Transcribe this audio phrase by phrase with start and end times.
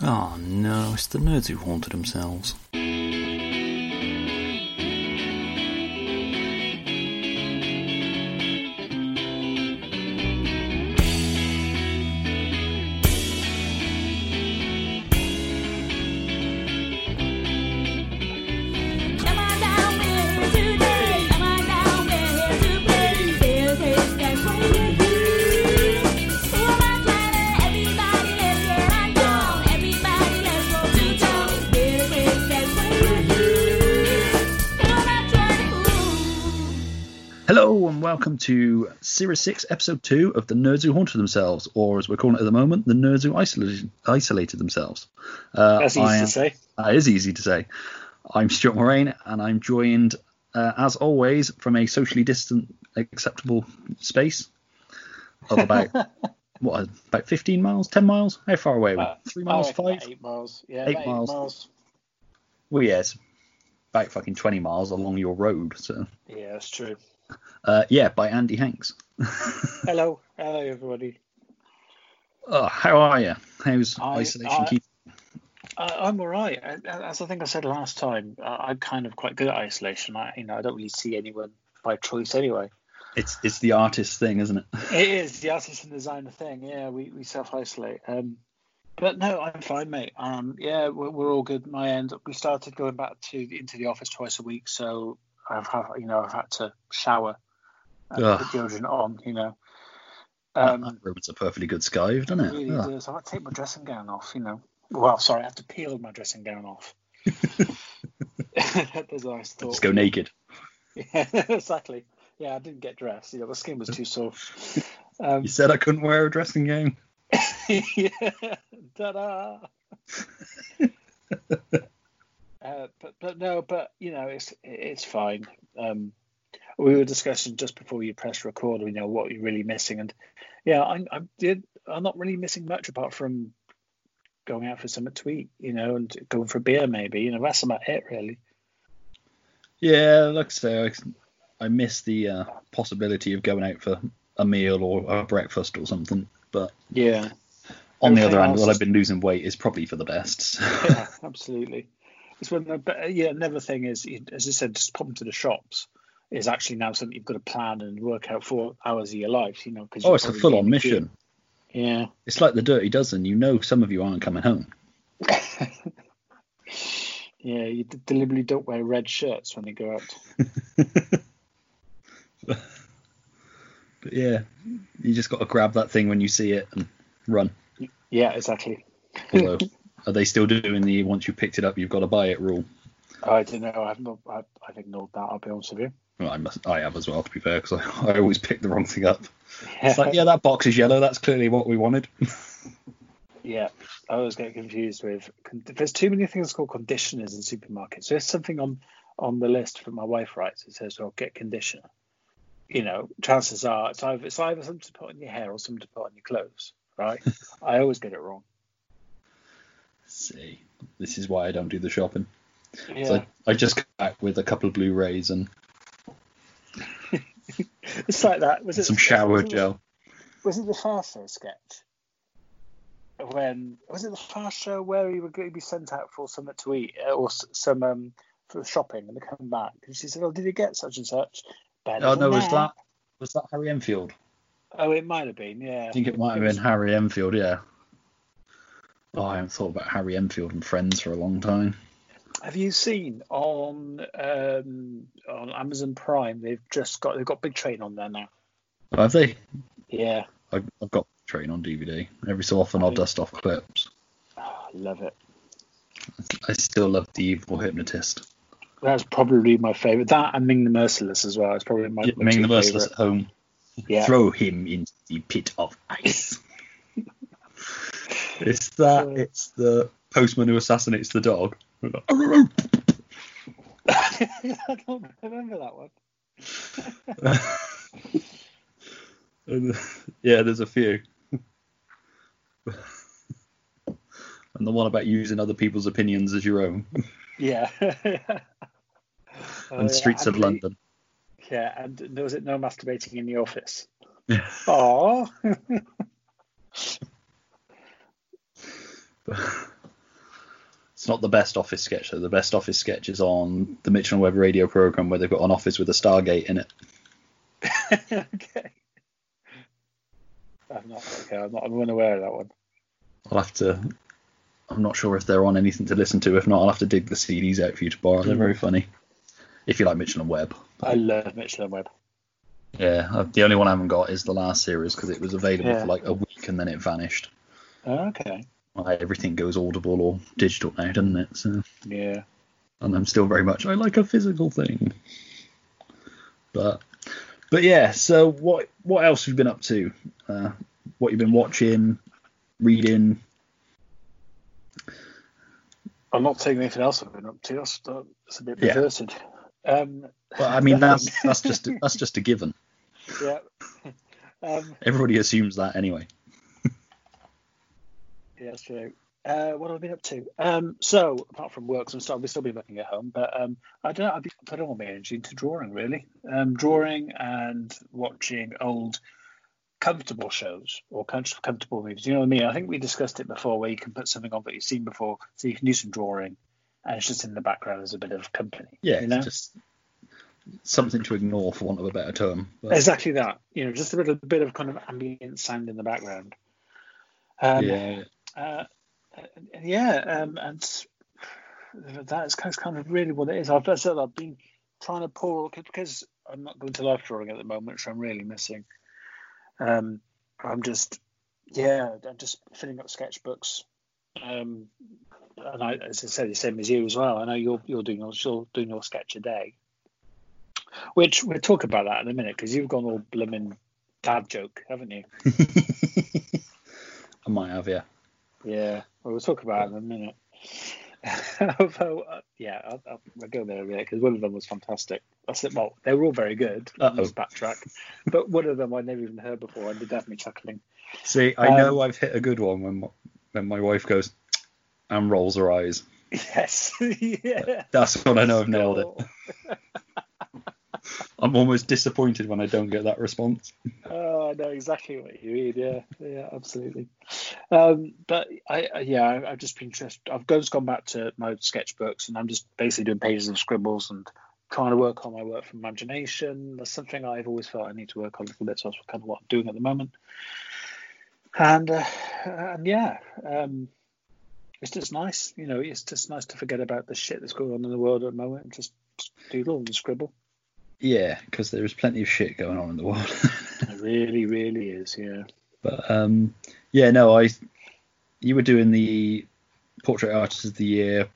[0.00, 2.54] Oh no, it's the nerds who haunted themselves.
[39.18, 42.40] Series 6, Episode 2 of The Nerds Who Haunted Themselves, or as we're calling it
[42.40, 45.08] at the moment, The Nerds Who Isolated, isolated Themselves.
[45.52, 46.54] Uh, That's easy I to say.
[46.76, 47.66] That is easy to say.
[48.32, 50.14] I'm Stuart Moraine and I'm joined,
[50.54, 53.64] uh, as always, from a socially distant, acceptable
[53.98, 54.48] space
[55.50, 55.88] of about,
[56.60, 58.38] what, about 15 miles, 10 miles?
[58.46, 59.30] How far away are we?
[59.32, 60.10] Three miles, I reckon about five?
[60.12, 60.64] Eight miles.
[60.68, 61.30] Yeah, Eight about miles.
[61.30, 61.68] eight miles.
[62.70, 63.18] Well, yes.
[63.92, 65.76] About fucking 20 miles along your road.
[65.76, 66.94] So, Yeah, that's true.
[67.64, 68.94] uh, yeah, by Andy Hanks.
[69.20, 71.18] Hello, hello everybody.
[72.46, 73.34] Oh, how are you?
[73.64, 74.82] How's I- isolation I- keep?
[75.76, 76.58] Uh, I'm all right.
[76.86, 80.16] As I think I said last time, uh, I'm kind of quite good at isolation.
[80.16, 81.50] I, you know, I don't really see anyone
[81.84, 82.70] by choice anyway.
[83.16, 84.64] It's it's the artist thing, isn't it?
[84.92, 86.62] It is the artist and designer thing.
[86.62, 88.00] Yeah, we, we self isolate.
[88.06, 88.36] Um,
[88.96, 90.12] but no, I'm fine, mate.
[90.16, 91.66] Um, yeah, we're, we're all good.
[91.66, 92.12] My end.
[92.26, 96.06] We started going back to into the office twice a week, so I've had, you
[96.06, 97.36] know I've had to shower
[98.10, 98.38] and Ugh.
[98.40, 99.18] put deodorant on.
[99.24, 99.56] You know.
[100.54, 102.52] Um, that ruins a perfectly good skive, doesn't It it?
[102.52, 102.90] really Ugh.
[102.90, 103.08] does.
[103.08, 104.60] I to take my dressing gown off, you know.
[104.90, 106.94] Well, sorry, I have to peel my dressing gown off.
[108.54, 109.70] There's a nice thought.
[109.70, 110.30] Just go naked.
[110.94, 112.06] Yeah, exactly.
[112.38, 113.32] Yeah, I didn't get dressed.
[113.34, 114.32] You know, the skin was too sore.
[115.20, 116.96] Um, You said I couldn't wear a dressing gown.
[117.68, 118.08] yeah,
[118.96, 119.58] ta-da.
[122.62, 125.46] uh, but but no, but you know, it's it's fine.
[125.78, 126.12] Um,
[126.78, 130.14] we were discussing just before you press record, you know, what you're really missing, and
[130.64, 131.64] yeah, I I did.
[131.86, 133.52] I'm not really missing much apart from
[134.46, 137.20] going out for some to eat, you know, and going for a beer maybe.
[137.20, 138.38] You know, that's about it really.
[139.80, 144.00] Yeah, like I say, I, I miss the uh, possibility of going out for
[144.36, 146.28] a meal or a breakfast or something.
[146.50, 147.28] But Yeah,
[148.00, 150.60] on the other hand, is- I've been losing weight, is probably for the best.
[150.84, 151.88] yeah, absolutely.
[152.40, 155.24] It's when, the- but uh, yeah, another thing is, as I said, just pop into
[155.24, 155.86] the shops
[156.30, 159.30] is actually now something you've got to plan and work out for hours of your
[159.30, 159.86] life, you know.
[159.86, 161.10] Cause oh, it's a full-on mission.
[161.70, 163.24] Yeah, It's like the Dirty Dozen.
[163.24, 164.72] You know, some of you aren't coming home.
[167.40, 167.64] yeah.
[167.64, 170.14] You d- deliberately don't wear red shirts when you go out.
[174.00, 174.40] But yeah,
[175.02, 176.86] you just got to grab that thing when you see it and
[177.26, 177.50] run.
[178.10, 178.84] Yeah, exactly.
[179.32, 179.58] Although,
[180.06, 182.40] are they still doing the once you picked it up, you've got to buy it
[182.40, 182.64] rule?
[183.22, 183.84] I don't know.
[183.84, 184.18] I've not.
[184.30, 185.20] I've, I've ignored that.
[185.20, 185.92] I'll be honest with you.
[186.18, 186.66] Well, I must.
[186.66, 189.04] I have as well, to be fair, because I, I always pick the wrong thing
[189.04, 189.22] up.
[189.62, 191.00] Yeah, It's like, yeah, that box is yellow.
[191.00, 192.08] That's clearly what we wanted.
[193.42, 193.68] yeah.
[194.10, 195.30] I always get confused with.
[195.52, 198.04] There's too many things called conditioners in supermarkets.
[198.04, 198.80] So There's something on
[199.18, 200.66] on the list that my wife writes.
[200.66, 201.90] It says, "Well, get conditioner."
[202.68, 205.58] You know, chances are it's either it's either something to put on your hair or
[205.58, 207.20] something to put on your clothes, right?
[207.62, 208.42] I always get it wrong.
[210.06, 210.62] See,
[210.98, 212.26] this is why I don't do the shopping.
[212.94, 215.48] Yeah, So I, I just got back with a couple of Blu-rays and
[218.08, 218.64] it's like that.
[218.64, 219.80] Was it some shower was it- gel.
[220.44, 221.82] Was it the Fast Show sketch?
[223.18, 226.74] When was it the Fast Show where he would be sent out for something to
[226.74, 228.12] eat uh, or some um
[228.48, 231.06] for shopping and they come back and she said, "Oh, did you get such and
[231.06, 231.42] such?"
[231.84, 232.72] Better Oh no, was that
[233.18, 234.12] was that Harry Enfield?
[234.76, 235.60] Oh, it might have been.
[235.60, 235.86] Yeah.
[235.88, 237.34] I think it might have been Harry Enfield.
[237.34, 237.58] Yeah.
[239.14, 241.74] Oh, I haven't thought about Harry Enfield and Friends for a long time.
[242.42, 246.40] Have you seen on um, on Amazon Prime?
[246.40, 248.28] They've just got they've got Big Train on there now.
[248.96, 249.34] Have they?
[249.88, 252.08] Yeah, I've, I've got Train on DVD.
[252.28, 253.90] Every so often, I'll dust off clips.
[254.36, 255.14] oh, I love it.
[256.48, 258.32] I still love the Evil Hypnotist.
[258.80, 260.08] That's probably my favorite.
[260.08, 261.54] That and Ming the Merciless as well.
[261.54, 263.28] It's probably my, Yeah, my Ming the Merciless at home.
[263.86, 264.06] Yeah.
[264.06, 266.38] Throw him into the pit of ice.
[268.40, 269.08] it's that.
[269.08, 271.56] It's the postman who assassinates the dog.
[271.82, 271.88] I
[274.86, 275.90] don't remember that one.
[279.46, 279.74] And,
[280.22, 281.00] yeah, there's a few.
[282.66, 282.76] and
[284.60, 286.84] the one about using other people's opinions as your own.
[287.38, 287.70] Yeah.
[289.70, 290.76] Oh, and yeah, Streets of and the- London.
[291.50, 293.86] Yeah, and there was it no masturbating in the office.
[294.26, 294.44] Yeah.
[294.66, 295.28] Oh,
[300.98, 302.18] It's not the best office sketch though.
[302.18, 305.42] The best office sketch is on the Mitchell and Webb radio program where they've got
[305.42, 306.72] an office with a Stargate in it.
[308.02, 308.70] okay.
[310.68, 311.36] I'm not okay.
[311.36, 311.62] I'm not.
[311.64, 312.50] I'm unaware of that one.
[313.30, 313.78] I'll have to.
[314.68, 316.36] I'm not sure if they're on anything to listen to.
[316.36, 318.24] If not, I'll have to dig the CDs out for you to borrow.
[318.24, 318.86] They're very funny.
[319.68, 320.56] If you like Mitchell and Webb.
[320.82, 321.88] I love Mitchell and Webb.
[322.76, 325.32] Yeah, uh, the only one I haven't got is the last series because it was
[325.32, 325.82] available Yeah.
[325.82, 327.30] for like a week and then it vanished.
[327.86, 328.44] Okay.
[328.86, 331.36] Everything goes audible or digital now, doesn't it?
[331.36, 332.22] So, Yeah.
[332.80, 334.92] and I'm still very much I like a physical thing.
[336.52, 336.80] But,
[337.50, 337.90] but yeah.
[337.92, 339.92] So what what else have you been up to?
[340.28, 340.50] Uh,
[340.98, 341.98] what you've been watching,
[342.60, 343.20] reading?
[346.12, 347.54] I'm not taking anything else I've been up to.
[347.54, 348.74] That's, that's a bit Yeah.
[348.74, 349.12] perverted.
[349.66, 350.06] Um,
[350.38, 352.54] Well, I mean that's that's just a, that's just a given.
[353.22, 353.38] yeah.
[354.42, 356.06] um, Everybody assumes that anyway.
[358.40, 358.92] Yeah, that's true.
[359.24, 360.26] Uh, what have I been up to?
[360.38, 363.56] Um, so apart from work, I'm still, I've still been working at home, but um,
[363.84, 364.12] I don't know.
[364.14, 366.06] I've been putting all my energy into drawing, really.
[366.30, 369.00] Um, drawing and watching old
[369.80, 372.06] comfortable shows or comfortable movies.
[372.06, 372.44] You know what I mean?
[372.44, 374.84] I think we discussed it before, where you can put something on that you've seen
[374.84, 376.36] before, so you can do some drawing,
[376.84, 378.78] and it's just in the background as a bit of company.
[378.82, 379.16] Yeah, you know?
[379.16, 379.56] it's just
[380.62, 382.48] something to ignore for want of a better term.
[382.62, 383.40] But, Exactly that.
[383.52, 386.34] You know, just a bit, a bit of kind of ambient sound in the background.
[387.40, 388.02] Um, yeah,
[388.36, 388.64] Uh,
[389.62, 390.86] yeah, um, and
[392.06, 393.50] that's kind of, really what it is.
[393.50, 394.36] I've, said, I've been
[394.82, 397.98] trying to pour because I'm not going to life drawing at the moment, which I'm
[397.98, 398.64] really missing.
[399.60, 400.00] Um,
[400.42, 401.00] I'm just,
[401.46, 403.64] yeah, I'm just filling up sketchbooks.
[404.22, 404.66] Um,
[405.36, 407.18] and I, as I said, the same as you as well.
[407.18, 409.54] I know you're you're doing your you're doing your sketch a day,
[410.94, 413.56] which we'll talk about that in a minute because you've gone all blooming
[414.02, 415.04] dad joke, haven't you?
[417.26, 417.82] I might have, yeah.
[418.44, 420.14] Yeah, well, we'll talk about it in a minute.
[421.60, 424.46] Although, uh, yeah, I'll, I'll, we'll go there a minute because one of them was
[424.46, 425.02] fantastic.
[425.28, 426.70] I said, well, they were all very good.
[426.78, 427.56] Let's backtrack.
[428.06, 430.60] But one of them I'd never even heard before and did have me chuckling.
[431.04, 432.88] See, I Um, know I've hit a good one when my,
[433.32, 434.12] when my wife goes
[434.90, 435.82] and rolls her eyes.
[436.10, 437.64] Yes, yeah.
[437.70, 439.58] That's when I know I've nailed it.
[441.18, 443.52] I'm almost disappointed when I don't get that response.
[443.90, 445.54] Oh, I know exactly what you mean.
[445.56, 446.88] Yeah, yeah, absolutely.
[447.50, 451.34] Um, but I, yeah, I, I've just been just I've just gone back to my
[451.34, 454.06] sketchbooks and I'm just basically doing pages of scribbles and
[454.50, 456.56] trying to work on my work from imagination.
[456.56, 458.60] That's something I've always felt I need to work on a little bit.
[458.60, 459.90] So that's kind of what I'm doing at the moment.
[461.38, 461.84] And uh,
[462.24, 463.68] and yeah, um,
[464.60, 465.32] it's just nice.
[465.36, 467.78] You know, it's just nice to forget about the shit that's going on in the
[467.78, 468.72] world at the moment and just
[469.30, 470.12] doodle and scribble.
[470.80, 473.10] Yeah, because there is plenty of shit going on in the world.
[473.60, 474.96] It really, really is.
[474.96, 475.24] Yeah.
[475.62, 476.32] but um,
[476.70, 477.28] yeah, no, I.
[478.20, 479.26] You were doing the
[479.84, 481.08] portrait artist of the year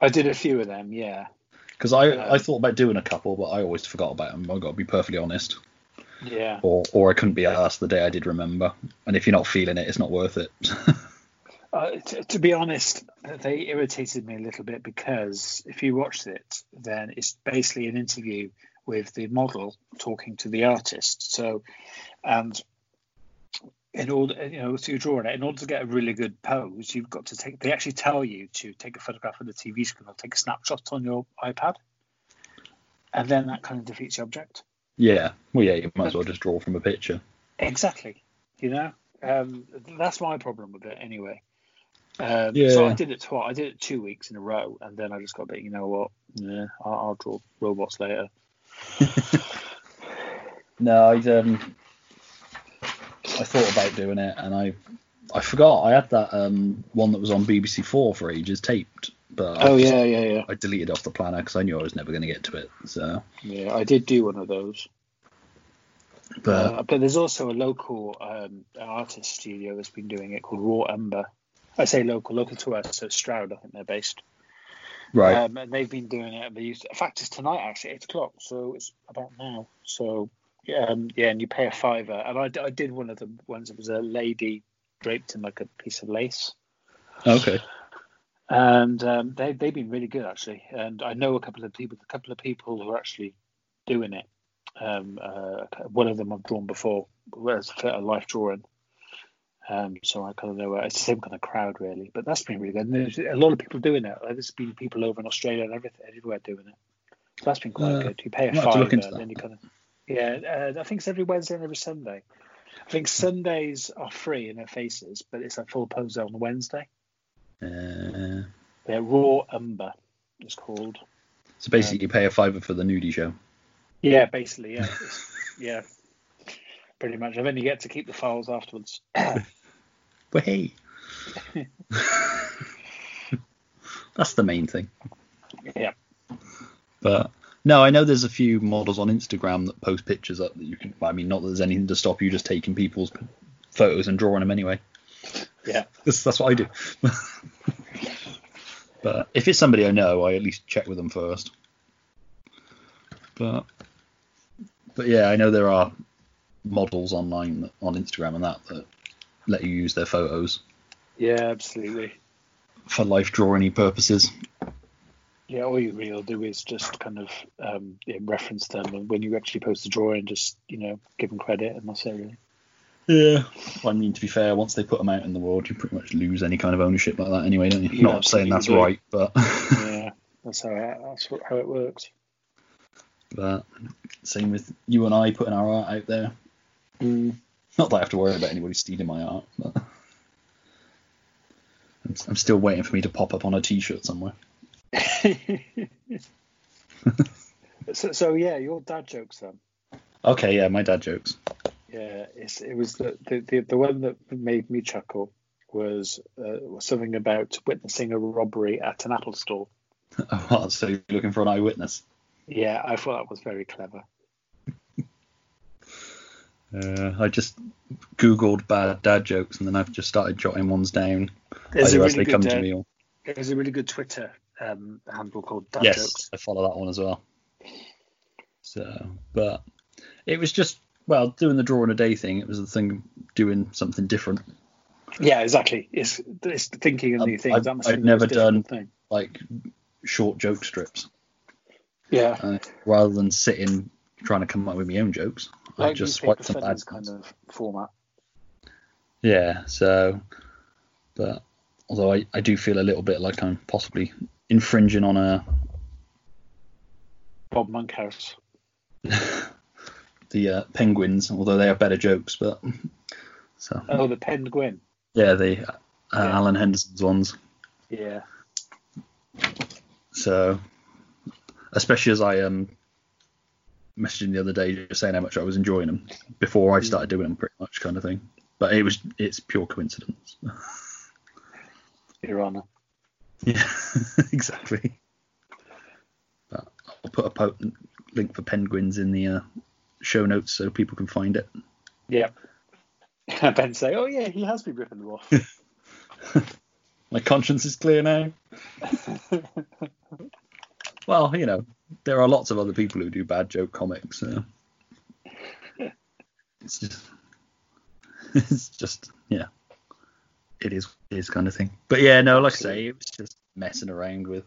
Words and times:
I 0.00 0.08
did 0.08 0.26
a 0.26 0.34
few 0.34 0.60
of 0.60 0.66
them. 0.66 0.92
Yeah. 0.92 1.26
because 1.72 1.92
I 1.92 2.10
Um, 2.10 2.32
I 2.34 2.38
thought 2.38 2.56
about 2.56 2.74
doing 2.74 2.96
a 2.96 3.02
couple, 3.02 3.36
but 3.36 3.50
I 3.50 3.62
always 3.62 3.86
forgot 3.86 4.12
about 4.12 4.32
them. 4.32 4.50
I've 4.50 4.60
got 4.60 4.68
to 4.70 4.76
be 4.76 4.84
perfectly 4.84 5.18
honest. 5.18 5.56
Yeah. 6.24 6.60
Or 6.62 6.82
or 6.92 7.10
I 7.10 7.14
couldn't 7.14 7.34
be 7.34 7.46
asked 7.46 7.80
the 7.80 7.88
day 7.88 8.04
I 8.04 8.10
did 8.10 8.26
remember. 8.26 8.72
And 9.06 9.16
if 9.16 9.26
you're 9.26 9.32
not 9.36 9.46
feeling 9.46 9.78
it, 9.78 9.88
it's 9.88 9.98
not 9.98 10.10
worth 10.10 10.38
it. 10.38 10.50
Uh, 11.76 12.00
t- 12.00 12.22
to 12.22 12.38
be 12.38 12.54
honest, 12.54 13.04
they 13.42 13.66
irritated 13.66 14.24
me 14.24 14.36
a 14.36 14.38
little 14.38 14.64
bit 14.64 14.82
because 14.82 15.62
if 15.66 15.82
you 15.82 15.94
watched 15.94 16.26
it, 16.26 16.62
then 16.72 17.12
it's 17.18 17.36
basically 17.44 17.86
an 17.86 17.98
interview 17.98 18.48
with 18.86 19.12
the 19.12 19.26
model 19.26 19.76
talking 19.98 20.36
to 20.36 20.48
the 20.48 20.64
artist. 20.64 21.34
So, 21.34 21.64
and 22.24 22.58
in 23.92 24.10
order, 24.10 24.46
you 24.46 24.62
know, 24.62 24.76
so 24.76 24.90
you're 24.90 24.98
drawing 24.98 25.26
it, 25.26 25.34
in 25.34 25.42
order 25.42 25.58
to 25.58 25.66
get 25.66 25.82
a 25.82 25.84
really 25.86 26.14
good 26.14 26.40
pose, 26.40 26.94
you've 26.94 27.10
got 27.10 27.26
to 27.26 27.36
take, 27.36 27.58
they 27.58 27.72
actually 27.72 27.92
tell 27.92 28.24
you 28.24 28.48
to 28.54 28.72
take 28.72 28.96
a 28.96 29.00
photograph 29.00 29.38
of 29.42 29.46
the 29.46 29.52
TV 29.52 29.84
screen 29.84 30.08
or 30.08 30.14
take 30.14 30.32
a 30.32 30.38
snapshot 30.38 30.88
on 30.92 31.04
your 31.04 31.26
iPad. 31.44 31.74
And 33.12 33.28
then 33.28 33.48
that 33.48 33.60
kind 33.60 33.80
of 33.80 33.84
defeats 33.84 34.16
the 34.16 34.22
object. 34.22 34.62
yeah, 34.96 35.32
well, 35.52 35.66
yeah, 35.66 35.74
you 35.74 35.92
might 35.94 36.06
as 36.06 36.14
well 36.14 36.24
just 36.24 36.40
draw 36.40 36.58
from 36.58 36.74
a 36.74 36.80
picture. 36.80 37.20
Exactly. 37.58 38.22
You 38.60 38.70
know, 38.70 38.92
um, 39.22 39.64
that's 39.98 40.22
my 40.22 40.38
problem 40.38 40.72
with 40.72 40.86
it 40.86 40.96
anyway. 40.98 41.42
Um, 42.18 42.52
Yeah. 42.54 42.70
So 42.70 42.86
I 42.86 42.94
did 42.94 43.10
it 43.10 43.20
twice. 43.20 43.50
I 43.50 43.52
did 43.52 43.66
it 43.68 43.80
two 43.80 44.02
weeks 44.02 44.30
in 44.30 44.36
a 44.36 44.40
row, 44.40 44.78
and 44.80 44.96
then 44.96 45.12
I 45.12 45.20
just 45.20 45.34
got 45.34 45.44
a 45.44 45.46
bit. 45.46 45.62
You 45.62 45.70
know 45.70 45.86
what? 45.86 46.10
Yeah, 46.34 46.66
I'll, 46.84 46.92
I'll 46.92 47.14
draw 47.14 47.38
robots 47.60 48.00
later. 48.00 48.28
No, 50.78 51.10
I 51.10 51.16
um, 51.30 51.74
I 52.82 53.44
thought 53.44 53.72
about 53.72 53.96
doing 53.96 54.18
it, 54.18 54.34
and 54.36 54.54
I 54.54 54.74
I 55.34 55.40
forgot 55.40 55.84
I 55.84 55.92
had 55.92 56.10
that 56.10 56.34
um 56.34 56.84
one 56.92 57.12
that 57.12 57.20
was 57.20 57.30
on 57.30 57.46
BBC 57.46 57.84
Four 57.84 58.14
for 58.14 58.30
ages 58.30 58.60
taped, 58.60 59.10
but 59.30 59.58
I, 59.58 59.68
Oh 59.68 59.76
yeah, 59.76 60.04
yeah, 60.04 60.20
yeah, 60.20 60.42
I 60.48 60.54
deleted 60.54 60.90
off 60.90 61.02
the 61.02 61.10
planner 61.10 61.38
because 61.38 61.56
I 61.56 61.62
knew 61.62 61.78
I 61.78 61.82
was 61.82 61.96
never 61.96 62.10
going 62.12 62.22
to 62.22 62.28
get 62.28 62.44
to 62.44 62.58
it. 62.58 62.70
So, 62.84 63.22
yeah. 63.42 63.74
I 63.74 63.84
did 63.84 64.04
do 64.06 64.24
one 64.24 64.36
of 64.36 64.48
those. 64.48 64.86
but 66.42 66.52
Uh, 66.52 66.82
but 66.82 67.00
there's 67.00 67.16
also 67.16 67.50
a 67.50 67.52
local 67.52 68.14
um, 68.20 68.66
artist 68.78 69.30
studio 69.34 69.76
that's 69.76 69.90
been 69.90 70.08
doing 70.08 70.32
it 70.32 70.42
called 70.42 70.60
Raw 70.60 70.92
Umber. 70.94 71.24
I 71.78 71.84
say 71.84 72.02
local, 72.02 72.36
local 72.36 72.56
to 72.56 72.76
us, 72.76 72.96
so 72.96 73.08
Stroud, 73.08 73.52
I 73.52 73.56
think 73.56 73.74
they're 73.74 73.84
based. 73.84 74.22
right, 75.12 75.36
Um, 75.36 75.56
and 75.56 75.72
they've 75.72 75.90
been 75.90 76.08
doing 76.08 76.32
it. 76.32 76.54
They 76.54 76.62
used 76.62 76.86
in 76.88 76.96
fact, 76.96 77.20
it's 77.20 77.30
tonight 77.30 77.60
actually, 77.60 77.90
eight 77.94 78.04
o'clock. 78.04 78.32
So 78.40 78.74
it's 78.74 78.92
about 79.08 79.32
now. 79.38 79.68
So 79.84 80.30
yeah, 80.64 80.86
um, 80.88 81.08
yeah, 81.16 81.28
and 81.28 81.40
you 81.40 81.46
pay 81.46 81.66
a 81.66 81.70
fiver. 81.70 82.12
And 82.12 82.38
I, 82.38 82.64
I 82.64 82.70
did 82.70 82.92
one 82.92 83.10
of 83.10 83.18
the 83.18 83.28
ones. 83.46 83.70
It 83.70 83.76
was 83.76 83.88
a 83.88 83.98
lady 83.98 84.62
draped 85.00 85.34
in 85.34 85.42
like 85.42 85.60
a 85.60 85.66
piece 85.82 86.02
of 86.02 86.08
lace, 86.08 86.52
okay, 87.26 87.60
and 88.48 89.02
um, 89.04 89.34
they 89.36 89.52
they've 89.52 89.74
been 89.74 89.90
really 89.90 90.06
good 90.06 90.24
actually. 90.24 90.62
And 90.70 91.02
I 91.02 91.14
know 91.14 91.36
a 91.36 91.40
couple 91.40 91.64
of 91.64 91.72
people, 91.72 91.98
a 92.02 92.12
couple 92.12 92.32
of 92.32 92.38
people 92.38 92.82
who 92.82 92.90
are 92.90 92.96
actually 92.96 93.34
doing 93.86 94.12
it. 94.12 94.26
Um, 94.78 95.18
uh, 95.22 95.64
one 95.88 96.08
of 96.08 96.16
them 96.16 96.32
I've 96.32 96.42
drawn 96.42 96.66
before, 96.66 97.06
whereas 97.30 97.72
a 97.82 98.00
life 98.00 98.26
drawing. 98.26 98.64
Um, 99.68 99.96
so 100.04 100.24
I 100.24 100.32
kind 100.32 100.50
of 100.52 100.56
know 100.56 100.74
it's 100.76 100.94
the 100.94 101.00
same 101.04 101.20
kind 101.20 101.34
of 101.34 101.40
crowd 101.40 101.80
really, 101.80 102.10
but 102.14 102.24
that's 102.24 102.42
been 102.42 102.60
really 102.60 102.72
good. 102.72 102.86
And 102.86 102.94
there's 102.94 103.18
a 103.18 103.34
lot 103.34 103.52
of 103.52 103.58
people 103.58 103.80
doing 103.80 104.04
it. 104.04 104.16
Like, 104.22 104.34
There's 104.34 104.52
been 104.52 104.74
people 104.74 105.04
over 105.04 105.20
in 105.20 105.26
Australia 105.26 105.64
and 105.64 105.74
everything, 105.74 106.00
everywhere 106.06 106.38
doing 106.44 106.66
it. 106.68 106.74
So 107.40 107.44
that's 107.46 107.58
been 107.58 107.72
quite 107.72 107.92
Uh, 107.92 108.02
good. 108.02 108.20
You 108.24 108.30
pay 108.30 108.48
a 108.48 108.52
might 108.52 108.62
have 108.64 108.72
to 108.74 108.78
look 108.78 108.90
fiver, 108.90 109.08
and 109.08 109.20
then 109.20 109.30
you 109.30 109.36
kind 109.36 109.54
of 109.54 109.58
yeah. 110.06 110.72
Uh, 110.76 110.80
I 110.80 110.84
think 110.84 111.00
it's 111.00 111.08
every 111.08 111.24
Wednesday 111.24 111.54
and 111.54 111.64
every 111.64 111.76
Sunday. 111.76 112.22
I 112.86 112.90
think 112.90 113.08
Sundays 113.08 113.90
are 113.90 114.10
free 114.10 114.48
in 114.48 114.56
their 114.56 114.66
faces, 114.68 115.22
but 115.30 115.42
it's 115.42 115.58
a 115.58 115.64
full 115.64 115.86
pose 115.88 116.16
on 116.16 116.28
Wednesday. 116.32 116.86
Uh, 117.60 118.44
Yeah, 118.88 119.00
Raw 119.00 119.46
Umber 119.52 119.92
it's 120.38 120.54
called. 120.54 120.98
so 121.58 121.70
basically, 121.70 122.02
you 122.02 122.08
pay 122.08 122.26
a 122.26 122.30
fiver 122.30 122.60
for 122.60 122.74
the 122.74 122.82
nudie 122.84 123.12
show. 123.12 123.32
Yeah, 124.02 124.26
basically, 124.26 124.74
yeah. 124.74 124.86
Yeah. 125.58 125.82
Pretty 126.98 127.16
much. 127.16 127.36
And 127.36 127.46
then 127.46 127.56
you 127.56 127.62
get 127.62 127.80
to 127.80 127.88
keep 127.88 128.06
the 128.06 128.12
files 128.12 128.48
afterwards. 128.48 129.00
Hey, 130.40 130.74
that's 134.16 134.34
the 134.34 134.42
main 134.42 134.66
thing. 134.66 134.88
yeah. 135.74 135.92
But 137.00 137.30
no, 137.64 137.82
I 137.82 137.90
know 137.90 138.04
there's 138.04 138.24
a 138.24 138.28
few 138.28 138.60
models 138.60 138.98
on 138.98 139.08
Instagram 139.08 139.66
that 139.66 139.80
post 139.80 140.06
pictures 140.06 140.40
up 140.40 140.54
that 140.54 140.64
you 140.64 140.76
can. 140.76 140.94
I 141.02 141.12
mean, 141.12 141.28
not 141.28 141.42
that 141.42 141.48
there's 141.48 141.60
anything 141.60 141.88
to 141.88 141.96
stop 141.96 142.22
you 142.22 142.30
just 142.30 142.46
taking 142.46 142.74
people's 142.74 143.12
photos 143.70 144.08
and 144.08 144.18
drawing 144.18 144.40
them 144.40 144.50
anyway. 144.50 144.80
Yeah. 145.66 145.84
That's, 146.04 146.22
that's 146.22 146.40
what 146.40 146.52
I 146.52 146.54
do. 146.54 146.66
but 149.02 149.28
if 149.34 149.48
it's 149.48 149.58
somebody 149.58 149.86
I 149.86 149.90
know, 149.90 150.22
I 150.22 150.34
at 150.34 150.42
least 150.42 150.66
check 150.66 150.86
with 150.86 150.96
them 150.96 151.10
first. 151.10 151.50
But 153.34 153.64
but 154.94 155.08
yeah, 155.08 155.28
I 155.28 155.36
know 155.36 155.50
there 155.50 155.70
are 155.70 155.92
models 156.64 157.12
online 157.12 157.70
on 157.82 157.94
Instagram 157.94 158.34
and 158.34 158.44
that 158.44 158.64
that 158.68 158.86
let 159.46 159.62
you 159.64 159.70
use 159.70 159.94
their 159.94 160.06
photos 160.06 160.60
Yeah, 161.18 161.40
absolutely. 161.50 162.12
for 162.86 163.04
life 163.04 163.32
drawing 163.32 163.70
purposes. 163.72 164.30
Yeah, 165.48 165.62
all 165.62 165.78
you 165.78 165.92
really 165.92 166.22
do 166.22 166.42
is 166.42 166.64
just 166.64 166.98
kind 166.98 167.18
of 167.20 167.28
um, 167.60 167.98
yeah, 168.04 168.16
reference 168.22 168.66
them, 168.68 168.86
and 168.94 169.08
when 169.08 169.22
you 169.22 169.36
actually 169.36 169.60
post 169.60 169.84
the 169.84 169.90
drawing, 169.90 170.26
just 170.26 170.56
you 170.68 170.78
know 170.78 170.98
give 171.18 171.30
them 171.30 171.38
credit, 171.38 171.76
and 171.76 171.88
that's 171.88 172.04
it 172.04 172.12
really. 172.12 172.36
Yeah. 173.06 173.44
I 173.84 173.92
mean, 173.92 174.12
to 174.14 174.20
be 174.20 174.26
fair, 174.26 174.56
once 174.56 174.74
they 174.74 174.82
put 174.82 174.98
them 174.98 175.08
out 175.08 175.22
in 175.22 175.32
the 175.32 175.38
world, 175.38 175.68
you 175.68 175.76
pretty 175.76 175.94
much 175.94 176.12
lose 176.12 176.42
any 176.42 176.56
kind 176.56 176.74
of 176.74 176.80
ownership 176.80 177.16
like 177.20 177.30
that 177.30 177.44
anyway, 177.46 177.68
don't 177.68 177.84
you? 177.84 177.90
You 177.90 178.02
Not 178.02 178.24
saying 178.24 178.48
that's 178.48 178.64
absolutely 178.68 178.84
right, 178.84 179.00
but 179.12 179.30
Yeah, 179.36 180.10
that's 180.44 180.62
how 180.62 180.70
it, 180.70 180.98
that's 181.04 181.28
how 181.48 181.56
it 181.58 181.68
works. 181.68 182.10
but 183.32 183.64
same 184.24 184.50
with 184.50 184.72
you 184.88 185.06
and 185.06 185.14
I 185.14 185.30
putting 185.30 185.52
our 185.52 185.72
art 185.72 185.88
out 185.94 186.06
there. 186.06 186.32
Not 187.78 187.90
that 187.90 187.96
I 187.96 188.00
have 188.00 188.08
to 188.10 188.18
worry 188.18 188.34
about 188.34 188.50
anybody 188.50 188.74
stealing 188.74 189.06
my 189.06 189.22
art, 189.22 189.44
but 189.58 189.76
I'm, 192.26 192.36
still 192.36 192.56
waiting 192.56 192.84
for 192.84 192.94
me 192.94 193.02
to 193.02 193.08
pop 193.08 193.34
up 193.34 193.44
on 193.44 193.54
a 193.54 193.60
T-shirt 193.60 194.04
somewhere. 194.04 194.32
so, 197.92 198.12
so 198.12 198.34
yeah, 198.34 198.56
your 198.56 198.80
dad 198.80 199.06
jokes 199.06 199.40
then. 199.40 199.58
Okay, 200.24 200.56
yeah, 200.56 200.68
my 200.68 200.82
dad 200.82 201.02
jokes. 201.02 201.36
Yeah, 201.92 202.26
it's, 202.34 202.60
it 202.60 202.74
was 202.74 202.94
the, 202.94 203.16
the 203.26 203.40
the 203.40 203.60
the 203.60 203.76
one 203.76 204.00
that 204.02 204.16
made 204.30 204.68
me 204.70 204.80
chuckle 204.80 205.30
was 205.72 206.20
uh, 206.38 206.58
was 206.62 206.84
something 206.84 207.14
about 207.14 207.58
witnessing 207.66 208.12
a 208.12 208.18
robbery 208.18 208.80
at 208.80 209.04
an 209.04 209.12
Apple 209.12 209.34
store. 209.34 209.68
Oh, 210.50 210.68
so 210.68 210.86
you're 210.86 211.02
looking 211.10 211.32
for 211.32 211.42
an 211.42 211.48
eyewitness? 211.48 212.02
Yeah, 212.46 212.80
I 212.82 212.96
thought 212.96 213.18
that 213.18 213.30
was 213.30 213.40
very 213.40 213.64
clever. 213.64 214.04
Uh, 216.76 217.14
I 217.18 217.28
just 217.28 217.56
googled 218.16 218.66
bad 218.66 219.00
dad 219.02 219.24
jokes 219.24 219.58
and 219.58 219.66
then 219.66 219.76
I've 219.76 219.90
just 219.92 220.08
started 220.08 220.36
jotting 220.36 220.68
ones 220.68 220.90
down 220.90 221.30
There's 221.72 221.94
a 221.94 222.02
as 222.04 222.14
really 222.16 222.24
they 222.24 222.30
come 222.30 222.40
good, 222.42 222.50
to 222.50 222.58
uh, 222.58 222.60
me 222.60 222.72
or 222.74 222.84
There's 223.24 223.50
a 223.50 223.56
really 223.56 223.70
good 223.70 223.88
Twitter 223.88 224.30
um, 224.60 225.00
handle 225.10 225.42
called 225.42 225.70
Dad 225.70 225.84
yes, 225.84 225.96
Jokes. 225.96 226.30
I 226.32 226.36
follow 226.36 226.68
that 226.68 226.78
one 226.78 226.88
as 226.88 226.98
well. 226.98 227.22
So, 228.62 229.10
but 229.32 229.62
it 230.26 230.38
was 230.38 230.52
just 230.52 230.78
well 231.06 231.28
doing 231.28 231.56
the 231.56 231.62
draw 231.62 231.78
drawing 231.78 231.90
a 231.90 231.94
day 231.94 232.14
thing. 232.16 232.38
It 232.40 232.48
was 232.48 232.58
the 232.58 232.66
thing 232.66 233.04
doing 233.34 233.68
something 233.72 234.06
different. 234.06 234.40
Yeah, 235.20 235.40
exactly. 235.40 235.88
It's 235.92 236.20
it's 236.44 236.66
thinking 236.68 237.14
of 237.14 237.22
Um, 237.22 237.28
new 237.30 237.38
things. 237.38 237.54
I've- 237.66 237.68
I've 237.70 237.78
be 237.84 237.90
the 237.92 237.96
most 237.98 238.04
never 238.04 238.26
done- 238.26 238.62
Thing. 238.64 238.90
like 239.10 239.38
short 240.04 240.38
joke 240.38 240.64
strips 240.64 241.08
Yeah, 242.10 242.36
uh, 242.42 242.58
rather 242.84 243.12
than 243.14 243.30
sitting 243.30 243.90
trying 244.24 244.40
to 244.40 244.46
come 244.46 244.68
up 244.68 244.76
with 244.76 244.88
my 244.88 244.98
own 244.98 245.12
jokes. 245.12 245.48
I 245.78 245.92
just 245.92 246.22
newspaper 246.22 246.42
swipe 246.42 246.44
some 246.44 246.62
bad 246.62 246.86
kind 246.86 247.08
of 247.08 247.34
format. 247.50 247.88
Yeah, 249.22 249.64
so 249.66 250.20
but 251.14 251.42
although 251.88 252.12
I, 252.12 252.26
I 252.34 252.40
do 252.40 252.56
feel 252.56 252.78
a 252.78 252.82
little 252.82 253.02
bit 253.02 253.20
like 253.20 253.42
I'm 253.42 253.56
possibly 253.66 254.12
infringing 254.48 255.04
on 255.04 255.16
a 255.16 255.44
Bob 257.50 257.68
Monkhouse. 257.68 258.36
the 260.30 260.48
uh, 260.48 260.64
penguins, 260.72 261.30
although 261.30 261.56
they 261.56 261.66
have 261.66 261.78
better 261.78 261.96
jokes, 261.96 262.36
but 262.36 262.60
so 263.58 263.82
Oh, 263.88 264.06
the 264.06 264.16
Penguin. 264.16 264.80
yeah, 265.14 265.34
the 265.34 265.68
uh, 265.68 265.76
Yeah. 266.12 266.36
Alan 266.36 266.54
Henderson's 266.54 267.02
ones. 267.02 267.36
Yeah. 267.88 268.20
So 270.12 270.58
especially 271.72 272.12
as 272.12 272.20
I 272.20 272.40
um 272.40 272.68
messaged 273.98 274.22
him 274.22 274.32
the 274.32 274.40
other 274.40 274.52
day 274.52 274.86
just 274.86 275.00
saying 275.00 275.14
how 275.14 275.20
much 275.20 275.38
I 275.38 275.42
was 275.42 275.56
enjoying 275.56 275.86
them 275.86 276.06
before 276.38 276.76
I 276.76 276.80
started 276.82 277.10
doing 277.10 277.24
them, 277.24 277.36
pretty 277.36 277.54
much 277.58 277.80
kind 277.80 277.96
of 277.96 278.02
thing. 278.02 278.20
But 278.58 278.74
it 278.74 278.82
was 278.82 278.98
it's 279.18 279.40
pure 279.40 279.66
coincidence. 279.66 280.36
Your 282.22 282.42
Honour. 282.42 282.62
Yeah, 283.44 283.62
exactly. 284.32 284.98
But 286.50 286.66
I'll 287.04 287.10
put 287.10 287.26
a 287.26 287.30
po- 287.30 287.56
link 288.14 288.34
for 288.34 288.42
penguins 288.42 288.98
in 288.98 289.12
the 289.12 289.26
uh, 289.26 289.40
show 290.00 290.26
notes 290.26 290.52
so 290.52 290.70
people 290.70 290.96
can 290.96 291.06
find 291.06 291.36
it. 291.36 291.48
Yeah. 292.08 292.30
ben 293.56 293.74
say, 293.74 293.94
oh 293.94 294.06
yeah, 294.06 294.28
he 294.28 294.44
has 294.44 294.62
been 294.62 294.76
ripping 294.76 294.98
them 294.98 295.10
off. 295.10 295.30
My 297.10 297.20
conscience 297.20 297.64
is 297.64 297.76
clear 297.76 298.02
now. 298.02 298.32
well, 301.06 301.34
you 301.36 301.46
know, 301.46 301.64
there 302.04 302.20
are 302.20 302.28
lots 302.28 302.50
of 302.50 302.58
other 302.58 302.72
people 302.72 303.00
who 303.00 303.10
do 303.10 303.24
bad 303.24 303.48
joke 303.48 303.72
comics. 303.72 304.20
So 304.20 304.44
it's 306.62 306.78
just, 306.78 307.04
it's 308.34 308.68
just, 308.70 309.10
yeah, 309.28 309.46
it 310.60 310.72
is, 310.72 310.88
it 311.10 311.18
is 311.18 311.30
kind 311.30 311.46
of 311.46 311.54
thing. 311.54 311.70
But 311.88 312.00
yeah, 312.00 312.20
no, 312.22 312.40
like 312.40 312.54
I 312.54 312.56
say, 312.56 312.86
it 312.88 312.96
was 312.96 313.06
just 313.06 313.36
messing 313.54 313.90
around 313.90 314.26
with 314.26 314.44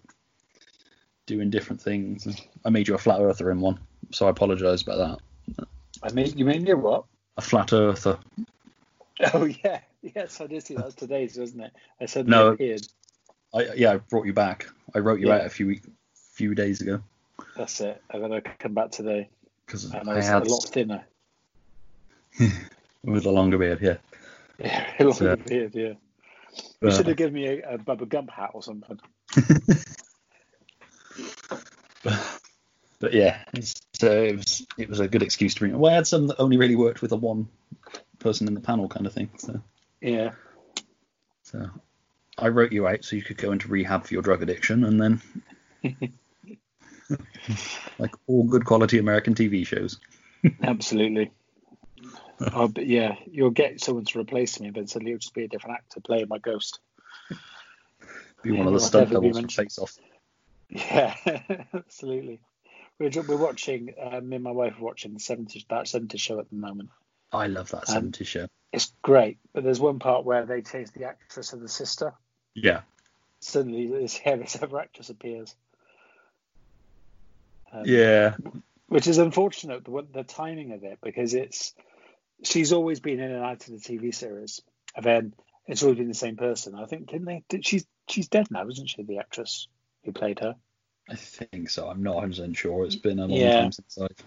doing 1.26 1.50
different 1.50 1.82
things. 1.82 2.28
I 2.66 2.70
made 2.70 2.88
you 2.88 2.96
a 2.96 3.00
flat 3.00 3.22
earther 3.22 3.52
in 3.52 3.62
one, 3.62 3.80
so 4.12 4.28
I 4.28 4.30
apologise 4.30 4.82
about 4.82 5.20
that. 5.58 5.66
I 6.02 6.12
mean, 6.12 6.38
you 6.38 6.46
mean 6.46 6.66
your 6.66 6.78
what? 6.78 7.06
A 7.38 7.42
flat 7.42 7.74
earther. 7.74 8.18
Oh 9.34 9.44
yeah, 9.44 9.82
yes, 10.02 10.40
I 10.40 10.48
did 10.48 10.66
see 10.66 10.76
that 10.76 10.86
was 10.86 10.96
today's, 10.96 11.38
wasn't 11.38 11.64
it? 11.64 11.74
I 12.00 12.06
said 12.06 12.30
No. 12.30 12.54
appeared. 12.54 12.88
I 13.54 13.74
yeah, 13.74 13.92
I 13.92 13.98
brought 13.98 14.26
you 14.26 14.32
back. 14.32 14.68
I 14.96 15.00
wrote 15.00 15.20
you 15.20 15.28
Yeah. 15.28 15.40
out 15.40 15.46
a 15.46 15.50
few 15.50 15.68
week, 15.68 15.82
few 16.36 16.56
days 16.56 16.80
ago 16.80 17.04
That's 17.56 17.80
it. 17.82 18.02
And 18.10 18.24
then 18.24 18.34
I 18.34 18.40
come 18.42 18.74
back 18.74 18.92
today, 18.92 19.30
because 19.66 19.94
I 19.94 20.02
was 20.04 20.28
had 20.28 20.46
a 20.48 20.50
lot 20.50 20.64
thinner. 20.66 21.06
with 23.04 23.26
a 23.26 23.32
longer 23.32 23.58
beard. 23.58 23.80
Yeah. 23.82 23.98
Yeah, 24.60 24.86
a 25.00 25.04
lot 25.04 25.16
So- 25.16 25.36
beard. 25.36 25.74
Yeah. 25.76 25.94
You 26.82 26.92
should 26.92 27.08
have 27.08 27.18
given 27.18 27.34
me 27.34 27.46
a, 27.48 27.76
a 27.76 27.78
Bubba 27.78 28.10
Gump 28.10 28.32
hat 28.32 28.52
or 28.54 28.64
something. 28.64 29.00
but 33.00 33.14
yeah, 33.14 33.44
so 33.94 34.12
it 34.24 34.36
was 34.36 34.66
it 34.78 34.90
was 34.90 35.00
a 35.00 35.08
good 35.08 35.22
excuse 35.22 35.54
to 35.54 35.60
bring. 35.60 35.78
Well, 35.78 35.92
I 35.92 35.96
had 35.96 36.08
some 36.08 36.28
that 36.28 36.40
only 36.40 36.58
really 36.58 36.76
worked 36.76 37.02
with 37.02 37.12
a 37.12 37.16
one 37.16 37.48
person 38.20 38.48
in 38.48 38.54
the 38.56 38.62
panel 38.62 38.88
kind 38.88 39.06
of 39.06 39.14
thing. 39.14 39.30
So 39.38 39.62
Yeah. 40.02 40.32
so 41.44 41.70
I 42.38 42.48
wrote 42.50 42.72
you 42.72 42.88
out 42.88 43.04
so 43.04 43.16
you 43.16 43.22
could 43.22 43.38
go 43.38 43.52
into 43.52 43.68
rehab 43.68 44.06
for 44.06 44.14
your 44.14 44.24
drug 44.24 44.42
addiction, 44.42 44.84
and 44.84 45.00
then 45.00 45.22
like 47.98 48.16
all 48.28 48.44
good 48.44 48.66
quality 48.66 48.98
American 48.98 49.36
TV 49.36 49.66
shows. 49.66 50.00
Absolutely. 50.64 51.32
oh, 52.54 52.68
but 52.68 52.88
yeah, 52.88 53.16
you'll 53.30 53.50
get 53.50 53.82
someone 53.82 54.06
to 54.06 54.20
replace 54.20 54.60
me, 54.60 54.70
but 54.70 54.90
suddenly 54.90 55.12
it'll 55.12 55.20
just 55.20 55.34
be 55.34 55.44
a 55.44 55.48
different 55.48 55.78
actor 55.78 56.00
playing 56.00 56.28
my 56.30 56.38
ghost. 56.38 56.80
Be 58.42 58.52
one 58.52 58.68
of 58.68 58.74
the 58.74 58.80
stunt 58.80 59.12
doubles 59.12 59.38
from. 59.38 59.50
Face 59.50 59.78
Off. 59.78 59.98
Yeah, 60.70 61.16
absolutely. 61.74 62.40
We're, 63.00 63.10
we're 63.28 63.38
watching, 63.38 63.94
uh, 64.02 64.20
me 64.22 64.36
and 64.36 64.44
my 64.44 64.52
wife 64.52 64.76
are 64.78 64.84
watching 64.84 65.14
the 65.14 65.20
70s, 65.20 65.66
that 65.70 65.86
70s 65.86 66.20
show 66.20 66.40
at 66.40 66.50
the 66.50 66.56
moment. 66.56 66.90
I 67.32 67.48
love 67.48 67.70
that 67.72 67.90
Um, 67.90 68.12
70s 68.12 68.26
show. 68.26 68.48
It's 68.72 68.92
great, 69.02 69.38
but 69.54 69.64
there's 69.64 69.80
one 69.80 70.00
part 70.00 70.26
where 70.26 70.46
they 70.46 70.62
change 70.62 70.92
the 70.92 71.06
actress 71.06 71.54
of 71.54 71.62
the 71.62 71.70
sister. 71.70 72.14
Yeah. 72.54 72.82
Suddenly, 73.40 73.88
this 73.88 74.20
yeah, 74.26 74.36
this 74.36 74.62
other 74.62 74.80
actress 74.80 75.10
appears. 75.10 75.56
Um, 77.72 77.84
Yeah. 77.86 78.36
which 78.88 79.08
is 79.08 79.18
unfortunate 79.18 79.86
the 79.86 80.08
the 80.12 80.24
timing 80.24 80.72
of 80.74 80.84
it 80.84 81.00
because 81.02 81.34
it's 81.34 81.74
she's 82.44 82.74
always 82.74 83.00
been 83.00 83.20
in 83.20 83.32
and 83.32 83.44
out 83.44 83.68
of 83.68 83.74
the 83.74 83.78
TV 83.80 84.14
series, 84.14 84.62
and 84.96 85.06
then 85.06 85.34
it's 85.68 85.84
always 85.84 85.98
been 85.98 86.08
the 86.08 86.14
same 86.14 86.36
person. 86.36 86.76
I 86.76 86.86
think 86.86 87.10
didn't 87.10 87.26
they? 87.26 87.44
Did, 87.50 87.66
she's 87.66 87.86
she's 88.08 88.28
dead 88.28 88.50
now, 88.50 88.68
isn't 88.68 88.90
she? 88.90 89.04
The 89.04 89.20
actress 89.20 89.68
who 90.04 90.12
played 90.12 90.40
her. 90.40 90.56
I 91.10 91.16
think 91.16 91.70
so. 91.70 91.90
I'm 91.90 92.04
not 92.04 92.16
100 92.16 92.56
sure. 92.56 92.86
It's 92.86 92.96
been 92.96 93.20
a 93.20 93.26
long 93.26 93.40
Yeah. 93.40 93.62
time 93.62 93.72
since 93.72 93.98
I've. 93.98 94.26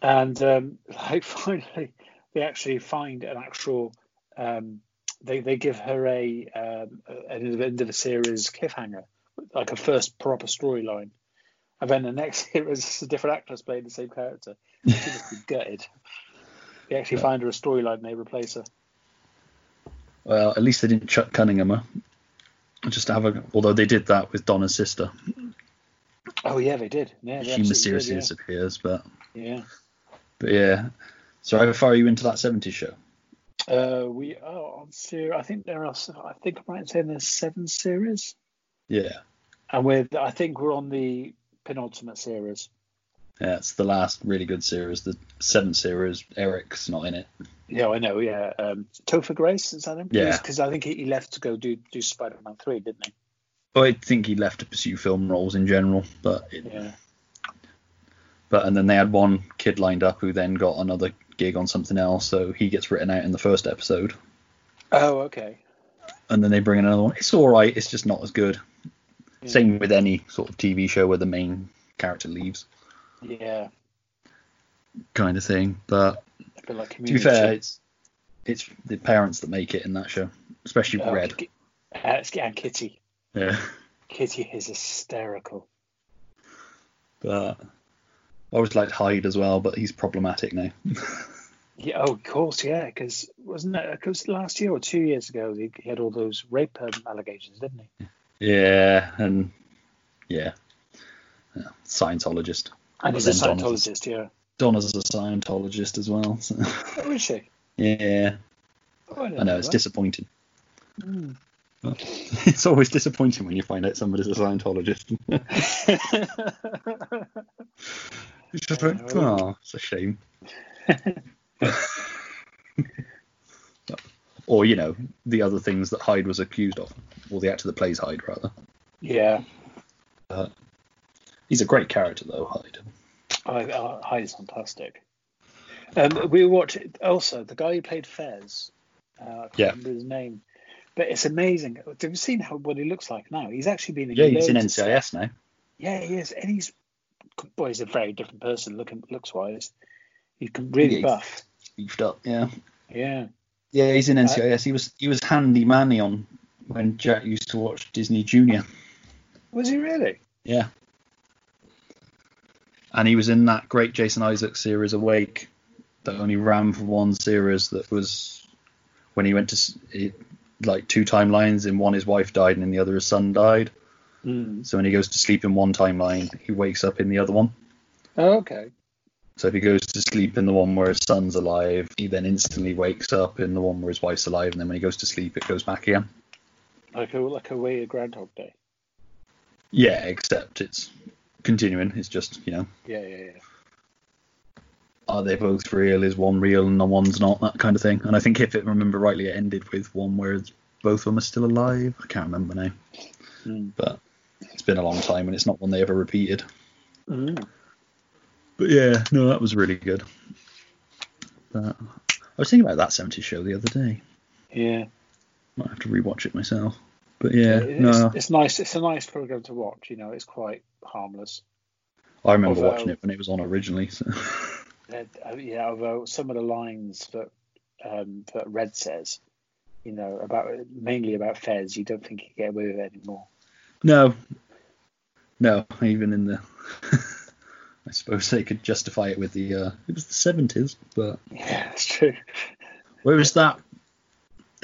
And 0.00 0.42
um, 0.42 0.78
like 0.88 1.24
finally, 1.24 1.92
they 2.34 2.42
actually 2.42 2.78
find 2.78 3.24
an 3.24 3.36
actual 3.36 3.94
um, 4.36 4.80
they 5.22 5.40
they 5.40 5.56
give 5.56 5.78
her 5.78 6.06
a 6.06 6.46
um, 6.54 7.02
an 7.30 7.62
end 7.62 7.80
of 7.80 7.88
a 7.88 7.92
series 7.92 8.50
cliffhanger, 8.50 9.04
like 9.54 9.72
a 9.72 9.76
first 9.76 10.18
proper 10.18 10.46
storyline, 10.46 11.10
and 11.80 11.90
then 11.90 12.02
the 12.02 12.12
next 12.12 12.48
it 12.54 12.64
was 12.66 13.02
a 13.02 13.06
different 13.06 13.36
actress 13.36 13.62
playing 13.62 13.84
the 13.84 13.90
same 13.90 14.10
character. 14.10 14.56
She 14.86 14.92
must 14.92 15.30
be 15.30 15.36
gutted. 15.46 15.86
They 16.88 16.96
actually 16.96 17.18
find 17.18 17.42
her 17.42 17.48
a 17.48 17.52
storyline 17.52 17.94
and 17.94 18.04
they 18.04 18.14
replace 18.14 18.54
her. 18.54 18.64
Well, 20.24 20.50
at 20.50 20.62
least 20.62 20.82
they 20.82 20.88
didn't 20.88 21.08
chuck 21.08 21.32
Cunningham. 21.32 21.70
huh? 21.70 21.80
Just 22.88 23.06
to 23.08 23.14
have 23.14 23.24
a. 23.24 23.42
Although 23.54 23.72
they 23.72 23.86
did 23.86 24.06
that 24.06 24.32
with 24.32 24.44
Donna's 24.44 24.74
sister. 24.74 25.10
Oh 26.44 26.58
yeah, 26.58 26.76
they 26.76 26.88
did. 26.88 27.12
Yeah, 27.22 27.42
they 27.42 27.56
she 27.56 27.62
mysteriously 27.62 28.14
did, 28.14 28.20
disappears, 28.20 28.78
but 28.78 29.04
yeah. 29.34 29.62
but 30.38 30.52
yeah. 30.52 30.88
So 31.42 31.58
how 31.58 31.72
far 31.72 31.90
are 31.90 31.94
you 31.94 32.06
into 32.06 32.24
that 32.24 32.34
70s 32.36 32.72
show? 32.72 32.94
Uh, 33.68 34.06
we 34.08 34.36
are 34.36 34.80
on 34.80 34.92
series. 34.92 35.32
I 35.34 35.42
think 35.42 35.64
there 35.64 35.84
are. 35.86 35.94
I 35.94 36.32
think 36.42 36.58
I'm 36.58 36.64
right 36.74 36.80
in 36.80 36.86
saying 36.86 37.06
there's 37.06 37.28
seven 37.28 37.66
series, 37.66 38.34
Yeah. 38.88 39.12
and 39.70 39.84
we're. 39.84 40.06
I 40.18 40.30
think 40.30 40.60
we're 40.60 40.74
on 40.74 40.90
the 40.90 41.34
penultimate 41.64 42.18
series. 42.18 42.68
Yeah, 43.40 43.56
it's 43.56 43.72
the 43.72 43.84
last 43.84 44.20
really 44.24 44.44
good 44.44 44.62
series. 44.62 45.02
The 45.02 45.16
seventh 45.40 45.76
series, 45.76 46.24
Eric's 46.36 46.88
not 46.88 47.04
in 47.06 47.14
it. 47.14 47.26
Yeah, 47.68 47.88
I 47.88 47.98
know. 47.98 48.20
Yeah, 48.20 48.52
um, 48.58 48.86
Topher 49.06 49.34
Grace 49.34 49.72
is 49.72 49.84
that 49.84 49.98
him? 49.98 50.08
Yeah. 50.12 50.36
Because 50.36 50.60
I 50.60 50.70
think 50.70 50.84
he, 50.84 51.04
left 51.04 51.32
to 51.32 51.40
go 51.40 51.56
do 51.56 51.76
do 51.90 52.00
Spider-Man 52.00 52.56
three, 52.62 52.78
didn't 52.78 53.06
he? 53.06 53.12
Well, 53.74 53.84
I 53.84 53.92
think 53.92 54.26
he 54.26 54.36
left 54.36 54.60
to 54.60 54.66
pursue 54.66 54.96
film 54.96 55.30
roles 55.30 55.56
in 55.56 55.66
general, 55.66 56.04
but 56.22 56.46
it, 56.52 56.64
Yeah. 56.72 56.92
but 58.50 58.66
and 58.66 58.76
then 58.76 58.86
they 58.86 58.94
had 58.94 59.10
one 59.10 59.42
kid 59.58 59.80
lined 59.80 60.04
up 60.04 60.20
who 60.20 60.32
then 60.32 60.54
got 60.54 60.78
another 60.78 61.10
gig 61.36 61.56
on 61.56 61.66
something 61.66 61.98
else, 61.98 62.24
so 62.26 62.52
he 62.52 62.68
gets 62.68 62.92
written 62.92 63.10
out 63.10 63.24
in 63.24 63.32
the 63.32 63.38
first 63.38 63.66
episode, 63.66 64.14
Oh, 64.92 65.22
okay. 65.22 65.58
and 66.30 66.44
then 66.44 66.52
they 66.52 66.60
bring 66.60 66.78
in 66.78 66.84
another 66.84 67.02
one. 67.02 67.14
It's 67.16 67.34
all 67.34 67.48
right. 67.48 67.76
It's 67.76 67.90
just 67.90 68.06
not 68.06 68.22
as 68.22 68.30
good. 68.30 68.60
Yeah. 69.44 69.50
Same 69.50 69.78
with 69.78 69.92
any 69.92 70.24
sort 70.28 70.48
of 70.48 70.56
TV 70.56 70.88
show 70.88 71.06
where 71.06 71.18
the 71.18 71.26
main 71.26 71.68
character 71.98 72.28
leaves, 72.28 72.64
Yeah. 73.22 73.68
kind 75.12 75.36
of 75.36 75.44
thing. 75.44 75.80
But 75.86 76.22
like 76.68 76.96
to 76.96 77.02
be 77.02 77.18
fair, 77.18 77.52
it's 77.52 77.78
it's 78.46 78.68
the 78.86 78.96
parents 78.96 79.40
that 79.40 79.50
make 79.50 79.74
it 79.74 79.84
in 79.84 79.92
that 79.94 80.10
show, 80.10 80.30
especially 80.64 81.02
Oh, 81.02 81.12
Red. 81.12 81.36
Ki- 81.36 81.50
uh, 81.94 82.22
and 82.40 82.56
Kitty. 82.56 83.00
Yeah. 83.34 83.56
Kitty 84.08 84.50
is 84.52 84.66
hysterical. 84.66 85.66
But 87.20 87.58
I 87.60 88.56
always 88.56 88.74
liked 88.74 88.92
Hyde 88.92 89.26
as 89.26 89.36
well, 89.36 89.60
but 89.60 89.76
he's 89.76 89.92
problematic 89.92 90.52
now. 90.52 90.70
Yeah, 91.76 92.02
oh, 92.06 92.12
of 92.12 92.22
course, 92.22 92.62
yeah. 92.62 92.86
Because 92.86 93.28
wasn't 93.44 93.74
it? 93.74 93.90
Because 93.90 94.28
last 94.28 94.60
year 94.60 94.70
or 94.70 94.78
two 94.78 95.00
years 95.00 95.28
ago, 95.28 95.52
he, 95.54 95.72
he 95.82 95.88
had 95.90 95.98
all 95.98 96.10
those 96.10 96.44
rape 96.48 96.78
um, 96.80 96.90
allegations, 97.04 97.58
didn't 97.58 97.80
he? 97.98 98.06
Yeah, 98.40 99.10
and 99.18 99.50
yeah. 100.28 100.52
yeah. 101.54 101.62
Scientologist. 101.84 102.70
And 103.02 103.14
he's 103.14 103.26
a 103.26 103.32
then 103.32 103.58
Donna's 103.58 103.84
Scientologist, 103.84 104.06
yeah. 104.06 104.26
Donna's 104.58 104.94
a 104.94 104.98
Scientologist 104.98 105.98
as 105.98 106.08
well. 106.08 106.38
So. 106.40 106.56
Oh, 106.58 107.10
is 107.10 107.22
she? 107.22 107.48
yeah, 107.76 108.36
Oh, 109.16 109.24
didn't 109.24 109.40
I 109.40 109.44
know 109.44 109.58
it's 109.58 109.68
disappointing. 109.68 110.26
Mm. 111.00 111.36
It's 112.46 112.64
always 112.64 112.88
disappointing 112.88 113.46
when 113.46 113.56
you 113.56 113.62
find 113.62 113.84
out 113.84 113.98
somebody's 113.98 114.26
a 114.26 114.30
Scientologist. 114.30 115.18
it's 118.54 118.66
just 118.66 118.82
like, 118.82 119.14
oh, 119.14 119.54
it's 119.60 119.74
a 119.74 119.78
shame. 119.78 120.16
or 124.46 124.64
you 124.64 124.76
know 124.76 124.96
the 125.26 125.42
other 125.42 125.58
things 125.58 125.90
that 125.90 126.00
Hyde 126.00 126.26
was 126.26 126.40
accused 126.40 126.78
of, 126.78 126.90
or 127.30 127.40
the 127.40 127.50
actor 127.50 127.68
that 127.68 127.76
plays 127.76 127.98
Hyde 127.98 128.26
rather. 128.26 128.50
yeah. 129.00 129.42
He's 131.48 131.60
a 131.60 131.66
great 131.66 131.88
character 131.88 132.24
though, 132.26 132.46
Hyde. 132.46 132.78
I, 133.46 133.70
I, 133.70 134.00
Hyde's 134.02 134.34
fantastic. 134.34 135.02
Um, 135.96 136.28
we 136.30 136.44
watched 136.46 136.78
also 137.02 137.44
the 137.44 137.54
guy 137.54 137.74
who 137.74 137.82
played 137.82 138.06
Fez. 138.06 138.72
Uh, 139.20 139.24
I 139.24 139.48
can't 139.48 139.58
Yeah. 139.58 139.70
remember 139.70 139.90
his 139.90 140.04
name, 140.04 140.40
but 140.96 141.08
it's 141.08 141.24
amazing. 141.26 141.78
Have 141.86 142.10
you 142.10 142.16
seen 142.16 142.40
how 142.40 142.56
what 142.56 142.76
he 142.78 142.84
looks 142.84 143.10
like 143.10 143.30
now? 143.30 143.48
He's 143.50 143.66
actually 143.66 143.94
been 143.94 144.10
in 144.10 144.16
Yeah, 144.16 144.26
he's 144.26 144.48
in. 144.48 144.56
NCIS 144.56 145.14
now. 145.14 145.30
Yeah, 145.78 146.00
he 146.00 146.16
is, 146.16 146.32
and 146.32 146.50
he's 146.50 146.72
boy, 147.56 147.68
he's 147.68 147.80
a 147.80 147.86
very 147.86 148.12
different 148.12 148.40
person 148.40 148.76
looking 148.76 149.04
looks 149.10 149.32
wise. 149.34 149.70
He's 150.38 150.50
really 150.58 150.96
Yeah, 150.96 151.02
buff. 151.02 151.42
Beefed 151.76 152.02
up, 152.02 152.20
yeah. 152.24 152.48
Yeah. 152.92 153.26
Yeah, 153.72 153.92
he's 153.92 154.08
in 154.08 154.16
NCIS. 154.16 154.64
He 154.64 154.72
was 154.72 154.92
he 154.98 155.08
was 155.08 155.20
handy 155.22 155.64
manny 155.64 156.00
on 156.00 156.26
when 156.68 156.96
Jack 156.96 157.24
used 157.24 157.50
to 157.50 157.58
watch 157.58 157.92
Disney 157.92 158.22
Junior. 158.22 158.64
Was 159.52 159.68
he 159.68 159.76
really? 159.76 160.18
Yeah. 160.44 160.68
And 162.92 163.08
he 163.08 163.16
was 163.16 163.28
in 163.28 163.46
that 163.46 163.68
great 163.68 163.92
Jason 163.92 164.22
Isaacs 164.22 164.60
series 164.60 164.92
Awake 164.92 165.48
that 166.04 166.20
only 166.20 166.36
ran 166.36 166.72
for 166.72 166.84
one 166.84 167.12
series 167.12 167.70
that 167.70 167.90
was 167.90 168.46
when 169.14 169.26
he 169.26 169.34
went 169.34 169.50
to 169.50 169.74
it, 169.92 170.14
like 170.64 170.86
two 170.86 171.04
timelines 171.04 171.66
in 171.66 171.78
one 171.78 171.92
his 171.92 172.06
wife 172.06 172.32
died 172.32 172.56
and 172.56 172.62
in 172.62 172.70
the 172.70 172.78
other 172.78 172.94
his 172.94 173.06
son 173.06 173.32
died. 173.32 173.70
Mm. 174.24 174.64
So 174.66 174.78
when 174.78 174.84
he 174.84 174.92
goes 174.92 175.08
to 175.08 175.18
sleep 175.18 175.44
in 175.44 175.54
one 175.54 175.72
timeline, 175.72 176.30
he 176.40 176.52
wakes 176.52 176.84
up 176.84 177.00
in 177.00 177.08
the 177.08 177.18
other 177.18 177.32
one. 177.32 177.52
Oh, 178.16 178.38
okay. 178.38 178.70
So 179.36 179.48
if 179.48 179.54
he 179.54 179.60
goes 179.60 179.80
to 179.80 180.00
sleep 180.00 180.38
in 180.38 180.46
the 180.46 180.52
one 180.52 180.76
where 180.76 180.88
his 180.88 180.98
son's 180.98 181.34
alive, 181.34 181.88
he 181.96 182.06
then 182.06 182.24
instantly 182.24 182.74
wakes 182.74 183.12
up 183.12 183.40
in 183.40 183.54
the 183.54 183.60
one 183.60 183.80
where 183.80 183.90
his 183.90 184.00
wife's 184.00 184.26
alive, 184.26 184.52
and 184.52 184.60
then 184.60 184.68
when 184.68 184.76
he 184.76 184.80
goes 184.80 184.98
to 184.98 185.06
sleep, 185.06 185.36
it 185.36 185.48
goes 185.48 185.64
back 185.64 185.88
again. 185.88 186.08
Like 186.94 187.14
a 187.14 187.18
like 187.18 187.50
a 187.50 187.56
way 187.56 187.82
of 187.82 187.88
Groundhog 187.88 188.28
Day. 188.36 188.54
Yeah, 189.70 190.04
except 190.04 190.60
it's 190.60 190.90
continuing. 191.42 191.92
It's 191.96 192.08
just 192.08 192.40
you 192.46 192.52
know, 192.52 192.66
Yeah, 192.86 193.00
yeah, 193.00 193.16
yeah. 193.16 194.60
are 195.08 195.22
they 195.24 195.34
both 195.36 195.72
real? 195.72 196.04
Is 196.04 196.16
one 196.16 196.40
real 196.40 196.66
and 196.66 196.78
the 196.80 196.84
one's 196.84 197.20
not? 197.20 197.40
That 197.40 197.58
kind 197.58 197.74
of 197.74 197.82
thing. 197.82 198.00
And 198.04 198.14
I 198.14 198.20
think 198.20 198.40
if 198.40 198.54
it 198.54 198.64
remember 198.64 198.98
rightly, 198.98 199.26
it 199.26 199.36
ended 199.36 199.68
with 199.70 199.92
one 199.94 200.16
where 200.16 200.40
both 200.82 201.00
of 201.00 201.04
them 201.06 201.18
are 201.18 201.22
still 201.22 201.44
alive. 201.44 201.94
I 202.02 202.06
can't 202.06 202.26
remember 202.26 202.54
now, 202.54 202.70
Mm. 203.44 203.72
but 203.76 203.98
it's 204.40 204.62
been 204.62 204.78
a 204.78 204.82
long 204.82 205.00
time, 205.00 205.26
and 205.26 205.34
it's 205.34 205.46
not 205.46 205.60
one 205.60 205.70
they 205.70 205.82
ever 205.82 205.94
repeated. 205.94 206.44
Mm. 207.08 207.46
But 208.56 208.70
yeah, 208.70 209.02
no, 209.10 209.26
that 209.26 209.40
was 209.40 209.56
really 209.56 209.76
good. 209.76 210.04
But 211.52 211.76
I 211.80 212.16
was 212.36 212.50
thinking 212.50 212.64
about 212.66 212.76
that 212.78 212.90
70s 212.90 213.24
show 213.24 213.42
the 213.42 213.54
other 213.54 213.68
day. 213.68 214.00
Yeah. 214.52 214.84
Might 215.56 215.68
have 215.68 215.78
to 215.80 215.88
rewatch 215.88 216.26
it 216.26 216.34
myself. 216.34 216.76
But 217.18 217.32
yeah, 217.34 217.58
it's, 217.58 217.80
no, 217.80 218.12
it's 218.14 218.30
nice. 218.30 218.60
It's 218.60 218.74
a 218.74 218.80
nice 218.80 219.06
program 219.06 219.42
to 219.44 219.54
watch. 219.54 219.88
You 219.88 219.96
know, 219.96 220.10
it's 220.10 220.24
quite 220.24 220.62
harmless. 220.84 221.42
I 222.24 222.32
remember 222.32 222.56
although- 222.56 222.70
watching 222.70 222.90
it 222.90 222.98
when 223.02 223.10
it 223.10 223.18
was 223.18 223.28
on 223.28 223.40
originally. 223.40 223.88
So. 223.88 224.06
Uh, 224.92 225.36
yeah, 225.36 225.66
although 225.66 226.04
some 226.04 226.28
of 226.28 226.36
the 226.36 226.42
lines 226.42 227.08
that 227.08 227.30
um, 227.84 228.24
that 228.34 228.46
Red 228.48 228.76
says, 228.76 229.18
you 229.82 229.92
know, 229.92 230.18
about 230.18 230.48
mainly 230.70 231.14
about 231.14 231.38
Fez, 231.38 231.76
you 231.76 231.84
don't 231.84 232.04
think 232.04 232.22
you 232.22 232.28
get 232.36 232.50
away 232.50 232.66
with 232.66 232.78
it 232.78 232.92
anymore. 232.94 233.26
No, 233.82 234.14
no, 235.40 235.66
even 235.82 236.12
in 236.12 236.26
the, 236.26 236.40
I 237.86 237.90
suppose 237.92 238.28
they 238.30 238.42
could 238.44 238.62
justify 238.62 239.08
it 239.08 239.18
with 239.18 239.32
the, 239.32 239.54
uh, 239.54 239.70
it 239.88 239.94
was 239.94 240.06
the 240.06 240.14
seventies, 240.14 240.76
but 240.94 241.18
Yeah, 241.30 241.70
it's 241.72 241.86
true. 241.86 242.14
where 243.02 243.16
was 243.16 243.32
that? 243.32 243.60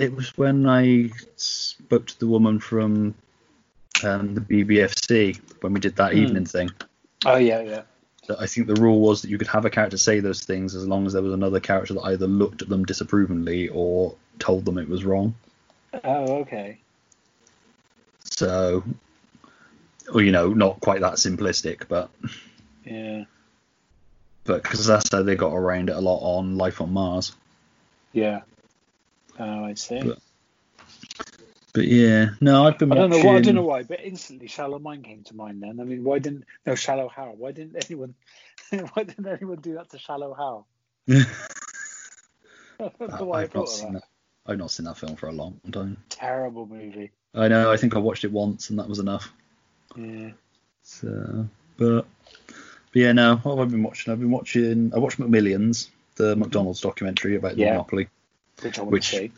It 0.00 0.14
was 0.14 0.36
when 0.38 0.66
I 0.66 1.10
spoke 1.36 2.06
to 2.06 2.18
the 2.18 2.26
woman 2.26 2.58
from 2.58 3.14
um, 4.02 4.34
the 4.34 4.40
BBFC 4.40 5.38
when 5.60 5.74
we 5.74 5.80
did 5.80 5.96
that 5.96 6.12
Hmm. 6.12 6.18
evening 6.18 6.46
thing. 6.46 6.70
Oh 7.26 7.36
yeah, 7.36 7.60
yeah. 7.60 7.82
I 8.38 8.46
think 8.46 8.66
the 8.68 8.74
rule 8.80 9.00
was 9.00 9.22
that 9.22 9.28
you 9.28 9.38
could 9.38 9.48
have 9.48 9.64
a 9.64 9.70
character 9.70 9.96
say 9.98 10.20
those 10.20 10.44
things 10.44 10.74
as 10.74 10.86
long 10.86 11.04
as 11.04 11.12
there 11.12 11.22
was 11.22 11.32
another 11.32 11.58
character 11.60 11.94
that 11.94 12.02
either 12.02 12.26
looked 12.26 12.62
at 12.62 12.68
them 12.68 12.84
disapprovingly 12.84 13.68
or 13.68 14.14
told 14.38 14.64
them 14.64 14.78
it 14.78 14.88
was 14.88 15.04
wrong. 15.04 15.34
Oh 16.04 16.36
okay. 16.36 16.78
So, 18.24 18.84
or 20.14 20.22
you 20.22 20.30
know, 20.32 20.50
not 20.54 20.80
quite 20.80 21.00
that 21.00 21.14
simplistic, 21.14 21.88
but 21.88 22.08
Yeah, 22.84 23.24
but 24.44 24.62
because 24.62 24.86
that's 24.86 25.10
how 25.12 25.22
they 25.22 25.34
got 25.34 25.52
around 25.52 25.90
it 25.90 25.96
a 25.96 26.00
lot 26.00 26.20
on 26.20 26.56
Life 26.56 26.80
on 26.80 26.92
Mars. 26.92 27.34
yeah. 28.12 28.42
Oh, 29.40 29.64
I 29.64 29.74
see. 29.74 30.00
But- 30.02 30.18
But 31.72 31.86
yeah, 31.86 32.30
no, 32.40 32.66
I've 32.66 32.78
been 32.78 32.90
I 32.92 32.96
don't 32.96 33.10
know. 33.10 33.16
watching. 33.18 33.30
Why, 33.30 33.36
I 33.36 33.40
don't 33.42 33.54
know 33.54 33.62
why, 33.62 33.82
but 33.84 34.00
instantly 34.04 34.48
Shallow 34.48 34.78
Mind 34.80 35.04
came 35.04 35.22
to 35.24 35.36
mind. 35.36 35.62
Then 35.62 35.78
I 35.80 35.84
mean, 35.84 36.02
why 36.02 36.18
didn't 36.18 36.44
no 36.66 36.74
Shallow 36.74 37.08
Hal? 37.08 37.34
Why 37.36 37.52
didn't 37.52 37.76
anyone? 37.88 38.14
why 38.92 39.04
didn't 39.04 39.26
anyone 39.26 39.58
do 39.60 39.74
that 39.74 39.88
to 39.90 39.98
Shallow 39.98 40.34
Hal? 40.34 40.66
I 42.80 42.90
don't 42.98 43.00
know 43.20 43.24
why 43.24 43.40
I 43.40 43.42
I've 43.42 43.54
not 43.54 43.68
seen 43.68 43.92
that. 43.94 44.02
I've 44.46 44.58
not 44.58 44.70
seen 44.72 44.86
that 44.86 44.96
film 44.98 45.14
for 45.16 45.28
a 45.28 45.32
long 45.32 45.60
time. 45.70 45.96
Terrible 46.08 46.66
movie. 46.66 47.10
I 47.34 47.46
know. 47.48 47.70
I 47.70 47.76
think 47.76 47.94
I 47.94 47.98
watched 47.98 48.24
it 48.24 48.32
once 48.32 48.70
and 48.70 48.78
that 48.78 48.88
was 48.88 48.98
enough. 48.98 49.32
Yeah. 49.96 50.30
So, 50.82 51.46
but, 51.76 52.06
but 52.48 52.56
yeah, 52.94 53.12
no. 53.12 53.36
What 53.36 53.58
have 53.58 53.68
I 53.68 53.70
been 53.70 53.82
watching? 53.82 54.12
I've 54.12 54.18
been 54.18 54.30
watching. 54.30 54.92
I 54.94 54.98
watched 54.98 55.20
McMillions, 55.20 55.88
the 56.16 56.34
McDonald's 56.36 56.80
documentary 56.80 57.36
about 57.36 57.56
the 57.56 57.64
monopoly. 57.66 58.08
Which 58.62 58.78
I 58.78 58.82
want 58.82 58.92
Which- 58.92 59.10
to 59.10 59.16
see. 59.16 59.32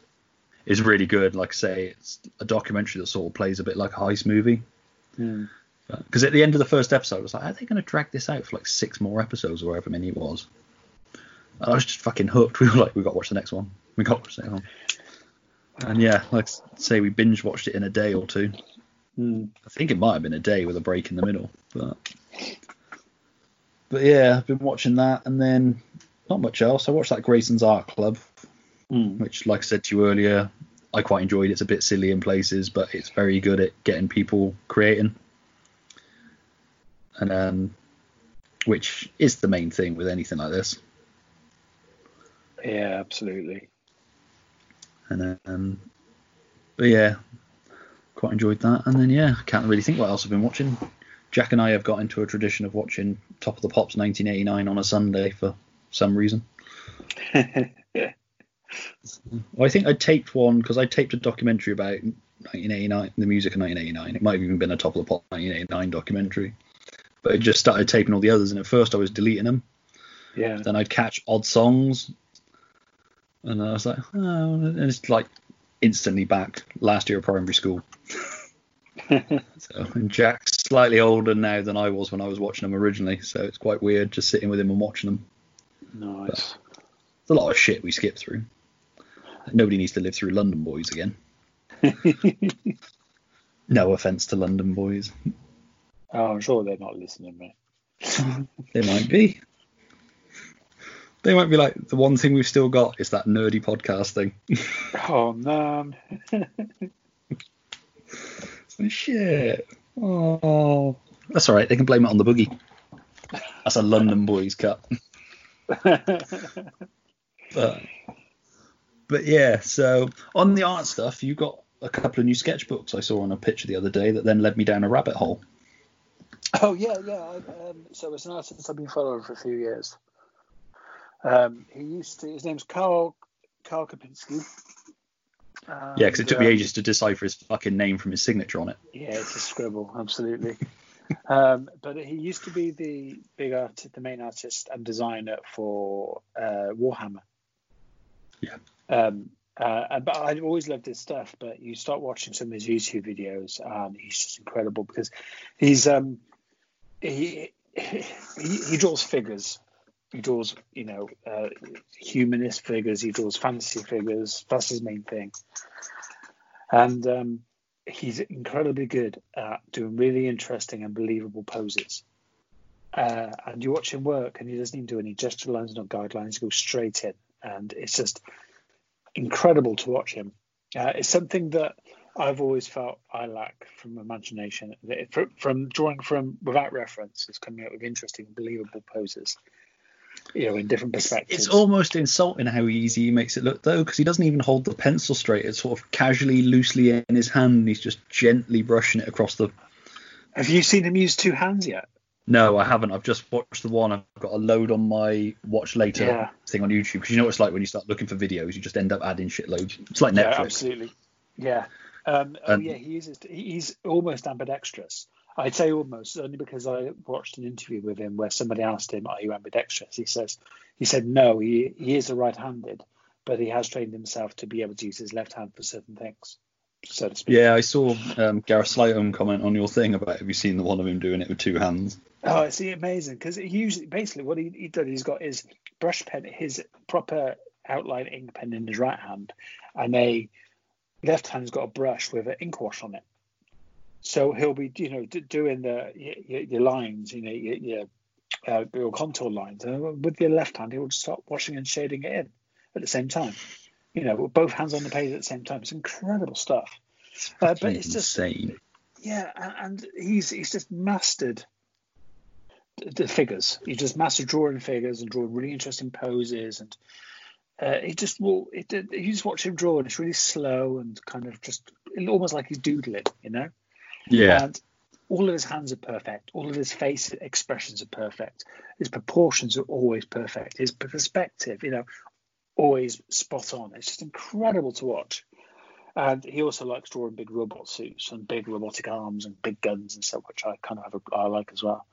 is 0.66 0.80
really 0.82 1.06
good. 1.06 1.34
Like 1.34 1.50
I 1.50 1.54
say, 1.54 1.86
it's 1.88 2.20
a 2.40 2.44
documentary 2.44 3.00
that 3.00 3.06
sort 3.08 3.30
of 3.30 3.34
plays 3.34 3.60
a 3.60 3.64
bit 3.64 3.76
like 3.76 3.92
a 3.96 4.00
heist 4.00 4.26
movie. 4.26 4.62
Hmm. 5.16 5.44
Because 5.88 6.24
at 6.24 6.32
the 6.32 6.42
end 6.42 6.54
of 6.54 6.58
the 6.58 6.64
first 6.64 6.92
episode, 6.92 7.18
I 7.18 7.20
was 7.22 7.34
like, 7.34 7.44
are 7.44 7.52
they 7.52 7.66
going 7.66 7.76
to 7.76 7.82
drag 7.82 8.10
this 8.12 8.30
out 8.30 8.46
for 8.46 8.56
like 8.56 8.66
six 8.66 9.00
more 9.00 9.20
episodes 9.20 9.62
or 9.62 9.72
however 9.74 9.90
many 9.90 10.08
it 10.08 10.16
was? 10.16 10.46
And 11.60 11.70
I 11.70 11.74
was 11.74 11.84
just 11.84 12.00
fucking 12.00 12.28
hooked. 12.28 12.60
We 12.60 12.68
were 12.70 12.76
like, 12.76 12.94
we 12.94 13.02
got 13.02 13.10
to 13.10 13.16
watch 13.16 13.28
the 13.28 13.34
next 13.34 13.52
one. 13.52 13.70
We 13.96 14.04
got 14.04 14.14
to 14.14 14.20
watch 14.20 14.36
the 14.36 14.42
next 14.42 14.52
one. 14.52 14.62
And 15.90 16.00
yeah, 16.00 16.22
like 16.30 16.48
I 16.48 16.78
say, 16.78 17.00
we 17.00 17.10
binge 17.10 17.44
watched 17.44 17.68
it 17.68 17.74
in 17.74 17.82
a 17.82 17.90
day 17.90 18.14
or 18.14 18.26
two. 18.26 18.52
Hmm. 19.16 19.46
I 19.66 19.68
think 19.68 19.90
it 19.90 19.98
might 19.98 20.14
have 20.14 20.22
been 20.22 20.32
a 20.32 20.38
day 20.38 20.64
with 20.64 20.76
a 20.76 20.80
break 20.80 21.10
in 21.10 21.16
the 21.16 21.26
middle, 21.26 21.50
but 21.74 21.96
but 23.90 24.02
yeah, 24.02 24.36
I've 24.38 24.46
been 24.46 24.58
watching 24.58 24.94
that, 24.94 25.26
and 25.26 25.40
then 25.40 25.82
not 26.30 26.40
much 26.40 26.62
else. 26.62 26.88
I 26.88 26.92
watched 26.92 27.10
that 27.10 27.22
Grayson's 27.22 27.62
Art 27.62 27.88
Club, 27.88 28.16
Hmm. 28.92 29.16
which, 29.16 29.46
like 29.46 29.60
I 29.60 29.62
said 29.62 29.84
to 29.84 29.96
you 29.96 30.06
earlier, 30.06 30.50
I 30.92 31.00
quite 31.00 31.22
enjoyed. 31.22 31.50
It's 31.50 31.62
a 31.62 31.64
bit 31.64 31.82
silly 31.82 32.10
in 32.10 32.20
places, 32.20 32.68
but 32.68 32.94
it's 32.94 33.08
very 33.08 33.40
good 33.40 33.58
at 33.58 33.70
getting 33.84 34.06
people 34.06 34.54
creating, 34.68 35.14
and 37.16 37.32
um, 37.32 37.74
which 38.66 39.10
is 39.18 39.36
the 39.36 39.48
main 39.48 39.70
thing 39.70 39.96
with 39.96 40.08
anything 40.08 40.36
like 40.36 40.50
this. 40.50 40.78
Yeah, 42.62 43.00
absolutely. 43.00 43.70
And 45.08 45.38
um, 45.46 45.80
but 46.76 46.88
yeah, 46.88 47.14
quite 48.14 48.32
enjoyed 48.32 48.60
that. 48.60 48.82
And 48.84 49.00
then 49.00 49.08
yeah, 49.08 49.36
can't 49.46 49.64
really 49.64 49.80
think 49.80 49.98
what 49.98 50.10
else 50.10 50.26
I've 50.26 50.30
been 50.30 50.42
watching. 50.42 50.76
Jack 51.30 51.52
and 51.52 51.62
I 51.62 51.70
have 51.70 51.82
got 51.82 52.00
into 52.00 52.20
a 52.20 52.26
tradition 52.26 52.66
of 52.66 52.74
watching 52.74 53.16
Top 53.40 53.56
of 53.56 53.62
the 53.62 53.70
Pops 53.70 53.96
1989 53.96 54.68
on 54.68 54.76
a 54.76 54.84
Sunday 54.84 55.30
for 55.30 55.54
some 55.90 56.14
reason. 56.14 56.44
Well, 59.52 59.66
I 59.66 59.68
think 59.68 59.86
I 59.86 59.92
taped 59.92 60.34
one 60.34 60.58
because 60.58 60.78
I 60.78 60.86
taped 60.86 61.14
a 61.14 61.16
documentary 61.16 61.72
about 61.72 62.02
1989, 62.02 63.12
the 63.16 63.26
music 63.26 63.54
of 63.54 63.60
1989. 63.60 64.16
It 64.16 64.22
might 64.22 64.32
have 64.32 64.42
even 64.42 64.58
been 64.58 64.70
a 64.70 64.76
Top 64.76 64.96
of 64.96 65.04
the 65.04 65.08
Pop 65.08 65.24
1989 65.28 65.90
documentary. 65.90 66.54
But 67.22 67.32
I 67.32 67.36
just 67.36 67.60
started 67.60 67.88
taping 67.88 68.14
all 68.14 68.20
the 68.20 68.30
others, 68.30 68.50
and 68.50 68.58
at 68.58 68.66
first 68.66 68.94
I 68.94 68.98
was 68.98 69.10
deleting 69.10 69.44
them. 69.44 69.62
yeah. 70.36 70.56
Then 70.56 70.76
I'd 70.76 70.90
catch 70.90 71.22
odd 71.28 71.46
songs, 71.46 72.10
and 73.44 73.62
I 73.62 73.72
was 73.72 73.86
like, 73.86 73.98
oh, 74.14 74.54
and 74.54 74.78
it's 74.80 75.08
like 75.08 75.26
instantly 75.80 76.24
back 76.24 76.62
last 76.80 77.08
year 77.08 77.18
of 77.18 77.24
primary 77.24 77.54
school. 77.54 77.82
so, 79.08 79.86
and 79.94 80.10
Jack's 80.10 80.62
slightly 80.64 81.00
older 81.00 81.34
now 81.34 81.62
than 81.62 81.76
I 81.76 81.90
was 81.90 82.10
when 82.10 82.20
I 82.20 82.28
was 82.28 82.40
watching 82.40 82.68
them 82.68 82.80
originally, 82.80 83.20
so 83.20 83.42
it's 83.42 83.58
quite 83.58 83.82
weird 83.82 84.12
just 84.12 84.28
sitting 84.28 84.48
with 84.48 84.60
him 84.60 84.70
and 84.70 84.80
watching 84.80 85.10
them. 85.10 85.24
Nice. 85.94 86.56
It's 87.22 87.30
a 87.30 87.34
lot 87.34 87.50
of 87.50 87.58
shit 87.58 87.82
we 87.82 87.92
skip 87.92 88.16
through. 88.16 88.42
Nobody 89.52 89.78
needs 89.78 89.92
to 89.92 90.00
live 90.00 90.14
through 90.14 90.30
London 90.30 90.62
Boys 90.62 90.90
again. 90.90 91.16
No 93.68 93.92
offense 93.94 94.26
to 94.26 94.36
London 94.36 94.74
Boys. 94.74 95.12
Oh, 96.12 96.26
I'm 96.26 96.40
sure 96.40 96.62
they're 96.62 96.76
not 96.76 96.98
listening, 96.98 97.38
mate. 97.38 97.56
They 98.74 98.82
might 98.82 99.08
be. 99.08 99.40
They 101.22 101.34
might 101.34 101.48
be 101.48 101.56
like 101.56 101.88
the 101.88 101.96
one 101.96 102.18
thing 102.18 102.34
we've 102.34 102.46
still 102.46 102.68
got 102.68 103.00
is 103.00 103.10
that 103.10 103.26
nerdy 103.26 103.62
podcast 103.62 104.10
thing. 104.10 104.34
Oh 105.08 105.32
man. 105.32 105.96
Oh, 108.80 108.88
shit. 108.88 109.66
Oh, 110.00 110.96
that's 111.30 111.48
all 111.48 111.54
right. 111.54 111.68
They 111.68 111.76
can 111.76 111.86
blame 111.86 112.04
it 112.04 112.10
on 112.10 112.18
the 112.18 112.24
boogie. 112.24 112.58
That's 113.64 113.76
a 113.76 113.82
London 113.82 114.26
Boys 114.26 114.54
cut. 114.54 114.84
But, 117.54 117.82
but 119.12 119.24
yeah. 119.24 119.60
So 119.60 120.08
on 120.34 120.54
the 120.54 120.64
art 120.64 120.86
stuff, 120.86 121.22
you 121.22 121.36
got 121.36 121.60
a 121.80 121.88
couple 121.88 122.20
of 122.20 122.26
new 122.26 122.34
sketchbooks 122.34 122.94
I 122.94 123.00
saw 123.00 123.22
on 123.22 123.30
a 123.30 123.36
picture 123.36 123.68
the 123.68 123.76
other 123.76 123.90
day 123.90 124.12
that 124.12 124.24
then 124.24 124.40
led 124.40 124.56
me 124.56 124.64
down 124.64 124.82
a 124.82 124.88
rabbit 124.88 125.14
hole. 125.14 125.40
oh 126.60 126.74
yeah, 126.74 126.96
yeah. 127.04 127.12
I, 127.12 127.36
um, 127.68 127.86
so 127.92 128.12
it's 128.14 128.26
an 128.26 128.32
artist 128.32 128.68
I've 128.68 128.76
been 128.76 128.88
following 128.88 129.22
for 129.22 129.34
a 129.34 129.36
few 129.36 129.52
years. 129.52 129.96
Um, 131.22 131.66
he 131.70 131.84
used 131.84 132.20
to. 132.20 132.32
His 132.32 132.44
name's 132.44 132.64
Karl 132.64 133.14
Karl 133.64 133.86
Kopinski. 133.86 134.44
Yeah, 135.68 135.92
because 135.96 136.20
it 136.20 136.28
took 136.28 136.40
me 136.40 136.46
ages 136.46 136.72
to 136.72 136.82
decipher 136.82 137.24
his 137.24 137.34
fucking 137.34 137.76
name 137.76 137.98
from 137.98 138.10
his 138.10 138.22
signature 138.22 138.60
on 138.60 138.68
it. 138.68 138.76
Yeah, 138.92 139.10
it's 139.10 139.36
a 139.36 139.38
scribble, 139.38 139.94
absolutely. 139.96 140.56
um, 141.28 141.70
but 141.82 141.96
he 141.96 142.16
used 142.16 142.44
to 142.44 142.50
be 142.50 142.72
the 142.72 143.20
big 143.36 143.52
artist, 143.52 143.92
the 143.94 144.00
main 144.00 144.20
artist 144.20 144.68
and 144.72 144.84
designer 144.84 145.36
for 145.54 146.22
uh, 146.36 146.72
Warhammer. 146.74 147.20
Yeah. 148.40 148.56
Um, 148.92 149.30
uh, 149.56 150.00
but 150.00 150.16
I 150.16 150.38
always 150.40 150.68
loved 150.68 150.86
his 150.86 150.98
stuff. 150.98 151.34
But 151.38 151.60
you 151.60 151.74
start 151.74 152.00
watching 152.00 152.34
some 152.34 152.48
of 152.48 152.52
his 152.52 152.66
YouTube 152.66 153.06
videos, 153.06 153.60
and 153.64 153.96
he's 153.98 154.18
just 154.18 154.38
incredible 154.38 154.84
because 154.84 155.10
he's 155.56 155.86
um, 155.88 156.18
he, 157.00 157.52
he 157.74 158.04
he 158.70 158.76
draws 158.76 159.02
figures. 159.02 159.58
He 160.10 160.20
draws, 160.20 160.54
you 160.74 160.84
know, 160.84 161.08
uh, 161.26 161.48
humanist 161.98 162.66
figures. 162.66 163.00
He 163.00 163.12
draws 163.12 163.36
fantasy 163.36 163.82
figures. 163.82 164.44
That's 164.48 164.68
his 164.68 164.82
main 164.82 165.02
thing. 165.02 165.32
And 166.70 167.06
um, 167.06 167.40
he's 167.86 168.20
incredibly 168.20 168.84
good 168.84 169.22
at 169.34 169.60
doing 169.70 169.96
really 169.96 170.28
interesting 170.28 170.84
and 170.84 170.94
believable 170.94 171.44
poses. 171.44 172.04
Uh, 172.92 173.30
and 173.46 173.64
you 173.64 173.72
watch 173.72 173.92
him 173.92 174.04
work, 174.04 174.40
and 174.40 174.50
he 174.50 174.58
doesn't 174.58 174.76
even 174.76 174.86
do 174.86 174.98
any 174.98 175.14
gesture 175.14 175.50
lines, 175.50 175.74
no 175.74 175.84
guidelines. 175.84 176.34
He 176.34 176.40
goes 176.40 176.56
straight 176.56 177.04
in, 177.04 177.14
and 177.42 177.72
it's 177.72 177.96
just 177.96 178.20
incredible 179.14 179.76
to 179.76 179.90
watch 179.90 180.12
him. 180.14 180.32
Uh, 180.74 180.92
it's 180.96 181.08
something 181.08 181.50
that 181.50 181.74
I've 182.16 182.40
always 182.40 182.66
felt 182.66 182.98
I 183.12 183.26
lack 183.26 183.66
from 183.76 183.98
imagination. 183.98 184.74
From 185.38 185.68
drawing 185.68 186.00
from 186.00 186.38
without 186.42 186.72
reference, 186.72 187.26
is 187.28 187.38
coming 187.38 187.64
up 187.64 187.72
with 187.72 187.82
interesting, 187.82 188.26
believable 188.34 188.82
poses. 188.92 189.36
You 190.34 190.50
know, 190.50 190.56
in 190.56 190.66
different 190.66 190.92
perspectives. 190.92 191.46
It's 191.46 191.54
almost 191.54 191.96
insulting 191.96 192.46
how 192.46 192.66
easy 192.66 193.06
he 193.06 193.10
makes 193.10 193.36
it 193.36 193.44
look, 193.44 193.62
though, 193.62 193.82
because 193.82 193.96
he 193.96 194.04
doesn't 194.04 194.24
even 194.24 194.40
hold 194.40 194.64
the 194.64 194.74
pencil 194.74 195.14
straight. 195.14 195.46
It's 195.46 195.60
sort 195.60 195.78
of 195.78 195.90
casually, 195.90 196.42
loosely 196.42 196.90
in 196.90 197.16
his 197.16 197.28
hand, 197.28 197.54
and 197.54 197.68
he's 197.68 197.80
just 197.80 197.98
gently 198.08 198.62
brushing 198.62 199.00
it 199.00 199.08
across 199.08 199.36
the. 199.36 199.48
Have 200.32 200.48
you 200.48 200.62
seen 200.62 200.84
him 200.84 200.96
use 200.96 201.16
two 201.16 201.32
hands 201.32 201.66
yet? 201.66 201.88
No, 202.26 202.56
I 202.56 202.64
haven't. 202.64 202.92
I've 202.92 203.02
just 203.02 203.30
watched 203.32 203.62
the 203.64 203.68
one. 203.68 203.90
I've 203.92 204.02
got 204.20 204.32
a 204.32 204.36
load 204.36 204.70
on 204.70 204.88
my 204.88 205.34
watch 205.46 205.74
later 205.74 206.04
Yeah. 206.06 206.28
thing 206.48 206.62
on 206.62 206.68
YouTube 206.70 206.92
because 206.94 207.10
you 207.10 207.16
know 207.16 207.24
what 207.24 207.30
it's 207.30 207.40
like 207.40 207.52
when 207.52 207.62
you 207.62 207.66
start 207.66 207.88
looking 207.88 208.06
for 208.06 208.14
videos, 208.16 208.54
you 208.54 208.60
just 208.60 208.76
end 208.76 208.92
up 208.92 209.02
adding 209.02 209.28
shitloads. 209.28 209.78
It's 209.90 210.00
like 210.00 210.14
Netflix. 210.14 210.16
Yeah, 210.36 210.40
absolutely. 210.40 210.92
Yeah. 211.36 211.64
Um, 212.06 212.36
oh 212.46 212.54
And- 212.54 212.62
yeah, 212.64 212.74
he 212.74 212.90
uses. 212.90 213.18
He's 213.28 213.76
almost 213.84 214.26
ambidextrous. 214.26 215.08
I'd 215.36 215.54
say 215.54 215.72
almost 215.72 216.18
only 216.18 216.36
because 216.36 216.66
I 216.66 216.90
watched 217.06 217.38
an 217.38 217.44
interview 217.44 217.80
with 217.80 217.98
him 217.98 218.16
where 218.16 218.30
somebody 218.30 218.62
asked 218.62 218.92
him, 218.92 219.06
"Are 219.06 219.20
you 219.20 219.32
ambidextrous?" 219.32 219.96
He 219.96 220.04
says, 220.04 220.38
"He 220.78 220.84
said 220.84 221.06
no. 221.06 221.38
He 221.38 221.72
he 221.78 221.96
is 221.96 222.10
a 222.10 222.14
right-handed, 222.14 222.82
but 223.24 223.40
he 223.40 223.48
has 223.48 223.66
trained 223.68 223.92
himself 223.94 224.36
to 224.36 224.46
be 224.46 224.60
able 224.62 224.74
to 224.74 224.86
use 224.86 224.98
his 224.98 225.12
left 225.14 225.32
hand 225.32 225.54
for 225.56 225.62
certain 225.62 225.96
things, 225.96 226.36
so 226.84 227.08
to 227.08 227.16
speak." 227.16 227.34
Yeah, 227.34 227.54
I 227.54 227.62
saw 227.62 227.96
um, 228.18 228.40
Gareth 228.40 228.66
Slightum 228.66 229.14
comment 229.14 229.42
on 229.42 229.54
your 229.54 229.68
thing 229.68 229.94
about 229.94 230.18
have 230.18 230.28
you 230.28 230.34
seen 230.34 230.56
the 230.58 230.62
one 230.64 230.80
of 230.80 230.86
him 230.86 230.98
doing 230.98 231.22
it 231.22 231.28
with 231.30 231.38
two 231.38 231.54
hands? 231.56 231.98
Oh, 232.24 232.42
it's 232.42 232.60
amazing 232.60 233.14
because 233.16 233.36
he 233.36 233.46
usually 233.48 233.86
basically 233.86 234.22
what 234.22 234.38
he, 234.38 234.50
he 234.54 234.68
did 234.68 234.86
he's 234.86 235.02
got 235.02 235.22
his 235.22 235.44
brush 235.80 236.04
pen, 236.06 236.24
his 236.24 236.64
proper 236.86 237.34
outline 237.68 238.06
ink 238.06 238.34
pen 238.34 238.52
in 238.52 238.66
his 238.66 238.78
right 238.78 238.98
hand, 238.98 239.32
and 239.74 239.94
a 239.96 240.28
left 241.02 241.26
hand's 241.26 241.50
got 241.50 241.64
a 241.64 241.68
brush 241.68 242.12
with 242.12 242.28
an 242.28 242.36
ink 242.40 242.60
wash 242.60 242.82
on 242.82 242.94
it. 242.94 243.02
So 244.02 244.32
he'll 244.32 244.54
be 244.54 244.70
you 244.76 244.90
know 244.90 245.04
d- 245.04 245.20
doing 245.20 245.62
the 245.62 245.92
your, 246.28 246.42
your 246.42 246.60
lines, 246.60 247.12
you 247.12 247.22
know 247.22 247.30
your 247.32 247.56
your, 247.56 247.84
uh, 248.46 248.64
your 248.72 248.92
contour 248.92 249.30
lines, 249.30 249.64
and 249.64 250.04
with 250.04 250.20
your 250.20 250.30
left 250.30 250.56
hand 250.58 250.72
he'll 250.72 250.90
start 250.90 251.22
washing 251.28 251.56
and 251.56 251.66
shading 251.66 252.04
it 252.04 252.12
in 252.12 252.30
at 252.76 252.82
the 252.82 252.86
same 252.88 253.08
time. 253.08 253.34
You 253.94 254.04
know, 254.04 254.16
with 254.16 254.32
both 254.32 254.52
hands 254.52 254.74
on 254.74 254.84
the 254.84 254.90
page 254.90 255.12
at 255.12 255.18
the 255.18 255.22
same 255.24 255.44
time. 255.44 255.62
It's 255.62 255.72
incredible 255.72 256.34
stuff. 256.34 256.70
Uh, 257.42 257.54
but 257.60 257.74
it's 257.74 257.88
just 257.92 258.16
insane. 258.18 258.56
yeah, 259.02 259.30
a- 259.36 259.64
and 259.64 259.84
he's 259.96 260.30
he's 260.30 260.50
just 260.50 260.70
mastered 260.70 261.44
the 262.78 263.08
figures. 263.08 263.58
He 263.66 263.74
just 263.74 263.96
mastered 263.96 264.28
drawing 264.28 264.60
figures 264.60 265.00
and 265.00 265.10
drawing 265.10 265.34
really 265.34 265.52
interesting 265.52 265.90
poses, 265.90 266.60
and 266.60 266.76
uh, 267.60 267.78
he 267.84 267.94
just 267.94 268.20
will. 268.20 268.48
It, 268.52 268.72
it, 268.72 268.92
you 268.92 269.12
just 269.12 269.24
watch 269.24 269.44
him 269.44 269.54
draw, 269.54 269.78
and 269.78 269.86
it's 269.86 269.98
really 269.98 270.12
slow 270.12 270.78
and 270.78 271.02
kind 271.04 271.26
of 271.26 271.40
just 271.40 271.70
almost 272.08 272.34
like 272.34 272.46
he's 272.46 272.58
doodling, 272.58 273.04
you 273.22 273.30
know. 273.30 273.48
Yeah, 274.08 274.44
And 274.44 274.60
all 275.08 275.28
of 275.28 275.32
his 275.32 275.44
hands 275.44 275.72
are 275.72 275.76
perfect. 275.76 276.30
All 276.32 276.48
of 276.48 276.54
his 276.54 276.72
face 276.72 277.12
expressions 277.12 277.82
are 277.82 277.86
perfect. 277.86 278.44
His 278.78 278.88
proportions 278.88 279.58
are 279.58 279.62
always 279.62 280.04
perfect. 280.04 280.58
His 280.58 280.72
perspective, 280.72 281.62
you 281.62 281.70
know, 281.70 281.84
always 282.56 283.00
spot 283.10 283.52
on. 283.54 283.72
It's 283.76 283.86
just 283.86 284.02
incredible 284.02 284.72
to 284.72 284.86
watch. 284.86 285.24
And 285.94 286.24
he 286.24 286.42
also 286.42 286.64
likes 286.64 286.88
drawing 286.90 287.14
big 287.14 287.30
robot 287.30 287.68
suits 287.68 288.10
and 288.10 288.26
big 288.26 288.48
robotic 288.48 288.88
arms 288.88 289.26
and 289.26 289.40
big 289.42 289.60
guns 289.60 289.94
and 289.94 290.02
stuff, 290.02 290.22
which 290.26 290.44
I 290.46 290.56
kind 290.62 290.78
of 290.78 290.84
have 290.84 290.94
a, 290.94 291.14
I 291.14 291.26
like 291.26 291.50
as 291.52 291.62
well. 291.62 291.86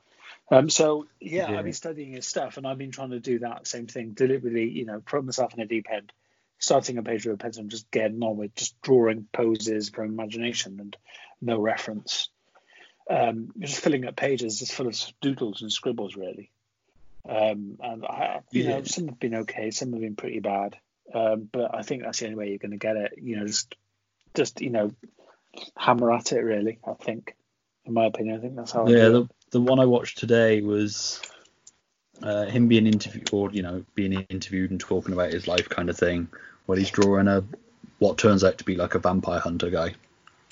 Um, 0.52 0.70
so 0.70 1.08
yeah, 1.20 1.52
Yeah. 1.52 1.60
I've 1.60 1.64
been 1.64 1.74
studying 1.74 2.14
his 2.14 2.28
stuff, 2.28 2.58
and 2.58 2.66
I've 2.66 2.78
been 2.78 2.92
trying 2.92 3.12
to 3.12 3.20
do 3.20 3.40
that 3.40 3.68
same 3.68 3.88
thing 3.88 4.12
deliberately. 4.12 4.70
You 4.70 4.86
know, 4.86 5.02
throw 5.08 5.22
myself 5.22 5.54
in 5.54 5.60
a 5.60 5.66
deep 5.66 5.88
end, 5.92 6.12
starting 6.58 6.98
a 6.98 7.04
page 7.04 7.26
with 7.26 7.36
a 7.36 7.38
pencil 7.38 7.62
and 7.62 7.72
just 7.72 7.90
getting 7.92 8.22
on 8.24 8.38
with 8.38 8.56
just 8.56 8.82
drawing 8.82 9.28
poses 9.32 9.90
from 9.90 10.06
imagination 10.06 10.80
and 10.80 10.98
no 11.42 11.60
reference. 11.60 12.30
Um, 13.10 13.52
just 13.58 13.80
filling 13.80 14.06
up 14.06 14.16
pages 14.16 14.60
just 14.60 14.74
full 14.74 14.88
of 14.88 14.96
doodles 15.22 15.62
and 15.62 15.72
scribbles, 15.72 16.16
really. 16.16 16.52
Um, 17.28 17.78
and 17.82 18.06
I, 18.06 18.42
you 18.52 18.68
know, 18.68 18.84
some 18.84 19.08
have 19.08 19.20
been 19.20 19.36
okay, 19.36 19.72
some 19.72 19.92
have 19.94 20.02
been 20.02 20.16
pretty 20.16 20.40
bad. 20.40 20.78
Um, 21.14 21.50
but 21.52 21.74
I 21.76 21.82
think 21.82 22.04
that's 22.04 22.20
the 22.20 22.26
only 22.26 22.38
way 22.38 22.50
you're 22.50 22.60
going 22.60 22.72
to 22.72 22.78
get 22.78 22.96
it. 22.96 23.14
You 23.22 23.38
know, 23.38 23.48
just, 23.48 23.76
just 24.36 24.62
you 24.62 24.70
know, 24.70 24.92
hammer 25.76 26.12
at 26.12 26.32
it. 26.32 26.40
Really, 26.40 26.80
I 26.86 26.94
think, 26.94 27.36
in 27.86 27.94
my 27.94 28.06
opinion, 28.06 28.38
I 28.38 28.42
think 28.42 28.56
that's 28.56 28.72
how. 28.72 28.86
I 28.86 28.92
Yeah, 28.92 29.24
the 29.52 29.62
one 29.62 29.80
I 29.80 29.86
watched 29.86 30.18
today 30.18 30.62
was 30.62 31.22
uh, 32.22 32.46
him 32.46 32.68
being 32.68 32.88
interviewed, 32.88 33.30
or 33.32 33.52
you 33.52 33.62
know, 33.62 33.84
being 33.96 34.14
interviewed 34.14 34.72
and 34.72 34.80
talking 34.80 35.14
about 35.14 35.32
his 35.32 35.48
life, 35.48 35.70
kind 35.70 35.90
of 35.90 35.98
thing. 35.98 36.28
Where 36.66 36.78
he's 36.78 36.92
drawing 36.92 37.28
a 37.28 37.44
what 38.00 38.18
turns 38.18 38.44
out 38.44 38.58
to 38.60 38.64
be 38.64 38.76
like 38.76 38.96
a 38.96 39.00
vampire 39.00 39.40
hunter 39.40 39.70
guy. 39.70 39.94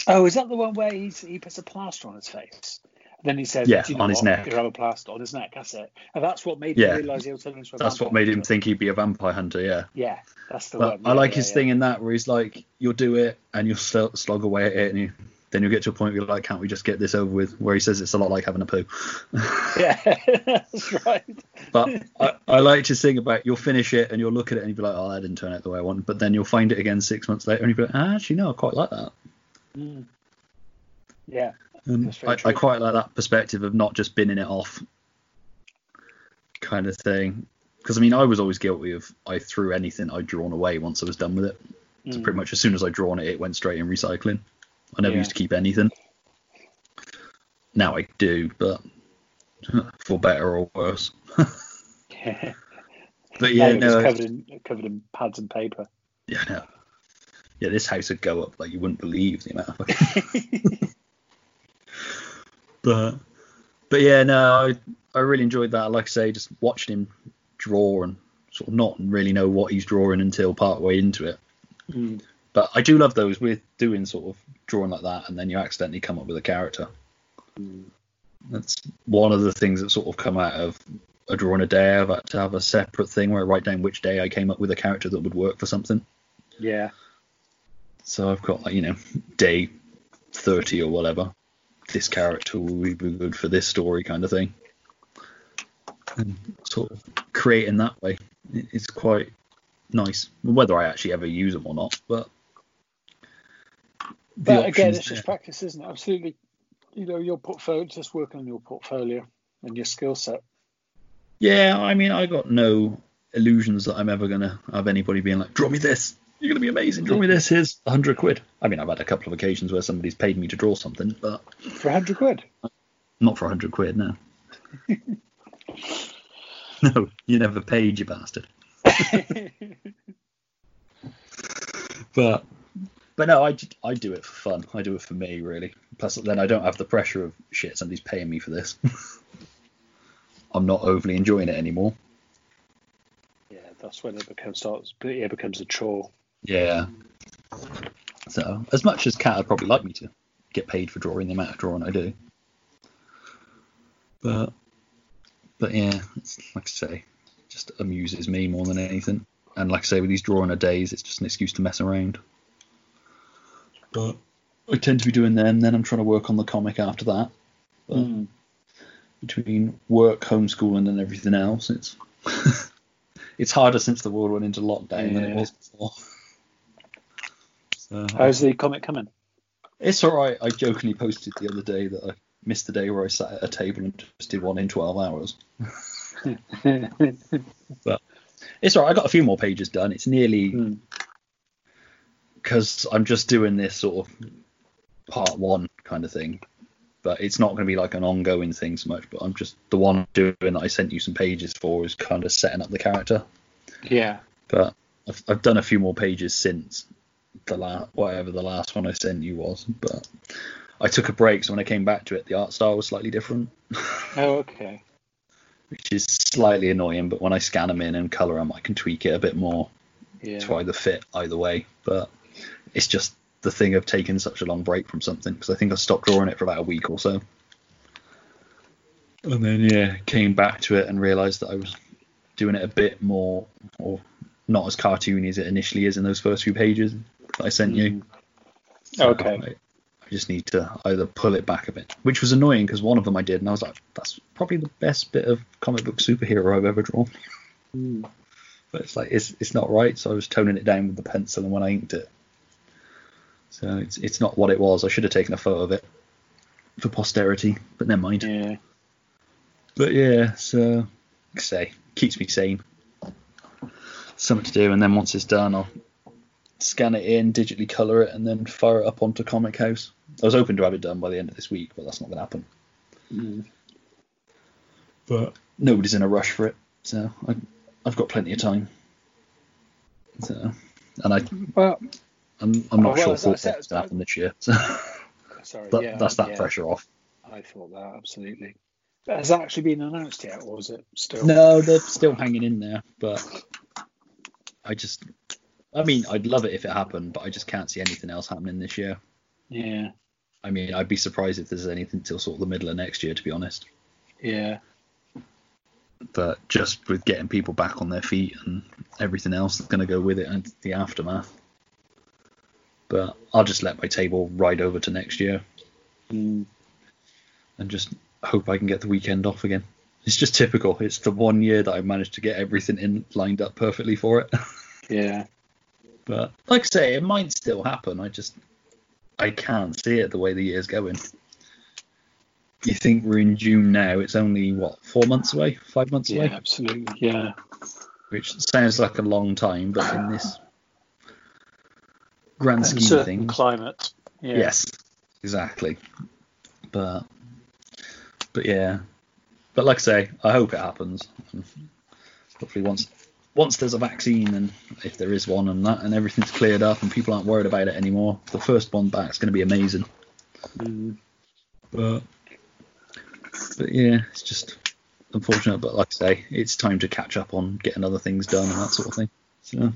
Oh, 0.08 0.26
is 0.26 0.36
that 0.36 0.48
the 0.48 0.56
one 0.56 0.74
where 0.74 0.92
he's, 0.92 1.20
he 1.20 1.40
puts 1.40 1.58
a 1.58 1.64
plaster 1.64 2.08
on 2.08 2.16
his 2.16 2.28
face? 2.28 2.80
And 3.20 3.26
then 3.26 3.38
he 3.38 3.46
says, 3.46 3.68
Yeah, 3.68 3.84
you 3.88 3.96
know 3.96 4.04
on 4.04 4.10
his 4.10 4.20
what? 4.20 4.26
neck. 4.26 4.46
You 4.48 4.56
have 4.56 4.66
a 4.66 4.72
plaster 4.72 5.12
on 5.12 5.20
his 5.20 5.34
neck. 5.34 5.52
That's 5.56 5.74
it. 5.74 5.92
And 6.14 6.24
that's 6.24 6.46
what 6.46 6.60
made 6.60 6.78
Yeah. 6.78 6.92
him 6.92 6.98
realise 6.98 7.26
he 7.26 7.32
was 7.32 7.44
turning 7.44 7.60
into 7.60 7.76
a 7.76 7.80
That's 7.80 8.00
what 8.00 8.14
made 8.14 8.30
him 8.30 8.42
think 8.42 8.64
he'd 8.64 8.80
be 8.80 8.88
a 8.90 8.94
vampire 8.94 9.34
hunter. 9.34 9.60
Yeah. 9.62 9.86
Yeah, 9.94 10.20
that's 10.50 10.70
the 10.70 10.78
But 10.78 11.02
one. 11.02 11.12
I 11.12 11.14
like 11.14 11.32
Yeah, 11.32 11.38
his 11.38 11.50
yeah, 11.50 11.54
thing 11.56 11.70
in 11.70 11.80
that 11.80 12.02
where 12.02 12.12
he's 12.12 12.28
like, 12.28 12.64
you'll 12.80 12.94
do 12.94 13.16
it 13.16 13.38
and 13.54 13.68
you'll 13.68 13.78
sl- 13.78 14.16
slog 14.16 14.44
away 14.44 14.66
at 14.66 14.74
it, 14.74 14.90
and 14.92 15.00
you, 15.00 15.12
then 15.52 15.62
you'll 15.62 15.72
get 15.72 15.84
to 15.84 15.90
a 15.90 15.94
point 15.94 16.14
where 16.14 16.22
you're 16.22 16.26
like, 16.26 16.44
can't 16.44 16.60
we 16.60 16.68
just 16.68 16.84
get 16.84 17.00
this 17.00 17.16
over 17.16 17.30
with? 17.32 17.54
Where 17.62 17.74
he 17.74 17.80
says 17.80 18.02
it's 18.02 18.14
a 18.14 18.18
lot 18.18 18.30
like 18.30 18.46
having 18.46 18.62
a 18.62 18.66
poo. 18.66 18.86
Yeah, 19.80 19.96
that's 20.46 21.06
right. 21.06 21.24
But 21.72 22.04
I, 22.20 22.34
I 22.48 22.60
liked 22.60 22.88
his 22.88 23.02
thing 23.02 23.18
about 23.18 23.46
you'll 23.46 23.56
finish 23.56 23.94
it 23.94 24.12
and 24.12 24.20
you'll 24.20 24.32
look 24.32 24.52
at 24.52 24.58
it 24.58 24.62
and 24.62 24.70
you'll 24.70 24.78
be 24.78 24.84
like, 24.84 24.96
oh, 24.96 25.10
that 25.12 25.22
didn't 25.22 25.38
turn 25.38 25.54
out 25.54 25.64
the 25.64 25.70
way 25.70 25.80
I 25.80 25.82
wanted. 25.84 26.06
But 26.06 26.20
then 26.20 26.34
you'll 26.34 26.44
find 26.46 26.72
it 26.72 26.80
again 26.80 27.00
six 27.00 27.28
months 27.28 27.48
later 27.48 27.64
and 27.64 27.70
you'll 27.70 27.78
be 27.88 27.94
like, 27.94 27.96
ah, 27.96 28.16
actually, 28.16 28.38
no, 28.38 28.50
I 28.50 28.54
quite 28.54 28.74
like 28.74 28.90
that. 28.90 29.12
Mm. 29.78 30.06
Yeah, 31.28 31.52
Um, 31.88 32.12
I. 32.26 32.38
I 32.46 32.54
quite 32.54 32.82
like 32.82 32.94
that 32.94 33.14
perspective 33.16 33.64
of 33.64 33.74
not 33.74 33.94
just 33.94 34.16
binning 34.16 34.38
it 34.38 34.48
off 34.48 34.82
kind 36.60 36.88
of 36.88 36.98
thing. 36.98 37.46
Because, 37.80 37.98
I 37.98 38.02
mean, 38.02 38.14
I 38.14 38.24
was 38.24 38.40
always 38.40 38.58
guilty 38.58 38.92
of 38.92 39.10
I 39.26 39.40
threw 39.40 39.72
anything 39.74 40.10
I'd 40.10 40.28
drawn 40.28 40.52
away 40.52 40.78
once 40.80 41.04
I 41.04 41.06
was 41.06 41.16
done 41.16 41.36
with 41.36 41.46
it. 41.46 41.58
So 42.12 42.20
Mm. 42.20 42.24
pretty 42.24 42.38
much 42.38 42.54
as 42.54 42.60
soon 42.62 42.74
as 42.74 42.84
I'd 42.84 42.94
drawn 42.94 43.20
it, 43.20 43.28
it 43.28 43.40
went 43.40 43.56
straight 43.56 43.80
in 43.80 43.88
recycling. 43.88 44.40
I 44.95 45.02
never 45.02 45.13
Yeah. 45.15 45.19
used 45.19 45.32
to 45.32 45.36
keep 45.36 45.54
anything. 45.54 45.91
Now 47.76 47.97
I 47.97 48.08
do, 48.17 48.50
but 48.58 48.82
for 50.00 50.19
better 50.19 50.58
or 50.58 50.69
worse. 50.76 51.12
yeah. 52.10 52.54
But 53.39 53.54
Yeah, 53.54 53.73
no, 53.73 54.02
covered 54.02 54.21
in 54.21 54.45
covered 54.65 54.86
in 54.86 55.04
pads 55.13 55.38
and 55.38 55.47
paper. 55.47 55.88
yeah, 56.28 56.43
no. 56.50 56.63
Yeah, 57.60 57.69
this 57.69 57.86
house 57.86 58.10
would 58.10 58.21
go 58.21 58.41
up 58.41 58.60
like 58.60 58.71
you 58.71 58.80
wouldn't 58.80 59.00
believe 59.00 59.43
the 59.43 59.52
amount 59.52 59.80
of 59.80 60.89
but 62.82 63.19
but 63.89 64.02
yeah, 64.02 64.23
no, 64.23 64.69
I 64.69 64.76
I 65.17 65.21
really 65.21 65.43
enjoyed 65.43 65.71
that. 65.71 65.91
Like 65.91 66.06
I 66.06 66.08
say, 66.08 66.32
just 66.32 66.50
watching 66.62 66.93
him 66.93 67.08
draw 67.60 68.04
and 68.04 68.15
sort 68.52 68.69
of 68.69 68.73
not 68.73 68.95
really 69.00 69.34
know 69.34 69.47
what 69.47 69.71
he's 69.71 69.86
drawing 69.86 70.21
until 70.21 70.54
part 70.56 70.82
way 70.82 70.97
into 70.97 71.26
it. 71.28 71.38
Mm. 71.91 72.21
But 72.58 72.72
I 72.74 72.82
do 72.82 72.98
love 72.98 73.13
those 73.13 73.39
with 73.39 73.62
doing 73.78 74.04
sort 74.08 74.26
of 74.26 74.36
drawing 74.65 74.89
like 74.89 75.04
that, 75.04 75.30
and 75.30 75.38
then 75.38 75.48
you 75.48 75.60
accidentally 75.60 76.00
come 76.00 76.17
up 76.17 76.26
with 76.26 76.38
a 76.38 76.41
character. 76.41 76.88
Mm. 77.56 77.84
That's 78.50 78.76
one 79.06 79.32
of 79.32 79.41
the 79.41 79.52
things 79.52 79.80
that 79.80 79.91
sort 79.91 80.08
of 80.08 80.17
come 80.17 80.39
out 80.39 80.54
of 80.54 80.80
a 81.30 81.38
drawing 81.38 81.62
a 81.62 81.67
day. 81.67 82.00
I've 82.00 82.10
had 82.10 82.26
to 82.32 82.39
have 82.39 82.56
a 82.56 82.60
separate 82.60 83.12
thing 83.12 83.30
where 83.30 83.43
I 83.43 83.46
write 83.46 83.63
down 83.63 83.84
which 83.84 84.02
day 84.02 84.22
I 84.22 84.28
came 84.28 84.50
up 84.50 84.60
with 84.60 84.72
a 84.72 84.76
character 84.76 85.08
that 85.08 85.20
would 85.20 85.36
work 85.36 85.60
for 85.60 85.67
something. 85.67 86.04
Yeah, 86.58 86.89
So 88.02 88.32
I've 88.32 88.41
got 88.41 88.63
like 88.63 88.74
you 88.74 88.82
know 88.82 88.96
day 89.38 89.70
thirty 90.32 90.82
or 90.82 90.89
whatever. 90.89 91.32
This 91.93 92.08
character 92.08 92.58
will 92.60 92.82
be 92.82 92.96
good 92.96 93.36
for 93.36 93.50
this 93.50 93.67
story, 93.67 94.04
kind 94.04 94.24
of 94.24 94.32
thing. 94.32 94.52
And 96.15 96.36
sort 96.63 96.89
of 96.89 97.04
creating 97.34 97.78
that 97.78 98.02
way, 98.02 98.17
it's 98.52 98.88
quite 98.88 99.30
nice. 99.91 100.32
Whether 100.43 100.76
I 100.76 100.86
actually 100.86 101.13
ever 101.13 101.28
use 101.28 101.54
them 101.54 101.67
or 101.67 101.76
not, 101.76 102.02
but. 102.08 102.32
But 104.38 104.65
again, 104.67 104.89
it's 104.89 105.06
just 105.06 105.26
practice, 105.26 105.63
isn't 105.63 105.82
it? 105.84 105.88
Absolutely. 105.88 106.36
You 106.93 107.06
know, 107.06 107.17
your 107.17 107.38
portfolio, 107.38 107.86
just 107.86 108.13
working 108.13 108.39
on 108.39 108.47
your 108.47 108.60
portfolio 108.60 109.26
and 109.63 109.76
your 109.76 109.86
skill 109.86 110.15
set. 110.15 110.41
Yeah, 111.39 111.78
I 111.78 111.93
mean, 111.93 112.12
I 112.12 112.26
got 112.26 112.50
no 112.50 113.02
illusions 113.34 113.86
that 113.86 113.95
I'm 113.97 114.10
ever 114.10 114.28
gonna 114.28 114.60
have 114.71 114.88
anybody 114.88 115.21
being 115.21 115.39
like, 115.39 115.54
"Draw 115.54 115.69
me 115.69 115.78
this. 115.78 116.15
You're 116.39 116.50
gonna 116.50 116.60
be 116.60 116.67
amazing. 116.69 117.06
Draw 117.06 117.17
me 117.17 117.28
this. 117.28 117.47
Here's 117.50 117.80
hundred 117.88 118.17
quid." 118.17 118.41
I 118.62 118.67
mean, 118.67 118.80
I've 118.80 118.88
had 118.89 119.00
a 119.00 119.06
couple 119.06 119.28
of 119.28 119.34
occasions 119.34 119.71
where 119.71 119.82
somebody's 119.82 120.15
paid 120.15 120.38
me 120.38 120.47
to 120.47 120.56
draw 120.56 120.76
something, 120.76 121.15
but 121.21 121.41
For 121.60 121.91
hundred 121.91 122.17
quid. 122.17 122.43
not 123.19 123.38
for 123.38 123.47
hundred 123.47 123.71
quid. 123.71 123.97
No. 123.97 124.15
no, 126.82 127.10
you 127.28 127.39
never 127.39 127.62
paid, 127.62 128.00
you 128.00 128.06
bastard. 128.06 128.47
But 132.13 132.45
but 133.17 133.27
no, 133.27 133.43
I, 133.43 133.58
I 133.84 133.95
do 133.95 134.13
it 134.13 134.23
for 134.23 134.51
fun. 134.51 134.65
I 134.75 134.84
do 134.84 134.93
it 134.93 135.01
for 135.01 135.15
me, 135.15 135.41
really. 135.41 135.73
Plus, 135.97 136.15
then 136.15 136.39
I 136.39 136.45
don't 136.45 136.63
have 136.63 136.77
the 136.77 136.86
pressure 136.86 137.25
of 137.25 137.34
shit. 137.51 137.75
Somebody's 137.75 137.99
paying 137.99 138.30
me 138.30 138.38
for 138.38 138.51
this. 138.51 138.77
I'm 140.53 140.67
not 140.67 140.84
overly 140.84 141.17
enjoying 141.17 141.49
it 141.49 141.56
anymore. 141.56 141.95
Yeah, 143.49 143.58
that's 143.80 144.03
when 144.03 144.17
it 144.17 144.27
becomes 144.27 144.60
starts. 144.60 144.93
It 145.01 145.32
becomes 145.32 145.60
a 145.60 145.65
chore. 145.65 146.12
Yeah. 146.43 146.86
So, 148.30 148.63
as 148.71 148.86
much 148.86 149.08
as 149.08 149.15
Cat 149.15 149.38
would 149.38 149.47
probably 149.47 149.67
like 149.67 149.84
me 149.84 149.93
to 149.93 150.12
get 150.53 150.67
paid 150.67 150.91
for 150.91 150.99
drawing 150.99 151.27
the 151.27 151.34
amount 151.34 151.49
of 151.49 151.58
drawing 151.58 151.84
I 151.84 151.89
do. 151.89 152.13
But, 154.21 154.53
but 155.58 155.73
yeah, 155.73 156.01
it's, 156.17 156.39
like 156.56 156.65
I 156.65 156.69
say, 156.69 157.06
just 157.49 157.71
amuses 157.80 158.30
me 158.30 158.47
more 158.47 158.65
than 158.65 158.77
anything. 158.77 159.25
And 159.56 159.71
like 159.71 159.82
I 159.82 159.86
say, 159.86 160.01
with 160.01 160.10
these 160.12 160.21
drawing 160.21 160.51
a 160.51 160.56
days, 160.56 160.93
it's 160.93 161.01
just 161.01 161.21
an 161.21 161.25
excuse 161.25 161.53
to 161.53 161.63
mess 161.63 161.82
around. 161.82 162.19
But 163.93 164.15
I 164.71 164.78
tend 164.78 165.00
to 165.00 165.06
be 165.06 165.12
doing 165.12 165.36
them, 165.36 165.60
then 165.62 165.73
I'm 165.76 165.84
trying 165.84 166.00
to 166.00 166.04
work 166.04 166.30
on 166.30 166.36
the 166.38 166.43
comic 166.43 166.80
after 166.80 167.06
that. 167.06 167.32
But 167.88 167.97
Mm. 167.97 168.28
between 169.21 169.80
work, 169.89 170.21
homeschooling, 170.21 170.89
and 170.89 171.00
everything 171.00 171.34
else, 171.34 171.69
it's 171.69 171.95
it's 173.38 173.52
harder 173.52 173.80
since 173.80 174.02
the 174.02 174.12
world 174.12 174.32
went 174.32 174.45
into 174.45 174.62
lockdown 174.62 175.13
than 175.13 175.23
it 175.23 175.36
was 175.36 175.52
before. 175.52 175.91
So, 177.78 178.08
How's 178.17 178.41
the 178.41 178.54
comic 178.54 178.84
coming? 178.84 179.08
it's 179.80 180.04
all 180.04 180.15
right. 180.15 180.38
I 180.41 180.50
jokingly 180.50 180.93
posted 180.93 181.34
the 181.39 181.50
other 181.50 181.62
day 181.62 181.88
that 181.88 182.04
I 182.04 182.13
missed 182.45 182.67
the 182.67 182.73
day 182.73 182.89
where 182.89 183.06
I 183.06 183.08
sat 183.08 183.32
at 183.32 183.43
a 183.43 183.47
table 183.47 183.84
and 183.86 184.04
just 184.19 184.32
did 184.32 184.41
one 184.41 184.58
in 184.58 184.67
12 184.67 184.97
hours. 184.97 185.36
But 187.84 188.02
it's 188.62 188.76
all 188.76 188.84
right. 188.84 188.91
I 188.91 188.93
got 188.93 189.06
a 189.06 189.10
few 189.10 189.23
more 189.23 189.38
pages 189.38 189.69
done. 189.69 189.91
It's 189.91 190.08
nearly 190.08 190.50
Hmm. 190.52 190.73
Because 192.48 192.88
I'm 192.94 193.04
just 193.04 193.28
doing 193.28 193.58
this 193.58 193.76
sort 193.76 194.08
of 194.08 194.16
part 195.10 195.38
one 195.38 195.68
kind 195.84 196.06
of 196.06 196.12
thing. 196.14 196.40
But 197.04 197.20
it's 197.20 197.40
not 197.40 197.48
going 197.50 197.60
to 197.64 197.66
be 197.66 197.76
like 197.76 197.94
an 197.94 198.06
ongoing 198.06 198.54
thing 198.54 198.78
so 198.78 198.88
much. 198.90 199.04
But 199.10 199.22
I'm 199.22 199.34
just 199.34 199.58
the 199.70 199.78
one 199.78 200.08
doing 200.14 200.36
that 200.40 200.62
I 200.62 200.68
sent 200.68 200.94
you 200.94 201.00
some 201.02 201.14
pages 201.14 201.52
for 201.54 201.86
is 201.86 201.94
kind 201.94 202.24
of 202.24 202.32
setting 202.32 202.62
up 202.62 202.70
the 202.70 202.80
character. 202.80 203.22
yeah. 203.84 204.20
But 204.48 204.74
I've, 205.10 205.24
I've 205.28 205.42
done 205.42 205.58
a 205.58 205.62
few 205.62 205.78
more 205.80 205.94
pages 205.94 206.34
since 206.34 206.86
the 207.48 207.58
last 207.58 207.90
whatever 207.94 208.32
the 208.32 208.42
last 208.42 208.76
one 208.76 208.88
I 208.88 208.94
sent 208.94 209.24
you 209.24 209.36
was. 209.36 209.66
But 209.66 210.08
I 210.80 210.88
took 210.88 211.10
a 211.10 211.14
break, 211.14 211.44
so 211.44 211.52
when 211.54 211.60
I 211.60 211.64
came 211.64 211.84
back 211.84 212.06
to 212.06 212.16
it, 212.16 212.26
the 212.28 212.36
art 212.36 212.54
style 212.54 212.78
was 212.78 212.88
slightly 212.88 213.12
different, 213.12 213.50
Oh, 214.16 214.38
okay. 214.38 214.82
which 215.70 215.92
is 215.92 216.06
slightly 216.10 216.70
annoying. 216.70 217.10
But 217.10 217.22
when 217.22 217.34
I 217.34 217.40
scan 217.40 217.68
them 217.68 217.82
in 217.82 217.96
and 217.96 218.10
color 218.10 218.36
them, 218.36 218.54
I 218.54 218.62
can 218.62 218.74
tweak 218.76 219.06
it 219.06 219.14
a 219.16 219.20
bit 219.20 219.36
more 219.36 219.70
Yeah. 220.22 220.40
to 220.40 220.56
either 220.56 220.72
fit 220.74 221.04
either 221.14 221.36
way. 221.38 221.66
But 221.84 222.10
it's 222.78 222.88
just 222.88 223.16
the 223.42 223.52
thing 223.52 223.74
of 223.74 223.86
taking 223.86 224.20
such 224.20 224.42
a 224.42 224.46
long 224.46 224.62
break 224.62 224.88
from 224.88 225.02
something 225.02 225.34
because 225.34 225.50
I 225.50 225.56
think 225.56 225.72
I 225.72 225.76
stopped 225.76 226.06
drawing 226.06 226.30
it 226.30 226.38
for 226.38 226.46
about 226.46 226.60
a 226.60 226.63
week 226.63 226.92
or 226.92 227.00
so. 227.00 227.22
And 229.24 229.44
then 229.44 229.62
yeah, 229.62 229.98
came 230.06 230.36
back 230.36 230.62
to 230.62 230.76
it 230.76 230.88
and 230.88 231.02
realised 231.02 231.42
that 231.42 231.50
I 231.50 231.56
was 231.56 231.76
doing 232.36 232.54
it 232.54 232.63
a 232.63 232.68
bit 232.68 233.02
more 233.02 233.48
or 233.80 234.00
not 234.48 234.68
as 234.68 234.76
cartoony 234.76 235.28
as 235.28 235.40
it 235.40 235.48
initially 235.48 235.86
is 235.86 235.98
in 235.98 236.04
those 236.04 236.20
first 236.20 236.44
few 236.44 236.54
pages 236.54 236.94
that 237.38 237.46
I 237.46 237.50
sent 237.50 237.76
you. 237.76 238.04
So 238.84 239.10
Okay. 239.10 239.40
I, 239.44 239.50
I 240.06 240.10
just 240.12 240.30
need 240.30 240.46
to 240.48 240.80
either 240.86 241.08
pull 241.08 241.34
it 241.34 241.48
back 241.48 241.68
a 241.68 241.72
bit, 241.72 241.96
which 242.04 242.22
was 242.22 242.32
annoying 242.32 242.68
because 242.68 242.84
one 242.84 243.00
of 243.00 243.06
them 243.06 243.18
I 243.18 243.24
did 243.24 243.42
and 243.42 243.50
I 243.50 243.52
was 243.54 243.63
like, 243.63 243.82
that's 243.96 244.20
probably 244.36 244.58
the 244.58 244.70
best 244.80 245.12
bit 245.12 245.26
of 245.26 245.42
comic 245.62 245.84
book 245.84 245.98
superhero 245.98 246.56
I've 246.56 246.66
ever 246.66 246.84
drawn. 246.84 247.10
Mm. 247.76 248.08
But 248.72 248.82
it's 248.82 248.96
like 248.96 249.10
it's 249.10 249.34
it's 249.40 249.56
not 249.56 249.72
right, 249.72 249.98
so 249.98 250.12
I 250.12 250.13
was 250.13 250.28
toning 250.28 250.58
it 250.58 250.63
down 250.63 250.88
with 250.88 250.96
the 250.96 251.04
pencil 251.04 251.44
and 251.44 251.52
when 251.52 251.63
I 251.63 251.70
inked 251.70 251.94
it. 251.94 252.10
So 253.50 253.78
it's 253.78 253.98
it's 253.98 254.22
not 254.22 254.38
what 254.38 254.50
it 254.50 254.60
was. 254.60 254.84
I 254.84 254.88
should 254.88 255.04
have 255.04 255.12
taken 255.12 255.34
a 255.34 255.38
photo 255.38 255.62
of 255.62 255.72
it 255.72 255.84
for 256.80 256.90
posterity, 256.90 257.58
but 257.78 257.88
never 257.88 258.02
mind. 258.02 258.24
Yeah. 258.24 258.58
But 259.76 259.94
yeah, 259.94 260.34
so 260.36 260.60
like 260.60 261.38
I 261.38 261.42
say 261.42 261.74
keeps 261.96 262.20
me 262.20 262.28
sane. 262.28 262.62
Something 264.16 264.46
to 264.46 264.52
do, 264.52 264.72
and 264.72 264.82
then 264.82 264.96
once 264.96 265.14
it's 265.14 265.26
done, 265.26 265.54
I'll 265.54 265.68
scan 266.60 266.96
it 266.96 267.06
in, 267.06 267.34
digitally 267.34 267.70
color 267.70 268.04
it, 268.04 268.14
and 268.14 268.28
then 268.28 268.46
fire 268.46 268.82
it 268.82 268.88
up 268.88 269.04
onto 269.04 269.24
Comic 269.24 269.58
House. 269.58 269.92
I 270.22 270.26
was 270.26 270.34
hoping 270.34 270.58
to 270.58 270.64
have 270.64 270.74
it 270.74 270.82
done 270.82 271.00
by 271.00 271.10
the 271.12 271.20
end 271.20 271.30
of 271.30 271.36
this 271.36 271.52
week, 271.52 271.72
but 271.76 271.86
that's 271.86 272.02
not 272.02 272.08
going 272.08 272.18
to 272.18 272.22
happen. 272.22 272.46
Mm. 273.14 273.46
But 275.06 275.34
nobody's 275.60 275.94
in 275.94 276.02
a 276.02 276.08
rush 276.08 276.32
for 276.32 276.48
it, 276.48 276.56
so 276.82 277.12
I, 277.28 277.36
I've 277.86 277.96
got 277.96 278.10
plenty 278.10 278.34
of 278.34 278.40
time. 278.40 278.70
So, 280.22 280.52
and 281.04 281.14
I, 281.14 281.22
Well, 281.54 281.80
I'm, 282.39 282.54
I'm 282.71 282.84
not 282.84 282.89
Oh, 283.00 283.08
well, 283.08 283.15
sure 283.15 283.30
what's 283.32 283.41
said, 283.41 283.54
going 283.54 283.63
to 283.63 283.76
happen 283.76 283.97
this 283.97 284.17
year. 284.17 284.34
So 284.39 284.54
sorry. 285.43 285.69
that, 285.69 285.84
yeah, 285.84 285.97
that's 285.97 286.15
that 286.15 286.30
yeah, 286.30 286.36
pressure 286.36 286.69
off. 286.69 286.88
I 287.32 287.41
thought 287.41 287.71
that 287.71 287.93
absolutely. 287.97 288.56
Has 289.08 289.30
that 289.30 289.41
actually 289.41 289.63
been 289.63 289.82
announced 289.82 290.23
yet, 290.23 290.43
or 290.43 290.60
is 290.60 290.69
it 290.69 290.86
still? 290.95 291.26
No, 291.26 291.62
they're 291.62 291.80
still 291.80 292.13
hanging 292.13 292.43
in 292.43 292.60
there, 292.60 292.84
but 293.00 293.26
I 294.65 294.76
just, 294.76 295.04
I 295.73 295.84
mean, 295.84 296.06
I'd 296.10 296.28
love 296.28 296.43
it 296.43 296.54
if 296.54 296.65
it 296.65 296.71
happened, 296.71 297.13
but 297.13 297.23
I 297.23 297.30
just 297.30 297.47
can't 297.47 297.71
see 297.71 297.80
anything 297.80 298.10
else 298.10 298.28
happening 298.28 298.60
this 298.60 298.78
year. 298.78 298.97
Yeah. 299.50 299.91
I 300.43 300.52
mean, 300.52 300.73
I'd 300.73 300.89
be 300.89 300.97
surprised 300.97 301.39
if 301.39 301.50
there's 301.50 301.67
anything 301.67 302.02
till 302.02 302.19
sort 302.19 302.36
of 302.36 302.39
the 302.41 302.45
middle 302.45 302.69
of 302.69 302.76
next 302.76 303.02
year, 303.02 303.13
to 303.13 303.23
be 303.23 303.32
honest. 303.32 303.65
Yeah. 304.21 304.60
But 306.13 306.45
just 306.50 306.88
with 306.89 307.06
getting 307.06 307.28
people 307.28 307.54
back 307.54 307.82
on 307.82 307.89
their 307.89 308.02
feet 308.02 308.36
and 308.45 308.62
everything 309.00 309.34
else 309.34 309.58
that's 309.58 309.69
going 309.69 309.80
to 309.80 309.88
go 309.88 310.00
with 310.02 310.19
it 310.19 310.28
and 310.28 310.45
the 310.62 310.73
aftermath. 310.73 311.34
But 312.89 313.15
I'll 313.34 313.43
just 313.43 313.63
let 313.63 313.82
my 313.82 313.88
table 313.88 314.30
ride 314.36 314.62
over 314.62 314.80
to 314.82 314.91
next 314.91 315.19
year 315.19 315.41
Mm. 316.12 316.45
and 317.58 317.69
just 317.69 317.89
hope 318.23 318.47
I 318.47 318.58
can 318.58 318.67
get 318.67 318.80
the 318.82 318.88
weekend 318.88 319.26
off 319.26 319.43
again. 319.43 319.63
It's 320.06 320.15
just 320.15 320.36
typical. 320.36 320.78
It's 320.80 321.00
the 321.00 321.12
one 321.12 321.41
year 321.41 321.62
that 321.63 321.73
I 321.73 321.82
managed 321.82 322.13
to 322.13 322.21
get 322.21 322.38
everything 322.38 322.78
in 322.80 323.04
lined 323.13 323.41
up 323.41 323.56
perfectly 323.56 323.95
for 323.95 324.21
it. 324.21 324.30
Yeah. 324.89 325.26
But 326.06 326.32
like 326.47 326.62
I 326.62 326.65
say, 326.71 326.93
it 326.93 327.04
might 327.04 327.34
still 327.34 327.62
happen. 327.62 328.00
I 328.00 328.08
just 328.08 328.34
I 329.19 329.32
can't 329.32 329.78
see 329.78 330.00
it 330.00 330.12
the 330.12 330.17
way 330.17 330.32
the 330.34 330.41
year's 330.45 330.65
going. 330.67 330.95
You 332.63 332.73
think 332.73 333.04
we're 333.04 333.19
in 333.19 333.36
June 333.36 333.73
now? 333.73 334.00
It's 334.00 334.15
only 334.15 334.54
what 334.54 334.82
four 334.86 335.04
months 335.08 335.34
away, 335.34 335.56
five 335.56 335.91
months 335.91 336.10
Yeah. 336.10 336.23
away, 336.23 336.32
Absolutely. 336.36 336.86
Yeah. 337.06 337.34
which 338.10 338.34
sounds 338.39 338.80
like 338.80 338.97
a 338.97 339.02
long 339.02 339.36
time, 339.36 339.73
but 339.73 339.93
in 339.93 340.08
this 340.10 340.39
grand 342.39 342.65
scheme 342.65 343.00
of 343.00 343.06
things, 343.06 343.32
climate. 343.32 343.91
Yeah. 344.21 344.38
yes, 344.38 344.65
exactly. 345.23 345.78
But 346.71 347.04
but 348.34 348.45
yeah, 348.45 348.80
but 349.54 349.65
like 349.65 349.78
I 349.78 349.80
say, 349.80 350.10
I 350.23 350.32
hope 350.32 350.54
it 350.54 350.60
happens. 350.60 351.08
Hopefully, 352.39 352.63
once 352.63 352.89
once 353.36 353.58
there's 353.58 353.73
a 353.73 353.78
vaccine 353.78 354.34
and 354.34 354.52
if 354.84 354.97
there 354.97 355.13
is 355.13 355.28
one 355.28 355.47
and 355.47 355.65
that 355.65 355.82
and 355.82 355.93
everything's 355.93 356.32
cleared 356.32 356.63
up 356.63 356.82
and 356.82 356.91
people 356.91 357.13
aren't 357.13 357.26
worried 357.26 357.45
about 357.45 357.67
it 357.67 357.76
anymore, 357.76 358.19
the 358.32 358.39
first 358.39 358.73
one 358.73 358.89
back 358.89 359.12
is 359.12 359.17
going 359.19 359.28
to 359.28 359.34
be 359.34 359.43
amazing. 359.43 359.86
Mm. 360.58 360.97
But 361.71 362.02
but 363.58 363.71
yeah, 363.71 364.00
it's 364.12 364.23
just 364.23 364.58
unfortunate. 365.13 365.60
But 365.60 365.76
like 365.76 365.88
I 365.88 365.95
say, 365.95 366.26
it's 366.30 366.56
time 366.56 366.80
to 366.80 366.88
catch 366.88 367.15
up 367.15 367.34
on 367.34 367.58
getting 367.58 367.84
other 367.84 368.00
things 368.00 368.26
done 368.26 368.50
and 368.50 368.60
that 368.60 368.71
sort 368.71 368.88
of 368.88 368.95
thing. 368.95 369.10
So 369.43 369.73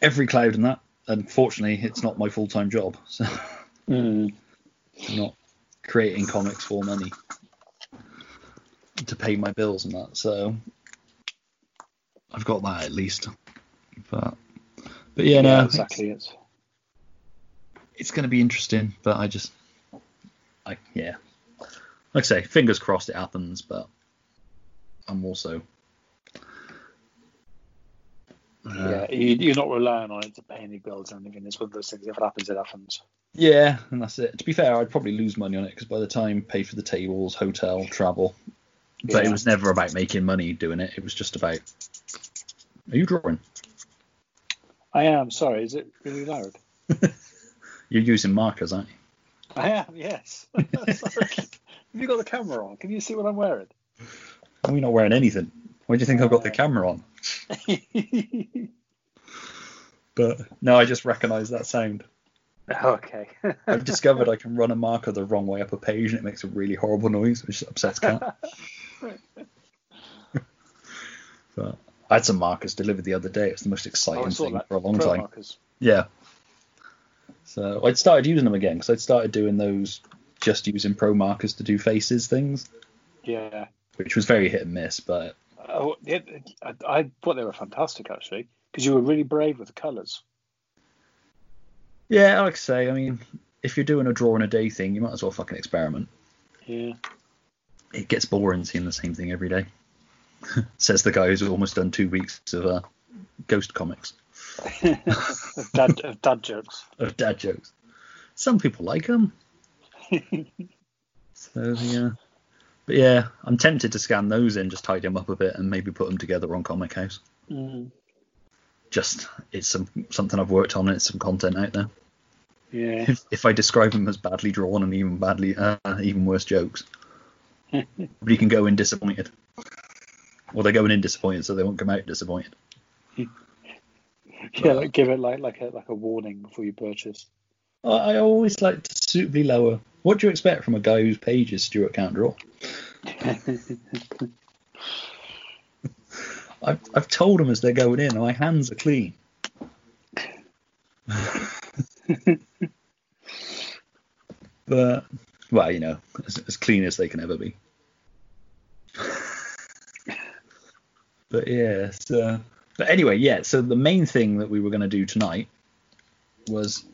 every 0.00 0.26
cloud 0.26 0.54
and 0.54 0.64
that. 0.64 0.80
Unfortunately, 1.08 1.80
it's 1.82 2.02
not 2.02 2.18
my 2.18 2.28
full 2.28 2.46
time 2.46 2.70
job. 2.70 2.96
So 3.06 3.24
Mm. 3.88 4.34
I'm 5.08 5.16
not 5.16 5.34
creating 5.82 6.26
comics 6.26 6.64
for 6.64 6.84
money 6.84 7.10
to 9.06 9.16
pay 9.16 9.36
my 9.36 9.52
bills 9.52 9.86
and 9.86 9.94
that. 9.94 10.16
So 10.16 10.54
I've 12.32 12.44
got 12.44 12.62
that 12.62 12.84
at 12.84 12.92
least. 12.92 13.28
But 14.10 14.36
but 15.14 15.24
yeah, 15.24 15.40
no, 15.40 15.48
Yeah, 15.48 15.58
it's- 15.64 15.74
exactly. 15.74 16.10
It's 16.10 16.32
it's 17.94 18.10
going 18.12 18.22
to 18.24 18.28
be 18.28 18.40
interesting, 18.40 18.94
but 19.02 19.16
I 19.16 19.26
just, 19.26 19.50
I 20.64 20.76
yeah, 20.94 21.16
like 22.14 22.22
I 22.24 22.26
say, 22.26 22.42
fingers 22.42 22.78
crossed 22.78 23.08
it 23.08 23.16
happens, 23.16 23.60
but 23.62 23.88
I'm 25.08 25.24
also, 25.24 25.62
yeah. 28.76 29.06
You, 29.10 29.36
you're 29.36 29.54
not 29.54 29.70
relying 29.70 30.10
on 30.10 30.24
it 30.24 30.34
to 30.36 30.42
pay 30.42 30.56
any 30.56 30.78
bills 30.78 31.12
or 31.12 31.16
anything. 31.16 31.46
It's 31.46 31.58
one 31.58 31.68
of 31.68 31.72
those 31.72 31.90
things. 31.90 32.06
If 32.06 32.16
it 32.16 32.22
happens, 32.22 32.48
it 32.50 32.56
happens. 32.56 33.02
yeah, 33.34 33.78
and 33.90 34.02
that's 34.02 34.18
it. 34.18 34.38
To 34.38 34.44
be 34.44 34.52
fair, 34.52 34.76
I'd 34.76 34.90
probably 34.90 35.12
lose 35.12 35.36
money 35.36 35.56
on 35.56 35.64
it 35.64 35.70
because 35.70 35.86
by 35.86 35.98
the 36.00 36.06
time 36.06 36.42
pay 36.42 36.62
for 36.62 36.76
the 36.76 36.82
tables, 36.82 37.34
hotel, 37.34 37.84
travel, 37.86 38.34
but 39.04 39.24
it 39.24 39.30
was 39.30 39.46
never 39.46 39.70
about 39.70 39.94
making 39.94 40.24
money 40.24 40.52
doing 40.52 40.80
it. 40.80 40.92
It 40.96 41.04
was 41.04 41.14
just 41.14 41.36
about. 41.36 41.60
Are 42.90 42.96
you 42.96 43.06
drawing? 43.06 43.38
I 44.92 45.04
am. 45.04 45.30
Sorry. 45.30 45.62
Is 45.64 45.74
it 45.74 45.86
really 46.04 46.24
loud? 46.24 46.52
You're 47.90 48.02
using 48.02 48.32
markers, 48.32 48.72
aren't 48.72 48.88
you? 48.88 48.94
I 49.56 49.70
am. 49.70 49.86
Yes. 49.94 50.46
Have 50.56 51.48
you 51.94 52.06
got 52.06 52.18
the 52.18 52.24
camera 52.24 52.66
on? 52.66 52.76
Can 52.76 52.90
you 52.90 53.00
see 53.00 53.14
what 53.14 53.26
I'm 53.26 53.36
wearing? 53.36 53.66
We're 54.68 54.80
not 54.80 54.92
wearing 54.92 55.12
anything. 55.12 55.50
Why 55.86 55.96
do 55.96 56.00
you 56.00 56.06
think 56.06 56.20
I've 56.20 56.30
got 56.30 56.42
the 56.42 56.50
camera 56.50 56.90
on? 56.90 57.04
But 60.14 60.40
no, 60.60 60.76
I 60.76 60.84
just 60.84 61.04
recognise 61.04 61.50
that 61.50 61.64
sound. 61.64 62.02
okay. 62.68 63.28
I've 63.68 63.84
discovered 63.84 64.28
I 64.28 64.34
can 64.34 64.56
run 64.56 64.72
a 64.72 64.76
marker 64.76 65.12
the 65.12 65.24
wrong 65.24 65.46
way 65.46 65.60
up 65.62 65.72
a 65.72 65.76
page 65.76 66.10
and 66.10 66.18
it 66.18 66.24
makes 66.24 66.42
a 66.42 66.48
really 66.48 66.74
horrible 66.74 67.08
noise, 67.08 67.46
which 67.46 67.62
upsets 67.62 68.00
Cat. 68.00 68.36
but 71.54 71.76
I 72.10 72.14
had 72.14 72.24
some 72.24 72.36
markers 72.36 72.74
delivered 72.74 73.04
the 73.04 73.14
other 73.14 73.28
day. 73.28 73.48
It's 73.50 73.62
the 73.62 73.68
most 73.68 73.86
Oh, 73.86 73.90
exciting 73.90 74.30
saw 74.32 74.44
thing 74.46 74.54
that. 74.54 74.66
for 74.68 74.74
a 74.74 74.78
long 74.78 74.96
Pro 74.98 75.06
time. 75.06 75.18
markers. 75.18 75.56
Yeah. 75.78 76.04
So 77.44 77.82
I'd 77.86 77.96
started 77.98 78.26
using 78.26 78.44
them 78.44 78.54
again 78.54 78.74
because 78.74 78.90
I'd 78.90 79.00
started 79.00 79.30
doing 79.32 79.56
those 79.56 80.00
just 80.40 80.66
using 80.66 80.94
pro 80.94 81.14
markers 81.14 81.54
to 81.54 81.62
do 81.62 81.78
faces 81.78 82.26
things, 82.26 82.68
Yeah. 83.24 83.66
which 83.96 84.16
was 84.16 84.24
very 84.24 84.48
hit 84.48 84.62
and 84.62 84.74
miss. 84.74 84.98
But 85.00 85.36
Oh, 85.68 85.96
yeah, 86.02 86.20
I, 86.62 86.74
I 86.86 87.10
thought 87.22 87.34
they 87.36 87.44
were 87.44 87.52
fantastic 87.52 88.10
actually 88.10 88.48
because 88.72 88.84
you 88.86 88.94
were 88.94 89.00
really 89.00 89.22
brave 89.22 89.58
with 89.58 89.68
the 89.68 89.74
colours. 89.74 90.22
yeah, 92.08 92.40
like 92.40 92.54
I 92.54 92.56
say, 92.56 92.88
I 92.88 92.92
mean, 92.92 93.18
if 93.62 93.76
you're 93.76 93.84
doing 93.84 94.06
a 94.06 94.12
draw 94.12 94.36
in 94.36 94.42
a 94.42 94.46
day 94.46 94.70
thing, 94.70 94.94
you 94.94 95.00
might 95.00 95.12
as 95.12 95.22
well 95.22 95.32
fucking 95.32 95.58
experiment. 95.58 96.08
Yeah. 96.66 96.92
It 97.92 98.08
gets 98.08 98.24
boring 98.24 98.64
seeing 98.64 98.84
the 98.84 98.92
same 98.92 99.14
thing 99.14 99.32
every 99.32 99.48
day. 99.48 99.66
Says 100.78 101.02
the 101.02 101.12
guy 101.12 101.26
who's 101.26 101.42
almost 101.42 101.74
done 101.74 101.90
two 101.90 102.08
weeks 102.08 102.40
of 102.52 102.66
uh, 102.66 102.80
ghost 103.46 103.74
comics. 103.74 104.12
of, 104.82 105.70
dad, 105.74 106.00
of 106.00 106.22
dad 106.22 106.42
jokes. 106.42 106.84
of 106.98 107.16
dad 107.16 107.38
jokes. 107.38 107.72
Some 108.34 108.58
people 108.58 108.84
like 108.84 109.06
them. 109.06 109.32
so 111.34 111.74
yeah, 111.78 112.10
but 112.88 112.96
yeah, 112.96 113.26
I'm 113.44 113.58
tempted 113.58 113.92
to 113.92 113.98
scan 113.98 114.28
those 114.28 114.56
in, 114.56 114.70
just 114.70 114.82
tidy 114.82 115.00
them 115.00 115.18
up 115.18 115.28
a 115.28 115.36
bit, 115.36 115.56
and 115.56 115.68
maybe 115.68 115.90
put 115.90 116.08
them 116.08 116.16
together 116.16 116.56
on 116.56 116.62
Comichaus. 116.64 117.18
Mm. 117.50 117.90
Just 118.88 119.28
it's 119.52 119.68
some 119.68 119.86
something 120.08 120.40
I've 120.40 120.50
worked 120.50 120.74
on. 120.74 120.88
and 120.88 120.96
It's 120.96 121.04
some 121.04 121.18
content 121.18 121.58
out 121.58 121.74
there. 121.74 121.90
Yeah. 122.72 123.04
If, 123.06 123.24
if 123.30 123.44
I 123.44 123.52
describe 123.52 123.92
them 123.92 124.08
as 124.08 124.16
badly 124.16 124.52
drawn 124.52 124.82
and 124.82 124.94
even 124.94 125.18
badly, 125.18 125.54
uh, 125.54 125.76
even 126.02 126.24
worse 126.24 126.46
jokes, 126.46 126.84
but 127.70 127.84
you 128.26 128.38
can 128.38 128.48
go 128.48 128.64
in 128.64 128.74
disappointed. 128.74 129.28
Well, 130.54 130.62
they're 130.62 130.72
going 130.72 130.90
in 130.90 131.02
disappointed, 131.02 131.44
so 131.44 131.54
they 131.54 131.64
won't 131.64 131.78
come 131.78 131.90
out 131.90 132.06
disappointed. 132.06 132.56
Yeah, 134.54 134.74
like, 134.74 134.92
give 134.92 135.08
it 135.08 135.18
like 135.18 135.40
like 135.40 135.60
a 135.60 135.66
like 135.66 135.88
a 135.88 135.94
warning 135.94 136.38
before 136.38 136.64
you 136.64 136.72
purchase. 136.72 137.26
I, 137.84 137.90
I 137.90 138.16
always 138.18 138.62
like 138.62 138.82
to 138.84 138.94
suitably 138.96 139.42
lower. 139.42 139.80
What 140.02 140.18
do 140.18 140.26
you 140.26 140.30
expect 140.30 140.64
from 140.64 140.74
a 140.74 140.80
guy 140.80 141.02
whose 141.02 141.18
pages 141.18 141.64
Stuart 141.64 141.92
can't 141.92 142.14
draw? 142.14 142.34
I've, 146.62 146.80
I've 146.94 147.08
told 147.08 147.40
them 147.40 147.50
as 147.50 147.60
they're 147.60 147.72
going 147.72 148.00
in, 148.00 148.18
my 148.18 148.32
hands 148.32 148.72
are 148.72 148.76
clean. 148.76 149.14
but, 154.66 155.04
well, 155.50 155.70
you 155.70 155.80
know, 155.80 155.98
as, 156.26 156.38
as 156.46 156.56
clean 156.56 156.84
as 156.84 156.96
they 156.96 157.08
can 157.08 157.20
ever 157.20 157.36
be. 157.36 157.54
but 161.30 161.46
yeah, 161.46 161.90
so, 161.90 162.40
but 162.76 162.90
anyway, 162.90 163.16
yeah, 163.16 163.42
so 163.42 163.62
the 163.62 163.76
main 163.76 164.06
thing 164.06 164.38
that 164.38 164.50
we 164.50 164.60
were 164.60 164.70
going 164.70 164.80
to 164.80 164.88
do 164.88 165.06
tonight 165.06 165.48
was 166.48 166.84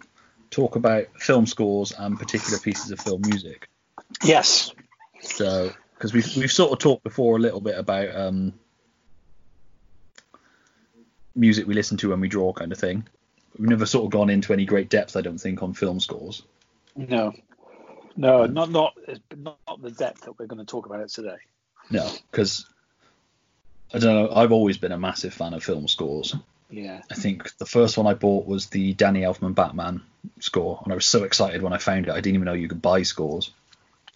talk 0.50 0.76
about 0.76 1.06
film 1.18 1.46
scores 1.46 1.92
and 1.96 2.18
particular 2.18 2.58
pieces 2.58 2.90
of 2.90 3.00
film 3.00 3.22
music. 3.24 3.68
yes. 4.22 4.72
So, 5.20 5.72
because 5.95 6.12
we've 6.12 6.36
we've 6.36 6.53
sort 6.53 6.72
of 6.72 6.78
talked 6.78 7.05
before 7.05 7.36
a 7.36 7.40
little 7.40 7.61
bit 7.61 7.78
about 7.78 8.14
um, 8.14 8.53
music 11.34 11.66
we 11.66 11.74
listen 11.74 11.97
to 11.99 12.11
when 12.11 12.20
we 12.20 12.28
draw, 12.28 12.53
kind 12.53 12.72
of 12.72 12.78
thing. 12.78 13.07
We've 13.59 13.68
never 13.68 13.86
sort 13.86 14.05
of 14.05 14.11
gone 14.11 14.30
into 14.30 14.53
any 14.53 14.64
great 14.64 14.90
depth, 14.90 15.16
I 15.16 15.20
don't 15.20 15.38
think, 15.38 15.62
on 15.62 15.74
film 15.74 16.01
scores. 16.01 16.42
No. 16.97 17.32
No, 18.16 18.47
not 18.47 18.70
not 18.70 18.97
not 19.36 19.59
the 19.82 19.90
depth 19.90 20.22
that 20.22 20.38
we're 20.38 20.47
going 20.47 20.61
to 20.61 20.64
talk 20.64 20.86
about 20.86 21.01
it 21.01 21.09
today. 21.09 21.36
No, 21.90 22.09
because 22.30 22.66
I 23.92 23.99
don't 23.99 24.14
know. 24.14 24.34
I've 24.34 24.53
always 24.53 24.78
been 24.78 24.92
a 24.92 24.99
massive 24.99 25.34
fan 25.34 25.53
of 25.53 25.64
film 25.64 25.88
scores, 25.88 26.34
Yeah. 26.70 27.03
I 27.11 27.14
think 27.14 27.57
the 27.59 27.66
first 27.66 27.99
one 27.99 28.07
I 28.07 28.14
bought 28.14 28.47
was 28.47 28.66
the 28.66 28.95
Danny 28.95 29.22
Elfman 29.22 29.55
Batman 29.55 30.03
score, 30.38 30.80
and 30.84 30.92
I 30.92 30.97
was 30.97 31.07
so 31.07 31.24
excited 31.24 31.61
when 31.62 31.72
I 31.72 31.78
found 31.78 32.07
it. 32.07 32.12
I 32.12 32.16
didn't 32.20 32.34
even 32.36 32.47
know 32.47 32.53
you 32.53 32.68
could 32.68 32.82
buy 32.82 33.03
scores. 33.03 33.51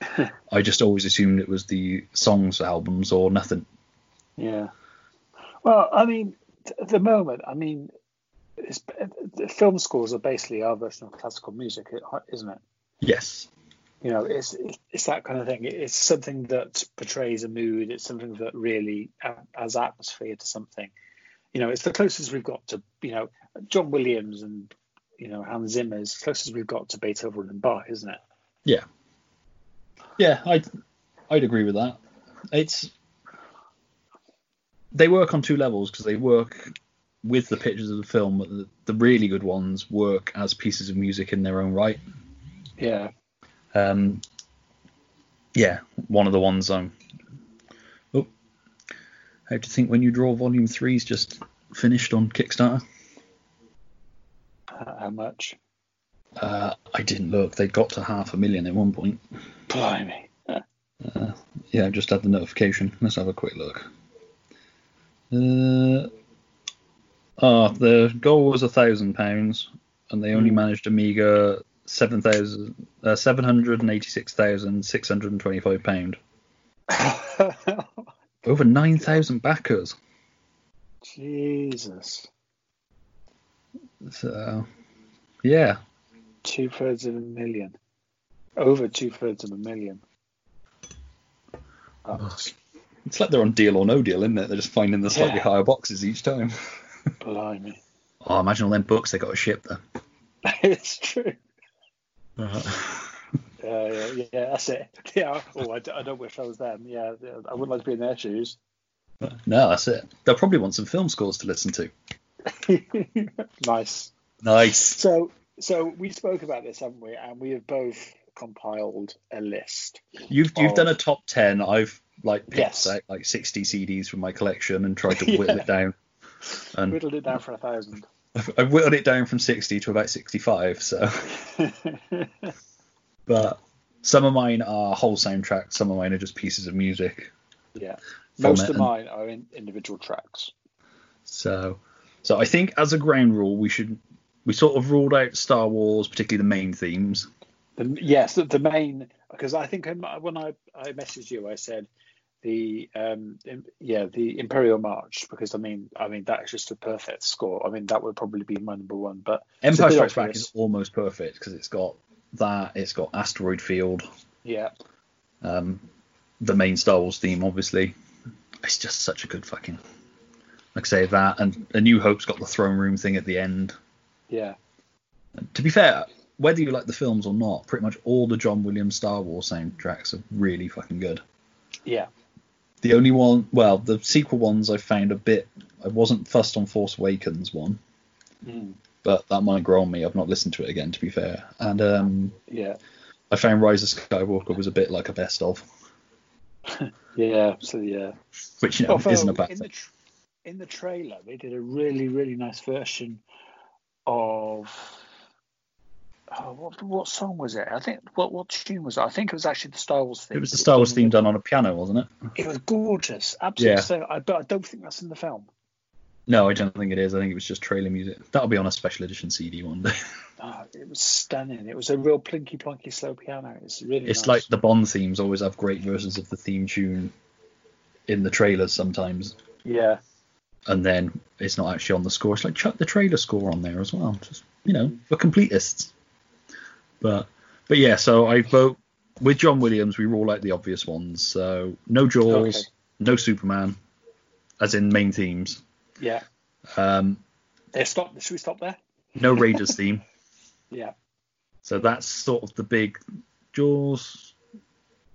I 0.53 0.63
just 0.63 0.83
always 0.83 1.05
assumed 1.05 1.41
it 1.41 1.49
was 1.49 1.67
the 1.67 2.05
songs 2.13 2.61
albums 2.61 3.13
or 3.13 3.31
nothing. 3.31 3.67
Yeah. 4.37 4.69
Well, 5.63 5.89
I 5.93 6.05
mean, 6.05 6.35
t- 6.65 6.75
at 6.81 6.89
the 6.89 7.01
moment, 7.01 7.43
I 7.47 7.55
mean, 7.55 7.91
it's, 8.57 8.83
the 9.35 9.49
film 9.49 9.79
scores 9.79 10.13
are 10.13 10.19
basically 10.19 10.63
our 10.63 10.77
version 10.77 11.07
of 11.07 11.13
classical 11.13 11.53
music, 11.53 11.89
isn't 12.33 12.49
it? 12.49 12.59
Yes. 13.01 13.49
You 14.03 14.13
know, 14.13 14.25
it's 14.25 14.57
it's 14.93 15.07
that 15.07 15.25
kind 15.25 15.41
of 15.41 15.49
thing. 15.49 15.65
It's 15.65 15.95
something 15.95 16.45
that 16.45 16.85
portrays 16.97 17.43
a 17.43 17.49
mood. 17.49 17.91
It's 17.91 18.05
something 18.05 18.35
that 18.35 18.55
really 18.55 19.11
adds 19.57 19.75
atmosphere 19.75 20.37
to 20.37 20.47
something. 20.47 20.89
You 21.53 21.61
know, 21.61 21.71
it's 21.71 21.83
the 21.83 21.93
closest 21.93 22.33
we've 22.33 22.45
got 22.45 22.65
to 22.69 22.81
you 23.03 23.11
know 23.11 23.31
John 23.67 23.91
Williams 23.91 24.43
and 24.43 24.73
you 25.19 25.27
know 25.27 25.43
Hans 25.43 25.73
Zimmer 25.73 25.99
is 25.99 26.15
the 26.15 26.25
closest 26.25 26.55
we've 26.55 26.67
got 26.67 26.91
to 26.91 26.99
Beethoven 26.99 27.49
and 27.51 27.61
Bach, 27.61 27.87
isn't 27.89 28.09
it? 28.09 28.21
Yeah. 28.65 28.85
Yeah, 30.19 30.41
I'd 30.45 30.67
I'd 31.31 31.45
agree 31.45 31.65
with 31.65 31.77
that. 31.77 31.99
It's 32.53 32.91
they 34.93 35.09
work 35.09 35.35
on 35.35 35.43
two 35.43 35.57
levels 35.57 35.91
because 35.91 36.05
they 36.05 36.17
work 36.17 36.73
with 37.25 37.49
the 37.49 37.57
pictures 37.57 37.91
of 37.91 37.99
the 37.99 38.07
film, 38.07 38.39
but 38.39 38.49
the, 38.49 38.69
the 38.87 38.95
really 38.95 39.29
good 39.29 39.43
ones 39.43 39.91
work 39.91 40.33
as 40.35 40.55
pieces 40.55 40.91
of 40.91 40.97
music 40.97 41.33
in 41.33 41.43
their 41.43 41.61
own 41.61 41.73
right. 41.73 41.99
Yeah. 42.79 43.11
Um, 43.75 44.21
yeah, 45.55 45.81
one 46.09 46.27
of 46.27 46.33
the 46.33 46.41
ones 46.41 46.71
I'm. 46.71 46.93
Oh, 48.15 48.27
how 49.45 49.57
do 49.57 49.67
you 49.67 49.73
think 49.73 49.91
when 49.91 50.03
you 50.03 50.11
draw 50.11 50.35
volume 50.35 50.67
three's 50.67 51.05
just 51.05 51.41
finished 51.75 52.15
on 52.15 52.29
Kickstarter? 52.29 52.83
How 54.69 54.97
how 55.01 55.11
much? 55.11 55.57
Uh, 56.41 56.75
I 56.95 57.03
didn't 57.03 57.31
look. 57.31 57.57
They 57.57 57.67
got 57.69 57.91
to 57.91 58.03
half 58.05 58.35
a 58.35 58.37
million 58.37 58.67
at 58.67 58.75
one 58.75 58.93
point. 58.93 59.21
Blimey. 59.69 60.29
Uh, 60.49 61.33
yeah, 61.71 61.87
I 61.87 61.91
just 61.91 62.11
had 62.11 62.23
the 62.23 62.29
notification. 62.29 62.97
Let's 63.01 63.17
have 63.17 63.29
a 63.29 63.33
quick 63.33 63.55
look. 63.57 63.85
Uh, 65.33 66.09
oh, 67.39 67.69
the 67.69 68.15
goal 68.21 68.51
was 68.51 68.63
a 68.63 68.69
thousand 68.69 69.15
pounds, 69.15 69.69
and 70.11 70.23
they 70.23 70.33
only 70.33 70.51
Hmm. 70.51 70.57
managed 70.57 70.87
a 70.87 70.91
meager 70.91 71.63
seven 71.87 72.21
thousand, 72.21 72.75
uh, 73.03 73.17
seven 73.17 73.45
hundred 73.45 73.81
and 73.81 73.91
eighty-six 73.91 74.33
thousand 74.35 74.85
six 74.85 75.09
hundred 75.09 75.33
and 75.33 75.41
twenty-five 75.41 75.83
pound. 75.83 76.17
Over 78.47 78.65
nine 78.65 78.99
thousand 78.99 79.43
backers. 79.43 79.95
Jesus. 81.05 82.27
So, 84.11 84.67
yeah, 85.45 85.77
Two 86.49 86.71
thirds 86.71 87.05
of 87.05 87.15
a 87.15 87.21
million. 87.21 87.77
Over 88.57 88.89
two 88.89 89.11
thirds 89.11 89.45
of 89.45 89.53
a 89.53 89.57
million. 89.57 90.01
That's 92.07 92.55
it's 93.05 93.21
like 93.21 93.29
they're 93.31 93.43
on 93.43 93.53
Deal 93.53 93.77
or 93.77 93.85
No 93.85 94.01
Deal, 94.01 94.23
isn't 94.23 94.39
it? 94.39 94.49
They're 94.49 94.57
just 94.57 94.71
finding 94.71 95.03
the 95.03 95.11
slightly 95.11 95.37
Yeah. 95.37 95.43
higher 95.43 95.63
boxes 95.63 96.05
each 96.07 96.23
time. 96.23 96.51
blimey. 97.21 97.81
Oh, 98.27 98.41
imagine 98.41 98.65
all 98.65 98.71
them 98.71 98.83
books 98.83 99.11
they 99.11 99.19
got 99.19 99.29
to 99.31 99.37
ship 99.37 99.63
there. 99.69 99.79
it's 100.63 100.97
true. 100.99 101.35
Uh, 102.39 102.63
yeah, 103.63 103.87
yeah, 103.93 104.25
yeah, 104.33 104.45
that's 104.47 104.69
it. 104.71 104.89
Yeah. 105.15 105.43
Oh, 105.55 105.71
I, 105.71 105.81
d- 105.81 105.91
I 105.95 106.03
don't 106.03 106.19
wish 106.19 106.39
I 106.39 106.43
was 106.43 106.57
them. 106.57 106.85
Yeah, 106.87 107.13
yeah, 107.23 107.41
I 107.47 107.53
wouldn't 107.53 107.71
like 107.71 107.81
to 107.81 107.87
be 107.87 107.93
in 107.93 107.99
their 108.01 108.17
shoes. 108.17 108.57
No, 109.21 109.69
that's 109.69 109.87
it. 109.89 110.05
They'll 110.25 110.35
probably 110.35 110.59
want 110.59 110.75
some 110.75 110.87
film 110.87 111.09
scores 111.11 111.39
to 111.39 111.47
listen 111.47 111.73
to. 111.73 111.91
nice. 113.67 114.13
Nice. 114.43 114.79
So, 114.79 115.31
so 115.61 115.85
we 115.85 116.11
spoke 116.11 116.43
about 116.43 116.63
this, 116.65 116.79
haven't 116.81 117.01
we? 117.01 117.15
And 117.15 117.39
we 117.41 117.51
have 117.51 117.67
both 117.67 118.15
compiled 118.35 119.15
a 119.33 119.41
list. 119.41 120.01
You've 120.29 120.53
you've 120.57 120.75
done 120.75 120.89
a 120.89 120.95
top 120.95 121.27
ten. 121.27 121.61
I've 121.61 122.01
like 122.25 122.45
picked 122.47 122.59
Yes. 122.59 122.87
out 122.87 123.03
like 123.09 123.25
sixty 123.25 123.63
CDs 123.63 124.09
from 124.09 124.21
my 124.21 124.33
collection 124.33 124.85
and 124.85 124.97
tried 124.97 125.19
to 125.21 125.25
whittle 125.39 125.57
Yeah. 125.57 125.63
it 125.63 125.67
down. 125.67 125.95
And 126.77 126.93
Whittled 126.93 127.15
it 127.15 127.25
down 127.25 127.41
for 127.41 127.53
a 127.53 127.59
thousand. 127.59 128.07
I've, 128.37 128.51
I've 128.59 128.73
whittled 128.73 128.95
it 128.95 129.05
down 129.05 129.27
from 129.27 129.39
sixty 129.41 129.81
to 129.81 129.91
about 129.91 130.09
sixty-five. 130.11 130.81
So, 130.83 131.09
but 133.27 133.59
some 134.03 134.25
of 134.25 134.33
mine 134.33 134.63
are 134.63 134.95
whole 134.95 135.17
soundtracks. 135.17 135.73
Some 135.75 135.91
of 135.91 135.97
mine 135.97 136.13
are 136.13 136.19
just 136.19 136.35
pieces 136.35 136.67
of 136.67 136.75
music. 136.75 137.33
yeah. 137.75 137.97
Most 138.39 138.63
of 138.65 138.71
and- 138.71 138.79
mine 138.79 139.09
are 139.09 139.29
in 139.29 139.47
individual 139.53 139.99
tracks. 139.99 140.53
So, 141.25 141.81
so 142.23 142.39
I 142.41 142.45
think 142.45 142.73
as 142.79 142.93
a 142.93 142.99
ground 142.99 143.37
rule, 143.37 143.57
we 143.57 143.69
should 143.69 143.99
we 144.49 144.55
sort 144.55 144.79
of 144.79 144.91
ruled 144.91 145.13
out 145.13 145.37
Star 145.37 145.69
Wars, 145.69 146.09
particularly 146.09 146.43
the 146.43 146.49
main 146.49 146.73
themes. 146.73 147.27
The, 147.77 147.99
yes, 148.01 148.37
the, 148.37 148.45
the 148.45 148.59
main 148.59 149.09
because 149.31 149.53
I 149.53 149.67
think 149.67 149.87
when 150.21 150.39
I, 150.39 150.55
I 150.75 150.93
messaged 150.93 151.31
you, 151.31 151.51
I 151.51 151.57
said 151.57 151.87
the 152.41 152.89
um 152.95 153.39
yeah 153.79 154.07
the 154.07 154.39
Imperial 154.39 154.79
March 154.79 155.27
because 155.29 155.55
I 155.55 155.59
mean 155.59 155.91
I 155.95 156.09
mean 156.09 156.25
that 156.25 156.45
is 156.45 156.51
just 156.51 156.71
a 156.71 156.77
perfect 156.77 157.25
score. 157.25 157.67
I 157.67 157.69
mean 157.69 157.85
that 157.87 158.03
would 158.03 158.17
probably 158.17 158.45
be 158.45 158.57
my 158.57 158.75
number 158.75 158.97
one. 158.97 159.21
But 159.23 159.43
Empire 159.63 159.91
Strikes 159.91 160.15
Back 160.15 160.31
is 160.35 160.51
almost 160.55 160.95
perfect 160.95 161.35
because 161.35 161.53
it's 161.53 161.69
got 161.69 161.97
that, 162.35 162.73
it's 162.75 162.95
got 162.95 163.11
Asteroid 163.13 163.61
Field, 163.61 164.03
yeah, 164.45 164.71
um, 165.43 165.79
the 166.41 166.55
main 166.55 166.79
Star 166.79 166.99
Wars 166.99 167.19
theme, 167.19 167.45
obviously. 167.45 167.95
It's 168.65 168.79
just 168.79 169.01
such 169.03 169.25
a 169.25 169.27
good 169.27 169.45
fucking. 169.45 169.79
Like 170.75 170.87
I 170.87 170.89
say 170.89 171.07
that, 171.07 171.39
and 171.39 171.67
A 171.75 171.83
New 171.83 172.01
Hope's 172.01 172.25
got 172.25 172.39
the 172.39 172.47
throne 172.47 172.79
room 172.79 172.97
thing 172.97 173.17
at 173.17 173.27
the 173.27 173.39
end. 173.39 173.75
Yeah, 174.29 174.55
To 175.55 175.63
be 175.63 175.71
fair, 175.71 176.05
whether 176.37 176.61
you 176.61 176.71
like 176.71 176.87
the 176.87 176.93
films 176.93 177.27
or 177.27 177.35
not, 177.35 177.67
pretty 177.67 177.85
much 177.85 177.97
all 178.05 178.27
the 178.29 178.37
John 178.37 178.63
Williams 178.63 178.97
Star 178.97 179.21
Wars 179.21 179.51
soundtracks 179.51 180.15
are 180.15 180.23
really 180.31 180.69
fucking 180.69 181.01
good. 181.01 181.21
yeah, 181.85 182.07
The 182.83 182.95
only 182.95 183.11
one, 183.11 183.49
well, 183.53 183.79
the 183.79 183.99
sequel 184.01 184.39
ones 184.39 184.71
I 184.71 184.77
found 184.77 185.11
a 185.13 185.17
bit. 185.17 185.49
I 185.85 185.89
wasn't 185.89 186.29
fussed 186.29 186.57
on 186.57 186.67
Force 186.67 186.99
Awakens 186.99 187.53
one, 187.55 187.79
Mm, 188.47 188.75
but 189.03 189.27
that 189.29 189.41
might 189.41 189.65
grow 189.65 189.83
on 189.83 189.91
me. 189.91 190.05
I've 190.05 190.15
not 190.15 190.29
listened 190.29 190.55
to 190.55 190.63
it 190.63 190.71
again, 190.71 190.93
to 190.93 191.01
be 191.01 191.11
fair. 191.11 191.43
And 191.59 191.81
um, 191.83 192.33
yeah, 192.49 192.77
I 193.33 193.37
found 193.37 193.61
Rise 193.63 193.83
of 193.83 193.89
Skywalker 194.09 194.57
was 194.57 194.69
a 194.69 194.71
bit 194.73 194.91
like 194.93 195.09
a 195.09 195.13
best 195.13 195.43
of, 195.43 195.61
yeah. 197.17 197.57
So 197.61 197.79
yeah, 197.79 198.13
which 198.61 198.81
you 198.81 198.87
know 198.87 198.93
Although 198.95 199.11
isn't 199.11 199.29
a 199.29 199.33
bad 199.33 199.51
in 199.51 199.57
thing. 199.57 199.63
the 199.65 199.69
tr- 199.73 199.91
in 200.45 200.59
the 200.59 200.67
trailer 200.67 201.17
they 201.27 201.37
did 201.37 201.53
a 201.53 201.61
really 201.61 202.09
really 202.09 202.35
nice 202.37 202.61
version 202.61 203.19
of. 204.09 204.95
Oh, 206.31 206.53
what 206.53 206.83
what 206.83 207.09
song 207.09 207.39
was 207.39 207.55
it? 207.57 207.69
I 207.71 207.79
think 207.79 208.01
what 208.15 208.33
what 208.33 208.49
tune 208.49 208.83
was 208.83 208.99
it? 208.99 209.03
I 209.03 209.09
think 209.09 209.31
it 209.31 209.35
was 209.35 209.47
actually 209.47 209.71
the 209.73 209.79
Star 209.79 210.05
Wars 210.05 210.25
theme. 210.25 210.37
It 210.37 210.41
was 210.41 210.51
the 210.51 210.59
Star 210.59 210.77
Wars 210.77 210.93
theme 210.93 211.09
done 211.09 211.27
on 211.27 211.35
a 211.35 211.41
piano, 211.41 211.75
wasn't 211.75 212.01
it? 212.01 212.07
It 212.37 212.47
was 212.47 212.59
gorgeous, 212.59 213.37
absolutely. 213.41 213.77
Yeah. 213.77 213.81
So, 213.81 214.07
I, 214.09 214.19
but 214.19 214.37
I 214.37 214.43
don't 214.43 214.67
think 214.67 214.83
that's 214.83 215.01
in 215.01 215.09
the 215.09 215.17
film. 215.17 215.47
No, 216.27 216.47
I 216.47 216.53
don't 216.53 216.75
think 216.75 216.93
it 216.93 216.99
is. 216.99 217.15
I 217.15 217.21
think 217.21 217.31
it 217.31 217.35
was 217.35 217.47
just 217.47 217.63
trailer 217.63 217.89
music. 217.89 218.31
That'll 218.33 218.49
be 218.49 218.59
on 218.59 218.67
a 218.67 218.71
special 218.71 219.07
edition 219.07 219.31
CD 219.31 219.63
one 219.63 219.81
day. 219.81 219.95
Oh, 220.39 220.65
it 220.75 220.87
was 220.87 221.01
stunning. 221.01 221.67
It 221.67 221.77
was 221.77 221.89
a 221.89 221.97
real 221.97 222.19
plinky 222.19 222.59
plonky 222.59 222.93
slow 222.93 223.15
piano. 223.15 223.57
It's 223.63 223.81
really. 223.81 224.07
It's 224.07 224.21
nice. 224.21 224.29
like 224.29 224.47
the 224.49 224.59
Bond 224.59 224.89
themes 224.89 225.21
always 225.21 225.41
have 225.41 225.57
great 225.57 225.81
versions 225.81 226.19
of 226.19 226.29
the 226.29 226.37
theme 226.37 226.67
tune 226.67 227.13
in 228.07 228.23
the 228.23 228.31
trailers 228.31 228.73
sometimes, 228.73 229.37
yeah, 229.65 229.99
and 230.69 230.85
then 230.85 231.19
it's 231.39 231.59
not 231.59 231.75
actually 231.75 231.97
on 231.97 232.03
the 232.05 232.11
score. 232.11 232.35
It's 232.35 232.45
like 232.45 232.55
chuck 232.55 232.77
the 232.79 232.85
trailer 232.85 233.17
score 233.17 233.51
on 233.51 233.63
there 233.63 233.81
as 233.81 233.93
well. 233.93 234.13
Just 234.23 234.45
you 234.65 234.73
know, 234.73 234.93
for 235.09 235.17
completists. 235.17 235.91
But 237.01 237.27
but 237.69 237.79
yeah, 237.79 237.97
so 237.97 238.27
I 238.27 238.43
vote 238.43 238.79
with 239.21 239.39
John 239.39 239.61
Williams. 239.61 239.99
We 239.99 240.07
rule 240.07 240.31
out 240.31 240.43
the 240.43 240.53
obvious 240.53 240.87
ones. 240.87 241.27
So 241.27 241.77
no 241.87 242.07
Jaws, 242.07 242.57
Okay. 242.57 242.69
no 243.01 243.17
Superman, 243.17 243.77
as 244.61 244.75
in 244.75 244.89
main 244.91 245.13
themes. 245.13 245.63
yeah. 246.01 246.23
Um, 246.77 247.17
Yeah, 247.75 247.85
stop. 247.85 248.21
Should 248.21 248.33
we 248.33 248.39
stop 248.39 248.61
there? 248.61 248.77
no 249.15 249.33
Raiders 249.33 249.75
theme. 249.81 250.03
Yeah, 250.71 250.93
So 251.63 251.79
that's 251.79 252.05
sort 252.07 252.43
of 252.43 252.55
the 252.55 252.63
big 252.63 252.99
Jaws, 253.55 254.35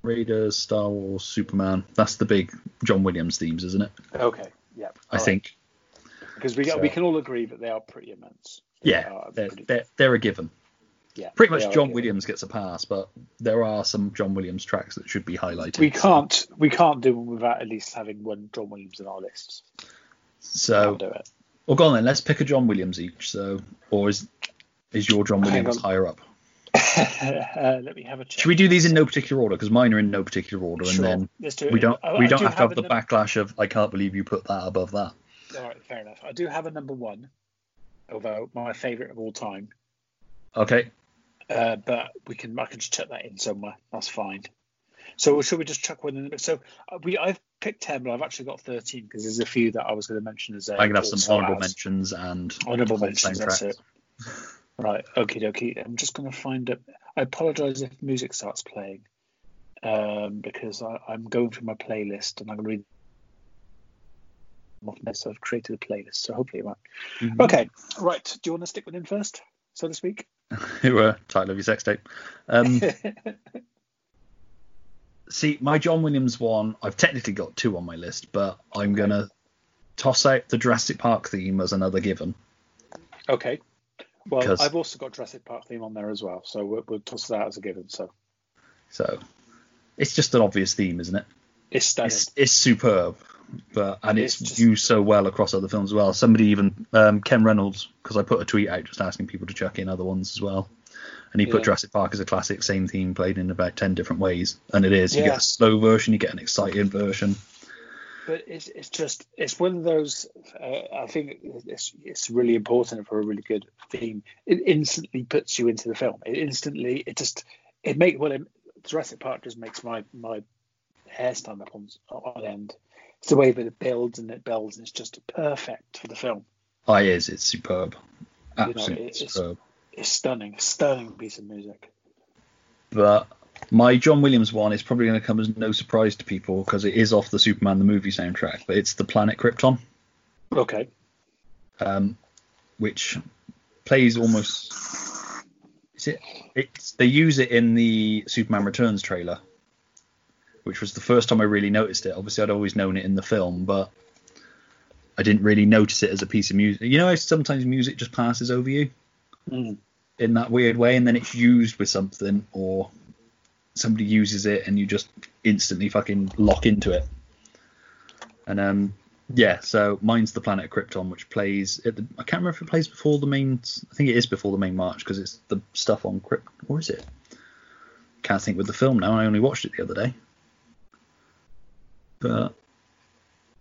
Raiders, 0.02 0.56
Star 0.58 0.90
Wars, 0.90 1.24
Superman. 1.24 1.84
That's 1.94 2.16
the 2.16 2.26
big 2.26 2.52
John 2.84 3.04
Williams 3.04 3.38
themes, 3.38 3.64
isn't 3.64 3.84
it? 3.84 3.92
Okay. 4.16 4.48
Yeah. 4.76 4.90
I 5.12 5.18
think. 5.18 5.56
because 6.36 6.58
we 6.58 6.66
so. 6.66 6.78
we 6.80 6.90
can 6.90 7.04
all 7.04 7.18
agree 7.18 7.46
that 7.46 7.60
they 7.60 7.70
are 7.70 7.80
pretty 7.80 8.12
immense. 8.12 8.62
Yeah, 8.82 9.04
They 9.04 9.10
are 9.16 9.32
they're, 9.34 9.48
pretty- 9.48 9.64
they're, 9.64 9.84
they're 9.98 10.14
a 10.14 10.20
given. 10.20 10.50
yeah. 11.16 11.30
Pretty 11.36 11.52
much 11.52 11.72
John. 11.74 11.92
Williams 11.92 12.26
gets 12.26 12.44
a 12.44 12.48
pass, 12.48 12.86
but 12.86 13.10
there 13.40 13.64
are 13.64 13.86
some 13.86 14.14
John 14.14 14.34
Williams 14.34 14.66
tracks 14.66 14.96
that 14.96 15.08
should 15.10 15.24
be 15.26 15.38
highlighted. 15.38 15.80
We 15.80 15.90
can't 15.92 16.46
we 16.58 16.70
can't 16.70 17.00
do 17.02 17.12
them 17.14 17.26
without 17.28 17.62
at 17.62 17.68
least 17.68 17.94
having 17.94 18.24
one 18.24 18.50
John 18.54 18.70
Williams 18.70 19.00
in 19.00 19.08
our 19.08 19.22
lists. 19.22 19.64
So, 20.40 20.84
Can't 20.98 21.00
do 21.00 21.06
it. 21.08 21.30
well, 21.68 21.76
go 21.76 21.86
on 21.88 21.94
then. 21.94 22.04
Let's 22.04 22.20
pick 22.20 22.42
a 22.42 22.44
John 22.44 22.68
Williams 22.68 23.00
each. 23.00 23.32
So, 23.32 23.62
or 23.90 24.10
is 24.10 24.28
is 24.92 25.08
your 25.08 25.24
John 25.24 25.42
Williams 25.42 25.78
higher 25.80 26.06
up? 26.06 26.20
Uh, 26.74 27.80
let 27.84 27.96
me 27.96 28.04
have 28.04 28.20
a 28.20 28.26
check. 28.26 28.40
Should 28.42 28.48
we 28.50 28.56
do 28.56 28.68
these 28.68 28.86
in 28.86 28.94
no 28.94 29.06
particular 29.06 29.42
order? 29.42 29.56
Because 29.56 29.70
mine 29.72 29.94
are 29.94 30.00
in 30.00 30.12
no 30.12 30.24
particular 30.24 30.64
order, 30.64 30.86
Sure. 30.86 31.06
and 31.06 31.30
then 31.40 31.52
do 31.56 31.70
we 31.72 31.80
don't 31.80 32.00
I- 32.04 32.18
we 32.18 32.28
don't 32.28 32.40
do 32.40 32.46
have 32.46 32.56
to 32.56 32.62
have 32.62 32.76
the 32.76 32.82
num- 32.82 32.92
backlash 32.92 33.36
of 33.38 33.54
I 33.60 33.68
can't 33.68 33.92
believe 33.92 34.16
you 34.16 34.24
put 34.24 34.46
that 34.46 34.66
above 34.66 34.92
that. 34.92 35.14
all 35.58 35.64
right, 35.64 35.84
fair 35.86 36.00
enough. 36.02 36.20
I 36.24 36.32
do 36.32 36.48
have 36.48 36.66
a 36.66 36.72
number 36.72 36.94
one, 36.94 37.30
although 38.12 38.50
my 38.54 38.74
favourite 38.74 39.12
of 39.12 39.20
all 39.20 39.32
time. 39.32 39.70
Okay. 40.56 40.92
Uh, 41.50 41.76
but 41.76 42.12
we 42.28 42.36
can 42.36 42.58
I 42.58 42.66
can 42.66 42.80
just 42.80 42.94
chuck 42.94 43.10
that 43.10 43.26
in 43.26 43.38
somewhere. 43.38 43.76
That's 43.92 44.08
fine. 44.08 44.44
So 45.18 45.42
should 45.42 45.60
we 45.60 45.66
just 45.66 45.84
chuck 45.84 46.04
one 46.04 46.16
in? 46.18 46.38
So 46.40 46.60
uh, 46.92 46.98
we 47.04 47.18
I've 47.18 47.40
picked 47.60 47.82
ten, 47.84 48.04
but 48.04 48.12
I've 48.12 48.22
actually 48.22 48.46
got 48.46 48.62
thirteen 48.62 49.04
because 49.04 49.24
there's 49.24 49.40
a 49.40 49.46
few 49.46 49.72
that 49.74 49.86
I 49.86 49.94
was 49.94 50.08
going 50.08 50.20
to 50.20 50.26
mention 50.26 50.56
as 50.56 50.70
a 50.70 50.80
I 50.80 50.88
can 50.88 50.96
have 50.96 51.06
some 51.06 51.20
honourable 51.32 51.60
mentions 51.60 52.14
and 52.14 52.56
Honourable 52.66 52.98
mentions. 52.98 53.40
That's 53.40 53.62
it. 53.62 53.78
Right. 54.78 55.06
Okie 55.16 55.42
dokie. 55.42 55.84
I'm 55.84 55.96
just 55.96 56.14
going 56.14 56.30
to 56.30 56.36
find 56.36 56.70
it. 56.70 56.82
I 57.16 57.22
apologise 57.22 57.82
if 57.82 58.02
music 58.02 58.34
starts 58.34 58.64
playing, 58.64 59.02
um, 59.84 60.40
because 60.42 60.82
I, 60.82 60.98
I'm 61.08 61.26
going 61.26 61.52
through 61.52 61.68
my 61.68 61.76
playlist 61.76 62.42
and 62.42 62.50
I'm 62.50 62.58
going 62.58 62.66
to 62.66 62.70
read. 62.70 62.84
off 64.88 64.98
there, 65.04 65.14
So 65.14 65.30
I've 65.30 65.42
created 65.42 65.76
a 65.76 65.78
playlist, 65.78 66.16
so 66.16 66.34
hopefully 66.34 66.62
it 66.62 66.66
won't. 66.66 66.78
Mhm. 67.20 67.40
Okay, 67.42 67.70
right. 68.00 68.24
Do 68.24 68.50
you 68.50 68.54
want 68.54 68.64
to 68.64 68.68
stick 68.68 68.86
with 68.86 68.96
him 68.96 69.06
first, 69.06 69.42
so 69.74 69.88
to 69.88 69.94
speak? 69.94 70.28
Who 70.82 70.96
were 70.96 71.18
title 71.28 71.52
of 71.52 71.58
your 71.58 71.64
sex 71.64 71.84
tape? 71.84 72.08
Um, 72.48 72.82
see, 75.30 75.58
my 75.62 75.78
John 75.78 76.02
Williams 76.02 76.40
one, 76.40 76.76
I've 76.82 76.98
technically 76.98 77.34
got 77.34 77.56
two 77.56 77.78
on 77.78 77.86
my 77.86 77.96
list, 77.96 78.32
but 78.32 78.60
I'm 78.76 78.94
gonna 78.94 79.30
toss 79.98 80.26
out 80.26 80.50
the 80.50 80.58
Jurassic 80.58 80.98
Park 80.98 81.30
theme 81.30 81.62
as 81.62 81.74
another 81.74 82.00
given. 82.00 82.34
okay. 83.30 83.60
Well, 84.30 84.42
'Cause- 84.42 84.62
I've 84.62 84.76
also 84.76 84.98
got 84.98 85.14
Jurassic 85.14 85.44
Park 85.46 85.66
theme 85.66 85.84
on 85.84 85.94
there 85.94 86.10
as 86.10 86.24
well, 86.24 86.42
so 86.46 86.64
we'll, 86.66 86.84
we'll 86.88 87.00
toss 87.00 87.28
that 87.28 87.48
as 87.48 87.58
a 87.58 87.62
given. 87.62 87.90
So 87.90 88.12
So 88.90 89.20
it's 89.98 90.16
just 90.16 90.34
an 90.36 90.42
obvious 90.42 90.74
theme, 90.74 91.00
isn't 91.00 91.16
it? 91.16 91.26
it's 91.72 91.86
stunning. 91.88 92.08
It's, 92.08 92.32
it's 92.36 92.52
superb, 92.52 93.18
but 93.74 94.00
and 94.04 94.20
it's, 94.20 94.40
It's 94.40 94.50
just- 94.52 94.60
used 94.60 94.86
so 94.86 95.02
well 95.02 95.28
across 95.28 95.54
other 95.54 95.68
films 95.68 95.90
as 95.90 95.94
well. 95.96 96.14
Somebody 96.14 96.46
even 96.48 96.86
um, 96.94 97.22
Ken 97.22 97.44
Reynolds, 97.44 97.90
because 98.02 98.16
I 98.18 98.22
put 98.24 98.42
a 98.42 98.46
tweet 98.46 98.70
out 98.70 98.84
just 98.86 99.02
asking 99.02 99.28
people 99.28 99.48
to 99.48 99.54
chuck 99.54 99.80
in 99.80 99.90
other 99.90 100.04
ones 100.04 100.32
as 100.36 100.42
well, 100.42 100.70
and 101.34 101.40
he 101.42 101.48
put 101.48 101.62
Yeah. 101.62 101.66
Jurassic 101.66 101.92
Park 101.92 102.14
as 102.14 102.20
a 102.20 102.26
classic, 102.26 102.62
same 102.64 102.88
theme 102.88 103.14
played 103.16 103.38
in 103.40 103.50
about 103.52 103.76
ten 103.76 103.96
different 103.96 104.22
ways, 104.22 104.58
and 104.72 104.86
it 104.86 104.92
is. 104.94 105.16
You 105.16 105.24
Yeah. 105.24 105.30
get 105.30 105.38
a 105.40 105.42
slow 105.42 105.80
version, 105.80 106.14
you 106.14 106.20
get 106.20 106.32
an 106.32 106.40
exciting 106.40 106.90
version. 106.90 107.36
But 108.26 108.44
it's 108.48 108.68
it's 108.68 108.90
just 108.90 109.26
it's 109.38 109.60
one 109.60 109.78
of 109.78 109.84
those. 109.84 110.28
Uh, 110.60 110.96
I 111.04 111.08
think 111.08 111.40
it's 111.44 111.94
it's 112.04 112.30
really 112.30 112.56
important 112.56 113.08
for 113.08 113.20
a 113.20 113.26
really 113.26 113.42
good 113.42 113.66
theme. 113.90 114.24
It 114.46 114.62
instantly 114.66 115.24
puts 115.24 115.58
you 115.60 115.68
into 115.68 115.90
the 115.90 115.96
film. 115.96 116.22
It 116.26 116.38
instantly 116.38 117.04
it 117.06 117.18
just 117.18 117.44
it 117.84 117.98
make 117.98 118.20
well 118.20 118.32
it, 118.32 118.42
Jurassic 118.84 119.20
Park 119.20 119.44
just 119.44 119.58
makes 119.58 119.84
my 119.84 120.04
my 120.14 120.44
hair 121.08 121.36
stand 121.36 121.62
up 121.62 121.70
on 121.74 121.90
on 122.10 122.46
end. 122.46 122.76
It's 123.20 123.30
the 123.30 123.38
way 123.38 123.52
that 123.52 123.66
it 123.66 123.80
builds 123.80 124.20
and 124.20 124.30
it 124.32 124.44
builds, 124.44 124.78
and 124.78 124.84
it's 124.86 124.92
just 124.92 125.26
perfect 125.28 126.00
for 126.00 126.08
the 126.08 126.16
film. 126.16 126.46
Oh, 126.88 126.96
it 126.96 127.06
is. 127.08 127.30
It's 127.30 127.44
superb. 127.44 127.96
you 128.58 128.66
know, 128.66 128.70
Absolutely 128.72 129.08
it's- 129.08 129.34
superb. 129.34 129.58
It's 129.96 130.10
stunning, 130.10 130.56
stunning 130.58 131.12
piece 131.12 131.38
of 131.38 131.44
music. 131.46 131.92
But 132.90 133.28
my 133.72 133.98
John 133.98 134.22
Williams 134.22 134.54
one 134.54 134.74
is 134.74 134.84
probably 134.84 135.06
going 135.06 135.20
to 135.20 135.26
come 135.26 135.40
as 135.40 135.56
no 135.56 135.72
surprise 135.72 136.16
to 136.18 136.26
people 136.26 136.64
because 136.64 136.86
it 136.86 136.94
is 136.94 137.14
off 137.14 137.30
the 137.30 137.40
Superman 137.40 137.80
the 137.80 137.86
movie 137.86 138.12
soundtrack, 138.12 138.64
but 138.68 138.78
it's 138.78 138.94
the 138.94 139.04
Planet 139.04 139.38
Krypton, 139.38 139.80
Okay, 140.52 140.88
um, 141.80 142.18
which 142.78 143.18
plays 143.86 144.18
almost. 144.18 144.74
Is 145.96 146.08
it? 146.08 146.20
It's 146.56 146.92
they 146.94 147.06
use 147.06 147.40
it 147.40 147.50
in 147.50 147.76
the 147.76 148.24
Superman 148.28 148.66
Returns 148.66 149.02
trailer, 149.02 149.40
which 150.64 150.82
was 150.82 150.94
the 150.94 151.02
first 151.02 151.30
time 151.30 151.42
I 151.42 151.46
really 151.46 151.70
noticed 151.70 152.06
it. 152.06 152.16
Obviously, 152.16 152.44
I'd 152.44 152.50
always 152.50 152.76
known 152.76 152.98
it 152.98 153.06
in 153.06 153.16
the 153.16 153.22
film, 153.22 153.66
but 153.66 153.90
I 155.18 155.24
didn't 155.24 155.44
really 155.44 155.66
notice 155.66 156.04
it 156.04 156.12
as 156.12 156.22
a 156.22 156.28
piece 156.28 156.50
of 156.50 156.56
music. 156.56 156.82
You 156.82 156.98
know, 156.98 157.08
how 157.08 157.16
sometimes 157.16 157.66
music 157.66 157.98
just 157.98 158.12
passes 158.12 158.52
over 158.52 158.70
you. 158.70 158.90
Mm. 159.52 159.78
in 160.20 160.36
that 160.36 160.50
weird 160.50 160.78
way, 160.78 160.96
and 160.96 161.06
then 161.06 161.18
it's 161.18 161.36
used 161.36 161.78
with 161.78 161.90
something, 161.90 162.48
or 162.54 162.90
somebody 163.76 164.06
uses 164.06 164.46
it, 164.46 164.68
and 164.68 164.78
you 164.78 164.86
just 164.86 165.10
instantly 165.44 165.90
fucking 165.90 166.34
lock 166.38 166.66
into 166.66 166.92
it. 166.92 167.06
And 168.48 168.60
um, 168.60 168.94
yeah, 169.34 169.60
so 169.62 169.98
mine's 170.02 170.34
the 170.34 170.42
Planet 170.42 170.70
Krypton, 170.70 171.10
which 171.10 171.30
plays. 171.30 171.80
At 171.86 171.96
the, 171.96 172.06
I 172.18 172.24
can't 172.24 172.42
remember 172.42 172.50
if 172.58 172.62
it 172.62 172.68
plays 172.70 172.88
before 172.88 173.20
the 173.20 173.28
main. 173.28 173.60
I 173.92 173.96
think 173.96 174.10
it 174.10 174.16
is 174.16 174.26
before 174.26 174.52
the 174.52 174.58
main 174.58 174.76
march 174.76 175.00
because 175.00 175.20
it's 175.20 175.40
the 175.48 175.62
stuff 175.74 176.06
on 176.06 176.20
Krypton, 176.20 176.50
or 176.68 176.80
is 176.80 176.90
it? 176.90 177.06
Can't 178.22 178.42
think 178.42 178.58
with 178.58 178.68
the 178.68 178.74
film 178.74 179.00
now. 179.00 179.18
I 179.18 179.26
only 179.26 179.40
watched 179.40 179.66
it 179.66 179.72
the 179.78 179.84
other 179.84 179.94
day. 179.96 180.14
But 182.20 182.54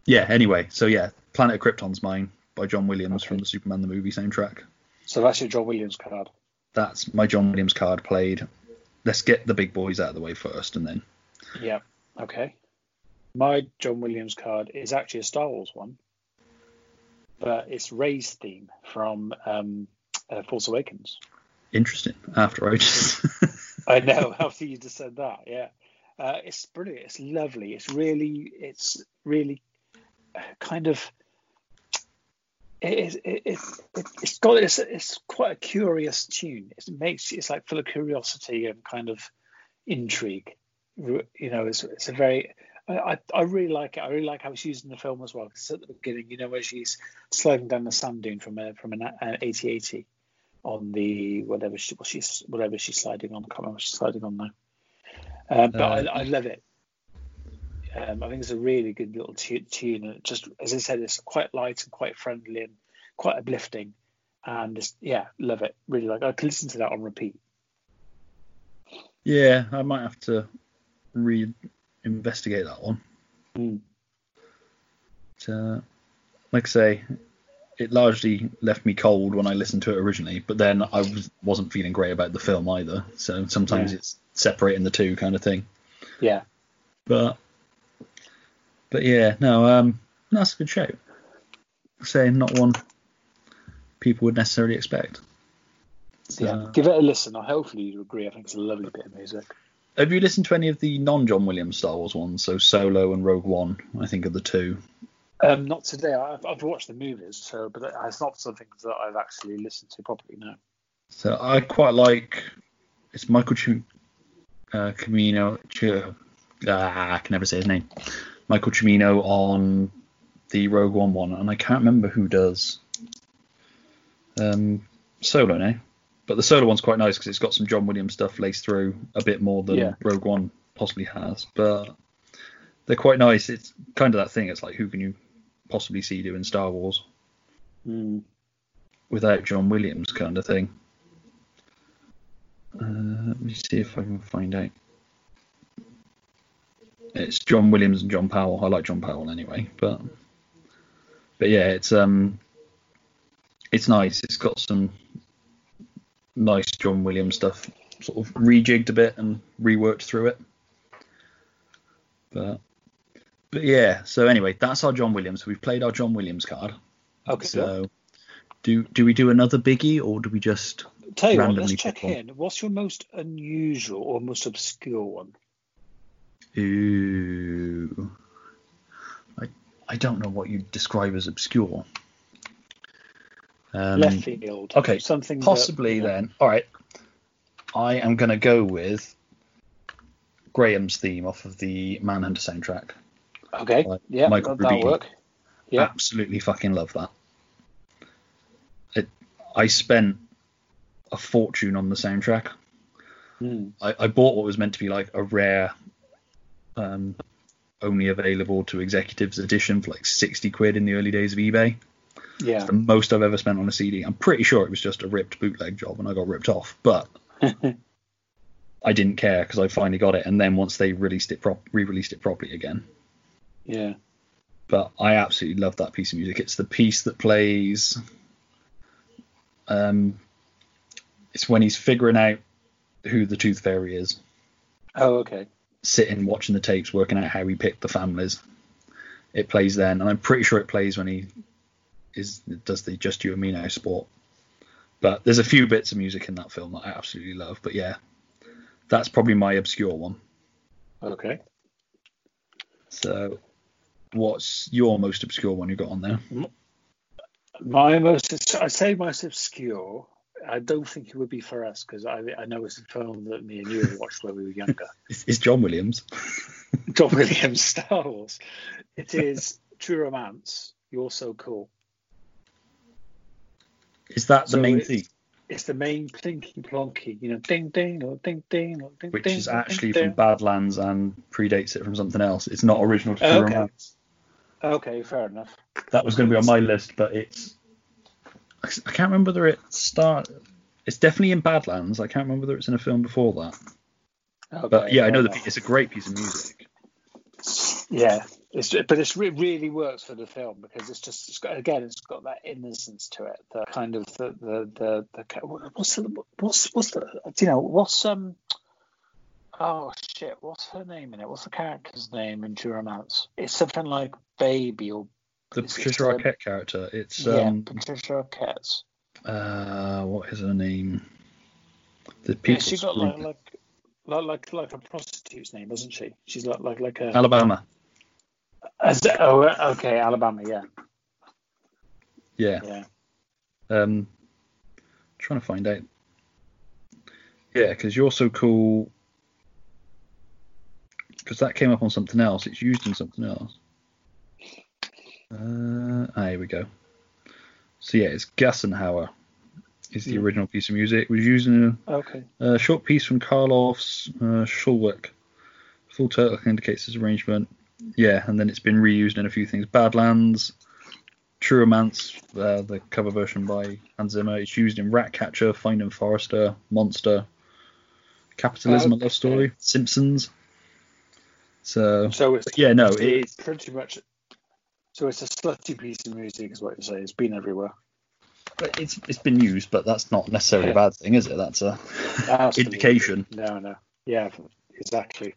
yeah, 0.07 0.27
anyway, 0.29 0.67
so 0.71 0.87
yeah, 0.87 1.11
Planet 1.33 1.61
Krypton's 1.61 2.03
mine 2.03 2.31
by 2.55 2.67
John 2.67 2.87
Williams 2.87 3.23
Okay. 3.23 3.29
from 3.29 3.39
the 3.39 3.47
Superman 3.47 3.81
the 3.81 3.89
movie 3.89 4.11
soundtrack 4.11 4.59
so 5.05 5.21
that's 5.21 5.41
your 5.41 5.49
John 5.49 5.67
Williams 5.67 5.97
card. 5.97 6.29
that's 6.75 7.13
my 7.13 7.27
John 7.27 7.51
Williams 7.51 7.73
card 7.73 8.05
played. 8.05 8.47
Let's 9.05 9.23
get 9.23 9.47
the 9.47 9.55
big 9.55 9.73
boys 9.73 10.01
out 10.01 10.11
of 10.11 10.15
the 10.15 10.21
way 10.21 10.35
first, 10.35 10.77
and 10.77 10.87
then 10.87 11.03
Yeah. 11.61 11.81
Okay. 12.21 12.55
My 13.35 13.67
John 13.79 14.01
Williams 14.01 14.35
card 14.35 14.71
is 14.75 14.93
actually 14.93 15.21
a 15.21 15.25
Star 15.25 15.49
Wars 15.49 15.71
one, 15.75 15.97
but 17.41 17.67
it's 17.71 17.91
Rey's 17.91 18.35
theme 18.35 18.71
from 18.85 19.33
um, 19.47 19.89
uh, 20.29 20.43
Force 20.43 20.69
Awakens. 20.69 21.19
interesting. 21.73 22.15
After 22.37 22.71
I 22.71 22.77
just 22.77 23.25
I 23.89 24.01
know. 24.01 24.35
After 24.39 24.65
you 24.67 24.77
just 24.77 24.97
said 24.97 25.17
that, 25.17 25.45
yeah. 25.47 25.69
Uh, 26.19 26.39
it's 26.45 26.67
brilliant. 26.67 27.07
It's 27.07 27.19
lovely. 27.19 27.73
It's 27.75 27.89
really, 27.91 28.53
it's 28.55 29.03
really 29.25 29.63
kind 30.59 30.87
of. 30.87 31.11
It, 32.83 33.15
it, 33.15 33.21
it, 33.25 33.43
it, 33.47 34.07
it's 34.23 34.39
got 34.41 34.57
it's, 34.57 34.81
it's 34.81 35.21
quite 35.29 35.53
a 35.53 35.57
curious 35.57 36.27
tune. 36.27 36.73
It 36.77 36.85
makes 36.99 37.31
it's 37.31 37.49
like 37.49 37.69
full 37.69 37.79
of 37.79 37.85
curiosity 37.87 38.67
and 38.67 38.83
kind 38.83 39.09
of 39.09 39.21
intrigue. 39.87 40.57
You 40.97 41.25
know, 41.51 41.67
it's, 41.67 41.85
it's 41.85 42.09
a 42.09 42.13
very. 42.13 42.55
I, 42.89 43.19
I 43.33 43.43
really 43.43 43.73
like 43.73 43.97
it. 43.97 44.01
I 44.01 44.09
really 44.09 44.27
like 44.27 44.43
how 44.43 44.51
it's 44.51 44.65
used 44.65 44.85
in 44.85 44.91
the 44.91 44.97
film 44.97 45.23
as 45.23 45.33
well. 45.33 45.47
Because 45.47 45.71
at 45.71 45.81
the 45.81 45.95
beginning, 45.95 46.27
you 46.31 46.37
know, 46.37 46.49
where 46.49 46.63
she's 46.63 46.99
sliding 47.33 47.69
down 47.69 47.85
the 47.85 47.93
sand 47.93 48.23
dune 48.23 48.41
from 48.41 48.59
a 48.59 48.75
from 48.75 48.93
an, 48.93 49.03
an 49.21 49.35
AT-AT 49.35 50.05
on 50.65 50.91
the 50.91 51.45
whatever 51.45 51.79
she 51.79 51.95
what 51.95 52.09
she's 52.09 52.43
whatever 52.49 52.79
she's 52.79 53.01
sliding 53.01 53.33
on. 53.33 53.45
I 53.45 53.49
can't 53.49 53.61
remember 53.61 53.75
what 53.75 53.83
she's 53.83 53.97
sliding 53.97 54.25
on 54.25 54.37
now. 54.37 54.51
Um, 55.49 55.71
but 55.71 55.81
Uh, 55.81 56.11
I, 56.13 56.21
I 56.21 56.23
love 56.25 56.47
it. 56.47 56.63
Um, 57.95 58.23
I 58.23 58.29
think 58.29 58.41
it's 58.41 58.51
a 58.51 58.57
really 58.57 58.93
good 58.93 59.15
little 59.17 59.35
tu- 59.35 59.61
tune, 59.61 60.05
and 60.05 60.25
just 60.25 60.49
as 60.61 60.73
I 60.73 60.79
said, 60.79 61.01
it's 61.01 61.21
quite 61.21 61.53
light 61.55 61.83
and 61.83 61.93
quite 61.93 62.17
friendly 62.17 62.63
and 62.63 62.73
quite 63.17 63.37
uplifting. 63.37 63.95
And 64.45 64.79
yeah, 65.01 65.27
love 65.39 65.63
it. 65.63 65.75
Really 65.89 66.07
like. 66.09 66.23
I 66.23 66.33
could 66.33 66.47
listen 66.47 66.69
to 66.71 66.79
that 66.79 66.93
on 66.93 67.03
repeat. 67.03 67.37
yeah, 69.25 69.65
I 69.71 69.83
might 69.83 70.03
have 70.03 70.19
to 70.21 70.47
re-investigate 71.15 72.65
that 72.65 72.83
one. 72.83 73.01
Mm. 73.57 73.79
But, 75.47 75.53
uh, 75.53 75.81
like 76.51 76.67
I 76.67 76.69
say, 76.69 77.05
it 77.79 77.93
largely 77.93 78.51
left 78.61 78.85
me 78.85 78.95
cold 78.95 79.35
when 79.35 79.47
I 79.47 79.55
listened 79.55 79.83
to 79.83 79.93
it 79.93 79.99
originally, 79.99 80.41
but 80.41 80.59
then 80.59 80.83
I 80.83 80.99
was, 80.99 81.31
wasn't 81.43 81.73
feeling 81.73 81.93
great 81.93 82.11
about 82.13 82.33
the 82.33 82.39
film 82.41 82.69
either. 82.69 83.05
So 83.17 83.47
sometimes 83.47 83.93
Yeah. 83.93 83.99
it's 83.99 84.17
separating 84.35 84.83
the 84.85 84.91
two 84.91 85.15
kind 85.17 85.35
of 85.35 85.43
thing. 85.43 85.67
Yeah. 86.21 86.43
But 87.07 87.37
but 88.93 89.03
yeah, 89.03 89.35
no, 89.41 89.67
um, 89.67 89.99
that's 90.31 90.55
a 90.55 90.59
good 90.59 90.69
show. 90.69 90.87
Say 92.03 92.31
not 92.31 92.57
one 92.59 92.75
people 93.99 94.27
would 94.27 94.37
necessarily 94.37 94.75
expect. 94.75 95.21
So, 96.29 96.45
yeah. 96.45 96.67
Give 96.73 96.87
it 96.87 96.95
a 96.95 96.99
listen. 96.99 97.35
I 97.37 97.45
hopefully 97.45 97.85
you 97.85 98.01
agree. 98.01 98.27
I 98.27 98.31
think 98.31 98.45
it's 98.45 98.55
a 98.55 98.61
lovely 98.61 98.91
bit 98.93 99.07
of 99.07 99.15
music. 99.15 99.45
Have 99.97 100.13
you 100.13 100.21
listened 100.21 100.47
to 100.47 100.55
any 100.55 100.69
of 100.69 100.79
the 100.81 100.99
non-John 100.99 101.47
Williams 101.47 101.77
Star 101.77 101.97
Wars 101.97 102.15
ones? 102.15 102.45
So 102.45 102.59
Solo 102.59 103.13
and 103.13 103.25
Rogue 103.25 103.45
One, 103.45 103.79
I 104.01 104.07
think, 104.07 104.27
are 104.27 104.31
the 104.31 104.41
two. 104.41 104.79
Um, 105.43 105.67
not 105.67 105.85
today. 105.85 106.13
I've, 106.13 106.45
I've 106.47 106.63
watched 106.63 106.89
the 106.89 106.95
movies, 106.95 107.37
so 107.37 107.69
but 107.69 107.93
it's 108.07 108.21
not 108.21 108.39
something 108.39 108.67
that 108.83 108.95
I've 108.95 109.17
actually 109.17 109.59
listened 109.59 109.91
to 109.93 110.03
properly. 110.03 110.39
No. 110.39 110.55
So 111.09 111.37
I 111.41 111.61
quite 111.61 111.95
like. 111.95 112.43
It's 113.13 113.29
Michael 113.29 113.57
Ch- 113.57 113.83
uh, 114.73 114.93
Cimino. 114.93 115.59
Ch- 115.69 116.15
ah, 116.67 117.15
I 117.15 117.19
can 117.19 117.35
never 117.35 117.45
say 117.45 117.57
his 117.57 117.67
name. 117.67 117.89
Michael 118.49 118.73
Cimino 118.73 119.23
on 119.25 119.91
the 120.51 120.69
Rogue 120.69 120.93
One 120.93 121.13
one, 121.15 121.33
and 121.33 121.49
I 121.51 121.55
can't 121.55 121.81
remember 121.81 122.09
who 122.09 122.29
does 122.29 122.79
um, 124.41 124.87
Solo 125.21 125.57
now. 125.57 125.75
But 126.27 126.37
the 126.37 126.43
Solo 126.43 126.67
one's 126.67 126.81
quite 126.81 126.99
nice 126.99 127.17
because 127.17 127.29
it's 127.29 127.39
got 127.39 127.55
some 127.55 127.67
John 127.67 127.87
Williams 127.87 128.13
stuff 128.15 128.39
laced 128.39 128.65
through 128.65 128.95
a 129.15 129.25
bit 129.25 129.43
more 129.43 129.63
than 129.63 129.77
Yeah. 129.77 129.95
Rogue 130.03 130.25
One 130.25 130.51
possibly 130.75 131.05
has. 131.05 131.47
But 131.55 131.95
they're 132.87 132.97
quite 132.97 133.19
nice. 133.19 133.49
It's 133.49 133.73
kind 133.95 134.15
of 134.15 134.19
that 134.21 134.31
thing. 134.31 134.49
It's 134.49 134.63
like 134.63 134.75
who 134.77 134.89
can 134.89 135.01
you 135.01 135.15
possibly 135.69 136.03
see 136.03 136.23
doing 136.23 136.45
Star 136.45 136.71
Wars 136.71 137.03
Mm. 137.89 138.23
without 139.11 139.43
John 139.45 139.69
Williams 139.69 140.13
kind 140.13 140.39
of 140.39 140.47
thing. 140.47 140.69
Uh, 142.81 142.85
let 143.27 143.41
me 143.41 143.53
see 143.55 143.79
if 143.81 143.99
I 143.99 144.03
can 144.03 144.21
find 144.21 144.55
out. 144.55 144.71
It's 147.15 147.39
John 147.39 147.71
Williams 147.71 148.03
and 148.03 148.11
John 148.11 148.29
Powell. 148.29 148.65
I 148.65 148.69
like 148.69 148.85
John 148.85 149.01
Powell 149.01 149.31
anyway, 149.31 149.69
but 149.79 150.01
but 151.39 151.51
yeah, 151.51 151.69
it's 151.69 151.93
um, 151.93 152.39
it's 153.71 153.89
nice. 153.89 154.23
It's 154.25 154.37
got 154.37 154.59
some 154.59 154.91
nice 156.37 156.71
John 156.71 157.05
Williams 157.05 157.37
stuff, 157.37 157.71
sort 158.01 158.27
of 158.27 158.35
rejigged 158.35 158.89
a 158.89 158.93
bit 158.95 159.19
and 159.19 159.41
reworked 159.61 160.03
through 160.03 160.29
it. 160.29 160.41
But 162.33 162.61
but 163.51 163.63
yeah. 163.63 164.05
So 164.05 164.27
anyway, 164.27 164.57
that's 164.59 164.83
our 164.85 164.93
John 164.93 165.13
Williams. 165.13 165.45
We've 165.45 165.61
played 165.61 165.83
our 165.83 165.93
John 165.93 166.15
Williams 166.15 166.47
card. 166.47 166.75
Okay. 167.29 167.47
So 167.47 167.91
do 168.63 168.85
do 168.85 169.05
we 169.05 169.13
do 169.13 169.31
another 169.31 169.59
biggie 169.59 170.03
or 170.03 170.21
do 170.21 170.31
we 170.31 170.41
just 170.41 170.87
Tell 171.17 171.33
you 171.33 171.39
what, 171.41 171.55
let's 171.55 171.75
check 171.75 172.03
one? 172.03 172.13
in. 172.13 172.29
What's 172.31 172.63
your 172.63 172.71
most 172.71 173.07
unusual 173.13 174.03
or 174.03 174.21
most 174.21 174.47
obscure 174.47 175.03
one? 175.03 175.35
Ooh. 176.59 178.11
I 179.41 179.47
I 179.89 179.97
don't 179.97 180.19
know 180.23 180.29
what 180.31 180.49
you'd 180.49 180.71
describe 180.71 181.15
as 181.15 181.27
obscure. 181.27 181.85
Um, 183.75 184.01
Left 184.01 184.23
field. 184.23 184.75
okay, 184.77 184.99
Something 184.99 185.41
that- 185.41 185.47
Possibly 185.47 185.97
yeah. 185.97 186.03
then. 186.07 186.35
All 186.41 186.49
right. 186.49 186.67
I 187.75 187.95
am 187.95 188.17
going 188.17 188.29
to 188.29 188.37
go 188.37 188.63
with 188.65 189.15
Graham's 190.53 190.99
theme 190.99 191.27
off 191.27 191.47
of 191.47 191.57
the 191.57 191.99
Manhunter 192.03 192.41
soundtrack. 192.41 192.91
Okay. 193.55 193.87
Yeah, 194.11 194.29
Michael 194.29 194.57
that, 194.57 194.69
Rubini. 194.69 194.85
work. 194.85 195.07
Yeah. 195.71 195.85
Absolutely 195.85 196.39
fucking 196.39 196.75
love 196.75 196.93
that. 196.93 197.09
It. 198.95 199.09
I 199.57 199.69
spent 199.69 200.19
a 201.11 201.17
fortune 201.17 201.75
on 201.77 201.89
the 201.89 201.97
soundtrack. 201.97 202.49
Hmm. 203.39 203.69
I, 203.81 203.95
I 204.01 204.07
bought 204.09 204.37
what 204.37 204.45
was 204.45 204.59
meant 204.59 204.75
to 204.75 204.79
be 204.79 204.91
like 204.91 205.09
a 205.15 205.23
rare, 205.23 205.73
um, 206.77 207.15
only 207.81 208.09
available 208.09 208.65
to 208.65 208.81
executives 208.81 209.39
edition 209.39 209.83
for 209.83 209.91
like 209.93 210.07
60 210.07 210.51
quid 210.51 210.77
in 210.77 210.85
the 210.85 210.95
early 210.95 211.11
days 211.11 211.33
of 211.33 211.39
eBay. 211.39 211.77
Yeah. 212.41 212.57
It's 212.57 212.65
the 212.65 212.73
most 212.73 213.13
I've 213.13 213.23
ever 213.23 213.37
spent 213.37 213.59
on 213.59 213.69
a 213.69 213.73
CD. 213.73 214.03
I'm 214.03 214.15
pretty 214.15 214.43
sure 214.43 214.65
it 214.65 214.71
was 214.71 214.81
just 214.81 215.03
a 215.03 215.09
ripped 215.09 215.39
bootleg 215.39 215.77
job 215.77 215.99
and 215.99 216.09
I 216.09 216.15
got 216.15 216.29
ripped 216.29 216.49
off, 216.49 216.77
but 216.83 217.09
I 218.85 218.93
didn't 218.93 219.17
care 219.17 219.45
because 219.45 219.59
I 219.59 219.69
finally 219.69 219.99
got 219.99 220.15
it. 220.15 220.27
And 220.27 220.41
then 220.41 220.57
once 220.57 220.77
they 220.77 220.93
released 220.93 221.33
it, 221.33 221.41
prop- 221.41 221.69
re-released 221.73 222.13
it 222.13 222.21
properly 222.21 222.55
again. 222.55 222.85
Yeah. 223.65 223.95
But 224.69 224.93
I 224.99 225.17
absolutely 225.17 225.61
love 225.61 225.77
that 225.77 225.93
piece 225.93 226.13
of 226.13 226.19
music. 226.19 226.41
It's 226.41 226.57
the 226.57 226.65
piece 226.65 227.03
that 227.03 227.19
plays. 227.19 227.99
Um, 229.69 230.19
it's 231.35 231.49
when 231.49 231.63
he's 231.63 231.77
figuring 231.77 232.17
out 232.17 232.39
who 233.05 233.27
the 233.27 233.37
Tooth 233.37 233.61
Fairy 233.61 233.97
is, 233.97 234.19
Oh, 234.95 235.17
okay. 235.21 235.47
Sitting 235.83 236.27
watching 236.27 236.55
the 236.55 236.61
tapes, 236.61 236.95
working 236.95 237.19
out 237.19 237.25
how 237.25 237.47
he 237.47 237.55
picked 237.55 237.81
the 237.81 237.89
families. 237.89 238.41
It 239.33 239.49
plays 239.49 239.75
then, 239.75 240.01
and 240.01 240.09
I'm 240.09 240.19
pretty 240.19 240.43
sure 240.43 240.59
it 240.59 240.69
plays 240.69 240.99
when 240.99 241.07
he 241.07 241.27
is 242.15 242.39
does 242.65 242.83
the 242.83 242.97
Just 242.97 243.25
You 243.25 243.33
and 243.33 243.41
Me 243.41 243.53
Now 243.53 243.69
sport. 243.69 244.07
But 245.01 245.25
there's 245.25 245.39
a 245.39 245.45
few 245.45 245.67
bits 245.67 245.93
of 245.93 245.99
music 245.99 246.29
in 246.29 246.37
that 246.37 246.53
film 246.53 246.73
that 246.73 246.87
I 246.87 246.91
absolutely 246.91 247.35
love. 247.35 247.59
But 247.63 247.75
yeah, 247.75 247.97
that's 248.89 249.09
probably 249.09 249.35
my 249.35 249.55
obscure 249.55 249.95
one. 249.95 250.17
Okay. 251.03 251.41
So, 252.89 253.39
what's 254.13 254.69
your 254.71 254.99
most 254.99 255.25
obscure 255.25 255.53
one 255.53 255.71
you 255.71 255.77
got 255.77 255.89
on 255.89 256.03
there? 256.03 256.21
My 257.61 257.99
most, 257.99 258.55
I 258.55 258.69
say 258.69 258.95
most 258.95 259.25
obscure. 259.25 260.07
I 260.49 260.59
don't 260.59 260.89
think 260.89 261.09
it 261.09 261.17
would 261.17 261.29
be 261.29 261.41
for 261.41 261.65
us 261.65 261.85
because 261.85 262.05
I, 262.07 262.21
I 262.39 262.47
know 262.47 262.65
it's 262.65 262.79
a 262.79 262.85
film 262.85 263.25
that 263.31 263.45
me 263.45 263.59
and 263.61 263.69
you 263.69 263.97
watched 264.01 264.25
when 264.25 264.35
we 264.37 264.45
were 264.45 264.51
younger. 264.51 264.87
It's, 265.09 265.25
it's 265.27 265.39
John 265.39 265.63
Williams. 265.63 266.03
John 266.93 267.11
Williams 267.15 267.63
Star 267.63 268.03
Wars. 268.09 268.39
It 268.97 269.15
is 269.15 269.59
True 269.79 269.99
Romance. 270.05 270.73
You're 270.91 271.11
so 271.11 271.35
cool. 271.35 271.69
Is 274.11 274.27
that 274.27 274.47
the 274.47 274.51
So 274.53 274.61
main 274.61 274.77
it's- 274.77 274.89
theme? 274.89 275.05
It's 275.49 275.65
the 275.65 275.75
main 275.75 276.09
plinky 276.09 276.63
plonky, 276.63 277.19
you 277.21 277.31
know, 277.31 277.37
ding 277.37 277.69
ding 277.69 278.03
or 278.03 278.17
ding 278.25 278.43
ding 278.49 278.81
or 278.81 278.91
ding 278.99 279.11
Which 279.11 279.25
ding. 279.25 279.37
is 279.37 279.49
actually 279.49 279.93
ding, 279.93 280.05
from 280.05 280.13
Badlands 280.15 280.79
and 280.79 281.15
predates 281.31 281.77
it 281.77 281.85
from 281.85 281.95
something 281.95 282.23
else. 282.23 282.47
It's 282.47 282.63
not 282.63 282.79
original 282.81 283.17
to 283.17 283.21
True 283.21 283.45
Okay. 283.45 283.53
Romance. 283.55 283.95
Okay, 284.65 285.03
fair 285.03 285.27
enough. 285.27 285.55
That 285.91 286.07
was 286.07 286.15
going 286.15 286.31
to 286.31 286.33
be 286.33 286.39
on 286.39 286.47
my 286.47 286.59
list, 286.61 286.97
but 286.97 287.15
it's. 287.15 287.55
I 288.65 288.69
can't 288.69 289.11
remember 289.11 289.31
whether 289.31 289.47
it 289.47 289.61
start. 289.71 290.29
It's 290.87 290.99
definitely 290.99 291.33
in 291.33 291.41
Badlands. 291.41 292.01
I 292.01 292.07
can't 292.07 292.27
remember 292.27 292.47
whether 292.47 292.57
it's 292.57 292.69
in 292.69 292.75
a 292.75 292.79
film 292.79 293.03
before 293.03 293.33
that. 293.35 293.59
Okay, 294.53 294.69
But 294.69 294.93
yeah, 294.93 295.05
I 295.05 295.11
know 295.11 295.23
the, 295.23 295.41
it's 295.47 295.57
a 295.57 295.63
great 295.63 295.91
piece 295.91 296.07
of 296.07 296.15
music. 296.15 296.67
Yeah, 297.91 298.23
it's 298.53 298.71
but 298.71 298.99
it's 298.99 299.17
re- 299.17 299.31
really 299.31 299.71
works 299.71 300.05
for 300.05 300.15
the 300.15 300.27
film 300.27 300.59
because 300.61 300.91
it's 300.91 301.01
just 301.01 301.29
it's 301.29 301.39
got, 301.39 301.57
again 301.57 301.83
it's 301.83 302.01
got 302.01 302.25
that 302.25 302.39
innocence 302.45 303.09
to 303.09 303.25
it, 303.25 303.41
the 303.53 303.65
kind 303.71 303.97
of 303.97 304.05
the 304.07 304.35
the 304.41 304.71
the, 304.75 305.07
the 305.15 305.41
what's 305.73 305.97
the 305.97 306.23
what's 306.39 306.69
what's 306.75 306.91
the 306.91 307.07
you 307.41 307.47
know 307.47 307.59
what's 307.59 308.05
um 308.05 308.37
oh 309.59 309.93
shit 310.17 310.37
what's 310.41 310.69
her 310.69 310.85
name 310.85 311.15
in 311.15 311.21
it? 311.21 311.29
What's 311.29 311.45
the 311.45 311.51
character's 311.51 312.13
name 312.13 312.45
in 312.45 312.55
True 312.55 312.73
Romance? 312.75 313.29
It's 313.37 313.57
something 313.57 313.87
like 313.87 314.15
Baby 314.39 314.93
or 314.93 315.07
The 315.55 315.61
It's- 315.61 315.75
Patricia 315.77 316.03
Arquette 316.05 316.39
character. 316.39 316.89
It's 316.93 317.25
yeah 317.27 317.41
um 317.41 317.63
Patricia 317.63 318.13
Arquette. 318.25 318.83
uh 319.25 320.05
what 320.05 320.29
is 320.31 320.41
her 320.41 320.55
name? 320.55 321.05
The 322.25 322.37
people. 322.37 322.55
Yeah, 322.55 322.59
she 322.61 322.77
got 322.79 322.97
like 322.97 323.19
like 323.19 323.37
like 324.07 324.25
like 324.25 324.53
like 324.53 324.73
a 324.73 324.79
prostitute's 324.79 325.53
name, 325.53 325.69
doesn't 325.69 325.93
she? 325.93 326.15
She's 326.27 326.47
like 326.47 326.61
like 326.61 326.81
like 326.81 327.01
a 327.01 327.15
Alabama. 327.17 327.65
As- 328.81 329.01
oh 329.21 329.43
okay 329.73 329.99
Alabama 329.99 330.43
yeah 330.47 330.63
Yeah. 332.37 332.61
yeah 332.65 332.85
Um, 333.71 334.07
trying 335.19 335.41
to 335.41 335.47
find 335.47 335.67
out. 335.67 335.83
Yeah, 337.55 337.69
because 337.69 337.95
you're 337.97 338.11
so 338.11 338.29
cool. 338.31 338.91
Because 341.19 341.39
that 341.39 341.55
came 341.55 341.71
up 341.71 341.83
on 341.83 341.91
something 341.91 342.21
else. 342.21 342.47
It's 342.47 342.63
used 342.63 342.87
in 342.87 342.95
something 342.95 343.25
else. 343.25 343.59
Uh, 345.33 346.07
ah, 346.17 346.29
here 346.29 346.39
we 346.39 346.47
go. 346.47 346.67
So 347.81 347.99
yeah, 347.99 348.09
it's 348.09 348.27
Gassenhauer. 348.37 349.09
Is 349.93 350.07
the 350.07 350.17
original 350.17 350.47
piece 350.47 350.71
of 350.71 350.75
music. 350.75 351.03
It 351.03 351.11
was 351.11 351.27
using 351.27 351.55
in 351.55 351.79
okay 351.87 352.25
a, 352.41 352.55
a 352.55 352.59
short 352.59 352.83
piece 352.85 353.05
from 353.05 353.21
Carl 353.21 353.53
Orff's 353.53 354.09
uh, 354.17 354.47
Schulwerk. 354.47 355.11
Full 355.91 356.09
title 356.09 356.39
indicates 356.47 356.87
his 356.87 356.97
arrangement. 356.97 357.49
Yeah, 357.97 358.25
and 358.27 358.41
then 358.41 358.49
it's 358.49 358.59
been 358.59 358.77
reused 358.77 359.19
in 359.19 359.27
a 359.27 359.31
few 359.31 359.45
things. 359.45 359.67
Badlands, 359.67 360.53
True 361.41 361.61
Romance, 361.61 362.19
uh, 362.37 362.63
the 362.63 362.81
cover 362.89 363.11
version 363.11 363.45
by 363.45 363.79
Hans 363.99 364.13
Zimmer. 364.13 364.39
It's 364.39 364.57
used 364.57 364.79
in 364.79 364.91
Ratcatcher, 364.91 365.53
Finding 365.53 365.91
Forrester, 365.91 366.55
Monster, 366.71 367.27
Capitalism, 368.37 368.93
A 368.93 368.95
Okay. 368.95 369.05
Love 369.05 369.13
Story, 369.13 369.53
Simpsons. 369.59 370.31
So, 371.65 372.11
so 372.11 372.37
it's 372.37 372.57
yeah, 372.57 372.73
no, 372.73 372.93
it's 372.99 373.37
pretty 373.37 373.73
much. 373.73 373.99
So 374.93 375.09
it's 375.09 375.23
a 375.23 375.27
slutty 375.27 375.79
piece 375.79 376.07
of 376.07 376.15
music, 376.15 376.53
is 376.53 376.61
what 376.61 376.77
you 376.77 376.83
say. 376.83 377.01
It's 377.01 377.13
been 377.13 377.33
everywhere. 377.33 377.73
But 378.59 378.79
it's 378.79 379.01
it's 379.09 379.19
been 379.19 379.41
used, 379.41 379.71
but 379.71 379.87
that's 379.87 380.13
not 380.13 380.31
necessarily 380.31 380.71
a 380.71 380.75
bad 380.75 380.95
thing, 380.95 381.15
is 381.15 381.27
it? 381.27 381.37
That's 381.37 381.63
a 381.63 381.79
Absolutely. 382.29 382.75
indication. 382.75 383.27
No, 383.31 383.59
no. 383.59 383.75
Yeah, 384.05 384.31
exactly. 384.77 385.35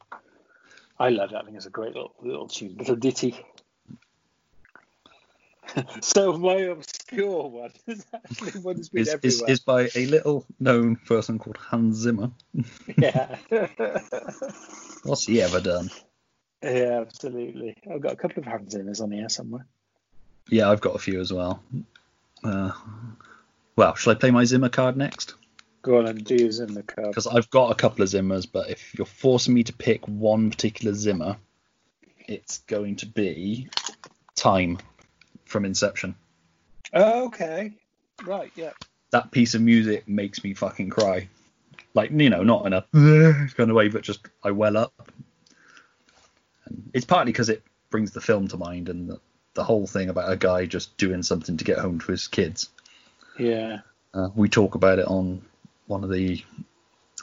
I 1.00 1.10
love 1.10 1.32
that. 1.32 1.42
I 1.42 1.46
think 1.46 1.56
it's 1.56 1.66
a 1.66 1.70
great 1.70 1.94
little, 1.94 2.14
little 2.22 2.48
tune, 2.48 2.76
little 2.78 2.96
ditty. 2.96 3.36
so 6.02 6.38
my 6.38 6.56
obscure 6.56 7.50
one 7.50 7.72
is 7.88 8.06
actually 8.14 8.62
one 8.62 8.76
that's 8.76 8.90
been 8.90 9.02
Is, 9.02 9.16
is, 9.24 9.44
is 9.48 9.60
by 9.62 9.90
a 9.96 10.06
little 10.06 10.46
known 10.60 10.96
person 10.98 11.40
called 11.40 11.58
Hans 11.58 11.98
Zimmer. 11.98 12.32
Yeah. 12.98 13.38
What's 15.04 15.26
he 15.26 15.42
ever 15.42 15.62
done? 15.62 15.90
Yeah, 16.66 17.02
absolutely. 17.02 17.76
I've 17.92 18.02
got 18.02 18.14
a 18.14 18.16
couple 18.16 18.40
of 18.40 18.46
hands 18.46 18.76
in 18.76 18.92
on 19.02 19.12
here 19.12 19.30
somewhere. 19.30 19.66
Yeah, 20.50 20.70
I've 20.70 20.82
got 20.82 20.96
a 20.96 21.00
few 21.00 21.20
as 21.20 21.32
well. 21.32 21.62
Uh, 22.44 22.72
well, 23.76 23.96
shall 23.96 24.14
I 24.14 24.16
play 24.16 24.32
my 24.32 24.44
Zimmer 24.46 24.70
card 24.70 24.98
next? 24.98 25.36
Go 25.82 26.00
on 26.00 26.08
and 26.08 26.24
do 26.24 26.36
in 26.36 26.74
the 26.74 26.84
cup. 26.84 27.06
Because 27.06 27.28
I've 27.28 27.50
got 27.52 27.72
a 27.72 27.76
couple 27.76 28.02
of 28.02 28.10
Zimmers, 28.10 28.48
but 28.52 28.70
if 28.70 28.96
you're 28.98 29.06
forcing 29.06 29.54
me 29.54 29.64
to 29.66 29.74
pick 29.74 30.08
one 30.08 30.50
particular 30.50 30.96
Zimmer, 30.96 31.38
it's 32.28 32.60
going 32.60 32.96
to 32.98 33.06
be 33.06 33.70
Time 34.36 34.80
from 35.46 35.66
Inception. 35.66 36.16
Oh, 36.94 37.26
okay. 37.26 37.74
Right, 38.26 38.52
yeah. 38.56 38.72
That 39.12 39.32
piece 39.32 39.54
of 39.54 39.62
music 39.62 40.08
makes 40.08 40.44
me 40.44 40.56
fucking 40.56 40.90
cry. 40.90 41.30
Like, 41.94 42.12
you 42.12 42.30
know, 42.30 42.44
not 42.44 42.66
in 42.66 42.74
a 42.74 42.86
kind 43.56 43.70
of 43.70 43.76
way, 43.76 43.90
but 43.90 44.02
just 44.02 44.22
I 44.44 44.52
well 44.52 44.78
up. 44.78 45.12
And 46.66 46.90
it's 46.94 47.06
partly 47.06 47.32
because 47.32 47.50
it 47.50 47.64
brings 47.90 48.12
the 48.12 48.22
film 48.22 48.48
to 48.50 48.58
mind 48.58 48.90
and 48.90 49.10
the, 49.10 49.20
the 49.54 49.64
whole 49.64 49.88
thing 49.88 50.10
about 50.10 50.32
a 50.32 50.36
guy 50.36 50.66
just 50.66 50.96
doing 50.98 51.24
something 51.24 51.58
to 51.58 51.64
get 51.64 51.78
home 51.80 52.00
to 52.00 52.12
his 52.12 52.28
kids. 52.28 52.70
Yeah. 53.40 53.80
Uh, 54.14 54.30
we 54.36 54.50
talk 54.50 54.76
about 54.76 55.00
it 55.00 55.08
on 55.08 55.42
one 55.88 56.04
of 56.04 56.10
the 56.10 56.44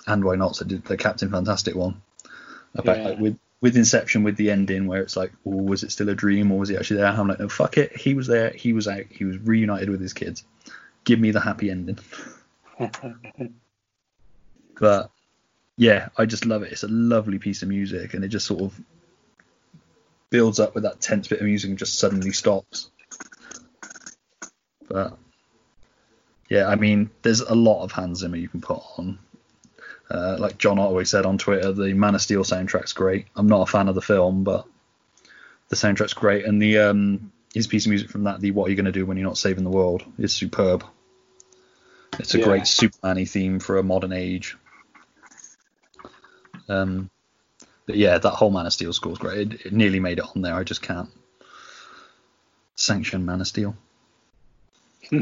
and 0.06 0.24
why 0.24 0.34
not? 0.36 0.56
So 0.56 0.64
did 0.64 0.84
the 0.84 0.96
Captain 0.96 1.30
Fantastic 1.30 1.74
one 1.74 2.02
about 2.74 2.98
Yeah. 2.98 3.08
like, 3.08 3.18
with 3.18 3.38
with 3.60 3.76
Inception, 3.76 4.24
with 4.24 4.36
the 4.36 4.50
ending 4.50 4.88
where 4.88 5.02
it's 5.02 5.16
like, 5.16 5.30
oh, 5.46 5.50
was 5.50 5.84
it 5.84 5.92
still 5.92 6.08
a 6.08 6.16
dream 6.16 6.50
or 6.50 6.58
was 6.58 6.68
he 6.68 6.76
actually 6.76 6.96
there? 6.96 7.06
I'm 7.06 7.28
like, 7.28 7.38
no, 7.38 7.48
fuck 7.48 7.78
it. 7.78 7.96
He 7.96 8.14
was 8.14 8.26
there. 8.26 8.50
He 8.50 8.72
was 8.72 8.88
out. 8.88 9.04
He 9.08 9.24
was 9.24 9.38
reunited 9.38 9.88
with 9.88 10.00
his 10.00 10.12
kids. 10.12 10.42
Give 11.04 11.20
me 11.20 11.30
the 11.30 11.40
happy 11.40 11.70
ending. 11.70 11.98
But 14.80 15.10
yeah, 15.76 16.08
I 16.16 16.26
just 16.26 16.46
love 16.46 16.62
it. 16.62 16.72
It's 16.72 16.82
a 16.82 16.88
lovely 16.88 17.38
piece 17.38 17.62
of 17.62 17.68
music, 17.68 18.14
and 18.14 18.24
it 18.24 18.28
just 18.28 18.46
sort 18.46 18.62
of 18.62 18.80
builds 20.32 20.58
up 20.58 20.74
with 20.74 20.82
that 20.82 21.00
tense 21.00 21.28
bit 21.28 21.38
of 21.40 21.46
music 21.46 21.68
and 21.70 21.78
just 21.78 21.98
suddenly 21.98 22.32
stops. 22.32 22.90
But 24.88 25.16
yeah, 26.48 26.66
I 26.66 26.74
mean, 26.74 27.10
there's 27.22 27.40
a 27.40 27.54
lot 27.54 27.84
of 27.84 27.92
Hans 27.92 28.18
Zimmer 28.18 28.36
you 28.36 28.48
can 28.48 28.60
put 28.60 28.82
on. 28.98 29.18
Uh, 30.10 30.36
like 30.38 30.58
John 30.58 30.78
always 30.78 31.08
said 31.10 31.24
on 31.24 31.38
Twitter, 31.38 31.72
the 31.72 31.94
Man 31.94 32.14
of 32.14 32.20
Steel 32.22 32.42
soundtrack's 32.44 32.92
great. 32.92 33.26
I'm 33.36 33.46
not 33.46 33.62
a 33.68 33.70
fan 33.70 33.88
of 33.88 33.94
the 33.94 34.02
film, 34.02 34.42
but 34.42 34.66
the 35.68 35.76
soundtrack's 35.76 36.12
great, 36.14 36.44
and 36.44 36.60
the 36.60 36.78
um, 36.78 37.32
his 37.54 37.66
piece 37.66 37.86
of 37.86 37.90
music 37.90 38.10
from 38.10 38.24
that, 38.24 38.40
the 38.40 38.50
"What 38.50 38.66
Are 38.66 38.70
You 38.70 38.76
Going 38.76 38.86
to 38.86 38.92
Do 38.92 39.06
When 39.06 39.16
You're 39.16 39.28
Not 39.28 39.38
Saving 39.38 39.64
the 39.64 39.70
World," 39.70 40.04
is 40.18 40.34
superb. 40.34 40.84
It's 42.18 42.34
a 42.34 42.38
Yeah. 42.38 42.44
great 42.44 42.66
Superman-y 42.66 43.24
theme 43.24 43.58
for 43.58 43.78
a 43.78 43.82
modern 43.82 44.12
age. 44.12 44.58
Um, 46.68 47.10
but 47.86 47.96
yeah, 47.96 48.18
that 48.18 48.30
whole 48.30 48.50
Man 48.50 48.66
of 48.66 48.72
Steel 48.72 48.92
score 48.92 49.12
is 49.12 49.18
great. 49.18 49.52
It, 49.52 49.66
it 49.66 49.72
nearly 49.72 50.00
made 50.00 50.18
it 50.18 50.24
on 50.34 50.42
there. 50.42 50.54
I 50.54 50.64
just 50.64 50.82
can't 50.82 51.08
sanction 52.76 53.24
Man 53.24 53.40
of 53.40 53.46
Steel. 53.48 53.76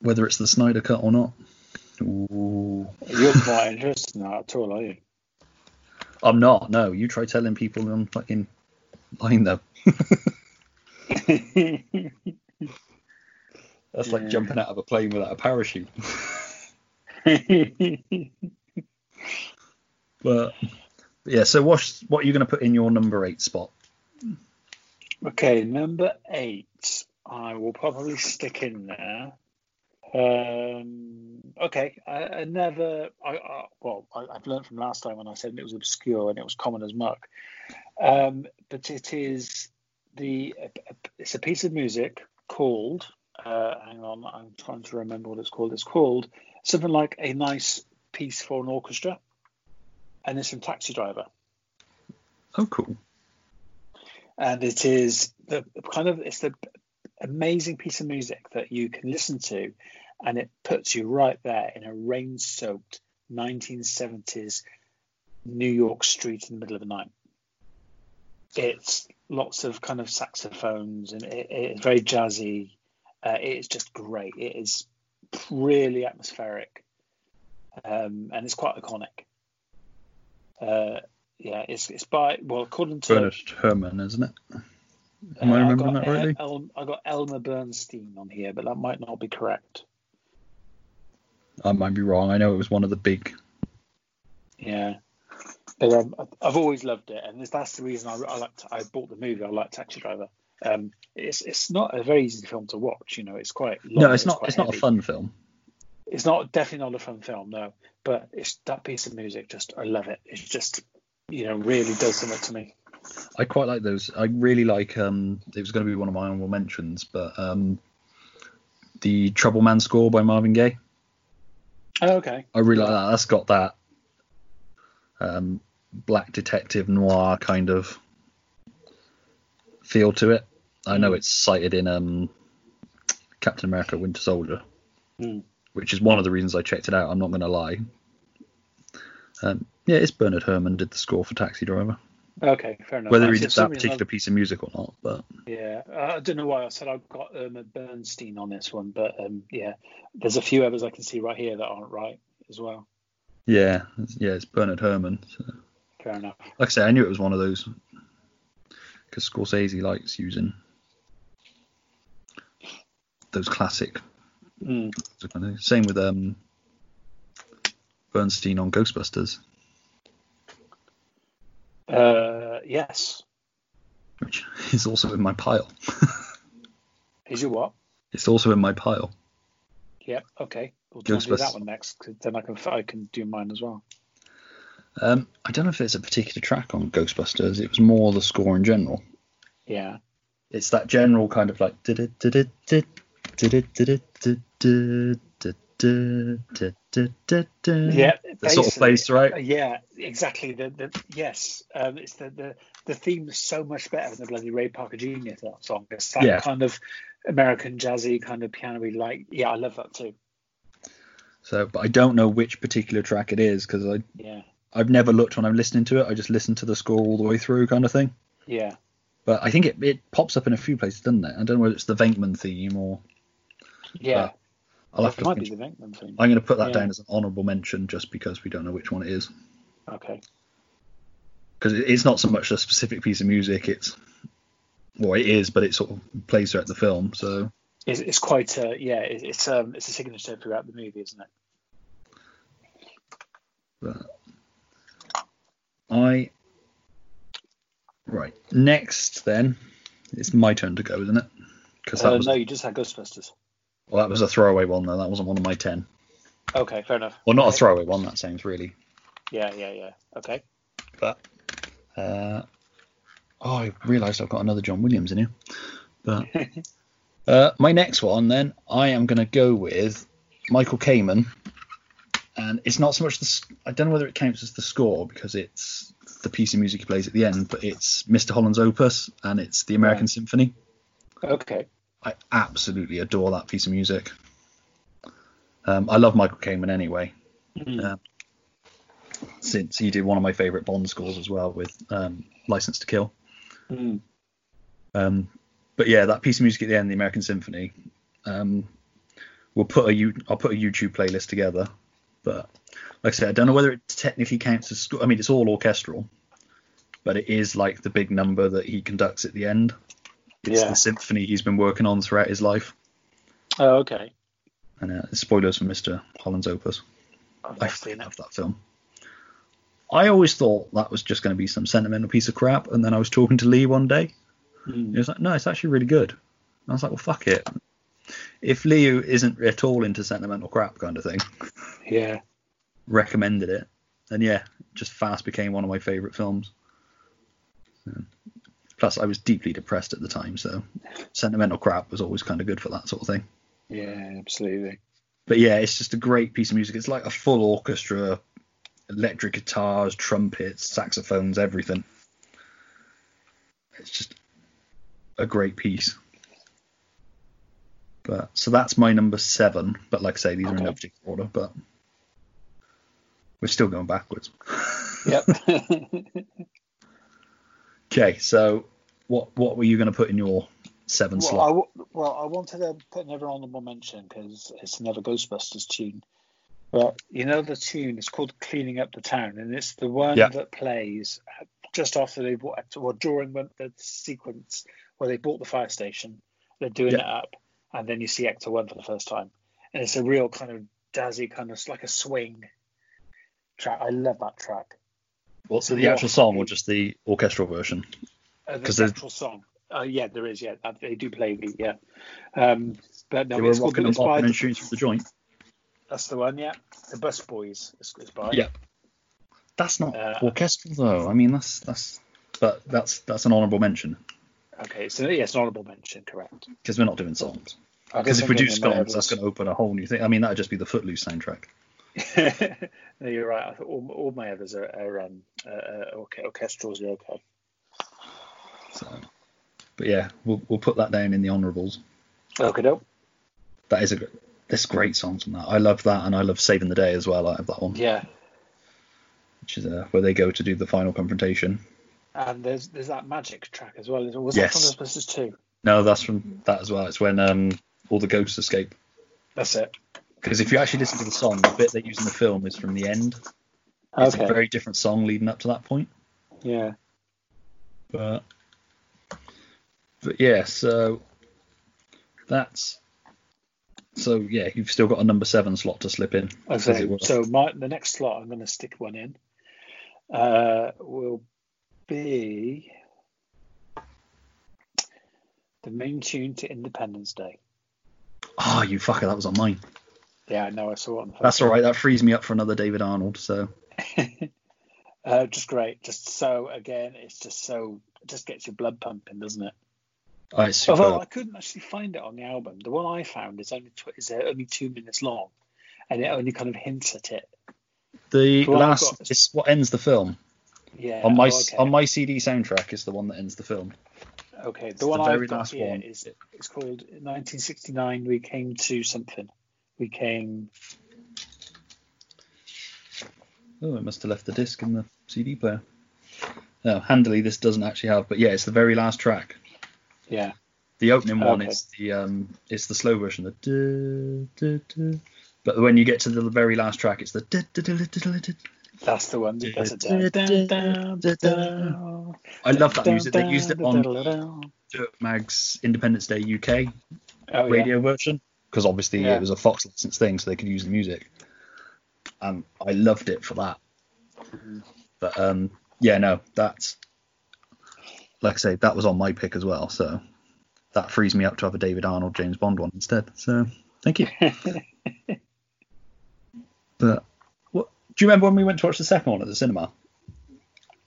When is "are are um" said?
424.54-425.22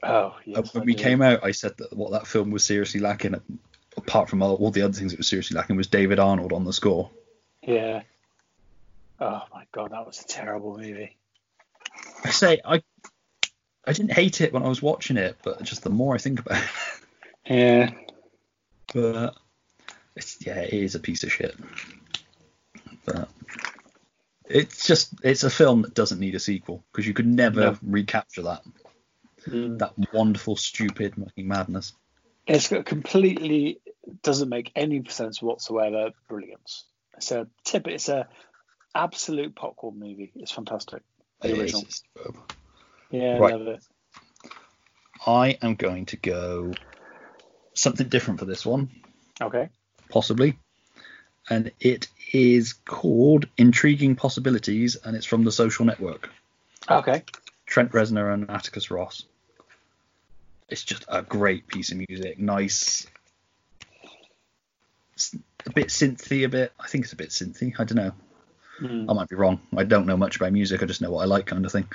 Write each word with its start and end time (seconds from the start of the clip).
Oh, 0.04 0.10
Uh, 0.10 0.32
yes. 0.46 0.74
when 0.74 0.84
I 0.84 0.86
we 0.86 0.96
do. 0.96 1.04
came 1.04 1.22
out, 1.22 1.44
I 1.44 1.52
said 1.52 1.78
that 1.78 1.94
what 1.96 2.12
that 2.12 2.28
film 2.28 2.52
was 2.52 2.64
seriously 2.64 3.00
lacking, 3.00 3.40
apart 3.98 4.30
from 4.30 4.42
all, 4.42 4.56
all 4.56 4.72
the 4.72 4.82
other 4.82 4.94
things 4.94 5.14
it 5.14 5.20
was 5.20 5.28
seriously 5.28 5.56
lacking, 5.56 5.76
was 5.78 5.88
David 5.88 6.20
Arnold 6.20 6.54
on 6.54 6.64
the 6.66 6.74
score. 6.74 7.10
Yeah. 7.64 8.02
Oh 9.20 9.42
my 9.54 9.66
god, 9.72 9.92
that 9.92 10.06
was 10.06 10.22
a 10.22 10.28
terrible 10.28 10.78
movie. 10.78 11.18
I 12.24 12.30
say 12.32 12.60
I 12.66 12.82
I 13.86 13.94
didn't 13.94 14.14
hate 14.14 14.42
it 14.42 14.54
when 14.54 14.64
I 14.64 14.68
was 14.68 14.82
watching 14.82 15.18
it, 15.18 15.38
but 15.44 15.62
just 15.64 15.84
the 15.84 15.90
more 15.90 16.16
I 16.16 16.18
think 16.18 16.40
about 16.40 16.62
it, 16.64 16.70
Yeah. 17.46 17.92
but 18.94 19.36
it's 20.16 20.38
yeah, 20.46 20.60
it 20.60 20.74
is 20.74 20.96
a 20.96 21.00
piece 21.00 21.24
of 21.24 21.32
shit. 21.32 21.56
But 23.06 23.30
it's 24.46 24.86
just 24.86 25.14
it's 25.24 25.44
a 25.44 25.50
film 25.50 25.84
that 25.84 25.94
doesn't 25.94 26.20
need 26.20 26.36
a 26.36 26.40
sequel 26.40 26.84
because 26.92 27.08
you 27.08 27.14
could 27.14 27.28
never 27.28 27.62
No. 27.62 27.78
recapture 27.84 28.44
that 28.44 28.64
Mm. 29.48 29.80
that 29.80 29.94
wonderful, 30.14 30.56
stupid 30.56 31.16
fucking 31.16 31.48
madness. 31.48 31.94
It's 32.46 32.68
got 32.68 32.86
completely 32.86 33.82
doesn't 34.22 34.50
make 34.50 34.72
any 34.76 35.04
sense 35.10 35.42
whatsoever. 35.42 36.12
Brilliance. 36.28 36.86
It's 37.18 37.32
a 37.32 37.48
tip. 37.64 37.88
It's 37.88 38.10
a 38.10 38.28
absolute 38.96 39.56
popcorn 39.56 40.00
movie. 40.00 40.32
It's 40.36 40.52
fantastic. 40.52 41.04
The 41.42 41.50
It 41.50 41.54
is 41.54 41.60
original. 41.60 41.86
superb. 41.90 42.36
Yeah, 43.10 43.38
Right. 43.38 43.54
I 43.54 43.56
love 43.58 43.68
it. 43.68 43.84
I 45.26 45.58
am 45.62 45.76
going 45.76 46.06
to 46.08 46.18
go 46.18 46.74
something 47.74 48.08
different 48.08 48.40
for 48.40 48.46
this 48.46 48.66
one. 48.66 48.90
Okay. 49.42 49.70
possibly. 50.10 50.58
And 51.50 51.72
it 51.80 52.08
is 52.32 52.74
called 52.74 53.48
Intriguing 53.58 54.16
Possibilities, 54.16 54.96
and 54.96 55.16
it's 55.16 55.26
from 55.26 55.44
the 55.44 55.52
social 55.52 55.86
network. 55.86 56.30
Okay. 56.90 57.24
Trent 57.66 57.92
Reznor 57.92 58.34
and 58.34 58.50
Atticus 58.50 58.92
Ross. 58.92 59.26
It's 60.70 60.84
just 60.84 61.06
a 61.08 61.22
great 61.22 61.68
piece 61.68 61.92
of 61.92 61.98
music. 62.08 62.40
Nice. 62.40 63.08
A 65.66 65.70
bit 65.72 65.88
synthy, 65.88 66.46
a 66.46 66.50
bit. 66.50 66.74
I 66.80 66.88
think 66.88 67.04
it's 67.04 67.14
a 67.14 67.18
bit 67.18 67.30
synthy. 67.30 67.74
I 67.80 67.84
don't 67.84 67.98
know. 67.98 68.12
Mm. 68.82 69.06
I 69.10 69.14
might 69.14 69.30
be 69.30 69.36
wrong. 69.36 69.62
I 69.78 69.84
don't 69.84 70.08
know 70.08 70.18
much 70.18 70.36
about 70.36 70.54
music. 70.54 70.82
I 70.82 70.86
just 70.86 71.02
know 71.02 71.12
what 71.12 71.22
I 71.22 71.26
like, 71.26 71.46
kind 71.46 71.66
of 71.66 71.72
thing. 71.72 71.88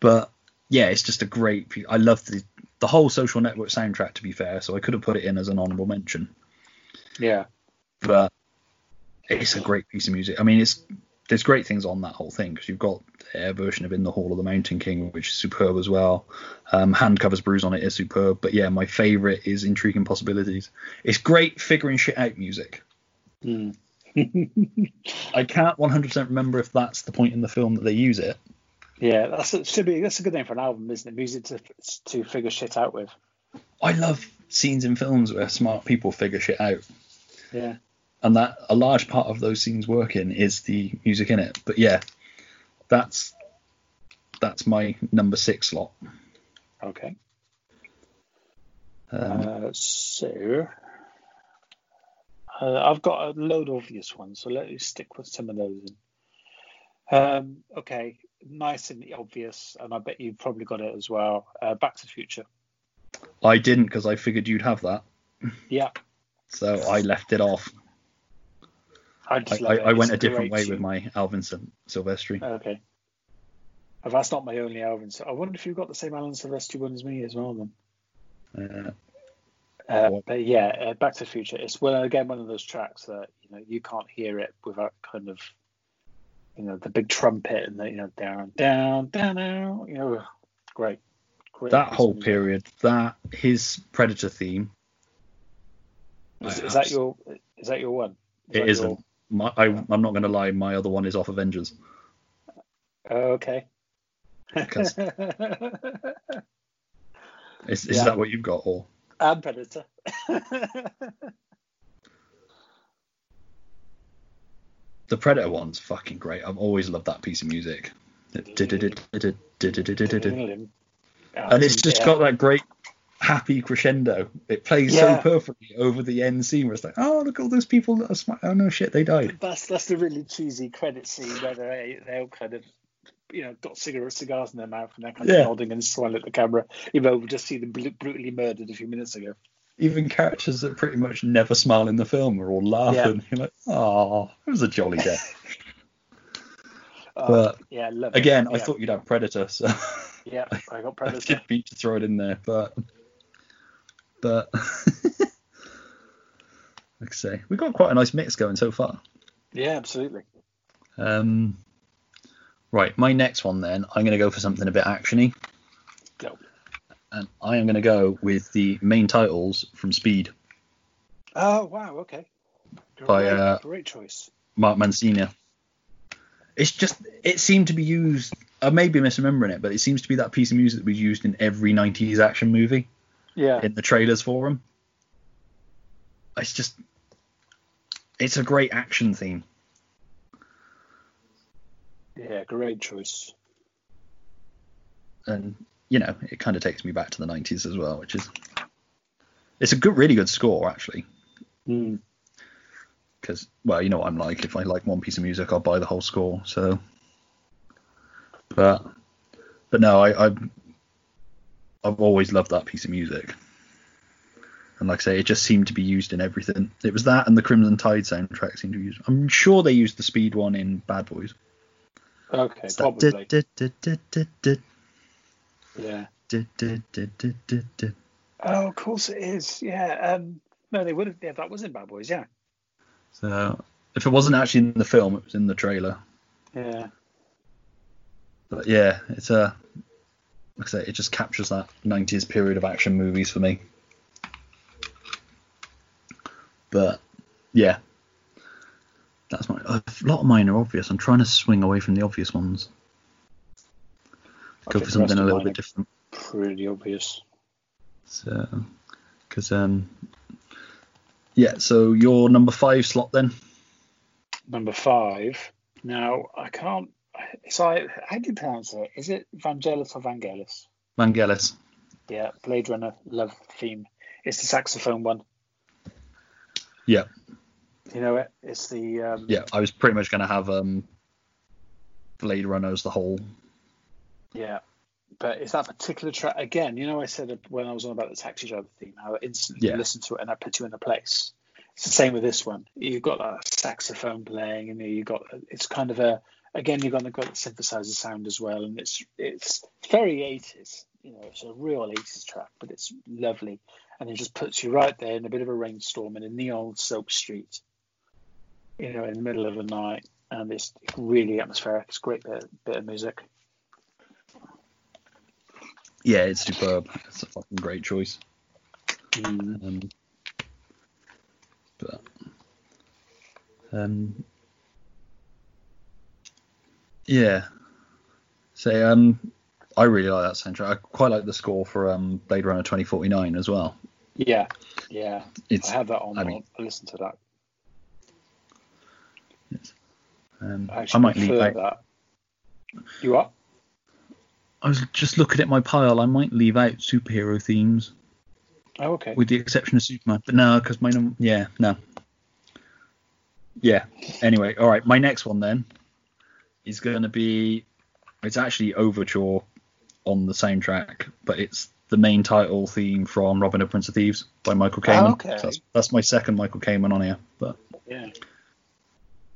But 0.00 0.30
yeah, 0.68 0.86
it's 0.86 1.02
just 1.02 1.22
a 1.22 1.26
great. 1.26 1.72
I 1.88 1.98
love 1.98 2.24
the 2.24 2.42
the 2.80 2.86
whole 2.88 3.08
social 3.08 3.40
network 3.40 3.68
soundtrack. 3.68 4.14
To 4.14 4.22
be 4.22 4.32
fair, 4.32 4.60
so 4.60 4.76
I 4.76 4.80
could 4.80 4.94
have 4.94 5.02
put 5.02 5.16
it 5.16 5.24
in 5.24 5.38
as 5.38 5.48
an 5.48 5.58
honourable 5.58 5.86
mention. 5.86 6.28
Yeah. 7.18 7.44
but 8.00 8.32
it's 9.28 9.56
a 9.56 9.60
great 9.60 9.88
piece 9.88 10.08
of 10.08 10.14
music. 10.14 10.40
I 10.40 10.42
mean, 10.42 10.60
it's 10.60 10.82
there's 11.28 11.42
great 11.42 11.66
things 11.66 11.84
on 11.84 12.00
that 12.02 12.14
whole 12.14 12.30
thing 12.30 12.52
because 12.52 12.68
you've 12.68 12.78
got 12.78 13.02
their 13.32 13.52
version 13.52 13.86
of 13.86 13.92
In 13.92 14.02
the 14.02 14.10
Hall 14.10 14.32
of 14.32 14.36
the 14.36 14.42
Mountain 14.42 14.80
King, 14.80 15.12
which 15.12 15.28
is 15.28 15.34
superb 15.34 15.78
as 15.78 15.88
well. 15.88 16.26
Um, 16.72 16.92
Hand 16.92 17.20
covers 17.20 17.40
bruise 17.40 17.64
on 17.64 17.74
it 17.74 17.82
is 17.82 17.94
superb, 17.94 18.40
but 18.40 18.52
yeah, 18.52 18.68
my 18.68 18.86
favourite 18.86 19.46
is 19.46 19.64
Intriguing 19.64 20.04
Possibilities. 20.04 20.70
It's 21.04 21.18
great 21.18 21.60
figuring 21.60 21.96
shit 21.96 22.18
out 22.18 22.36
music. 22.36 22.82
Mm. 23.44 23.76
I 25.34 25.44
can't 25.44 25.78
100% 25.78 26.28
remember 26.28 26.58
if 26.58 26.72
that's 26.72 27.02
the 27.02 27.12
point 27.12 27.32
in 27.32 27.40
the 27.40 27.48
film 27.48 27.76
that 27.76 27.84
they 27.84 27.92
use 27.92 28.18
it. 28.18 28.36
Yeah, 28.98 29.28
that's 29.28 29.52
it 29.54 29.66
should 29.66 29.86
be 29.86 30.00
that's 30.00 30.20
a 30.20 30.22
good 30.22 30.32
name 30.34 30.44
for 30.44 30.52
an 30.52 30.60
album, 30.60 30.90
isn't 30.90 31.08
it? 31.08 31.16
Music 31.16 31.44
to 31.44 31.58
to 32.06 32.22
figure 32.24 32.50
shit 32.50 32.76
out 32.76 32.94
with. 32.94 33.10
I 33.82 33.92
love 33.92 34.24
scenes 34.48 34.84
in 34.84 34.94
films 34.96 35.32
where 35.32 35.48
smart 35.48 35.84
people 35.84 36.12
figure 36.12 36.38
shit 36.40 36.60
out. 36.60 36.82
Yeah. 37.52 37.76
and 38.22 38.36
that 38.36 38.58
a 38.70 38.74
large 38.76 39.08
part 39.08 39.26
of 39.26 39.40
those 39.40 39.60
scenes 39.60 39.88
working 39.88 40.30
is 40.30 40.60
the 40.60 40.92
music 41.04 41.30
in 41.30 41.38
it. 41.40 41.58
But 41.64 41.78
yeah, 41.78 42.00
that's 42.88 43.34
that's 44.40 44.66
my 44.66 44.94
number 45.10 45.36
six 45.36 45.68
slot. 45.68 45.90
Okay. 46.82 47.16
Um, 49.10 49.40
Uh, 49.66 49.70
so 49.72 50.68
uh, 52.62 52.90
I've 52.90 53.02
got 53.02 53.28
a 53.28 53.40
load 53.40 53.68
of 53.68 53.76
obvious 53.76 54.16
ones, 54.16 54.38
so 54.38 54.50
let 54.50 54.68
me 54.68 54.78
stick 54.78 55.18
with 55.18 55.26
some 55.26 55.50
of 55.50 55.56
those. 55.56 55.80
In. 57.10 57.18
Um, 57.18 57.56
okay, 57.78 58.18
nice 58.48 58.90
and 58.90 59.04
obvious, 59.18 59.76
and 59.80 59.92
I 59.92 59.98
bet 59.98 60.20
you've 60.20 60.38
probably 60.38 60.64
got 60.64 60.80
it 60.80 60.94
as 60.94 61.10
well. 61.10 61.48
Uh, 61.60 61.74
Back 61.74 61.96
to 61.96 62.02
the 62.02 62.12
Future. 62.12 62.44
I 63.42 63.58
didn't 63.58 63.86
because 63.86 64.06
I 64.06 64.14
figured 64.14 64.46
you'd 64.46 64.62
have 64.62 64.80
that, 64.82 65.02
Yeah, 65.68 65.90
so 66.48 66.76
I 66.88 67.00
left 67.00 67.32
it 67.32 67.40
off. 67.40 67.68
I 69.28 69.36
I, 69.36 69.38
just 69.40 69.62
I. 69.62 69.76
I 69.78 69.92
went 69.94 70.12
a 70.12 70.16
different 70.16 70.52
way 70.52 70.62
tune. 70.62 70.70
with 70.70 70.80
my 70.80 71.10
Alan 71.16 71.42
Sil- 71.42 71.72
Silvestri. 71.88 72.40
Okay. 72.42 72.80
That's 74.08 74.32
not 74.32 74.44
my 74.44 74.58
only 74.58 74.82
Alvin. 74.82 75.10
So 75.10 75.24
I 75.24 75.32
wonder 75.32 75.54
if 75.54 75.66
you've 75.66 75.76
got 75.76 75.88
the 75.88 75.94
same 75.94 76.14
Alan 76.14 76.32
Silvestri 76.32 76.76
one 76.76 76.92
as 76.92 77.04
me 77.04 77.24
as 77.24 77.34
well. 77.34 77.54
Then. 77.54 77.72
Uh, 78.56 78.90
Uh, 79.88 80.10
but 80.26 80.44
yeah, 80.44 80.68
uh, 80.80 80.94
Back 80.94 81.14
to 81.14 81.18
the 81.20 81.26
Future. 81.30 81.56
It's 81.58 81.80
well 81.80 82.02
again 82.02 82.28
one 82.28 82.38
of 82.40 82.46
those 82.46 82.62
tracks 82.64 83.04
that 83.06 83.28
you 83.42 83.50
know 83.56 83.62
you 83.68 83.80
can't 83.80 84.06
hear 84.10 84.38
it 84.38 84.54
without 84.64 84.94
kind 85.02 85.28
of 85.28 85.38
you 86.56 86.64
know 86.64 86.76
the 86.76 86.88
big 86.90 87.08
trumpet 87.08 87.64
and 87.68 87.78
the 87.78 87.90
you 87.90 87.96
know 87.96 88.10
down 88.16 88.52
down 88.56 89.08
down 89.08 89.36
down. 89.36 89.86
You 89.88 89.94
know, 89.94 90.22
great. 90.74 91.00
great 91.52 91.72
that 91.72 91.92
whole 91.92 92.14
period, 92.14 92.64
that 92.82 93.16
his 93.32 93.80
Predator 93.92 94.28
theme, 94.28 94.70
Is, 96.40 96.60
is 96.60 96.74
that 96.74 96.90
your 96.90 97.16
is 97.58 97.68
that 97.68 97.80
your 97.80 97.90
one? 97.90 98.16
Is 98.50 98.60
it 98.60 98.68
isn't. 98.68 98.88
your- 98.88 98.98
My, 99.30 99.52
I, 99.56 99.64
I'm 99.66 100.02
not 100.02 100.12
going 100.12 100.22
to 100.24 100.28
lie, 100.28 100.50
my 100.52 100.74
other 100.76 100.90
one 100.90 101.06
is 101.06 101.16
off 101.16 101.28
Avengers. 101.28 101.72
Okay. 103.10 103.64
Is, 107.68 107.86
is 107.86 107.96
Yeah. 107.96 108.04
that 108.04 108.18
what 108.18 108.28
you've 108.28 108.42
got, 108.42 108.62
or 108.64 108.84
and 109.22 109.42
Predator. 109.42 109.84
the 115.08 115.16
Predator 115.16 115.48
one's 115.48 115.78
fucking 115.78 116.18
great. 116.18 116.44
I've 116.44 116.58
always 116.58 116.88
loved 116.88 117.06
that 117.06 117.22
piece 117.22 117.42
of 117.42 117.48
music. 117.48 117.92
And 118.34 118.44
it's 121.62 121.82
just 121.82 121.98
Yeah. 121.98 122.04
got 122.04 122.18
that 122.20 122.38
great 122.38 122.62
happy 123.20 123.62
crescendo. 123.62 124.28
It 124.48 124.64
plays 124.64 124.94
Yeah. 124.94 125.16
so 125.16 125.22
perfectly 125.22 125.76
over 125.76 126.02
the 126.02 126.22
end 126.22 126.44
scene 126.44 126.66
where 126.66 126.74
it's 126.74 126.84
like, 126.84 126.94
oh 126.96 127.22
look 127.24 127.38
at 127.38 127.42
all 127.42 127.48
those 127.48 127.66
people 127.66 127.96
that 127.96 128.10
are 128.10 128.14
smiling. 128.14 128.40
Oh 128.42 128.54
no 128.54 128.68
shit, 128.68 128.92
they 128.92 129.04
died. 129.04 129.38
That's 129.40 129.66
that's 129.66 129.86
the 129.86 129.96
really 129.96 130.24
cheesy 130.24 130.70
credit 130.70 131.06
scene 131.06 131.36
where 131.42 131.54
they 131.54 132.00
they 132.06 132.18
all 132.18 132.28
kind 132.28 132.54
of 132.54 132.64
you 133.32 133.42
know 133.42 133.54
got 133.60 133.76
cigarette 133.78 134.12
cigars 134.12 134.52
in 134.52 134.58
their 134.58 134.66
mouth 134.66 134.90
and 134.96 135.04
they're 135.04 135.12
kind 135.12 135.28
Yeah. 135.28 135.42
of 135.42 135.48
nodding 135.48 135.72
and 135.72 135.84
smiling 135.84 136.16
at 136.16 136.24
the 136.24 136.30
camera. 136.30 136.64
Even 136.92 137.10
though 137.10 137.16
we 137.18 137.26
just 137.26 137.46
see 137.46 137.58
them 137.58 137.72
brutally 137.72 138.30
murdered 138.30 138.70
a 138.70 138.74
few 138.74 138.86
minutes 138.86 139.16
ago. 139.16 139.34
Even 139.78 140.08
characters 140.08 140.60
that 140.60 140.76
pretty 140.76 140.98
much 140.98 141.24
never 141.24 141.54
smile 141.54 141.88
in 141.88 141.96
the 141.96 142.04
film 142.04 142.40
are 142.40 142.50
all 142.50 142.64
laughing. 142.64 143.24
You're 143.30 143.40
like, 143.40 143.52
oh, 143.66 144.30
it 144.46 144.50
was 144.50 144.62
a 144.62 144.68
jolly 144.68 144.98
day. 144.98 145.16
Uh, 147.14 147.26
But 147.26 147.58
yeah. 147.68 147.90
Again, 148.14 148.48
I 148.50 148.58
thought 148.58 148.80
you'd 148.80 148.88
have 148.88 149.04
Predator, 149.04 149.46
so 149.48 149.66
Yeah, 150.24 150.46
I 150.70 150.80
got 150.80 150.92
I 150.92 150.94
Predator. 150.96 151.34
did 151.34 151.40
beat 151.46 151.66
to 151.66 151.74
throw 151.74 151.96
it 151.96 152.02
in 152.02 152.16
there, 152.16 152.38
but 152.46 152.72
but 154.22 154.48
like 154.54 154.62
I 157.02 157.10
say, 157.10 157.42
we've 157.50 157.58
got 157.58 157.74
quite 157.74 157.90
a 157.90 157.94
nice 157.94 158.14
mix 158.14 158.36
going 158.36 158.56
so 158.56 158.70
far. 158.70 158.98
Yeah, 159.52 159.72
absolutely. 159.76 160.22
Um, 160.96 161.58
right, 162.72 162.96
my 162.98 163.12
next 163.12 163.44
one 163.44 163.60
then, 163.60 163.84
I'm 163.94 164.02
going 164.02 164.12
to 164.12 164.18
go 164.18 164.30
for 164.30 164.40
something 164.40 164.66
a 164.66 164.72
bit 164.72 164.84
actiony, 164.84 165.34
Go. 166.18 166.38
and 167.12 167.28
I 167.40 167.56
am 167.56 167.66
going 167.66 167.74
to 167.74 167.80
go 167.80 168.18
with 168.22 168.50
the 168.52 168.78
main 168.82 169.06
titles 169.06 169.66
from 169.74 169.92
Speed, 169.92 170.30
Oh 171.34 171.64
wow, 171.64 171.98
okay. 171.98 172.26
Great, 172.96 173.06
By, 173.06 173.26
uh, 173.26 173.58
great 173.58 173.86
choice. 173.86 174.30
Mark 174.56 174.78
Mancina. 174.78 175.32
It's 176.56 176.70
just, 176.70 176.96
it 177.22 177.40
seemed 177.40 177.68
to 177.68 177.72
be 177.72 177.82
used. 177.82 178.34
I 178.60 178.70
may 178.70 178.88
be 178.88 179.00
misremembering 179.00 179.50
it, 179.50 179.62
but 179.62 179.72
it 179.72 179.78
seems 179.78 180.02
to 180.02 180.08
be 180.08 180.16
that 180.16 180.32
piece 180.32 180.50
of 180.50 180.58
music 180.58 180.80
that 180.80 180.86
was 180.86 181.00
used 181.00 181.24
in 181.24 181.36
every 181.40 181.72
90s 181.72 182.18
action 182.18 182.52
movie 182.52 182.88
Yeah, 183.34 183.60
in 183.62 183.74
the 183.74 183.82
trailers 183.82 184.20
for 184.20 184.48
them. 184.48 184.62
It's 186.36 186.52
just, 186.52 186.74
it's 188.18 188.36
a 188.36 188.42
great 188.42 188.72
action 188.72 189.14
theme. 189.14 189.44
Yeah, 192.16 192.44
great 192.44 192.80
choice. 192.80 193.32
and 195.26 195.54
you 195.88 195.98
know 195.98 196.14
it 196.30 196.38
kind 196.38 196.56
of 196.56 196.62
takes 196.62 196.84
me 196.84 196.92
back 196.92 197.10
to 197.10 197.18
the 197.18 197.26
90s 197.26 197.64
as 197.66 197.76
well 197.76 197.98
which 197.98 198.14
is 198.14 198.28
it's 199.60 199.72
a 199.72 199.76
good 199.76 199.96
really 199.96 200.14
good 200.14 200.28
score 200.28 200.68
actually 200.68 201.04
Mm. 201.68 202.00
because 203.20 203.46
well 203.64 203.80
you 203.80 203.88
know 203.88 203.98
what 203.98 204.08
i'm 204.08 204.18
like 204.18 204.44
if 204.44 204.56
i 204.56 204.64
like 204.64 204.84
one 204.84 205.00
piece 205.00 205.16
of 205.16 205.22
music 205.22 205.52
i'll 205.52 205.60
buy 205.60 205.78
the 205.78 205.86
whole 205.86 206.00
score 206.00 206.42
so 206.44 206.80
but 208.48 208.84
but 209.70 209.80
no 209.80 210.00
i 210.02 210.26
i've, 210.26 210.38
I've 211.84 212.00
always 212.00 212.32
loved 212.32 212.50
that 212.50 212.64
piece 212.64 212.84
of 212.84 212.90
music 212.90 213.32
And 214.80 214.88
like 214.88 214.98
I 215.02 215.02
say, 215.04 215.18
it 215.20 215.26
just 215.26 215.44
seemed 215.44 215.68
to 215.68 215.72
be 215.72 215.82
used 215.82 216.12
in 216.12 216.20
everything. 216.20 216.72
It 216.82 216.92
was 216.92 217.04
that 217.04 217.28
and 217.28 217.38
the 217.38 217.42
Crimson 217.42 217.76
Tide 217.76 218.02
soundtrack 218.02 218.58
seemed 218.58 218.72
to 218.72 218.80
be 218.80 218.86
used. 218.86 219.00
I'm 219.06 219.28
sure 219.28 219.62
they 219.62 219.70
used 219.70 219.96
the 219.96 220.02
speed 220.02 220.34
one 220.34 220.56
in 220.56 220.78
Bad 220.78 221.06
Boys. 221.06 221.32
Okay, 222.32 222.60
It's 222.64 222.76
that 222.76 222.82
probably. 222.82 223.26
Yeah. 225.78 226.06
Yeah. 226.58 226.76
Oh, 228.44 228.68
of 228.68 228.74
course 228.74 229.08
it 229.08 229.18
is. 229.18 229.62
Yeah. 229.62 230.14
Um, 230.14 230.40
no, 230.70 230.84
they 230.84 230.92
would 230.92 231.06
have. 231.06 231.16
Yeah, 231.22 231.32
that 231.32 231.50
was 231.50 231.62
in 231.62 231.72
Bad 231.72 231.88
Boys. 231.88 232.08
Yeah. 232.08 232.24
So 233.12 233.62
if 233.94 234.06
it 234.06 234.10
wasn't 234.10 234.36
actually 234.36 234.60
in 234.60 234.72
the 234.74 234.84
film, 234.84 235.16
it 235.16 235.24
was 235.24 235.34
in 235.34 235.46
the 235.46 235.54
trailer. 235.54 235.98
Yeah. 236.54 236.88
But 238.48 238.66
yeah, 238.66 239.00
it's 239.10 239.30
a 239.30 239.54
like 240.58 240.68
I 240.68 240.70
say, 240.70 240.84
it 240.86 240.92
just 240.92 241.12
captures 241.12 241.48
that 241.48 241.68
90s 241.84 242.28
period 242.28 242.56
of 242.56 242.64
action 242.64 242.94
movies 242.94 243.30
for 243.30 243.40
me. 243.40 243.60
But 246.70 247.00
yeah, 247.52 247.78
that's 247.78 247.78
my 247.78 247.91
a 249.64 249.82
lot 250.02 250.20
of 250.20 250.26
mine 250.26 250.48
are 250.48 250.58
obvious. 250.58 250.90
I'm 250.90 250.98
trying 250.98 251.18
to 251.18 251.24
swing 251.24 251.62
away 251.62 251.80
from 251.80 251.94
the 251.94 252.02
obvious 252.02 252.32
ones. 252.34 252.68
I 254.66 254.72
Go 254.72 254.80
for 254.80 254.90
something 254.90 255.18
a 255.18 255.22
little 255.22 255.42
bit 255.42 255.54
different. 255.54 255.88
Pretty 256.10 256.66
obvious. 256.66 257.22
So, 258.06 258.46
because 259.28 259.50
um, 259.52 259.88
yeah. 261.34 261.58
So 261.58 261.92
your 261.92 262.28
number 262.28 262.52
five 262.52 262.86
slot 262.86 263.12
then? 263.12 263.32
Number 264.48 264.72
five. 264.72 265.52
Now 265.82 266.26
I 266.36 266.48
can't. 266.48 266.90
It's 267.42 267.58
like 267.58 267.88
how 268.06 268.18
do 268.18 268.28
you 268.28 268.34
pronounce 268.34 268.74
it? 268.74 268.90
Is 268.96 269.08
it 269.08 269.26
Vangelis 269.36 269.96
or 269.96 270.02
Vangelis? 270.02 270.66
Vangelis. 270.98 271.54
Yeah, 272.08 272.30
Blade 272.44 272.68
Runner 272.68 272.94
love 273.06 273.34
theme. 273.58 273.86
It's 274.24 274.40
the 274.40 274.46
saxophone 274.46 275.02
one. 275.02 275.22
Yeah, 276.86 277.04
You 277.94 278.00
know 278.00 278.16
it. 278.16 278.30
It's 278.42 278.68
the 278.68 279.02
um, 279.02 279.26
yeah. 279.28 279.44
I 279.52 279.60
was 279.60 279.70
pretty 279.70 279.94
much 279.94 280.10
going 280.10 280.20
to 280.22 280.26
have 280.26 280.48
um, 280.48 280.84
Blade 282.18 282.46
Runner 282.46 282.72
as 282.72 282.82
the 282.82 282.90
whole. 282.90 283.18
Yeah, 284.32 284.60
but 285.18 285.38
it's 285.42 285.52
that 285.52 285.66
particular 285.66 286.12
track 286.12 286.36
again. 286.38 286.76
You 286.76 286.86
know, 286.86 287.00
I 287.00 287.06
said 287.06 287.38
when 287.48 287.66
I 287.66 287.72
was 287.72 287.84
on 287.84 287.92
about 287.92 288.10
the 288.10 288.16
taxi 288.16 288.48
driver 288.48 288.66
theme, 288.80 288.94
how 289.02 289.18
instantly 289.20 289.68
Yeah. 289.68 289.74
you 289.74 289.78
listen 289.78 290.00
to 290.02 290.14
it 290.14 290.20
and 290.20 290.30
that 290.30 290.40
puts 290.40 290.60
you 290.60 290.66
in 290.66 290.72
a 290.72 290.78
place. 290.78 291.32
It's 291.74 291.84
the 291.84 291.90
same 291.90 292.12
with 292.12 292.22
this 292.22 292.44
one. 292.44 292.66
You've 292.74 293.02
got 293.02 293.18
that 293.18 293.48
saxophone 293.48 294.24
playing, 294.24 294.70
and 294.70 294.80
you've 294.80 295.06
got 295.06 295.22
it's 295.48 295.66
kind 295.66 295.90
of 295.90 295.98
a 296.00 296.20
again 296.54 296.82
you've 296.82 296.92
got, 296.92 297.02
got 297.12 297.26
the 297.26 297.32
synthesizer 297.32 297.86
sound 297.86 298.26
as 298.26 298.40
well, 298.40 298.64
and 298.64 298.78
it's 298.78 299.04
it's 299.18 299.64
very 299.90 300.18
80s. 300.18 300.84
You 301.02 301.12
know, 301.12 301.20
it's 301.24 301.42
a 301.42 301.52
real 301.52 301.80
80s 301.88 302.24
track, 302.26 302.48
but 302.60 302.70
it's 302.70 302.92
lovely, 303.08 303.58
and 303.98 304.08
it 304.10 304.16
just 304.16 304.34
puts 304.34 304.62
you 304.62 304.70
right 304.70 304.96
there 304.98 305.16
in 305.16 305.24
a 305.26 305.30
bit 305.30 305.42
of 305.42 305.48
a 305.48 305.54
rainstorm 305.54 306.16
in 306.16 306.22
a 306.22 306.28
neon 306.28 306.76
soap 306.76 307.10
street. 307.10 307.60
You 308.78 308.92
know, 308.92 309.04
in 309.04 309.14
the 309.14 309.22
middle 309.22 309.46
of 309.46 309.54
the 309.54 309.62
night, 309.62 310.08
and 310.30 310.50
it's 310.52 310.72
really 310.96 311.40
atmospheric. 311.40 311.86
It's 311.88 311.98
a 311.98 312.00
great 312.00 312.22
bit, 312.24 312.44
bit 312.64 312.76
of 312.76 312.86
music. 312.86 313.22
Yeah, 316.04 316.24
it's 316.24 316.40
superb. 316.40 316.88
It's 317.06 317.22
a 317.22 317.26
fucking 317.26 317.56
great 317.58 317.84
choice. 317.84 318.18
Mm. 319.12 319.62
Um, 319.62 319.80
but 321.78 322.00
um, 323.72 324.24
yeah. 327.06 327.44
So 328.54 328.90
um, 328.90 329.32
I 329.76 329.84
really 329.84 330.08
like 330.10 330.28
that 330.28 330.34
soundtrack. 330.36 330.66
I 330.70 330.74
quite 330.74 331.10
like 331.12 331.24
the 331.24 331.32
score 331.32 331.64
for 331.64 331.90
um 331.90 332.20
Blade 332.28 332.46
Runner 332.46 332.62
2049 332.62 333.36
as 333.36 333.48
well. 333.48 333.76
Yeah, 334.16 334.46
yeah. 334.90 335.24
It's 335.50 335.70
I 335.70 335.74
have 335.74 335.88
that 335.88 336.00
on. 336.00 336.18
I 336.18 336.24
mean- 336.24 336.44
I 336.58 336.62
listen 336.62 336.86
to 336.86 336.96
that. 336.98 337.16
Um, 340.40 340.70
I 340.72 340.86
I 340.92 340.98
might 340.98 341.16
leave 341.16 341.30
out. 341.40 341.54
that. 341.54 341.82
You 343.02 343.16
are? 343.16 343.30
I 344.62 344.68
was 344.68 344.80
just 344.92 345.18
looking 345.18 345.40
at 345.40 345.48
my 345.48 345.60
pile. 345.60 346.00
I 346.00 346.06
might 346.06 346.32
leave 346.32 346.56
out 346.56 346.74
superhero 346.78 347.42
themes, 347.42 347.92
Oh, 348.78 348.92
okay. 348.92 349.14
with 349.16 349.28
the 349.28 349.36
exception 349.36 349.76
of 349.76 349.82
Superman. 349.82 350.22
But 350.24 350.34
no, 350.34 350.58
because 350.60 350.80
my 350.80 350.90
num- 350.90 351.16
yeah 351.18 351.46
no. 351.58 351.76
Yeah. 353.60 353.84
Anyway, 354.22 354.54
all 354.56 354.68
right. 354.68 354.84
My 354.86 354.98
next 354.98 355.26
one 355.26 355.40
then 355.40 355.64
is 356.64 356.80
going 356.80 357.02
to 357.02 357.08
be. 357.08 357.64
It's 358.22 358.36
actually 358.36 358.74
Overture 358.74 359.40
on 360.04 360.26
the 360.26 360.32
soundtrack, 360.32 361.10
but 361.24 361.38
it's 361.38 361.68
the 361.88 361.96
main 361.96 362.22
title 362.22 362.66
theme 362.66 363.04
from 363.04 363.42
Robin 363.42 363.60
Hood 363.60 363.70
Prince 363.70 363.88
of 363.88 363.94
Thieves 363.94 364.24
by 364.44 364.54
Michael 364.54 364.82
Kamen. 364.82 365.08
Oh, 365.08 365.12
okay. 365.12 365.36
So 365.38 365.46
that's, 365.48 365.60
that's 365.72 365.92
my 365.92 366.00
second 366.00 366.36
Michael 366.36 366.60
Kamen 366.60 366.92
on 366.92 367.02
here, 367.02 367.18
but 367.38 367.56
Yeah. 367.86 368.06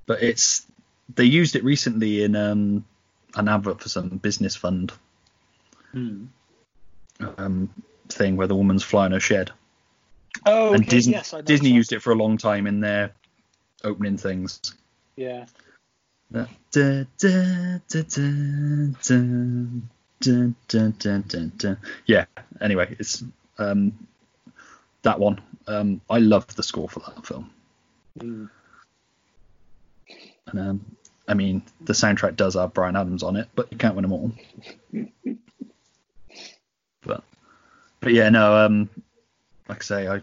But 0.07 0.23
it's 0.23 0.67
they 1.15 1.25
used 1.25 1.57
it 1.57 1.65
recently 1.65 2.23
in 2.23 2.37
um, 2.37 2.85
an 3.35 3.49
advert 3.49 3.81
for 3.81 3.89
some 3.89 4.09
business 4.09 4.57
fund 4.57 4.93
hmm. 5.93 6.27
um, 7.39 7.71
thing 8.09 8.37
where 8.37 8.47
the 8.47 8.57
woman's 8.57 8.83
flying 8.83 9.13
her 9.13 9.21
shed. 9.21 9.51
Oh, 10.45 10.75
and. 10.75 10.87
Disney, 10.87 11.15
yes, 11.15 11.35
Disney 11.45 11.71
used 11.71 11.93
it 11.93 12.03
for 12.03 12.13
a 12.13 12.17
long 12.17 12.37
time 12.39 12.67
in 12.67 12.81
their 12.81 13.13
opening 13.85 14.17
things. 14.17 14.61
Yeah. 15.17 15.47
Yeah. 22.07 22.25
Anyway, 22.61 22.97
it's 22.99 23.23
um, 23.59 24.07
that 25.03 25.19
one. 25.19 25.41
Um, 25.67 26.01
I 26.11 26.19
love 26.19 26.47
the 26.55 26.63
score 26.63 26.89
for 26.89 27.01
that 27.01 27.27
film. 27.27 27.51
Mm. 28.19 28.51
And 30.47 30.61
um, 30.61 30.97
I 31.29 31.35
mean, 31.35 31.63
the 31.81 31.93
soundtrack 31.93 32.37
does 32.37 32.55
have 32.55 32.75
Bryan 32.75 32.97
Adams 32.97 33.23
on 33.23 33.37
it, 33.37 33.49
but 33.55 33.71
you 33.71 33.79
can't 33.79 33.95
win 33.95 34.03
them 34.03 34.13
all. 34.13 34.33
but 37.03 37.25
but 38.01 38.13
yeah, 38.13 38.29
no. 38.29 38.57
Um, 38.57 38.91
like 39.69 39.83
I 39.83 39.85
say, 39.85 40.09
I 40.09 40.21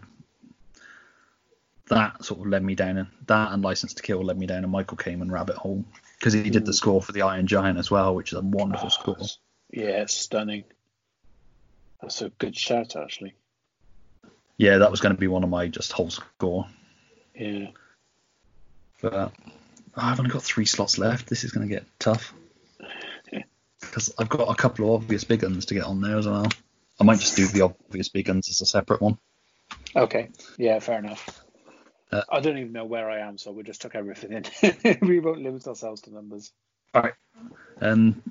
that 1.88 2.24
sort 2.24 2.40
of 2.40 2.46
led 2.46 2.62
me 2.62 2.74
down, 2.74 2.96
and 2.96 3.08
that 3.26 3.52
and 3.52 3.62
License 3.62 3.94
to 3.94 4.02
Kill 4.02 4.22
led 4.22 4.38
me 4.38 4.46
down 4.46 4.64
a 4.64 4.68
Michael 4.68 4.96
Kamen 4.96 5.30
rabbit 5.30 5.56
hole 5.56 5.84
because 6.18 6.32
he 6.32 6.48
did 6.48 6.64
the 6.64 6.72
score 6.72 7.02
for 7.02 7.12
the 7.12 7.22
Iron 7.22 7.46
Giant 7.46 7.78
as 7.78 7.90
well, 7.90 8.14
which 8.14 8.32
is 8.32 8.38
a 8.38 8.42
wonderful 8.42 8.90
score. 8.90 9.18
Yeah, 9.70 10.02
it's 10.02 10.14
stunning. 10.14 10.64
That's 12.00 12.22
a 12.22 12.30
good 12.30 12.56
shout, 12.56 12.96
actually. 12.96 13.34
Yeah, 14.56 14.78
that 14.78 14.90
was 14.90 15.00
going 15.00 15.14
to 15.14 15.20
be 15.20 15.26
one 15.26 15.42
of 15.42 15.50
my 15.50 15.68
just 15.68 15.92
whole 15.92 16.10
score. 16.10 16.66
Yeah. 17.34 17.68
But 19.02 19.32
I've 19.96 20.18
only 20.18 20.30
got 20.30 20.42
three 20.42 20.66
slots 20.66 20.98
left. 20.98 21.28
This 21.28 21.44
is 21.44 21.52
going 21.52 21.68
to 21.68 21.74
get 21.74 21.84
tough 21.98 22.34
because 23.80 24.12
I've 24.18 24.28
got 24.28 24.50
a 24.50 24.54
couple 24.54 24.86
of 24.86 25.02
obvious 25.02 25.24
big 25.24 25.40
guns 25.40 25.66
to 25.66 25.74
get 25.74 25.84
on 25.84 26.00
there 26.00 26.16
as 26.16 26.26
well. 26.26 26.48
I 27.00 27.04
might 27.04 27.20
just 27.20 27.36
do 27.36 27.46
the 27.46 27.62
obvious 27.62 28.08
big 28.08 28.26
guns 28.26 28.48
as 28.48 28.60
a 28.60 28.66
separate 28.66 29.00
one. 29.00 29.18
Okay. 29.94 30.30
Yeah, 30.58 30.78
fair 30.80 30.98
enough. 30.98 31.42
Uh, 32.10 32.22
I 32.30 32.40
don't 32.40 32.58
even 32.58 32.72
know 32.72 32.84
where 32.84 33.10
I 33.10 33.20
am, 33.20 33.38
so 33.38 33.52
we 33.52 33.62
just 33.62 33.82
took 33.82 33.94
everything 33.94 34.44
in. 34.62 34.98
we 35.02 35.20
won't 35.20 35.42
limit 35.42 35.66
ourselves 35.66 36.02
to 36.02 36.14
numbers. 36.14 36.52
All 36.92 37.02
right. 37.02 37.14
Um, 37.80 38.22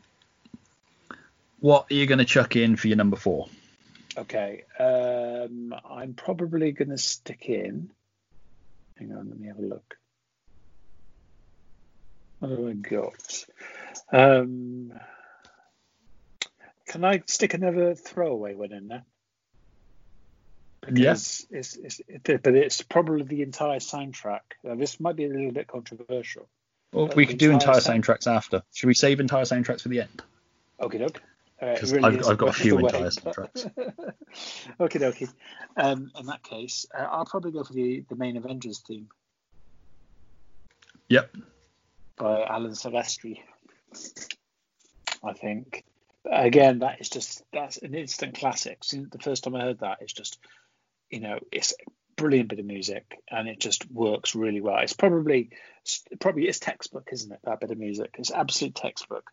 what 1.60 1.88
are 1.90 1.94
you 1.94 2.06
going 2.06 2.20
to 2.20 2.26
chuck 2.26 2.56
in 2.56 2.76
for 2.76 2.88
your 2.88 2.98
number 2.98 3.18
four? 3.18 3.48
Okay. 4.18 4.64
Um, 4.80 5.74
I'm 5.90 6.14
probably 6.14 6.72
going 6.72 6.90
to 6.90 6.98
stick 6.98 7.50
in. 7.50 7.90
Hang 8.98 9.12
on, 9.12 9.30
let 9.30 9.40
me 9.40 9.48
have 9.48 9.60
a 9.60 9.62
look. 9.62 9.98
What 12.44 12.60
have 12.60 12.68
I 12.68 12.74
got? 12.74 13.46
Um, 14.12 14.92
can 16.88 17.06
I 17.06 17.24
stick 17.26 17.54
another 17.54 17.96
throwaway 17.96 18.54
one 18.54 18.74
in 18.74 18.90
there? 18.90 19.06
Because 20.82 21.48
it's, 21.50 21.78
it's, 21.78 22.02
it, 22.10 22.44
but 22.44 22.54
it's 22.54 22.82
probably 22.82 23.24
the 23.24 23.44
entire 23.44 23.80
soundtrack. 23.80 24.42
Now, 24.62 24.76
this 24.76 25.00
might 25.00 25.16
be 25.16 25.24
a 25.24 25.30
little 25.30 25.54
bit 25.54 25.68
controversial. 25.68 26.50
Well, 26.92 27.10
we 27.16 27.26
could 27.26 27.38
do 27.38 27.50
entire 27.52 27.80
sound- 27.80 28.04
soundtracks 28.04 28.28
after. 28.28 28.64
Should 28.74 28.88
we 28.88 28.94
save 28.94 29.22
entire 29.22 29.44
soundtracks 29.46 29.80
for 29.84 29.88
the 29.90 30.02
end? 30.02 30.22
Okay, 30.82 30.98
doke. 30.98 31.22
Uh, 31.62 31.78
'Cause 31.80 31.94
I've- 31.94 32.20
I've 32.26 32.38
got 32.38 32.50
a 32.50 32.54
few 32.54 32.78
entire 32.78 33.04
soundtracks. 33.08 33.72
okay, 34.82 35.00
dokie. 35.00 35.32
Um, 35.78 36.12
in 36.20 36.26
that 36.26 36.44
case, 36.44 36.88
uh, 36.94 37.04
I'll 37.04 37.26
probably 37.26 37.52
go 37.54 37.64
for 37.64 37.72
the, 37.72 38.04
the 38.10 38.18
main 38.18 38.36
Avengers 38.36 38.80
theme 38.86 39.08
Yep. 41.08 41.38
By 42.24 42.44
Alan 42.46 42.72
Silvestri. 42.72 43.40
I 45.24 45.34
think. 45.34 45.84
Again, 46.30 46.80
that 46.80 47.02
is 47.02 47.10
just 47.10 47.44
that's 47.52 47.78
an 47.78 47.94
instant 47.94 48.36
classic. 48.36 48.84
Since 48.84 49.10
the 49.10 49.20
first 49.20 49.44
time 49.44 49.56
I 49.56 49.62
heard 49.62 49.80
that, 49.82 49.98
it's 50.02 50.14
just 50.14 50.40
you 51.10 51.20
know 51.20 51.40
it's 51.52 51.74
a 51.74 51.92
brilliant 52.16 52.48
bit 52.50 52.60
of 52.60 52.66
music 52.66 53.20
and 53.30 53.48
it 53.50 53.60
just 53.60 53.90
works 53.92 54.36
really 54.36 54.62
well. 54.62 54.78
It's 54.80 54.94
probably 54.94 55.50
probably 56.22 56.48
it's 56.48 56.60
textbook, 56.60 57.10
isn't 57.12 57.32
it? 57.32 57.40
That 57.44 57.60
bit 57.60 57.72
of 57.72 57.78
music. 57.78 58.16
It's 58.18 58.32
absolute 58.32 58.74
textbook. 58.76 59.30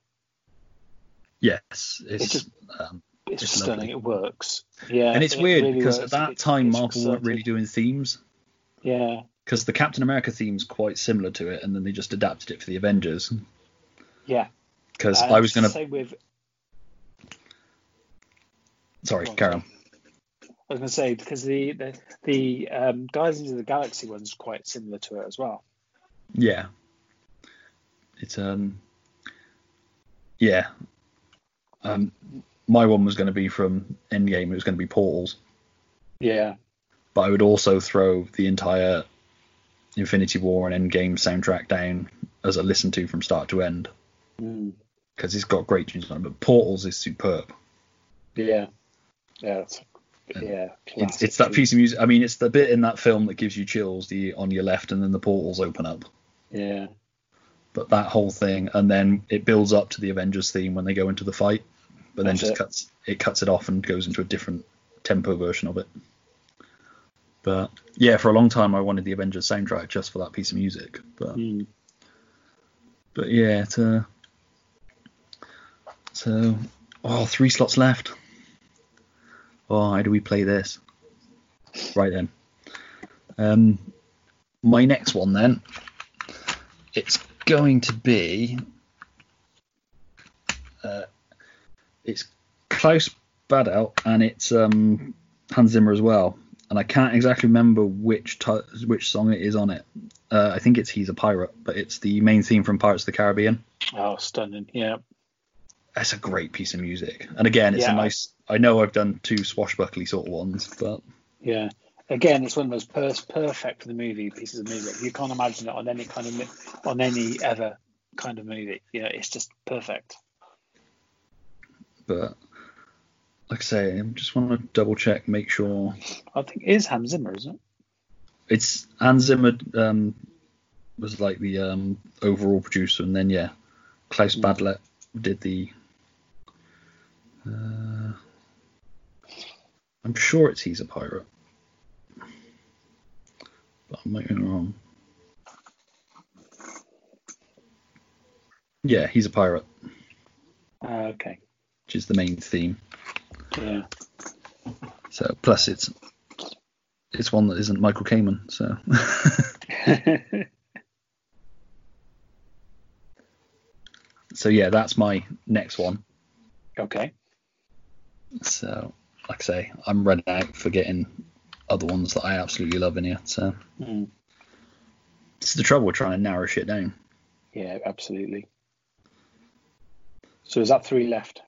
Yes. 1.39 2.03
It's 2.07 2.29
just- 2.29 2.51
um, 2.79 3.03
it's, 3.29 3.45
It's 3.45 3.53
stunning. 3.53 3.91
lovely. 3.91 3.91
It 3.93 4.03
works. 4.03 4.65
Yeah, 4.91 5.13
and 5.13 5.23
it's 5.23 5.35
it 5.37 5.41
weird 5.43 5.63
really 5.63 5.79
because 5.79 5.99
works. 6.01 6.13
at 6.13 6.19
that 6.19 6.31
It- 6.33 6.39
time 6.39 6.67
it's 6.69 6.77
Marvel 6.77 7.07
weren't 7.13 7.23
really 7.25 7.45
doing 7.45 7.67
themes 7.67 8.19
Yeah, 8.83 9.23
because 9.45 9.65
the 9.65 9.73
Captain 9.73 10.03
America 10.03 10.31
theme's 10.31 10.65
quite 10.65 10.99
similar 10.99 11.31
to 11.33 11.49
it, 11.51 11.63
and 11.63 11.75
then 11.75 11.85
they 11.85 11.93
just 11.93 12.13
adapted 12.13 12.51
it 12.51 12.63
for 12.63 12.67
the 12.71 12.77
Avengers. 12.77 13.33
yeah. 14.27 14.49
Because 14.93 15.23
And 15.23 15.33
I 15.33 15.41
was 15.41 15.53
gonna 15.53 15.69
say 15.69 15.87
with 15.87 16.15
sorry, 19.05 19.25
Go 19.25 19.31
on, 19.31 19.37
carry 19.37 19.55
on. 19.55 19.65
I 20.43 20.75
was 20.75 20.79
going 20.79 20.89
to 20.89 20.95
say 20.95 21.15
because 21.15 21.43
the 21.43 21.73
the, 21.73 21.99
the 22.23 22.69
um, 22.69 23.09
Guardians 23.11 23.51
of 23.51 23.57
the 23.57 23.65
Galaxy 23.65 24.07
one's 24.07 24.35
quite 24.35 24.69
similar 24.69 24.99
to 24.99 25.21
it 25.21 25.27
as 25.27 25.37
well. 25.37 25.65
Yeah. 26.33 26.67
It's 28.21 28.39
um 28.39 28.79
yeah. 30.39 30.69
Um 31.83 32.13
my 32.69 32.87
one 32.87 33.05
was 33.05 33.17
going 33.17 33.27
to 33.27 33.33
be 33.33 33.49
from 33.49 33.97
Endgame. 34.13 34.45
It 34.45 34.55
was 34.55 34.63
going 34.63 34.77
to 34.77 34.79
be 34.79 34.87
Portals, 34.87 35.37
Yeah, 36.21 36.55
but 37.15 37.23
I 37.23 37.31
would 37.31 37.43
also 37.43 37.81
throw 37.81 38.29
the 38.37 38.47
entire 38.47 39.03
Infinity 39.97 40.39
War 40.39 40.69
and 40.69 40.91
Endgame 40.91 41.15
soundtrack 41.15 41.69
down 41.69 42.09
as 42.45 42.57
a 42.57 42.63
listen 42.63 42.91
to 42.93 43.07
from 43.07 43.23
start 43.23 43.49
to 43.49 43.63
end 43.63 43.89
mm. 44.41 44.73
because 45.17 45.35
it's 45.35 45.45
got 45.45 45.67
great 45.67 45.89
tunes 45.89 46.11
on 46.11 46.19
it. 46.19 46.23
But 46.23 46.41
Portals 46.41 46.87
is 46.87 46.97
superb. 46.97 47.53
yeah, 48.37 48.67
yeah, 49.41 49.59
it's, 49.59 49.81
yeah. 50.41 50.69
It's, 50.87 51.23
it's 51.23 51.37
that 51.39 51.53
piece 51.53 51.73
of 51.73 51.79
music. 51.79 51.99
I 52.01 52.07
mean, 52.07 52.23
it's 52.23 52.37
the 52.37 52.51
bit 52.51 52.71
in 52.71 52.83
that 52.83 52.99
film 52.99 53.27
that 53.27 53.35
gives 53.35 53.57
you 53.57 53.65
chills. 53.65 54.07
The 54.09 54.35
on 54.35 54.51
your 54.51 54.63
left, 54.63 54.93
and 54.93 55.03
then 55.03 55.13
the 55.13 55.19
portals 55.19 55.61
open 55.61 55.87
up. 55.87 56.05
Yeah, 56.51 56.89
But 57.73 57.91
that 57.91 58.07
whole 58.07 58.31
thing, 58.31 58.71
and 58.75 58.91
then 58.91 59.23
it 59.29 59.45
builds 59.45 59.73
up 59.73 59.91
to 59.91 60.01
the 60.01 60.11
Avengers 60.11 60.51
theme 60.51 60.75
when 60.75 60.85
they 60.85 60.95
go 60.95 61.09
into 61.09 61.25
the 61.25 61.33
fight, 61.33 61.63
but 62.15 62.25
then 62.25 62.35
That's 62.35 62.41
just 62.41 62.53
it. 62.53 62.59
cuts 62.59 62.91
it 63.07 63.19
cuts 63.19 63.43
it 63.43 63.49
off 63.49 63.69
and 63.69 63.87
goes 63.87 64.07
into 64.07 64.21
a 64.21 64.25
different 64.25 64.65
tempo 65.05 65.37
version 65.37 65.69
of 65.69 65.79
it. 65.79 65.87
But 67.43 67.71
yeah, 67.97 68.17
for 68.17 68.31
a 68.31 68.35
long 68.35 68.49
time 68.49 68.75
I 68.75 68.81
wanted 68.81 69.05
the 69.05 69.13
Avengers 69.13 69.47
soundtrack 69.47 69.89
just 69.89 70.11
for 70.11 70.19
that 70.19 70.33
piece 70.33 70.53
of 70.53 70.59
music. 70.59 71.01
But 71.17 71.37
mm. 71.37 71.67
but 73.15 73.31
yeah, 73.31 73.63
it's, 73.63 73.79
uh, 73.79 74.05
so 76.13 76.57
oh 77.05 77.27
three 77.27 77.51
slots 77.51 77.77
left. 77.77 78.13
Oh, 79.69 79.93
how 79.93 80.03
do 80.03 80.11
we 80.11 80.21
play 80.21 80.43
this? 80.43 80.79
Right 81.95 82.13
then. 82.13 82.29
Um, 83.39 83.79
my 84.63 84.85
next 84.85 85.15
one 85.15 85.33
then, 85.33 85.63
it's 86.93 87.19
going 87.47 87.81
to 87.83 87.93
be, 87.93 88.59
uh, 90.83 91.03
it's 92.05 92.27
Klaus 92.69 93.11
Badelt 93.49 93.93
and 94.05 94.23
it's 94.23 94.53
um 94.53 95.15
Hans 95.53 95.71
Zimmer 95.71 95.93
as 95.93 96.03
well, 96.03 96.39
and 96.71 96.79
I 96.79 96.83
can't 96.85 97.15
exactly 97.15 97.49
remember 97.49 97.85
which 97.85 98.39
ti 98.39 98.53
which 98.87 99.11
song 99.11 99.33
it 99.33 99.41
is 99.43 99.57
on 99.57 99.71
it. 99.71 99.85
Uh, 100.31 100.53
I 100.55 100.59
think 100.61 100.79
it's 100.79 100.89
He's 100.89 101.09
a 101.09 101.15
Pirate, 101.15 101.51
but 101.63 101.77
it's 101.77 101.99
the 101.99 102.21
main 102.21 102.43
theme 102.43 102.63
from 102.63 102.79
Pirates 102.79 103.03
of 103.03 103.07
the 103.07 103.13
Caribbean. 103.13 103.63
oh, 103.95 104.17
stunning. 104.17 104.69
Yeah, 104.73 104.97
That's 105.95 106.13
a 106.13 106.17
great 106.17 106.53
piece 106.53 106.75
of 106.75 106.81
music, 106.81 107.29
and 107.37 107.47
again, 107.47 107.75
it's 107.75 107.85
Yeah. 107.85 107.93
a 107.93 107.97
nice. 107.97 108.29
I 108.49 108.59
know 108.59 108.81
I've 108.83 108.93
done 108.93 109.21
two 109.23 109.45
swashbuckly 109.45 110.07
sort 110.07 110.27
of 110.27 110.33
ones, 110.33 110.69
but 110.79 111.01
yeah. 111.41 111.69
Again, 112.09 112.43
it's 112.45 112.57
one 112.57 112.67
of 112.67 112.73
those 112.73 112.85
per- 112.85 113.13
perfect 113.33 113.83
for 113.83 113.89
the 113.89 113.95
movie 113.95 114.31
pieces 114.31 114.59
of 114.59 114.69
music. 114.69 115.01
You 115.01 115.13
can't 115.13 115.31
imagine 115.31 115.69
it 115.69 115.75
on 115.75 115.87
any 115.87 116.05
kind 116.05 116.27
of 116.27 116.81
on 116.85 117.01
any 117.01 117.41
other 117.41 117.79
kind 118.17 118.41
of 118.41 118.47
movie. 118.47 118.83
You 118.93 119.03
know, 119.03 119.09
it's 119.13 119.29
just 119.29 119.51
perfect. 119.65 120.17
but 122.09 122.35
like 123.51 123.61
I 123.61 123.63
say, 123.63 123.99
I 123.99 124.03
just 124.03 124.35
want 124.37 124.51
to 124.51 124.59
double 124.73 124.95
check, 124.95 125.27
make 125.29 125.51
sure 125.51 125.95
I 126.35 126.43
think 126.43 126.63
it 126.63 126.71
is 126.71 126.87
Hans 126.87 127.11
Zimmer, 127.11 127.35
isn't 127.35 127.55
it? 127.57 127.61
it's 128.49 128.87
Hans 128.99 129.25
Zimmer 129.25 129.53
um, 129.75 130.15
was 130.99 131.21
like 131.21 131.39
the 131.39 131.59
um, 131.59 131.99
overall 132.23 132.61
producer, 132.61 133.03
and 133.03 133.15
then 133.15 133.31
yeah, 133.31 133.51
Klaus 134.09 134.37
Mm. 134.37 134.43
Badelt 134.43 134.79
did 135.21 135.41
the. 135.41 135.71
Uh, 137.47 138.13
I'm 140.05 140.15
sure 140.15 140.49
it's 140.51 140.61
he's 140.61 140.81
a 140.81 140.85
pirate, 140.85 141.27
but 143.89 144.01
I 144.05 144.09
might 144.09 144.29
be 144.29 144.35
wrong. 144.35 144.75
Yeah, 148.83 149.07
he's 149.09 149.27
a 149.27 149.31
pirate, 149.31 149.65
Uh, 150.83 151.13
okay. 151.15 151.39
which 151.87 151.97
is 151.97 152.07
the 152.07 152.15
main 152.15 152.37
theme. 152.37 152.79
Yeah. 153.59 153.83
So 155.11 155.37
plus 155.43 155.69
it's 155.69 155.93
it's 157.13 157.33
one 157.33 157.49
that 157.49 157.59
isn't 157.59 157.81
Michael 157.81 158.05
Kamen. 158.05 158.51
So 158.51 158.77
so 164.35 164.49
yeah, 164.49 164.71
that's 164.71 164.97
my 164.97 165.25
next 165.47 165.79
one. 165.79 166.05
okay. 166.79 167.13
So 168.43 168.95
like 169.29 169.41
I 169.41 169.45
say, 169.45 169.73
I'm 169.87 170.07
running 170.07 170.25
out 170.29 170.55
for 170.57 170.71
getting 170.71 171.07
other 171.69 171.87
ones 171.87 172.15
that 172.15 172.25
I 172.25 172.39
absolutely 172.39 172.79
love 172.79 172.97
in 172.97 173.05
here. 173.05 173.19
So 173.25 173.55
Mm. 173.81 174.09
it's 175.41 175.55
the 175.55 175.63
trouble 175.63 175.87
with 175.87 175.97
trying 175.97 176.13
to 176.13 176.19
narrow 176.19 176.47
shit 176.47 176.67
down. 176.67 176.95
Yeah, 177.53 177.79
absolutely. 177.85 178.47
So 180.45 180.61
is 180.61 180.69
that 180.69 180.85
three 180.85 181.07
left? 181.09 181.43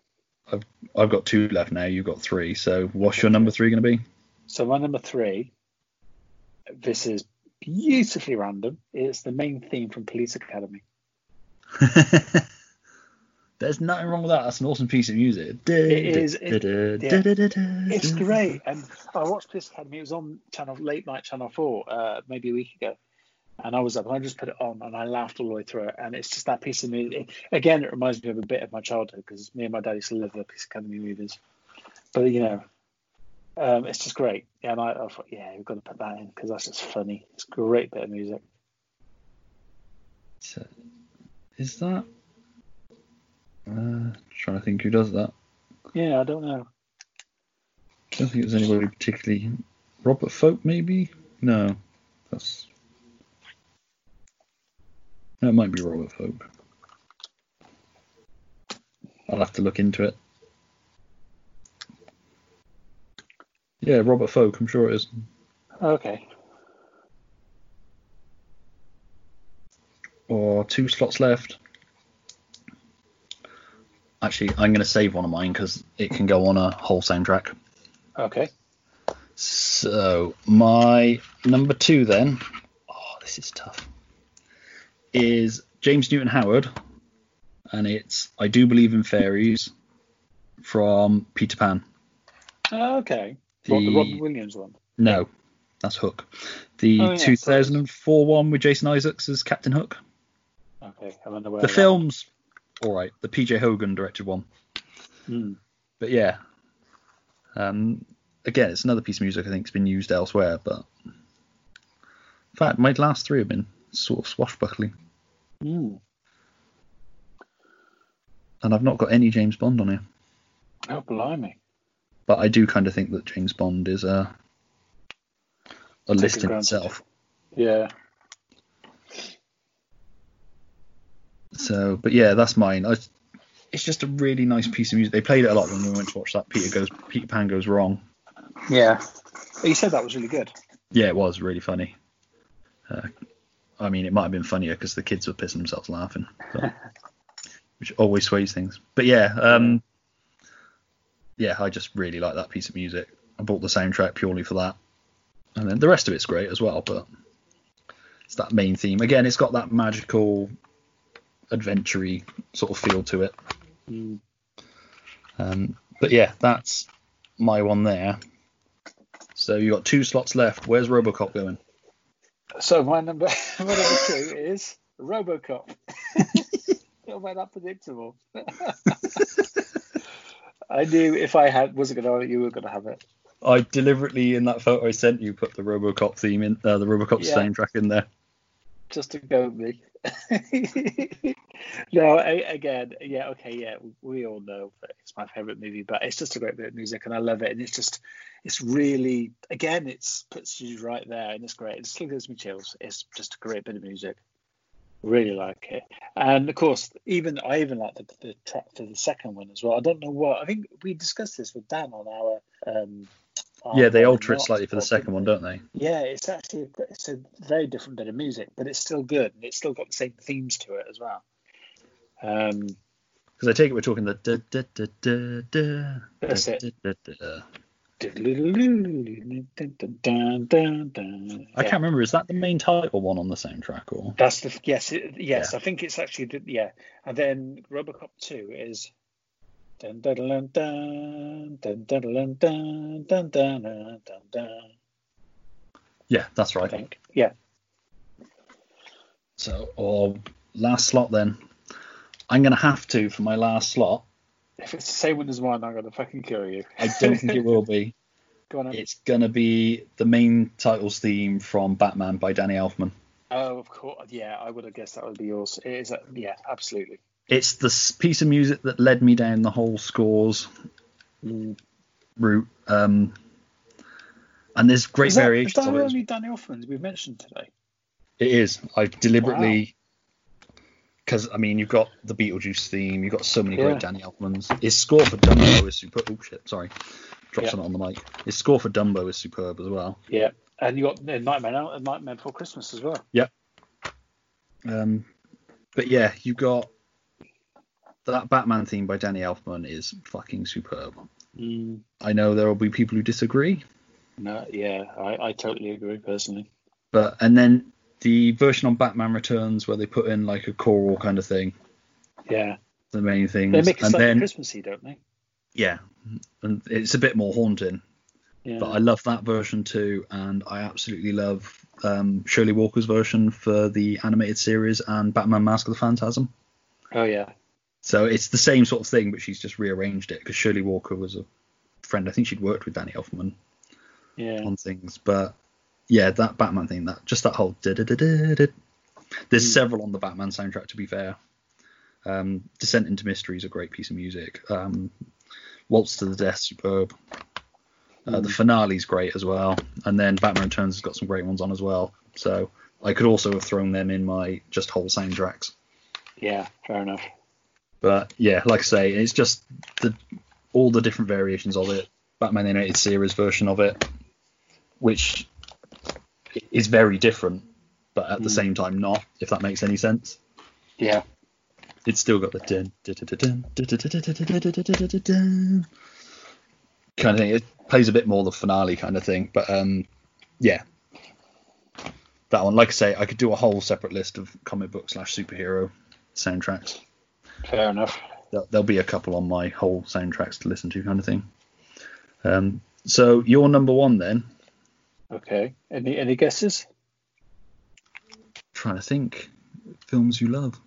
I've 0.97 1.11
got 1.11 1.24
two 1.27 1.49
left 1.49 1.73
now. 1.73 1.85
You've 1.85 2.05
got 2.07 2.20
three. 2.20 2.55
So 2.55 2.87
what's 2.89 3.23
your 3.23 3.31
number 3.31 3.51
three 3.51 3.70
going 3.70 3.83
to 3.83 3.89
be? 3.97 4.01
So 4.47 4.65
my 4.66 4.79
number 4.79 4.99
three, 4.99 5.53
this 6.74 7.07
is 7.07 7.24
beautifully 7.61 8.37
random. 8.37 8.79
It's 8.93 9.23
the 9.23 9.33
main 9.33 9.61
theme 9.70 9.89
from 9.91 10.05
Police 10.05 10.37
Academy. 10.37 10.83
There's 13.59 13.81
nothing 13.81 14.07
wrong 14.09 14.23
with 14.23 14.31
that. 14.31 14.43
That's 14.43 14.61
an 14.61 14.66
awesome 14.66 14.89
piece 14.89 15.09
of 15.09 15.15
music. 15.15 15.65
It 15.69 16.16
is, 16.16 16.35
it- 16.35 16.51
It's 17.91 18.11
great. 18.12 18.61
And 18.66 18.85
I 19.15 19.23
watched 19.24 19.51
Police 19.51 19.69
Academy. 19.70 19.99
It 19.99 20.03
was 20.03 20.12
on 20.12 20.39
channel 20.53 20.77
late 20.81 21.07
night 21.07 21.23
channel 21.24 21.49
four, 21.55 21.85
uh, 21.89 22.20
maybe 22.29 22.51
a 22.51 22.55
week 22.55 22.70
ago. 22.81 22.97
And 23.64 23.76
I 23.76 23.80
was 23.80 23.97
up 23.97 24.06
and 24.06 24.14
I 24.14 24.18
just 24.18 24.39
put 24.39 24.48
it 24.48 24.56
on 24.60 24.80
and 24.82 24.97
I 24.97 25.05
laughed 25.05 25.40
all 25.40 25.48
the 25.48 25.55
way 25.55 25.62
through 25.62 25.89
it. 25.89 25.94
And 25.98 26.14
it's 26.14 26.30
just 26.30 26.47
that 26.47 26.60
piece 26.60 26.82
of 26.84 26.90
music. 26.90 27.30
Again, 27.52 27.84
it 27.84 27.93
reminds 27.93 28.22
me 28.22 28.30
of 28.30 28.39
a 28.39 28.47
bit 28.47 28.62
of 28.62 28.72
my 28.72 28.80
childhood 28.80 29.24
because 29.26 29.55
me 29.55 29.64
and 29.64 29.72
my 29.72 29.80
dad 29.80 29.94
used 29.94 30.09
to 30.09 30.16
love 30.16 30.32
the 30.32 30.44
Police 30.44 30.64
Academy 30.64 30.98
movies. 30.98 31.39
But 32.12 32.22
you 32.22 32.40
know, 32.40 32.64
um, 33.56 33.86
it's 33.86 33.98
just 33.98 34.14
great. 34.14 34.47
Yeah, 34.62 34.72
and 34.72 34.80
I, 34.80 34.93
I 34.93 35.09
thought, 35.09 35.26
yeah, 35.30 35.52
we've 35.56 35.64
got 35.64 35.74
to 35.74 35.80
put 35.80 35.98
that 35.98 36.18
in 36.18 36.26
because 36.26 36.51
that's 36.51 36.66
just 36.66 36.82
funny. 36.82 37.26
It's 37.34 37.44
a 37.44 37.51
great 37.51 37.90
bit 37.90 38.05
of 38.05 38.10
music. 38.10 38.43
So, 40.40 40.66
is 41.56 41.78
that? 41.78 42.05
Uh, 43.70 44.10
trying 44.30 44.59
to 44.59 44.60
think 44.60 44.82
who 44.82 44.90
does 44.90 45.12
that. 45.12 45.32
Yeah, 45.94 46.20
I 46.20 46.24
don't 46.24 46.44
know. 46.44 46.66
I 48.12 48.16
don't 48.16 48.28
think 48.28 48.44
there's 48.44 48.55
anybody 48.55 48.86
particularly. 48.86 49.52
Robert 50.02 50.32
Folk, 50.32 50.64
maybe? 50.64 51.10
No, 51.40 51.76
that's. 52.30 52.66
It 55.43 55.52
might 55.52 55.73
be 55.73 55.82
Robert 55.82 56.12
Folk. 56.12 56.48
I'll 59.28 59.39
have 59.39 59.52
to 59.55 59.62
look 59.62 59.78
into 59.78 60.05
it. 60.05 60.16
Yeah, 63.81 64.02
Robert 64.05 64.31
Folk, 64.31 64.60
I'm 64.60 64.69
sure 64.69 64.89
it 64.89 64.94
is. 64.94 65.09
Okay. 65.82 66.28
Or 70.28 70.64
two 70.64 70.89
slots 70.89 71.19
left. 71.19 71.59
Actually, 74.23 74.51
I'm 74.51 74.73
going 74.73 74.74
to 74.77 74.85
save 74.85 75.14
one 75.14 75.24
of 75.24 75.31
mine 75.32 75.52
because 75.52 75.82
it 75.98 76.12
can 76.12 76.27
go 76.27 76.47
on 76.47 76.56
a 76.56 76.70
whole 76.70 77.02
soundtrack. 77.02 77.52
Okay. 78.16 78.48
So 79.35 80.35
my 80.47 81.20
number 81.44 81.74
two 81.74 82.05
then, 82.05 82.39
oh 82.89 83.14
this 83.20 83.39
is 83.40 83.51
tough, 83.51 83.89
is 85.12 85.62
James 85.80 86.10
Newton 86.10 86.28
Howard, 86.28 86.68
and 87.70 87.86
it's 87.86 88.28
I 88.39 88.48
Do 88.48 88.66
Believe 88.66 88.94
in 88.94 89.02
Fairies 89.02 89.70
from 90.62 91.26
Peter 91.34 91.56
Pan. 91.56 91.82
Okay. 92.72 93.36
What, 93.66 93.80
the 93.80 93.86
The- 93.90 93.97
Robin 93.97 94.18
Williams 94.18 94.56
one. 94.56 94.74
No, 94.98 95.28
that's 95.80 95.97
Hook. 95.97 96.26
The 96.78 97.01
Oh, 97.01 97.10
yeah, 97.10 97.16
2004 97.16 98.26
one 98.26 98.51
with 98.51 98.60
Jason 98.60 98.89
Isaacs 98.89 99.28
as 99.28 99.43
Captain 99.43 99.72
Hook. 99.72 99.97
Okay, 100.82 101.16
I'm 101.24 101.34
unaware. 101.34 101.62
The 101.62 101.68
film's 101.68 102.26
all 102.84 102.94
right. 102.94 103.12
The 103.20 103.28
PJ 103.28 103.59
Hogan 103.59 103.94
directed 103.94 104.26
one, 104.26 104.44
Hmm. 105.26 105.52
but 105.98 106.10
yeah. 106.10 106.39
Um, 107.55 108.05
again, 108.44 108.70
it's 108.70 108.84
another 108.84 109.01
piece 109.02 109.18
of 109.18 109.22
music 109.22 109.47
I 109.47 109.51
think 109.51 109.66
has 109.66 109.70
been 109.72 109.86
used 109.86 110.10
elsewhere, 110.10 110.59
but 110.62 110.84
in 111.05 111.12
fact, 112.56 112.78
my 112.78 112.93
last 112.93 113.26
three 113.26 113.39
have 113.39 113.48
been 113.48 113.66
sort 113.93 114.20
of 114.20 114.26
swashbuckling. 114.26 114.94
Hmm. 115.62 115.94
and 118.62 118.74
I've 118.74 118.82
not 118.82 118.98
got 118.98 119.12
any 119.12 119.30
James 119.30 119.56
Bond 119.56 119.80
on 119.80 119.89
here. 119.89 120.01
Oh, 120.89 121.01
blimey. 121.01 121.56
but 122.26 122.39
I 122.39 122.48
do 122.48 122.66
kind 122.66 122.86
of 122.86 122.94
think 122.94 123.10
that 123.12 123.24
James 123.24 123.52
Bond 123.52 123.86
is 123.89 124.05
a 124.05 124.34
a 126.09 126.14
list 126.14 126.39
in 126.39 126.48
granted. 126.48 126.59
itself. 126.76 127.02
Yeah. 127.56 127.89
So, 131.52 131.97
but 131.97 132.12
yeah, 132.12 132.34
that's 132.34 132.56
mine. 132.56 132.86
I, 132.86 132.97
it's 133.72 133.84
just 133.84 134.02
a 134.02 134.06
really 134.06 134.44
nice 134.44 134.66
piece 134.66 134.93
of 134.93 134.97
music. 134.97 135.12
They 135.12 135.20
played 135.20 135.44
it 135.44 135.51
a 135.51 135.55
lot 135.55 135.70
when 135.70 135.82
we 135.82 135.90
went 135.90 136.09
to 136.10 136.18
watch 136.18 136.32
that 136.32 136.48
Peter 136.48 136.70
goes 136.74 136.89
Peter 137.09 137.26
Pan 137.26 137.47
goes 137.48 137.66
wrong. 137.66 138.01
Yeah. 138.70 139.01
You 139.62 139.74
said 139.74 139.93
that 139.93 140.02
was 140.05 140.14
really 140.16 140.28
good. 140.28 140.51
Yeah, 140.90 141.06
it 141.06 141.16
was 141.16 141.40
really 141.40 141.60
funny. 141.60 141.94
Uh, 142.90 143.02
I 143.83 143.91
mean, 143.91 144.07
it 144.07 144.13
might 144.13 144.23
have 144.23 144.31
been 144.31 144.45
funnier 144.45 144.75
because 144.75 144.95
the 144.95 145.03
kids 145.03 145.27
were 145.27 145.33
pissing 145.33 145.59
themselves 145.59 145.89
laughing, 145.89 146.27
but, 146.53 146.73
which 147.79 147.93
always 147.99 148.25
sways 148.25 148.53
things. 148.53 148.81
But 148.95 149.07
yeah, 149.07 149.35
um, 149.41 149.83
yeah, 151.37 151.57
I 151.59 151.69
just 151.69 151.91
really 151.95 152.21
like 152.21 152.37
that 152.37 152.49
piece 152.49 152.69
of 152.69 152.77
music. 152.77 153.09
I 153.39 153.43
bought 153.43 153.61
the 153.61 153.67
soundtrack 153.67 154.15
purely 154.15 154.45
for 154.45 154.55
that, 154.55 154.77
and 155.57 155.69
then 155.69 155.81
the 155.81 155.89
rest 155.89 156.07
of 156.07 156.15
it's 156.15 156.27
great 156.27 156.49
as 156.49 156.61
well. 156.61 156.81
But 156.81 157.07
it's 158.25 158.37
that 158.37 158.53
main 158.53 158.77
theme 158.77 159.01
again. 159.01 159.27
It's 159.27 159.37
got 159.37 159.53
that 159.53 159.73
magical, 159.73 160.49
adventure 161.51 162.19
sort 162.53 162.71
of 162.71 162.79
feel 162.79 163.03
to 163.05 163.23
it. 163.23 163.35
Mm. 163.91 164.21
Um, 165.39 165.77
but 166.01 166.13
yeah, 166.13 166.33
that's 166.39 166.87
my 167.37 167.63
one 167.63 167.83
there. 167.83 168.19
So 169.35 169.57
you 169.57 169.73
got 169.73 169.85
two 169.85 170.05
slots 170.05 170.37
left. 170.37 170.69
Where's 170.69 170.89
RoboCop 170.89 171.35
going? 171.35 171.59
So 172.61 172.83
my 172.83 173.01
number 173.01 173.27
my 173.59 173.65
number 173.65 173.83
two 174.07 174.37
is 174.37 174.77
RoboCop. 175.01 175.74
Not 177.09 177.35
that 177.35 177.53
predictable. 177.53 178.16
I 180.70 180.85
knew 180.85 181.15
if 181.15 181.37
I 181.37 181.51
had 181.51 181.74
wasn't 181.74 182.03
going 182.03 182.07
to 182.07 182.12
have 182.12 182.23
it, 182.23 182.31
you 182.31 182.41
were 182.41 182.51
going 182.51 182.65
to 182.65 182.70
have 182.70 182.87
it. 182.87 183.05
I 183.45 183.61
deliberately 183.61 184.35
in 184.35 184.45
that 184.45 184.62
photo 184.62 184.87
I 184.87 184.93
sent 184.93 185.20
you 185.20 185.35
put 185.35 185.55
the 185.55 185.62
RoboCop 185.62 186.16
theme 186.16 186.43
in, 186.43 186.57
uh, 186.65 186.79
the 186.79 186.87
RoboCop 186.87 187.24
Yeah. 187.24 187.37
soundtrack 187.37 187.74
in 187.74 187.89
there. 187.89 188.07
Just 188.93 189.12
to 189.12 189.19
go 189.19 189.48
with 189.48 189.55
me. 189.55 189.82
no, 191.93 192.19
I, 192.19 192.31
again, 192.48 192.94
yeah, 193.01 193.28
okay, 193.31 193.56
yeah, 193.56 193.77
we 194.01 194.27
all 194.27 194.40
know 194.40 194.73
that 194.81 194.93
it's 195.01 195.16
my 195.16 195.27
favorite 195.27 195.60
movie, 195.60 195.82
but 195.82 196.02
it's 196.02 196.16
just 196.16 196.36
a 196.36 196.39
great 196.39 196.56
bit 196.56 196.69
of 196.69 196.74
music, 196.74 197.06
and 197.06 197.14
I 197.14 197.19
love 197.19 197.43
it. 197.43 197.51
And 197.51 197.60
it's 197.60 197.73
just, 197.73 198.01
it's 198.44 198.60
really, 198.60 199.32
again, 199.51 199.89
it's 199.89 200.24
puts 200.31 200.60
you 200.60 200.82
right 200.82 201.06
there, 201.09 201.31
and 201.31 201.43
it's 201.43 201.55
great. 201.55 201.78
It 201.78 201.86
still 201.86 202.09
gives 202.09 202.28
me 202.28 202.35
chills. 202.35 202.77
It's 202.81 203.05
just 203.16 203.35
a 203.35 203.39
great 203.39 203.64
bit 203.64 203.77
of 203.77 203.82
music. 203.82 204.16
Really 205.02 205.32
like 205.32 205.66
it, 205.69 205.82
and 206.14 206.48
of 206.48 206.55
course, 206.55 206.93
even 207.06 207.40
I 207.44 207.60
even 207.60 207.78
like 207.78 207.97
the, 207.97 208.06
the 208.20 208.35
track 208.44 208.66
for 208.77 208.86
the 208.86 208.94
second 208.94 209.35
one 209.35 209.51
as 209.51 209.60
well. 209.60 209.77
I 209.77 209.81
don't 209.81 209.98
know 209.98 210.10
what 210.10 210.40
I 210.40 210.44
think 210.44 210.66
we 210.85 210.94
discussed 210.94 211.39
this 211.39 211.52
with 211.55 211.66
Dan 211.66 211.93
on 211.93 212.06
our. 212.06 212.40
Um, 212.64 213.09
yeah, 213.74 213.89
they 213.89 214.05
alter 214.05 214.32
it 214.34 214.40
slightly 214.40 214.66
for 214.66 214.76
the 214.76 214.82
second 214.82 215.12
one, 215.14 215.24
don't 215.24 215.43
they? 215.43 215.60
yeah, 215.74 216.01
it's 216.01 216.28
actually 216.28 216.62
a, 216.62 216.82
it's 216.90 217.09
a 217.09 217.18
very 217.40 217.66
different 217.66 217.97
bit 217.97 218.09
of 218.09 218.14
music, 218.14 218.48
but 218.56 218.66
it's 218.66 218.78
still 218.78 219.02
good 219.02 219.32
and 219.34 219.44
it's 219.44 219.56
still 219.56 219.72
got 219.72 219.86
the 219.89 219.93
same 219.93 220.12
themes 220.20 220.59
to 220.59 220.74
it 220.74 220.86
as 220.90 220.98
well. 221.01 221.22
Um, 222.22 222.60
Because 223.36 223.48
I 223.48 223.52
take 223.52 223.70
it 223.70 223.74
we're 223.74 223.80
talking 223.80 224.05
the 224.05 224.14
da, 224.14 224.36
da, 224.51 224.62
da, 224.74 224.86
da, 225.01 225.40
da, 225.51 225.94
That's 226.20 226.47
da, 226.47 226.52
it. 226.52 226.74
da, 226.82 226.93
da, 227.05 227.12
da. 227.20 227.40
I 228.05 228.09
can't 231.62 231.72
remember. 231.74 232.02
Is 232.02 232.10
that 232.12 232.26
the 232.26 232.34
main 232.34 232.59
title 232.59 233.01
one 233.01 233.18
on 233.18 233.28
the 233.28 233.36
soundtrack 233.36 233.93
or? 233.93 234.14
That's 234.18 234.40
the 234.40 234.59
yes, 234.64 234.90
it, 234.93 235.14
yes. 235.18 235.51
Yeah. 235.52 235.59
I 235.59 235.60
think 235.62 235.82
it's 235.84 235.98
actually 236.01 236.24
the- 236.26 236.43
yeah. 236.47 236.70
And 237.05 237.16
then 237.16 237.62
RoboCop 237.70 238.10
two 238.20 238.51
is. 238.52 238.90
Dun, 239.83 240.01
dun, 240.01 240.15
dun, 240.15 240.47
dun, 240.47 241.59
dun, 241.61 241.85
dun, 241.85 242.01
dun, 242.01 242.35
dun, 242.35 243.05
dun, 243.05 243.05
dun, 243.09 243.31
dun, 243.31 244.01
dun, 244.05 244.23
dun, 244.31 244.49
Yeah, 246.07 246.27
that's 246.37 246.55
right. 246.55 246.67
I 246.67 246.69
think. 246.69 247.01
Yeah. 247.13 247.33
So, 249.35 249.71
or 249.75 250.15
last 250.55 250.87
slot 250.87 251.11
then. 251.11 251.37
I'm 252.31 252.45
gonna 252.45 252.55
have 252.55 252.87
to 252.89 253.11
for 253.11 253.23
my 253.23 253.35
last 253.35 253.73
slot. 253.73 254.05
If 254.59 254.73
it's 254.75 254.87
the 254.87 254.93
same 254.93 255.17
one 255.17 255.29
as 255.29 255.41
mine, 255.41 255.65
I'm 255.65 255.75
gonna 255.75 255.91
fucking 255.91 256.23
kill 256.23 256.47
you. 256.47 256.63
I 256.79 256.89
don't 257.01 257.17
think 257.17 257.35
it 257.35 257.45
will 257.45 257.63
be. 257.63 257.97
Go 258.51 258.61
on. 258.61 258.69
Em. 258.69 258.75
It's 258.75 258.95
gonna 259.05 259.29
be 259.29 259.89
the 259.97 260.05
main 260.05 260.53
titles 260.59 261.01
theme 261.01 261.41
from 261.41 261.75
Batman 261.75 262.19
by 262.19 262.35
Danny 262.35 262.55
Elfman. 262.55 262.93
Oh, 263.33 263.59
of 263.59 263.69
course. 263.69 264.13
Yeah, 264.13 264.37
I 264.41 264.49
would 264.49 264.63
have 264.63 264.75
guessed 264.75 264.95
that 264.95 265.05
would 265.05 265.19
be 265.19 265.27
yours. 265.27 265.59
It 265.65 265.73
is. 265.73 265.91
A, 265.91 265.99
yeah, 266.15 266.37
absolutely. 266.49 267.01
It's 267.28 267.55
the 267.55 267.94
piece 267.99 268.23
of 268.23 268.28
music 268.28 268.62
that 268.62 268.78
led 268.81 269.03
me 269.03 269.15
down 269.15 269.43
the 269.43 269.51
whole 269.51 269.78
scores 269.78 270.49
route. 272.19 272.49
Um, 272.66 273.15
and 274.55 274.69
there's 274.69 274.86
great 274.86 275.09
Is 275.09 275.15
that, 275.15 275.20
is 275.23 275.27
variations 275.27 275.55
that 275.55 275.73
the 275.73 275.82
only 275.82 276.03
Danny 276.03 276.28
Elfman 276.28 276.69
we've 276.69 276.81
mentioned 276.81 277.20
today? 277.20 277.49
It 278.19 278.28
is. 278.28 278.61
I 278.77 278.86
deliberately, 278.86 279.74
because 281.05 281.28
I 281.32 281.39
mean, 281.39 281.59
you've 281.59 281.69
got 281.69 281.89
the 282.05 282.15
Beetlejuice 282.15 282.69
theme, 282.69 283.03
you've 283.03 283.12
got 283.12 283.24
so 283.24 283.43
many 283.43 283.57
Yeah. 283.57 283.65
great 283.65 283.81
Danny 283.81 284.01
Elfmans. 284.01 284.61
His 284.62 284.77
score 284.77 285.05
for 285.07 285.16
Dumbo 285.16 285.66
is 285.69 285.77
superb. 285.77 286.05
Oh 286.11 286.23
shit, 286.23 286.47
sorry, 286.49 286.69
dropped 287.31 287.47
Yeah. 287.47 287.51
something 287.51 287.65
on 287.66 287.73
the 287.73 287.78
mic. 287.78 287.99
His 288.24 288.36
score 288.36 288.61
for 288.61 288.69
Dumbo 288.69 289.09
is 289.09 289.16
superb 289.16 289.59
as 289.61 289.69
well. 289.69 289.99
Yeah. 290.09 290.31
And 290.61 290.77
you 290.77 290.85
got 290.85 291.03
Nightmare 291.03 291.53
Now, 291.53 291.70
and 291.70 291.85
Nightmare 291.85 292.15
Before 292.16 292.32
Christmas 292.32 292.74
as 292.74 292.82
well. 292.82 292.97
Um, 294.65 295.05
but 295.74 295.89
yeah, 295.89 296.12
you 296.23 296.35
got 296.35 296.70
that 298.07 298.29
Batman 298.29 298.66
theme 298.66 298.87
by 298.87 298.97
Danny 298.97 299.20
Elfman 299.20 299.69
is 299.69 299.95
fucking 300.05 300.47
superb. 300.47 300.95
Mm. 301.39 301.81
I 302.01 302.12
know 302.12 302.35
there 302.35 302.47
will 302.47 302.55
be 302.55 302.70
people 302.70 302.97
who 302.97 303.03
disagree, 303.03 303.65
No, 304.19 304.45
yeah, 304.51 304.85
I, 304.99 305.29
I 305.29 305.33
totally 305.33 305.70
agree 305.70 305.99
personally. 305.99 306.51
but 306.91 307.16
and 307.20 307.37
then 307.37 307.73
the 308.01 308.33
version 308.33 308.66
on 308.66 308.74
Batman 308.74 309.12
Returns 309.12 309.66
where 309.69 309.77
they 309.77 309.87
put 309.87 310.07
in 310.07 310.27
like 310.27 310.49
a 310.49 310.53
choral 310.53 310.97
kind 310.99 311.19
of 311.19 311.24
thing, 311.24 311.55
Yeah. 312.29 312.57
the 312.91 313.01
main 313.01 313.29
thing. 313.29 313.53
They 313.53 313.62
make 313.62 313.79
it 313.79 313.83
and 313.85 313.91
slightly 313.93 314.07
then 314.07 314.19
Christmassy, 314.19 314.61
don't 314.62 314.83
they? 314.85 314.99
yeah, 315.55 315.79
and 316.43 316.61
it's 316.66 316.95
a 316.95 316.99
bit 316.99 317.16
more 317.16 317.33
haunting. 317.33 317.81
Yeah. 318.45 318.59
But 318.59 318.73
I 318.73 318.79
love 318.79 319.01
that 319.05 319.23
version 319.23 319.62
too, 319.62 320.05
and 320.11 320.43
I 320.49 320.62
absolutely 320.62 321.12
love 321.12 321.65
um, 321.85 322.24
Shirley 322.27 322.51
Walker's 322.53 322.87
version 322.87 323.31
for 323.31 323.69
the 323.69 324.01
animated 324.03 324.37
series 324.37 324.81
and 324.87 325.15
Batman: 325.15 325.45
Mask 325.45 325.69
of 325.69 325.74
the 325.74 325.79
Phantasm. 325.79 326.29
oh 326.93 327.05
yeah. 327.05 327.31
So 327.83 328.07
it's 328.07 328.29
the 328.29 328.39
same 328.39 328.65
sort 328.65 328.81
of 328.81 328.87
thing, 328.87 329.11
but 329.11 329.21
she's 329.21 329.41
just 329.41 329.59
rearranged 329.59 330.13
it 330.13 330.21
because 330.21 330.37
Shirley 330.37 330.63
Walker 330.63 330.95
was 330.95 331.17
a 331.17 331.25
friend. 331.83 332.09
I 332.09 332.13
think 332.13 332.29
she'd 332.29 332.41
worked 332.41 332.65
with 332.65 332.75
Danny 332.75 332.93
Elfman 332.93 333.33
Yeah. 334.17 334.43
on 334.45 334.57
things, 334.57 334.99
but 334.99 335.35
yeah, 335.89 336.11
that 336.11 336.39
Batman 336.39 336.69
thing, 336.69 336.85
that 336.87 337.05
just 337.05 337.25
that 337.25 337.35
whole. 337.35 337.57
da-da-da-da-da. 337.61 338.47
There's 339.29 339.51
Mm. 339.51 339.53
several 339.53 339.83
on 339.83 339.93
the 339.93 339.99
Batman 339.99 340.31
soundtrack, 340.31 340.69
to 340.69 340.77
be 340.77 340.87
fair. 340.87 341.17
Um, 342.07 342.49
Descent 342.61 342.87
into 342.87 343.05
Mystery 343.07 343.37
is 343.37 343.45
a 343.45 343.49
great 343.49 343.71
piece 343.73 343.91
of 343.91 343.97
music. 343.97 344.49
Um, 344.51 344.91
Waltz 345.69 345.97
to 345.97 346.07
the 346.07 346.17
Death, 346.17 346.39
superb. 346.39 346.95
Uh, 348.07 348.21
the 348.21 348.29
Mm. 348.29 348.33
finale's 348.33 348.85
great 348.85 349.15
as 349.15 349.25
well, 349.25 349.57
and 349.85 349.99
then 349.99 350.17
Batman 350.17 350.45
Returns 350.45 350.77
has 350.77 350.81
got 350.83 350.97
some 350.97 351.09
great 351.09 351.25
ones 351.27 351.41
on 351.41 351.53
as 351.53 351.61
well. 351.63 351.95
So 352.17 352.51
I 352.83 352.95
could 352.95 353.07
also 353.07 353.33
have 353.33 353.43
thrown 353.43 353.73
them 353.73 353.91
in 353.91 354.05
my 354.05 354.41
just 354.51 354.71
whole 354.71 354.87
soundtracks. 354.87 355.53
Yeah. 356.17 356.49
Fair 356.67 356.83
enough. 356.83 357.03
But 357.83 358.15
yeah, 358.17 358.43
like 358.47 358.61
I 358.61 358.63
say, 358.63 358.93
it's 358.93 359.13
just 359.13 359.45
the 359.83 359.95
all 360.55 360.71
the 360.71 360.81
different 360.81 361.09
variations 361.09 361.57
of 361.57 361.69
it. 361.69 361.89
Batman 362.21 362.47
Animated 362.47 362.77
Series 362.77 363.13
version 363.13 363.49
of 363.49 363.59
it, 363.59 363.85
which 364.79 365.29
is 366.53 366.69
very 366.69 366.97
different, 366.97 367.43
but 367.95 368.09
at 368.09 368.21
mm. 368.21 368.23
the 368.23 368.31
same 368.31 368.55
time 368.55 368.79
not. 368.79 369.05
If 369.21 369.31
that 369.31 369.43
makes 369.43 369.65
any 369.65 369.77
sense. 369.77 370.19
Yeah. 370.79 371.03
It's 371.85 371.99
still 371.99 372.21
got 372.21 372.31
the 372.31 372.39
kind 376.97 377.15
of 377.17 377.19
thing. 377.19 377.35
It 377.35 377.45
plays 377.69 377.89
a 377.89 377.93
bit 377.93 378.07
more 378.07 378.23
the 378.23 378.31
finale 378.31 378.77
kind 378.77 378.97
of 378.97 379.03
thing, 379.03 379.29
but 379.33 379.51
um, 379.51 379.87
yeah, 380.39 380.63
that 382.31 382.45
one. 382.45 382.55
Like 382.55 382.69
I 382.69 382.73
say, 382.73 382.95
I 382.97 383.07
could 383.07 383.19
do 383.19 383.33
a 383.33 383.37
whole 383.37 383.61
separate 383.61 383.93
list 383.93 384.19
of 384.19 384.37
comic 384.45 384.71
book 384.71 384.91
slash 384.91 385.17
superhero 385.17 385.73
soundtracks. 386.15 386.79
Fair 387.49 387.71
enough. 387.71 387.99
There'll, 388.31 388.47
there'll 388.51 388.65
be 388.65 388.79
a 388.79 388.85
couple 388.85 389.17
on 389.17 389.29
my 389.29 389.49
whole 389.49 389.83
soundtracks 389.83 390.39
to 390.41 390.49
listen 390.49 390.71
to, 390.71 390.83
kind 390.83 390.99
of 390.99 391.05
thing. 391.05 391.25
Um, 392.25 392.61
so 392.85 393.23
your 393.25 393.49
number 393.49 393.73
one 393.73 393.99
then? 393.99 394.25
Okay. 395.11 395.55
Any 395.71 395.99
any 395.99 396.17
guesses? 396.17 396.67
Trying 398.55 398.77
to 398.77 398.83
think, 398.83 399.31
films 399.87 400.21
you 400.21 400.29
love. 400.29 400.59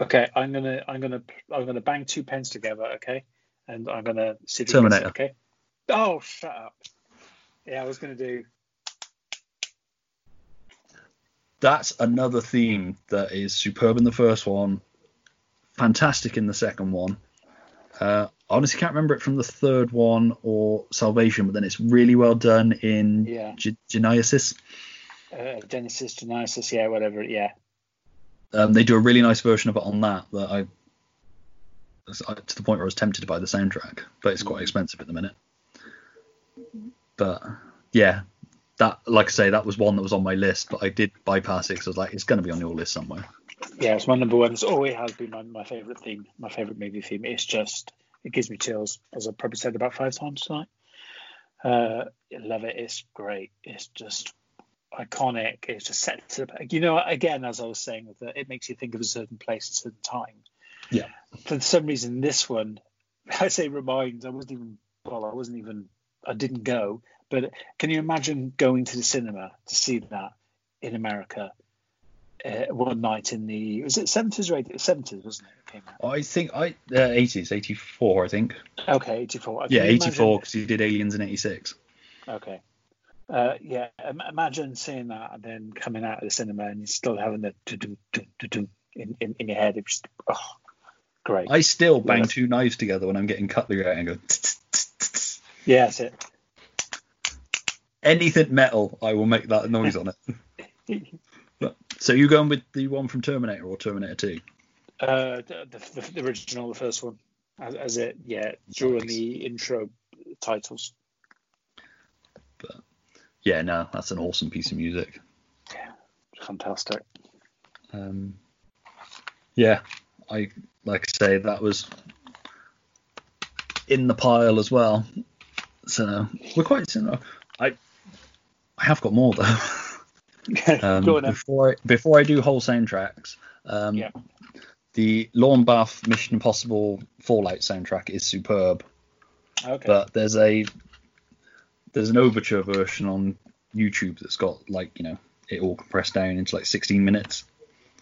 Okay. 0.00 0.28
I'm 0.34 0.52
gonna 0.52 0.82
I'm 0.86 1.00
gonna 1.00 1.22
I'm 1.50 1.66
gonna 1.66 1.80
bang 1.80 2.04
two 2.04 2.22
pens 2.22 2.50
together. 2.50 2.84
Okay. 2.96 3.24
And 3.68 3.88
I'm 3.88 4.04
gonna 4.04 4.36
see 4.46 4.64
Terminator. 4.64 5.04
guess 5.04 5.10
Okay. 5.10 5.32
Oh, 5.88 6.20
shut 6.20 6.54
up. 6.54 6.74
Yeah, 7.66 7.82
I 7.82 7.86
was 7.86 7.98
gonna 7.98 8.14
do. 8.14 8.44
That's 11.60 11.94
another 12.00 12.40
theme 12.40 12.96
that 13.08 13.32
is 13.32 13.54
superb 13.54 13.96
in 13.96 14.04
the 14.04 14.10
first 14.10 14.46
one, 14.46 14.80
fantastic 15.82 16.36
in 16.36 16.46
the 16.46 16.54
second 16.54 16.92
one. 16.92 17.16
Uh, 17.98 18.28
I 18.48 18.56
honestly 18.56 18.78
can't 18.78 18.92
remember 18.94 19.14
it 19.14 19.22
from 19.22 19.34
the 19.36 19.42
third 19.42 19.90
one 19.90 20.36
or 20.42 20.86
Salvation, 20.92 21.46
but 21.46 21.54
then 21.54 21.64
it's 21.64 21.80
really 21.80 22.14
well 22.14 22.36
done 22.36 22.72
in 22.82 23.26
Yeah. 23.26 23.54
Ge- 23.56 23.76
Genesis. 23.88 24.54
Uh, 25.32 25.60
Genesis, 25.66 26.14
Genesis, 26.14 26.72
yeah, 26.72 26.86
whatever. 26.86 27.22
Yeah. 27.22 27.50
Um, 28.52 28.72
they 28.72 28.84
do 28.84 28.94
a 28.94 28.98
really 29.00 29.22
nice 29.22 29.40
version 29.40 29.70
of 29.70 29.76
it 29.76 29.82
on 29.82 30.00
that 30.02 30.26
that 30.32 30.50
I 30.50 30.66
to 32.12 32.56
the 32.56 32.62
point 32.62 32.78
where 32.78 32.84
I 32.84 32.92
was 32.92 32.94
tempted 32.94 33.22
to 33.22 33.26
buy 33.26 33.38
the 33.38 33.46
soundtrack, 33.46 34.00
but 34.22 34.32
it's 34.32 34.42
quite 34.42 34.62
expensive 34.62 35.00
at 35.00 35.06
the 35.06 35.12
minute. 35.12 35.32
But 37.16 37.42
yeah, 37.92 38.20
that 38.78 39.00
like 39.06 39.26
I 39.26 39.30
say, 39.30 39.50
that 39.50 39.64
was 39.64 39.78
one 39.78 39.96
that 39.96 40.02
was 40.02 40.12
on 40.12 40.22
my 40.22 40.34
list, 40.34 40.68
but 40.70 40.82
I 40.82 40.90
did 40.90 41.10
bypass 41.24 41.70
it 41.70 41.74
because 41.74 41.86
I 41.88 41.90
was 41.90 41.96
like, 41.96 42.12
it's 42.12 42.24
going 42.24 42.38
to 42.38 42.46
be 42.46 42.50
on 42.52 42.60
your 42.60 42.74
list 42.74 42.92
somewhere. 42.92 43.24
Yeah, 43.78 43.94
it's 43.94 44.06
my 44.06 44.14
number 44.14 44.36
one. 44.36 44.52
It's 44.52 44.62
always 44.62 44.94
has 44.94 45.12
been 45.12 45.30
my, 45.30 45.42
my 45.42 45.64
favorite 45.64 46.00
theme, 46.00 46.26
my 46.38 46.48
favorite 46.48 46.78
movie 46.78 47.02
theme. 47.02 47.24
It's 47.24 47.44
just, 47.44 47.92
it 48.24 48.32
gives 48.32 48.50
me 48.50 48.56
chills, 48.56 48.98
as 49.14 49.26
I've 49.26 49.38
probably 49.38 49.56
said 49.56 49.76
about 49.76 49.94
five 49.94 50.14
times 50.14 50.42
tonight. 50.42 50.68
Uh, 51.64 52.04
I 52.32 52.38
love 52.38 52.64
it. 52.64 52.76
It's 52.76 53.04
great. 53.14 53.52
It's 53.62 53.86
just 53.88 54.32
iconic. 54.92 55.68
It's 55.68 55.86
just 55.86 56.00
set 56.00 56.28
to, 56.30 56.46
you 56.70 56.80
know, 56.80 56.98
again, 56.98 57.44
as 57.44 57.60
I 57.60 57.66
was 57.66 57.78
saying, 57.78 58.14
that 58.20 58.36
it 58.36 58.48
makes 58.48 58.68
you 58.68 58.74
think 58.74 58.94
of 58.94 59.00
a 59.00 59.04
certain 59.04 59.38
place, 59.38 59.70
a 59.70 59.74
certain 59.74 60.02
time. 60.02 60.42
Yeah. 60.90 61.08
For 61.44 61.60
some 61.60 61.86
reason, 61.86 62.20
this 62.20 62.48
one, 62.48 62.80
I 63.40 63.48
say 63.48 63.68
reminds. 63.68 64.24
I 64.24 64.30
wasn't 64.30 64.52
even, 64.52 64.78
well, 65.04 65.24
I 65.24 65.34
wasn't 65.34 65.58
even, 65.58 65.88
I 66.26 66.34
didn't 66.34 66.64
go. 66.64 67.02
But 67.30 67.52
can 67.78 67.90
you 67.90 67.98
imagine 67.98 68.52
going 68.56 68.84
to 68.84 68.96
the 68.96 69.02
cinema 69.02 69.52
to 69.66 69.74
see 69.74 70.00
that 70.00 70.32
in 70.82 70.94
America? 70.94 71.52
Uh, 72.44 72.74
one 72.74 73.00
night 73.00 73.32
in 73.32 73.46
the 73.46 73.82
was 73.82 73.98
it 73.98 74.08
seventies 74.08 74.50
or 74.50 74.56
eighties? 74.56 74.82
Seventies, 74.82 75.24
wasn't 75.24 75.48
it? 75.48 75.54
it 75.68 75.72
came 75.72 75.82
out? 75.88 76.12
I 76.12 76.22
think 76.22 76.50
I 76.54 76.68
uh, 76.90 77.08
80s, 77.14 77.52
84, 77.52 78.24
I 78.24 78.28
think. 78.28 78.54
Okay, 78.88 79.18
eighty 79.18 79.38
four. 79.38 79.66
Yeah, 79.68 79.84
84 79.84 80.38
because 80.38 80.52
he 80.52 80.66
did 80.66 80.80
Aliens 80.80 81.14
in 81.14 81.22
86. 81.22 81.74
Okay. 82.28 82.60
Uh, 83.28 83.54
yeah, 83.62 83.88
im- 84.06 84.20
imagine 84.28 84.74
seeing 84.74 85.08
that 85.08 85.30
and 85.34 85.42
then 85.42 85.72
coming 85.72 86.04
out 86.04 86.18
of 86.18 86.24
the 86.24 86.30
cinema 86.30 86.66
and 86.66 86.80
you're 86.80 86.86
still 86.86 87.16
having 87.16 87.40
the 87.40 87.54
do 87.64 87.76
do 87.76 87.96
do 88.12 88.48
do 88.48 88.68
in, 88.94 89.16
in 89.20 89.34
in 89.38 89.48
your 89.48 89.56
head. 89.56 89.76
It's 89.76 90.00
just 90.00 90.08
oh, 90.28 90.36
great. 91.24 91.50
I 91.50 91.60
still 91.60 92.00
bang 92.00 92.18
Yeah. 92.20 92.24
two 92.26 92.46
knives 92.46 92.76
together 92.76 93.06
when 93.06 93.16
I'm 93.16 93.26
getting 93.26 93.48
cutlery 93.48 93.86
out 93.86 93.96
and 93.96 94.06
go. 94.06 94.18
Yeah, 95.64 95.86
that's 95.86 96.00
it. 96.00 96.26
Anything 98.02 98.52
metal, 98.52 98.98
I 99.00 99.14
will 99.14 99.26
make 99.26 99.48
that 99.48 99.70
noise 99.70 99.96
on 99.96 100.08
it. 100.08 101.02
So 102.02 102.12
you 102.12 102.26
going 102.26 102.48
with 102.48 102.64
the 102.72 102.88
one 102.88 103.06
from 103.06 103.20
Terminator 103.20 103.62
or 103.62 103.76
Terminator 103.76 104.16
2? 104.16 104.40
Uh, 104.98 105.36
the, 105.46 105.68
the, 105.70 106.10
the 106.14 106.26
original, 106.26 106.66
the 106.66 106.74
first 106.74 107.00
one, 107.00 107.16
as, 107.60 107.76
as 107.76 107.96
it 107.96 108.16
yeah 108.26 108.52
during 108.72 109.06
the 109.06 109.46
intro 109.46 109.88
titles. 110.40 110.94
But 112.58 112.72
Yeah, 113.44 113.62
no, 113.62 113.86
that's 113.92 114.10
an 114.10 114.18
awesome 114.18 114.50
piece 114.50 114.72
of 114.72 114.78
music. 114.78 115.20
Yeah, 115.72 115.92
fantastic. 116.44 117.02
Um, 117.92 118.34
yeah, 119.54 119.82
I 120.28 120.48
like 120.84 121.06
I 121.06 121.26
say 121.26 121.38
that 121.38 121.62
was 121.62 121.88
in 123.86 124.08
the 124.08 124.14
pile 124.14 124.58
as 124.58 124.72
well. 124.72 125.06
So 125.86 126.26
we're 126.56 126.64
quite 126.64 126.90
similar. 126.90 127.20
I 127.60 127.76
I 128.76 128.84
have 128.86 129.00
got 129.00 129.12
more 129.12 129.34
though. 129.34 129.56
Um, 130.82 131.04
Go 131.04 131.16
on 131.18 131.22
then. 131.22 131.32
before 131.32 131.70
I, 131.72 131.74
before 131.86 132.18
I 132.18 132.22
do 132.24 132.40
whole 132.42 132.60
soundtracks, 132.60 133.36
um, 133.64 133.94
Yeah. 133.94 134.10
the 134.94 135.30
Lorne 135.34 135.64
Balfe 135.64 136.06
Mission 136.06 136.34
Impossible 136.34 137.00
Fallout 137.20 137.58
soundtrack 137.58 138.10
is 138.10 138.24
superb. 138.26 138.84
Okay. 139.64 139.84
But 139.86 140.12
there's 140.12 140.36
a 140.36 140.64
there's 141.92 142.10
an 142.10 142.16
overture 142.16 142.62
version 142.62 143.06
on 143.08 143.36
YouTube 143.74 144.18
that's 144.18 144.36
got 144.36 144.68
like 144.68 144.90
you 144.98 145.04
know 145.04 145.18
it 145.48 145.60
all 145.60 145.76
compressed 145.76 146.14
down 146.14 146.30
into 146.36 146.56
like 146.56 146.66
16 146.66 147.04
minutes. 147.04 147.44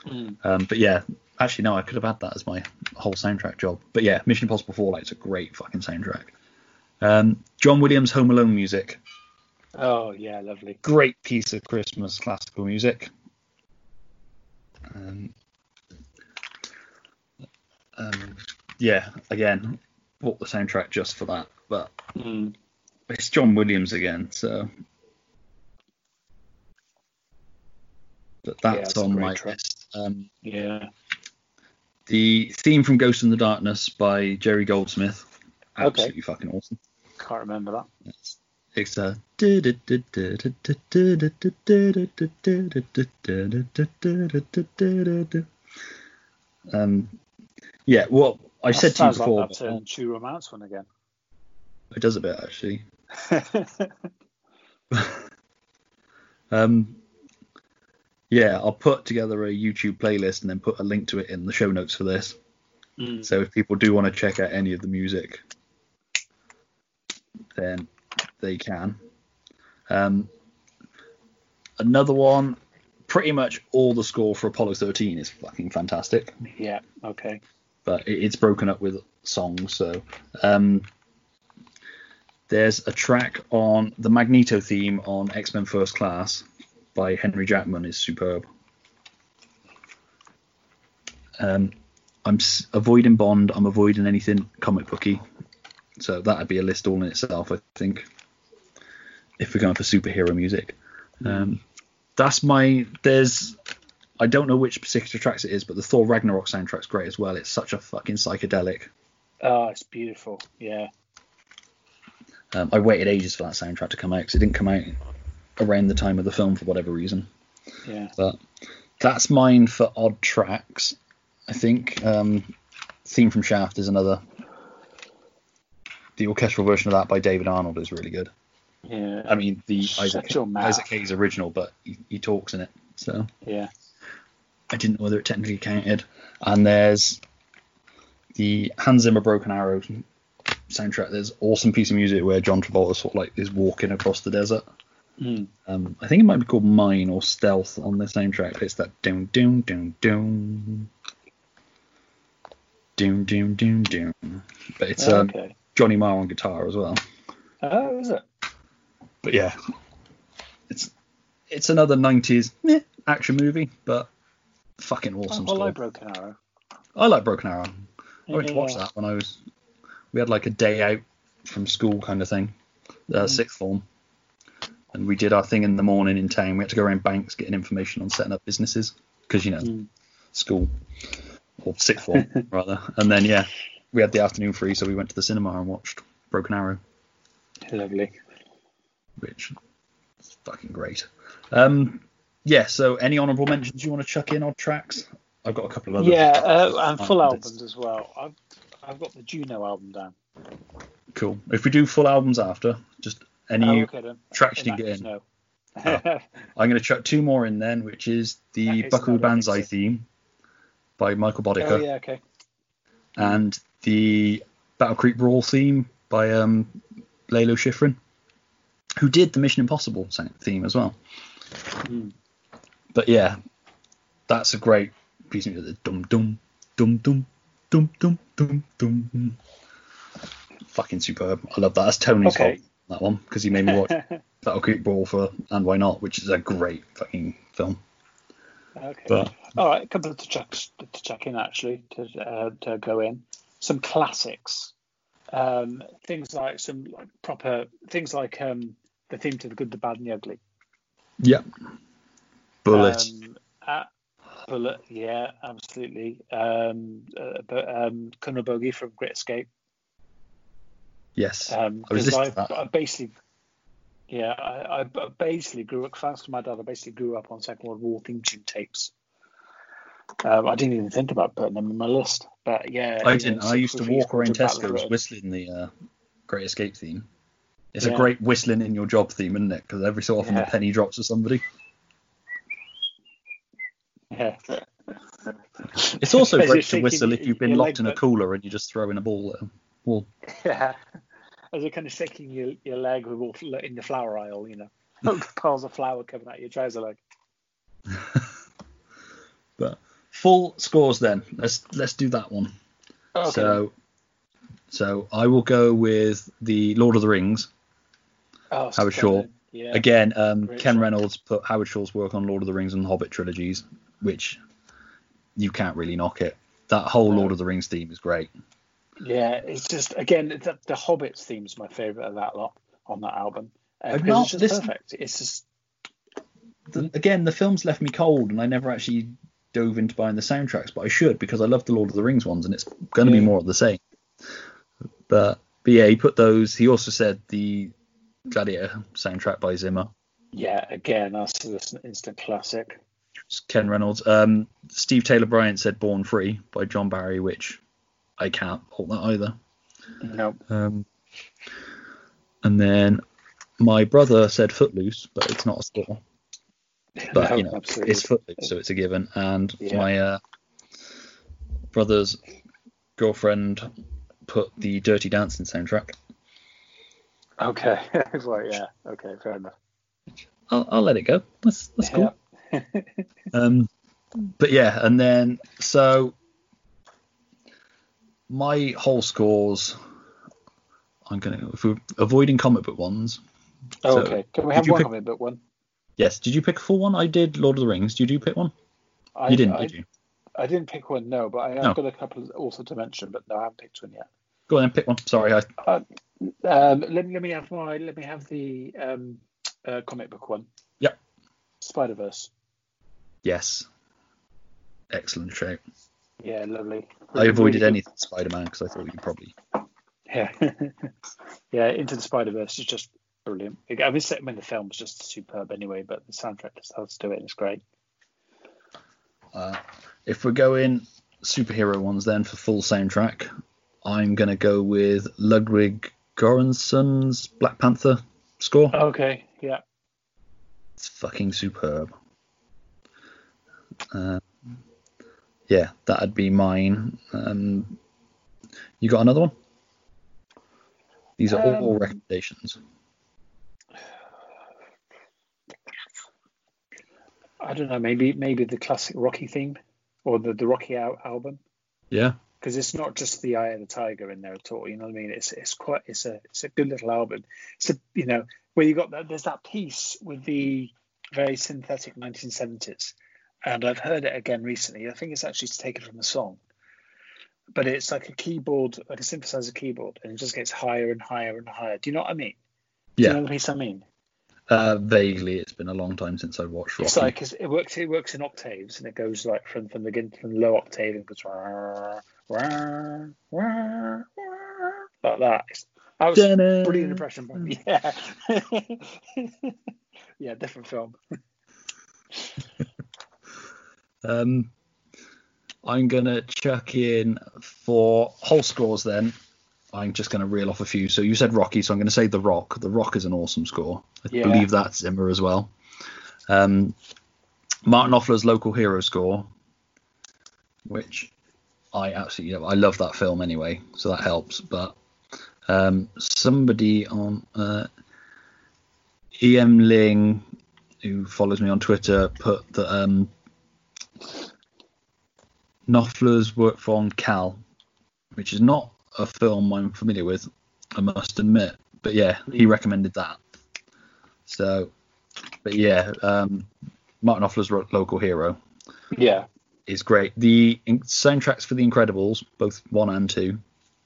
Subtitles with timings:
[0.06, 0.36] Mm.
[0.44, 1.02] Um, but yeah,
[1.38, 2.62] actually no, I could have had that as my
[2.96, 3.80] whole soundtrack job.
[3.92, 6.24] But yeah, Mission Impossible Fallout's a great fucking soundtrack.
[7.02, 8.98] Um, John Williams Home Alone music,
[9.76, 10.78] Oh yeah, lovely.
[10.82, 13.08] great piece of Christmas classical music.
[14.94, 15.32] Um,
[17.96, 18.36] um,
[18.78, 19.78] yeah, again,
[20.20, 22.54] bought the soundtrack just for that, but Mm.
[23.08, 24.68] it's John Williams again, so.
[28.42, 29.54] But Yeah, that's it's on my track.
[29.54, 29.86] list.
[29.94, 30.88] Um, Yeah.
[32.06, 35.24] the theme from Ghost in the Darkness by Jerry Goldsmith,
[35.78, 35.86] Okay.
[35.86, 36.78] absolutely fucking awesome.
[37.18, 37.84] Can't remember that.
[38.06, 38.39] It's,
[38.74, 39.14] it's uh,
[46.72, 47.08] um,
[47.86, 48.06] yeah.
[48.08, 50.84] Well, I said to you before, like that uh, True Romance one again.
[51.96, 52.82] it does a bit actually.
[56.50, 56.96] Um,
[58.28, 61.46] yeah, I'll put together a YouTube playlist and then put a link to it in
[61.46, 62.36] the show notes for this.
[62.98, 63.24] Mm.
[63.24, 65.40] So if people do want to check out any of the music,
[67.56, 67.88] then
[68.40, 68.98] they can.
[69.88, 70.28] Um,
[71.78, 72.56] another one,
[73.06, 76.80] pretty much all the score for Apollo 13 is fucking fantastic, Yeah.
[77.04, 77.40] Okay.
[77.84, 79.74] but it, it's broken up with songs.
[79.74, 80.02] So
[80.42, 80.82] um,
[82.48, 86.44] there's a track on the Magneto theme on X Men First Class
[86.94, 88.46] by Henry Jackman is superb.
[91.38, 91.70] Um,
[92.24, 93.50] I'm s- avoiding Bond.
[93.54, 95.20] I'm avoiding anything comic booky.
[96.00, 98.04] So that'd be a list all in itself, I think.
[99.40, 100.76] If we're going for superhero music,
[101.24, 101.60] um,
[102.14, 102.86] that's my.
[103.02, 103.56] There's.
[104.20, 107.18] I don't know which particular tracks it is, but the Thor Ragnarok soundtrack's great as
[107.18, 107.36] well.
[107.36, 108.88] It's such a fucking psychedelic.
[109.42, 110.40] Oh, it's beautiful.
[110.58, 110.88] Yeah.
[112.52, 114.82] Um, I waited ages for that soundtrack to come out because it didn't come out
[115.58, 117.28] around the time of the film for whatever reason.
[117.88, 118.08] Yeah.
[118.16, 118.36] But
[119.00, 120.96] that's mine for odd tracks.
[121.48, 122.54] I think um,
[123.04, 124.20] theme from Shaft is another.
[126.16, 128.28] The orchestral version of that by David Arnold is really good.
[128.82, 129.22] Yeah.
[129.28, 132.70] I mean, the Isaac, Isaac, Hayes original, but he, he, talks in it.
[132.96, 133.68] So yeah,
[134.70, 136.04] I didn't know whether it technically counted.
[136.44, 137.20] And there's
[138.34, 139.82] the Hans Zimmer Broken Arrow
[140.70, 141.10] soundtrack.
[141.10, 144.30] There's awesome piece of music where John Travolta sort of like is walking across the
[144.30, 144.64] desert.
[145.20, 145.48] Mm.
[145.66, 148.32] Um, I think it might be called Mine or Stealth on the soundtrack.
[148.32, 148.62] track.
[148.62, 150.90] it's that doom doom doom doom.
[152.96, 154.12] Doom, doom, doom, doom.
[154.78, 155.40] But it's oh, okay.
[155.40, 156.94] um, Johnny Marr on guitar as well.
[157.62, 158.20] Oh, is it?
[159.22, 159.54] But yeah,
[160.68, 160.90] it's
[161.48, 164.08] it's another '90s meh, action movie, but
[164.80, 166.36] fucking awesome oh, I like Broken Arrow.
[166.96, 167.72] I like Broken Arrow.
[168.28, 169.38] I went to watch that when I was
[170.12, 171.00] we had like a day out
[171.44, 172.54] from school kind of thing,
[173.12, 173.82] uh, sixth form,
[174.94, 176.56] and we did our thing in the morning in town.
[176.56, 179.58] We had to go around banks getting information on setting up businesses because you know
[179.58, 179.86] Mm.
[180.32, 180.68] school
[181.64, 183.44] or sixth form rather, and then yeah,
[183.92, 186.78] we had the afternoon free, so we went to the cinema and watched Broken Arrow,
[187.72, 188.12] Lovely.
[189.20, 189.52] Which
[190.20, 191.06] is fucking great.
[191.52, 192.00] Um,
[192.44, 192.66] yeah.
[192.66, 195.06] So any honourable mentions you want to chuck in on tracks?
[195.44, 196.10] I've got a couple of other.
[196.10, 198.12] Yeah, uh, and full albums as well.
[198.18, 198.34] I've
[198.82, 200.14] I've got the Juno album down.
[201.14, 201.38] Cool.
[201.52, 205.02] If we do full albums after, just any Oh, okay tracks you get in.
[205.02, 205.22] no.
[205.76, 206.20] I'm
[206.56, 210.06] going to chuck two more in then, which is the Buckaroo Banzai theme
[210.98, 212.20] by Michael Boddicker oh yeah, okay.
[213.16, 214.42] and the
[214.78, 216.66] Battle Creek Brawl theme by um,
[217.30, 217.96] Lalo Schifrin,
[218.98, 220.08] who did the Mission Impossible
[220.40, 220.94] theme as well.
[221.84, 222.12] Mm.
[222.92, 223.36] But yeah,
[224.26, 224.92] that's a great
[225.30, 225.82] piece of music.
[225.84, 226.38] Dum dum
[226.76, 227.26] dum dum
[227.70, 229.38] dum dum dum dum.
[230.66, 231.48] Fucking superb.
[231.56, 231.84] I love that.
[231.84, 232.56] That's Tony's Okay.
[232.56, 232.58] fault,
[232.88, 233.92] that one, because he made me watch
[234.42, 237.78] Battle Creek Brawl for And Why Not, which is a great fucking film.
[238.76, 239.04] Okay.
[239.08, 243.00] But All right, a couple to check to check in actually to uh, to go
[243.00, 243.22] in.
[243.58, 244.72] Some classics,
[245.32, 248.76] um, things like some like proper things like um,
[249.10, 250.38] the theme to the good, the bad, and the ugly.
[251.18, 251.42] yeah,
[252.64, 253.02] Bullitt.
[253.22, 253.84] Um, uh,
[254.48, 256.20] Bullitt, yeah, absolutely.
[256.32, 259.48] Um, uh, but um, Colonel Bogey from Great Escape.
[261.14, 263.14] yes, Um, I was I, basically,
[264.08, 266.58] yeah, I, I basically grew up thanks to my dad.
[266.58, 268.92] I basically grew up on Second World War theme tune tapes.
[270.24, 273.42] Um, I didn't even think about putting them in my list, but yeah, I didn't.
[273.42, 275.66] know, I used to walk around Tesco's whistling the uh,
[276.26, 277.04] Great Escape theme.
[277.72, 279.62] It's a great whistling in your job theme, isn't it?
[279.62, 280.44] Because every so often Yeah.
[280.44, 281.40] the penny drops for somebody.
[284.10, 284.36] Yeah,
[286.02, 288.72] It's also great to whistle if you've been locked in a cooler and you're just
[288.72, 289.50] throwing a ball at a
[289.84, 290.06] wall.
[290.44, 290.74] yeah.
[291.52, 295.64] As you're kind of shaking your, your leg in the flower aisle, you know, piles
[295.64, 296.96] of flour coming out your trouser leg.
[299.60, 299.78] But
[300.10, 301.22] full scores then.
[301.36, 302.50] Let's let's do that one.
[303.14, 303.30] Okay.
[303.30, 303.72] So
[304.70, 307.48] so I will go with the Lord of the Rings.
[308.50, 309.26] Oh, Howard Shore.
[309.52, 309.72] Yeah.
[309.74, 310.78] Again, um, Ken.
[310.78, 313.64] Reynolds put Howard Shore's work on Lord of the Rings and Hobbit trilogies,
[314.00, 314.38] which
[315.36, 316.36] you can't really knock it.
[316.68, 318.30] That whole Lord of the Rings theme is great.
[319.00, 322.52] Yeah, it's just again the, the Hobbit's theme is my favorite of that lot
[322.86, 323.50] on that album.
[323.82, 324.94] Uh, I've not it's just perfect.
[324.98, 325.44] It's just
[326.72, 329.08] The, again, the films left me cold, and I never actually
[329.52, 332.02] dove into buying the soundtracks, but I should because I love the Lord of the
[332.02, 333.78] Rings ones, and it's going to be more of the same.
[335.08, 336.54] But, but yeah, he put those.
[336.54, 337.70] He also said the
[338.28, 339.88] Gladiator soundtrack by Zimmer.
[340.32, 342.78] yeah, again that's, an instant classic.
[343.26, 344.06] It's Ken Reynolds.
[344.06, 347.60] Um, Steve Taylor Bryant said Born Free by John Barry, which
[348.18, 349.34] I can't hold that either.
[350.02, 350.84] No, Um,
[352.44, 353.00] and then
[353.58, 355.98] my brother said Footloose, but it's not a score.
[357.14, 357.92] But no, you know, absolutely.
[357.92, 359.08] it's Footloose, so it's a given.
[359.14, 359.76] And Yeah.
[359.78, 360.18] my uh,
[361.70, 362.16] brother's
[362.96, 363.60] girlfriend
[364.26, 365.92] put the Dirty Dancing soundtrack.
[367.40, 367.78] Okay,
[368.24, 369.54] right, yeah, okay, fair enough.
[370.50, 371.22] I'll, I'll let it go.
[371.42, 372.14] That's that's cool.
[372.52, 372.60] Yeah.
[373.32, 373.68] Um,
[374.38, 376.14] but yeah, and then so
[378.28, 379.76] my whole scores.
[381.08, 383.20] I'm gonna if we're avoiding comic book ones.
[383.84, 385.40] Oh, So, okay, can we have one pick- comic book one?
[385.96, 386.18] Yes.
[386.18, 386.94] Did you pick a full one?
[386.94, 387.36] I did.
[387.36, 387.94] Lord of the Rings.
[387.94, 388.52] Did you pick one?
[389.14, 389.84] I, you didn't, I, did you?
[390.36, 391.74] I didn't pick one, no, but I have No.
[391.74, 394.06] got a couple also to mention, but no, I haven't picked one yet.
[394.48, 394.96] Go on, then pick one.
[395.06, 395.82] Sorry, I
[396.20, 399.18] Um, let, me- let me have my let me have the um,
[399.66, 400.46] uh, comic book one.
[400.80, 400.98] Yep.
[401.60, 402.30] Spider Verse.
[403.22, 403.64] yes.
[404.92, 405.60] Excellent shape.
[406.24, 406.86] Yeah, lovely.
[407.14, 409.34] I avoided Really anything Spider-Man because I thought you'd probably.
[410.06, 410.32] Yeah,
[411.52, 411.68] yeah.
[411.68, 412.90] Into the Spider Verse is just
[413.24, 413.56] brilliant.
[413.70, 416.98] I mean, I mean, the film was just superb anyway, but the soundtrack just helps
[416.98, 417.62] do it, and it's great.
[419.32, 419.56] Uh,
[420.06, 420.86] if we're going
[421.22, 423.28] superhero ones, then for full soundtrack,
[423.84, 427.96] I'm gonna go with Ludwig Göransson's Black Panther
[428.38, 428.70] score.
[428.76, 429.60] Okay, yeah.
[430.74, 431.94] It's fucking superb.
[433.94, 434.20] Uh,
[435.48, 436.98] yeah, that'd be mine.
[437.14, 437.78] Um,
[438.80, 439.30] you got another one?
[441.16, 442.58] These are all Um, recommendations.
[447.40, 447.78] I don't know.
[447.78, 449.56] Maybe maybe the classic Rocky theme
[450.04, 451.38] or the the Rocky al- album.
[451.88, 452.12] Yeah.
[452.40, 454.66] Because it's not just the Eye of the Tiger in there at all.
[454.66, 455.10] You know what I mean?
[455.10, 457.24] It's it's quite it's a it's a good little album.
[457.56, 460.70] It's a you know where you got that there's that piece with the
[461.12, 462.94] very synthetic 1970s,
[463.44, 464.88] and I've heard it again recently.
[464.88, 466.38] I think it's actually taken from a song,
[467.52, 471.02] but it's like a keyboard, like a synthesizer keyboard, and it just gets higher and
[471.02, 471.78] higher and higher.
[471.78, 472.34] Do you know what I mean?
[472.96, 473.84] Do you Yeah, know the piece I mean?
[474.48, 475.38] uh, vaguely.
[475.38, 476.86] It's been a long time since I watched Rocky.
[476.86, 477.76] It's like it works.
[477.76, 480.94] It works in octaves, and it goes like from from the from the low octave
[480.94, 481.24] and goes
[482.30, 484.02] rah, rah, rah,
[485.04, 485.44] like that.
[485.98, 486.64] That was a Da-da.
[486.64, 487.58] brilliant impression by me.
[487.66, 487.92] Yeah,
[490.18, 490.94] yeah, different film.
[494.02, 494.50] Um,
[495.62, 499.12] I'm gonna chuck in for whole scores then.
[499.74, 500.88] I'm just gonna reel off a few.
[500.88, 502.58] So you said Rocky, so I'm gonna say The Rock.
[502.60, 503.82] The Rock is an awesome score.
[504.04, 504.22] I Yeah.
[504.22, 505.50] believe that's Zimmer as well.
[506.30, 506.74] Um,
[507.66, 509.26] Mark Knopfler's Local Hero score,
[510.66, 511.12] which
[511.72, 514.40] I absolutely I love that film anyway, so that helps.
[514.40, 514.74] But
[515.48, 517.66] um, somebody on uh,
[519.22, 520.22] EM Ling,
[520.82, 523.08] who follows me on Twitter, put that um,
[525.68, 527.38] Knopfler's work on Cal,
[528.14, 530.28] which is not a film I'm familiar with,
[530.76, 531.56] I must admit.
[531.82, 533.16] But yeah, he recommended that.
[534.26, 534.70] So,
[535.42, 536.46] but yeah, um,
[537.02, 538.36] Martin Ro- Local Hero
[538.96, 539.24] Yeah.
[539.72, 540.12] Is great.
[540.16, 543.38] The in- soundtracks for The Incredibles, both one and two,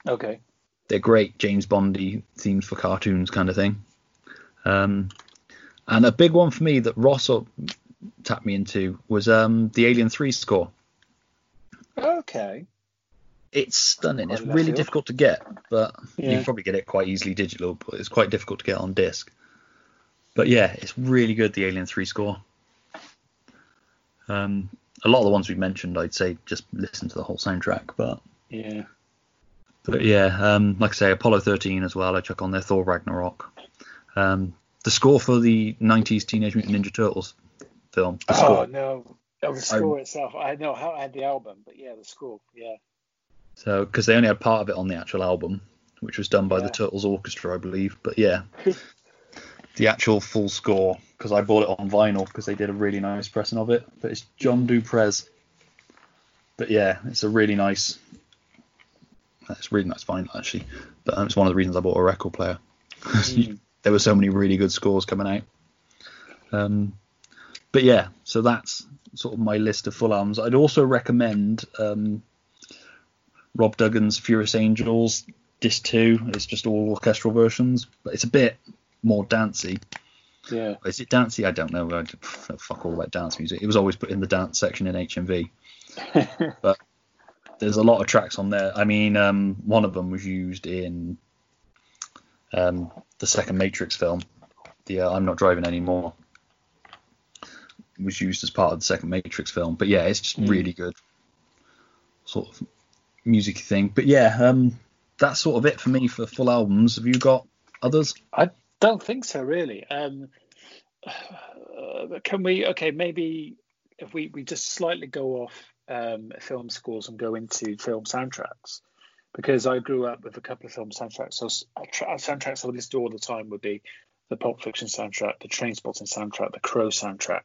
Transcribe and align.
Okay. 0.07 0.39
they're 0.87 0.99
great 0.99 1.37
James 1.37 1.65
Bondy 1.65 2.23
themes 2.37 2.65
for 2.65 2.75
cartoons 2.75 3.29
kind 3.31 3.49
of 3.49 3.55
thing. 3.55 3.83
Um, 4.65 5.09
and 5.87 6.05
a 6.05 6.11
big 6.11 6.31
one 6.31 6.51
for 6.51 6.63
me 6.63 6.79
that 6.79 6.97
Ross 6.97 7.29
tapped 8.23 8.45
me 8.45 8.55
into 8.55 8.97
was 9.07 9.27
um, 9.27 9.69
the 9.69 9.85
Alien 9.85 10.09
3 10.09 10.31
score. 10.31 10.71
Okay. 11.97 12.65
It's 13.51 13.77
stunning. 13.77 14.31
It's 14.31 14.41
really 14.41 14.65
field. 14.65 14.75
difficult 14.75 15.05
to 15.05 15.13
get, 15.13 15.41
but 15.69 15.95
you 16.17 16.29
can 16.29 16.43
probably 16.43 16.63
get 16.63 16.75
it 16.75 16.85
quite 16.85 17.07
easily 17.07 17.33
digital, 17.33 17.75
but 17.75 17.99
it's 17.99 18.09
quite 18.09 18.29
difficult 18.29 18.59
to 18.59 18.65
get 18.65 18.77
on 18.77 18.93
disc. 18.93 19.31
But 20.33 20.47
yeah, 20.49 20.73
it's 20.77 20.97
really 20.97 21.35
good, 21.35 21.53
the 21.53 21.63
Alien 21.65 21.85
3 21.85 22.03
score. 22.05 22.37
Um, 24.27 24.69
a 25.05 25.07
lot 25.07 25.19
of 25.19 25.25
the 25.25 25.31
ones 25.31 25.47
we've 25.47 25.57
mentioned, 25.57 25.97
I'd 25.97 26.13
say 26.13 26.37
just 26.45 26.65
listen 26.73 27.07
to 27.09 27.15
the 27.15 27.23
whole 27.23 27.37
soundtrack, 27.37 27.91
but 27.95 28.19
Yeah. 28.49 28.83
But 29.83 30.01
yeah, 30.03 30.35
um, 30.39 30.77
like 30.79 30.91
I 30.91 30.95
say, 30.95 31.11
Apollo 31.11 31.41
13 31.41 31.83
as 31.83 31.95
well. 31.95 32.15
I 32.15 32.21
chuck 32.21 32.41
on 32.41 32.49
there 32.51 32.61
Thor 32.61 32.83
Ragnarok. 32.83 33.51
Um, 34.15 34.55
the 34.83 34.89
score 34.91 35.19
for 35.19 35.39
the 35.39 35.75
90s 35.79 36.25
Teenage 36.25 36.55
Mutant 36.55 36.75
Ninja 36.75 36.91
Turtles 36.93 37.35
film. 37.91 38.17
The 38.27 38.33
Oh 38.33 38.35
score. 38.35 38.67
no. 38.67 39.15
Oh, 39.43 39.53
the 39.53 39.61
score 39.61 39.99
itself. 39.99 40.33
I 40.35 40.55
know 40.55 40.73
how 40.73 40.91
I 40.93 41.01
had 41.01 41.13
the 41.13 41.23
album, 41.25 41.57
but 41.65 41.77
yeah, 41.77 41.93
the 41.95 42.03
score. 42.03 42.39
Yeah. 42.55 42.75
So 43.53 43.85
because 43.85 44.07
they 44.07 44.15
only 44.15 44.27
had 44.27 44.39
part 44.39 44.61
of 44.61 44.69
it 44.69 44.75
on 44.75 44.87
the 44.87 44.95
actual 44.95 45.21
album, 45.21 45.61
which 45.99 46.17
was 46.17 46.29
done 46.29 46.47
by 46.47 46.59
the 46.61 46.69
Turtles 46.69 47.05
Orchestra, 47.05 47.53
I 47.53 47.57
believe. 47.57 47.95
But 48.01 48.17
yeah, 48.17 48.41
the 49.75 49.87
actual 49.87 50.21
full 50.21 50.49
score 50.49 50.97
because 51.17 51.31
I 51.31 51.41
bought 51.41 51.63
it 51.63 51.79
on 51.79 51.89
vinyl 51.89 52.25
because 52.25 52.45
they 52.45 52.55
did 52.55 52.69
a 52.69 52.73
really 52.73 52.99
nice 52.99 53.27
pressing 53.27 53.57
of 53.57 53.69
it. 53.69 53.85
But 54.01 54.11
it's 54.11 54.25
John 54.37 54.65
Du 54.65 54.81
Prez. 54.81 55.29
But 56.57 56.69
yeah, 56.69 56.99
it's 57.05 57.23
a 57.23 57.29
really 57.29 57.55
nice. 57.55 57.97
It's 59.49 59.71
really 59.71 59.87
nice 59.87 60.03
vinyl 60.03 60.35
actually. 60.35 60.65
But 61.03 61.17
um, 61.17 61.25
it's 61.27 61.35
one 61.35 61.47
of 61.47 61.51
the 61.51 61.55
reasons 61.55 61.75
I 61.75 61.81
bought 61.81 61.97
a 61.97 62.03
record 62.03 62.33
player. 62.33 62.59
Mm. 63.05 63.59
there 63.83 63.91
were 63.91 63.99
so 63.99 64.15
many 64.15 64.29
really 64.29 64.57
good 64.57 64.71
scores 64.71 65.05
coming 65.05 65.27
out. 65.27 65.43
Um, 66.51 66.97
but 67.71 67.83
yeah, 67.83 68.07
so 68.23 68.41
that's 68.41 68.83
sort 69.13 69.35
of 69.35 69.39
my 69.39 69.57
list 69.57 69.85
of 69.85 69.93
full 69.93 70.11
albums. 70.11 70.39
I'd 70.39 70.55
also 70.55 70.83
recommend 70.83 71.65
um, 71.77 72.23
Rob 73.55 73.77
Dougan's 73.77 74.17
Furious 74.17 74.55
Angels. 74.55 75.25
Disc 75.59 75.83
two 75.83 76.19
It's 76.29 76.47
just 76.47 76.65
all 76.65 76.89
orchestral 76.89 77.33
versions, 77.33 77.87
but 78.03 78.13
it's 78.13 78.23
a 78.23 78.29
bit 78.29 78.57
more 79.05 79.23
dancey. 79.25 79.77
Yeah. 80.51 80.75
Is 80.85 80.99
it 80.99 81.09
dancey? 81.09 81.45
I 81.45 81.51
don't 81.51 81.71
know. 81.71 81.89
I 81.91 82.01
d- 82.03 82.17
fuck 82.21 82.85
all 82.85 82.93
about 82.93 83.11
dance 83.11 83.39
music. 83.39 83.61
It 83.61 83.67
was 83.67 83.75
always 83.77 83.95
put 83.95 84.09
in 84.09 84.19
the 84.19 84.27
dance 84.27 84.59
section 84.59 84.87
in 84.87 84.95
HMV. 84.95 85.49
but 86.61 86.77
there's 87.59 87.77
a 87.77 87.83
lot 87.83 88.01
of 88.01 88.07
tracks 88.07 88.37
on 88.37 88.49
there. 88.49 88.71
I 88.75 88.83
mean, 88.83 89.15
um, 89.15 89.55
one 89.65 89.85
of 89.85 89.93
them 89.93 90.11
was 90.11 90.25
used 90.25 90.67
in 90.67 91.17
um, 92.53 92.91
the 93.19 93.27
second 93.27 93.57
Matrix 93.57 93.95
film. 93.95 94.21
The 94.85 95.01
uh, 95.01 95.11
I'm 95.11 95.25
not 95.25 95.37
driving 95.37 95.65
anymore 95.65 96.13
was 97.99 98.19
used 98.19 98.43
as 98.43 98.49
part 98.49 98.73
of 98.73 98.79
the 98.79 98.85
second 98.85 99.09
Matrix 99.09 99.49
film. 99.51 99.75
But 99.75 99.87
yeah, 99.87 100.03
it's 100.03 100.19
just 100.19 100.39
Mm. 100.41 100.49
really 100.49 100.73
good 100.73 100.93
sort 102.25 102.49
of 102.49 102.67
music 103.23 103.57
thing. 103.59 103.87
But 103.87 104.05
yeah, 104.05 104.35
um, 104.39 104.77
that's 105.17 105.39
sort 105.39 105.57
of 105.57 105.65
it 105.65 105.79
for 105.79 105.89
me 105.89 106.07
for 106.07 106.27
full 106.27 106.51
albums. 106.51 106.97
Have 106.97 107.05
you 107.07 107.13
got 107.13 107.47
others? 107.81 108.13
I 108.33 108.49
don't 108.85 109.03
think 109.03 109.25
so, 109.25 109.41
really. 109.41 109.85
Um, 109.85 110.29
uh, 111.05 112.19
can 112.23 112.43
we? 112.43 112.65
Okay, 112.67 112.91
maybe 112.91 113.57
if 113.97 114.13
we 114.13 114.29
we 114.33 114.43
just 114.43 114.67
slightly 114.67 115.07
go 115.07 115.43
off 115.43 115.53
um, 115.87 116.31
film 116.39 116.69
scores 116.69 117.09
and 117.09 117.17
go 117.17 117.35
into 117.35 117.77
film 117.77 118.03
soundtracks, 118.05 118.81
because 119.33 119.67
I 119.67 119.79
grew 119.79 120.05
up 120.05 120.23
with 120.23 120.37
a 120.37 120.41
couple 120.41 120.67
of 120.67 120.73
film 120.73 120.91
soundtracks. 120.91 121.35
So 121.35 121.47
s- 121.47 121.65
soundtracks 121.77 122.63
I 122.63 122.67
would 122.67 122.75
listen 122.75 122.91
to 122.91 122.99
all 122.99 123.09
the 123.09 123.19
time 123.19 123.49
would 123.49 123.61
be 123.61 123.81
the 124.29 124.37
Pulp 124.37 124.61
Fiction 124.61 124.87
soundtrack, 124.87 125.39
the 125.41 125.47
Train 125.47 125.73
Trainspotting 125.73 126.11
soundtrack, 126.11 126.51
the 126.53 126.59
Crow 126.59 126.87
soundtrack. 126.87 127.43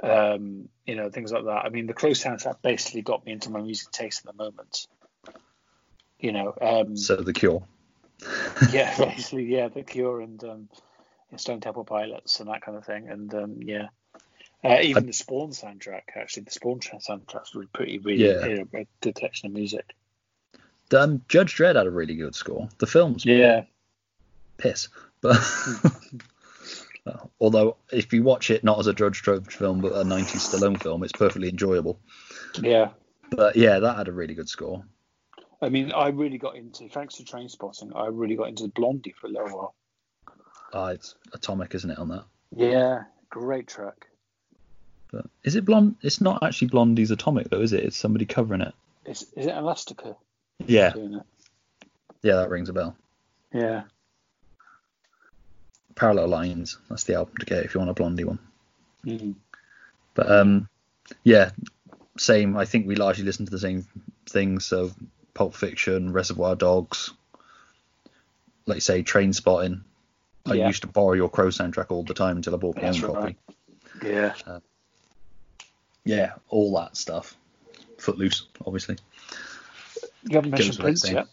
Um, 0.00 0.68
you 0.86 0.94
know, 0.94 1.10
things 1.10 1.32
like 1.32 1.44
that. 1.44 1.64
I 1.64 1.70
mean, 1.70 1.86
the 1.86 1.94
Crow 1.94 2.10
soundtrack 2.10 2.62
basically 2.62 3.02
got 3.02 3.24
me 3.26 3.32
into 3.32 3.50
my 3.50 3.60
music 3.60 3.90
taste 3.90 4.24
at 4.24 4.36
the 4.36 4.44
moment. 4.44 4.86
You 6.20 6.32
know, 6.32 6.54
um, 6.60 6.96
So 6.96 7.16
The 7.16 7.32
Cure. 7.32 7.62
yeah, 8.72 8.96
basically, 8.96 9.44
yeah, 9.44 9.68
The 9.68 9.82
Cure 9.82 10.20
and 10.20 10.42
um, 10.44 10.68
Stone 11.36 11.60
Temple 11.60 11.84
Pilots 11.84 12.40
and 12.40 12.48
that 12.48 12.62
kind 12.62 12.76
of 12.76 12.84
thing, 12.84 13.08
and 13.08 13.32
um, 13.34 13.56
yeah, 13.62 13.88
uh, 14.64 14.78
even 14.80 15.06
the 15.06 15.12
Spawn 15.12 15.50
soundtrack. 15.50 16.02
Actually, 16.16 16.44
the 16.44 16.50
Spawn 16.50 16.80
tra- 16.80 16.98
soundtrack's 16.98 17.54
really 17.54 17.68
pretty, 17.72 17.98
really 17.98 18.28
Yeah. 18.28 18.46
you 18.46 18.54
know, 18.56 18.68
a 18.74 18.86
good 19.00 19.14
collection 19.14 19.46
of 19.46 19.52
music. 19.52 19.94
Um, 20.92 21.22
Judge 21.28 21.54
Dredd 21.54 21.76
had 21.76 21.86
a 21.86 21.90
really 21.90 22.14
good 22.14 22.34
score. 22.34 22.68
The 22.78 22.86
film's 22.86 23.24
Yeah, 23.24 23.64
piss, 24.56 24.88
but 25.20 25.36
although 27.40 27.76
if 27.92 28.12
you 28.12 28.22
watch 28.22 28.50
it 28.50 28.64
not 28.64 28.78
as 28.78 28.86
a 28.86 28.94
Judge 28.94 29.22
Dredd 29.22 29.52
film 29.52 29.80
but 29.80 29.92
a 29.92 30.02
90s 30.02 30.48
Stallone 30.48 30.82
film, 30.82 31.04
it's 31.04 31.12
perfectly 31.12 31.50
enjoyable. 31.50 32.00
yeah. 32.60 32.90
But 33.30 33.56
yeah, 33.56 33.78
that 33.80 33.98
had 33.98 34.08
a 34.08 34.12
really 34.12 34.34
good 34.34 34.48
score. 34.48 34.82
I 35.60 35.68
mean, 35.68 35.92
I 35.92 36.08
really 36.08 36.38
got 36.38 36.56
into 36.56 36.88
thanks 36.88 37.14
to 37.16 37.24
Trainspotting. 37.24 37.94
I 37.94 38.06
really 38.06 38.36
got 38.36 38.48
into 38.48 38.68
Blondie 38.68 39.14
for 39.20 39.26
a 39.26 39.30
little 39.30 39.58
while. 39.58 39.74
Ah, 40.72 40.88
it's 40.88 41.14
Atomic, 41.32 41.74
isn't 41.74 41.90
it, 41.90 41.98
on 41.98 42.08
that? 42.08 42.24
Yeah, 42.54 43.04
great 43.30 43.66
track. 43.66 44.06
But 45.10 45.26
is 45.42 45.56
it 45.56 45.64
blonde? 45.64 45.96
It's 46.02 46.20
not 46.20 46.42
actually 46.42 46.68
Blondie's 46.68 47.10
Atomic 47.10 47.48
though, 47.48 47.60
is 47.60 47.72
it? 47.72 47.84
It's 47.84 47.96
somebody 47.96 48.26
covering 48.26 48.60
it. 48.60 48.74
Is 49.06 49.22
is 49.34 49.46
it 49.46 49.56
Elastica 49.56 50.16
Yeah, 50.66 50.92
yeah, 52.22 52.36
that 52.36 52.50
rings 52.50 52.68
a 52.68 52.74
bell. 52.74 52.94
Yeah, 53.52 53.84
Parallel 55.94 56.28
Lines. 56.28 56.78
That's 56.90 57.04
the 57.04 57.14
album 57.14 57.36
to 57.40 57.46
get 57.46 57.64
if 57.64 57.74
you 57.74 57.80
want 57.80 57.90
a 57.90 57.94
Blondie 57.94 58.24
one. 58.24 58.38
Mhm. 59.04 59.34
But 60.14 60.30
um, 60.30 60.68
yeah, 61.24 61.50
same. 62.18 62.56
I 62.56 62.66
think 62.66 62.86
we 62.86 62.96
largely 62.96 63.24
listen 63.24 63.46
to 63.46 63.50
the 63.50 63.58
same 63.58 63.86
things. 64.26 64.66
So 64.66 64.90
Pulp 65.38 65.54
Fiction, 65.54 66.12
Reservoir 66.12 66.56
Dogs, 66.56 67.12
like 68.66 68.78
you 68.78 68.80
say, 68.80 69.04
Trainspotting. 69.04 69.82
I 70.44 70.54
Yeah. 70.54 70.66
used 70.66 70.80
to 70.82 70.88
borrow 70.88 71.12
your 71.12 71.28
Crow 71.28 71.46
soundtrack 71.46 71.92
all 71.92 72.02
the 72.02 72.12
time 72.12 72.38
until 72.38 72.54
I 72.56 72.58
bought 72.58 72.74
my 72.74 72.82
That's 72.82 73.00
own 73.04 73.14
copy. 73.14 73.20
right. 73.20 73.36
yeah. 74.02 74.34
Uh, 74.44 74.58
yeah, 76.04 76.32
all 76.48 76.74
that 76.80 76.96
stuff. 76.96 77.36
Footloose, 77.98 78.46
obviously. 78.66 78.96
You 80.24 80.34
haven't 80.34 80.50
Goes 80.50 80.58
mentioned 80.66 80.78
Prince 80.80 81.08
yet. 81.08 81.28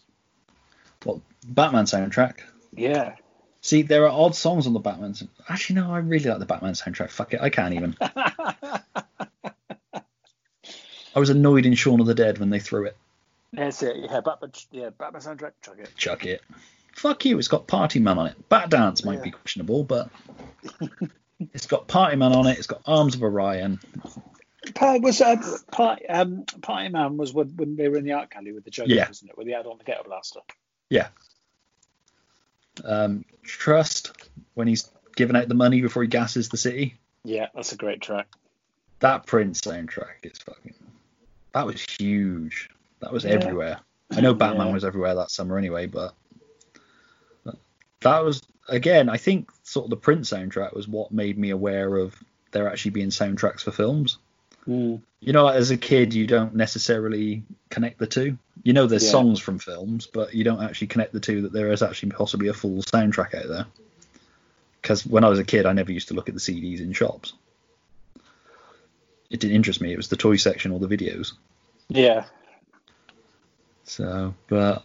Well, 1.03 1.23
Batman 1.47 1.85
soundtrack. 1.85 2.41
Yeah. 2.75 3.15
See, 3.61 3.81
there 3.81 4.03
are 4.03 4.09
odd 4.11 4.35
songs 4.35 4.67
on 4.67 4.73
the 4.73 4.79
Batman. 4.79 5.15
Actually, 5.49 5.77
no, 5.81 5.91
I 5.91 5.97
really 5.97 6.29
like 6.29 6.37
the 6.37 6.45
Batman 6.45 6.73
soundtrack. 6.73 7.09
Fuck 7.09 7.33
it, 7.33 7.41
I 7.41 7.49
can't 7.49 7.73
even. 7.73 7.97
I 8.01 8.81
was 11.15 11.31
annoyed 11.31 11.65
in 11.65 11.73
Shaun 11.73 12.01
of 12.01 12.05
the 12.05 12.13
Dead 12.13 12.37
when 12.37 12.51
they 12.51 12.59
threw 12.59 12.85
it. 12.85 12.95
That's 13.55 13.81
it. 13.83 13.95
Yeah, 13.97 14.21
Batman. 14.21 14.51
Yeah, 14.71 14.89
Batman 14.97 15.21
soundtrack. 15.21 15.51
Chuck 15.61 15.77
it. 15.79 15.91
Chuck 15.97 16.25
it. 16.25 16.41
Fuck 16.93 17.25
you. 17.25 17.37
It's 17.39 17.47
got 17.47 17.67
Party 17.67 17.99
Man 17.99 18.17
on 18.17 18.27
it. 18.27 18.49
Bat 18.49 18.69
Dance 18.69 19.03
might 19.03 19.17
Yeah. 19.17 19.23
be 19.23 19.31
questionable, 19.31 19.83
but 19.83 20.09
it's 21.53 21.65
got 21.65 21.87
Party 21.87 22.15
Man 22.15 22.33
on 22.33 22.47
it. 22.47 22.57
It's 22.57 22.67
got 22.67 22.81
Arms 22.85 23.15
of 23.15 23.23
Orion. 23.23 23.79
Part 24.73 25.01
was 25.01 25.21
uh, 25.21 25.35
part 25.71 26.01
um 26.09 26.43
Party 26.61 26.89
Man 26.89 27.17
was 27.17 27.33
when, 27.33 27.49
when 27.55 27.75
they 27.75 27.87
were 27.89 27.97
in 27.97 28.03
the 28.05 28.13
art 28.13 28.31
gallery 28.31 28.53
with 28.53 28.63
the 28.63 28.71
Joker, 28.71 28.91
Yeah. 28.91 29.07
wasn't 29.07 29.31
it? 29.31 29.37
Where 29.37 29.45
they 29.45 29.51
had 29.51 29.65
on 29.67 29.77
the 29.77 29.83
ghetto 29.83 30.03
blaster. 30.03 30.39
Yeah. 30.89 31.07
Um, 32.83 33.25
Trust 33.43 34.11
when 34.53 34.67
he's 34.67 34.89
giving 35.15 35.35
out 35.35 35.47
the 35.47 35.53
money 35.55 35.81
before 35.81 36.01
he 36.03 36.07
gasses 36.09 36.49
the 36.49 36.57
city. 36.57 36.95
Yeah, 37.23 37.47
that's 37.55 37.71
a 37.73 37.77
great 37.77 38.01
track. 38.01 38.27
That 38.99 39.25
Prince 39.25 39.61
soundtrack 39.61 40.23
is 40.23 40.37
fucking. 40.39 40.73
That 41.53 41.65
was 41.65 41.81
huge. 41.81 42.69
That 43.01 43.11
was 43.11 43.23
Yeah. 43.23 43.31
everywhere. 43.31 43.79
I 44.11 44.21
know 44.21 44.33
Batman 44.33 44.67
Yeah. 44.67 44.73
was 44.73 44.85
everywhere 44.85 45.15
that 45.15 45.31
summer 45.31 45.57
anyway, 45.57 45.87
but 45.87 46.13
that 48.01 48.19
was 48.23 48.41
again. 48.67 49.09
I 49.09 49.17
think 49.17 49.49
sort 49.63 49.85
of 49.85 49.89
the 49.89 49.97
Prince 49.97 50.31
soundtrack 50.31 50.73
was 50.73 50.87
what 50.87 51.11
made 51.11 51.37
me 51.37 51.49
aware 51.49 51.97
of 51.97 52.15
there 52.51 52.69
actually 52.69 52.91
being 52.91 53.09
soundtracks 53.09 53.61
for 53.61 53.71
films. 53.71 54.17
Mm. 54.67 55.01
You 55.19 55.33
know, 55.33 55.47
as 55.47 55.71
a 55.71 55.77
kid, 55.77 56.13
you 56.13 56.27
don't 56.27 56.55
necessarily 56.55 57.43
connect 57.69 57.97
the 57.99 58.07
two. 58.07 58.37
You 58.63 58.73
know, 58.73 58.87
there's 58.87 59.03
Yeah. 59.03 59.11
songs 59.11 59.39
from 59.39 59.59
films, 59.59 60.07
but 60.07 60.33
you 60.33 60.43
don't 60.43 60.61
actually 60.61 60.87
connect 60.87 61.13
the 61.13 61.19
two. 61.19 61.41
That 61.43 61.51
there 61.53 61.71
is 61.71 61.81
actually 61.81 62.11
possibly 62.11 62.47
a 62.47 62.53
full 62.53 62.81
soundtrack 62.83 63.33
out 63.35 63.47
there. 63.47 63.65
Because 64.81 65.05
when 65.05 65.23
I 65.23 65.29
was 65.29 65.39
a 65.39 65.43
kid, 65.43 65.65
I 65.65 65.73
never 65.73 65.91
used 65.91 66.09
to 66.09 66.13
look 66.13 66.29
at 66.29 66.35
the 66.35 66.41
CDs 66.41 66.79
in 66.79 66.93
shops. 66.93 67.33
It 69.31 69.39
didn't 69.39 69.55
interest 69.55 69.81
me. 69.81 69.91
It 69.91 69.97
was 69.97 70.09
the 70.09 70.15
toy 70.15 70.35
section 70.35 70.71
or 70.71 70.79
the 70.79 70.87
videos. 70.87 71.33
Yeah. 71.89 72.25
So, 73.85 74.33
but, 74.47 74.83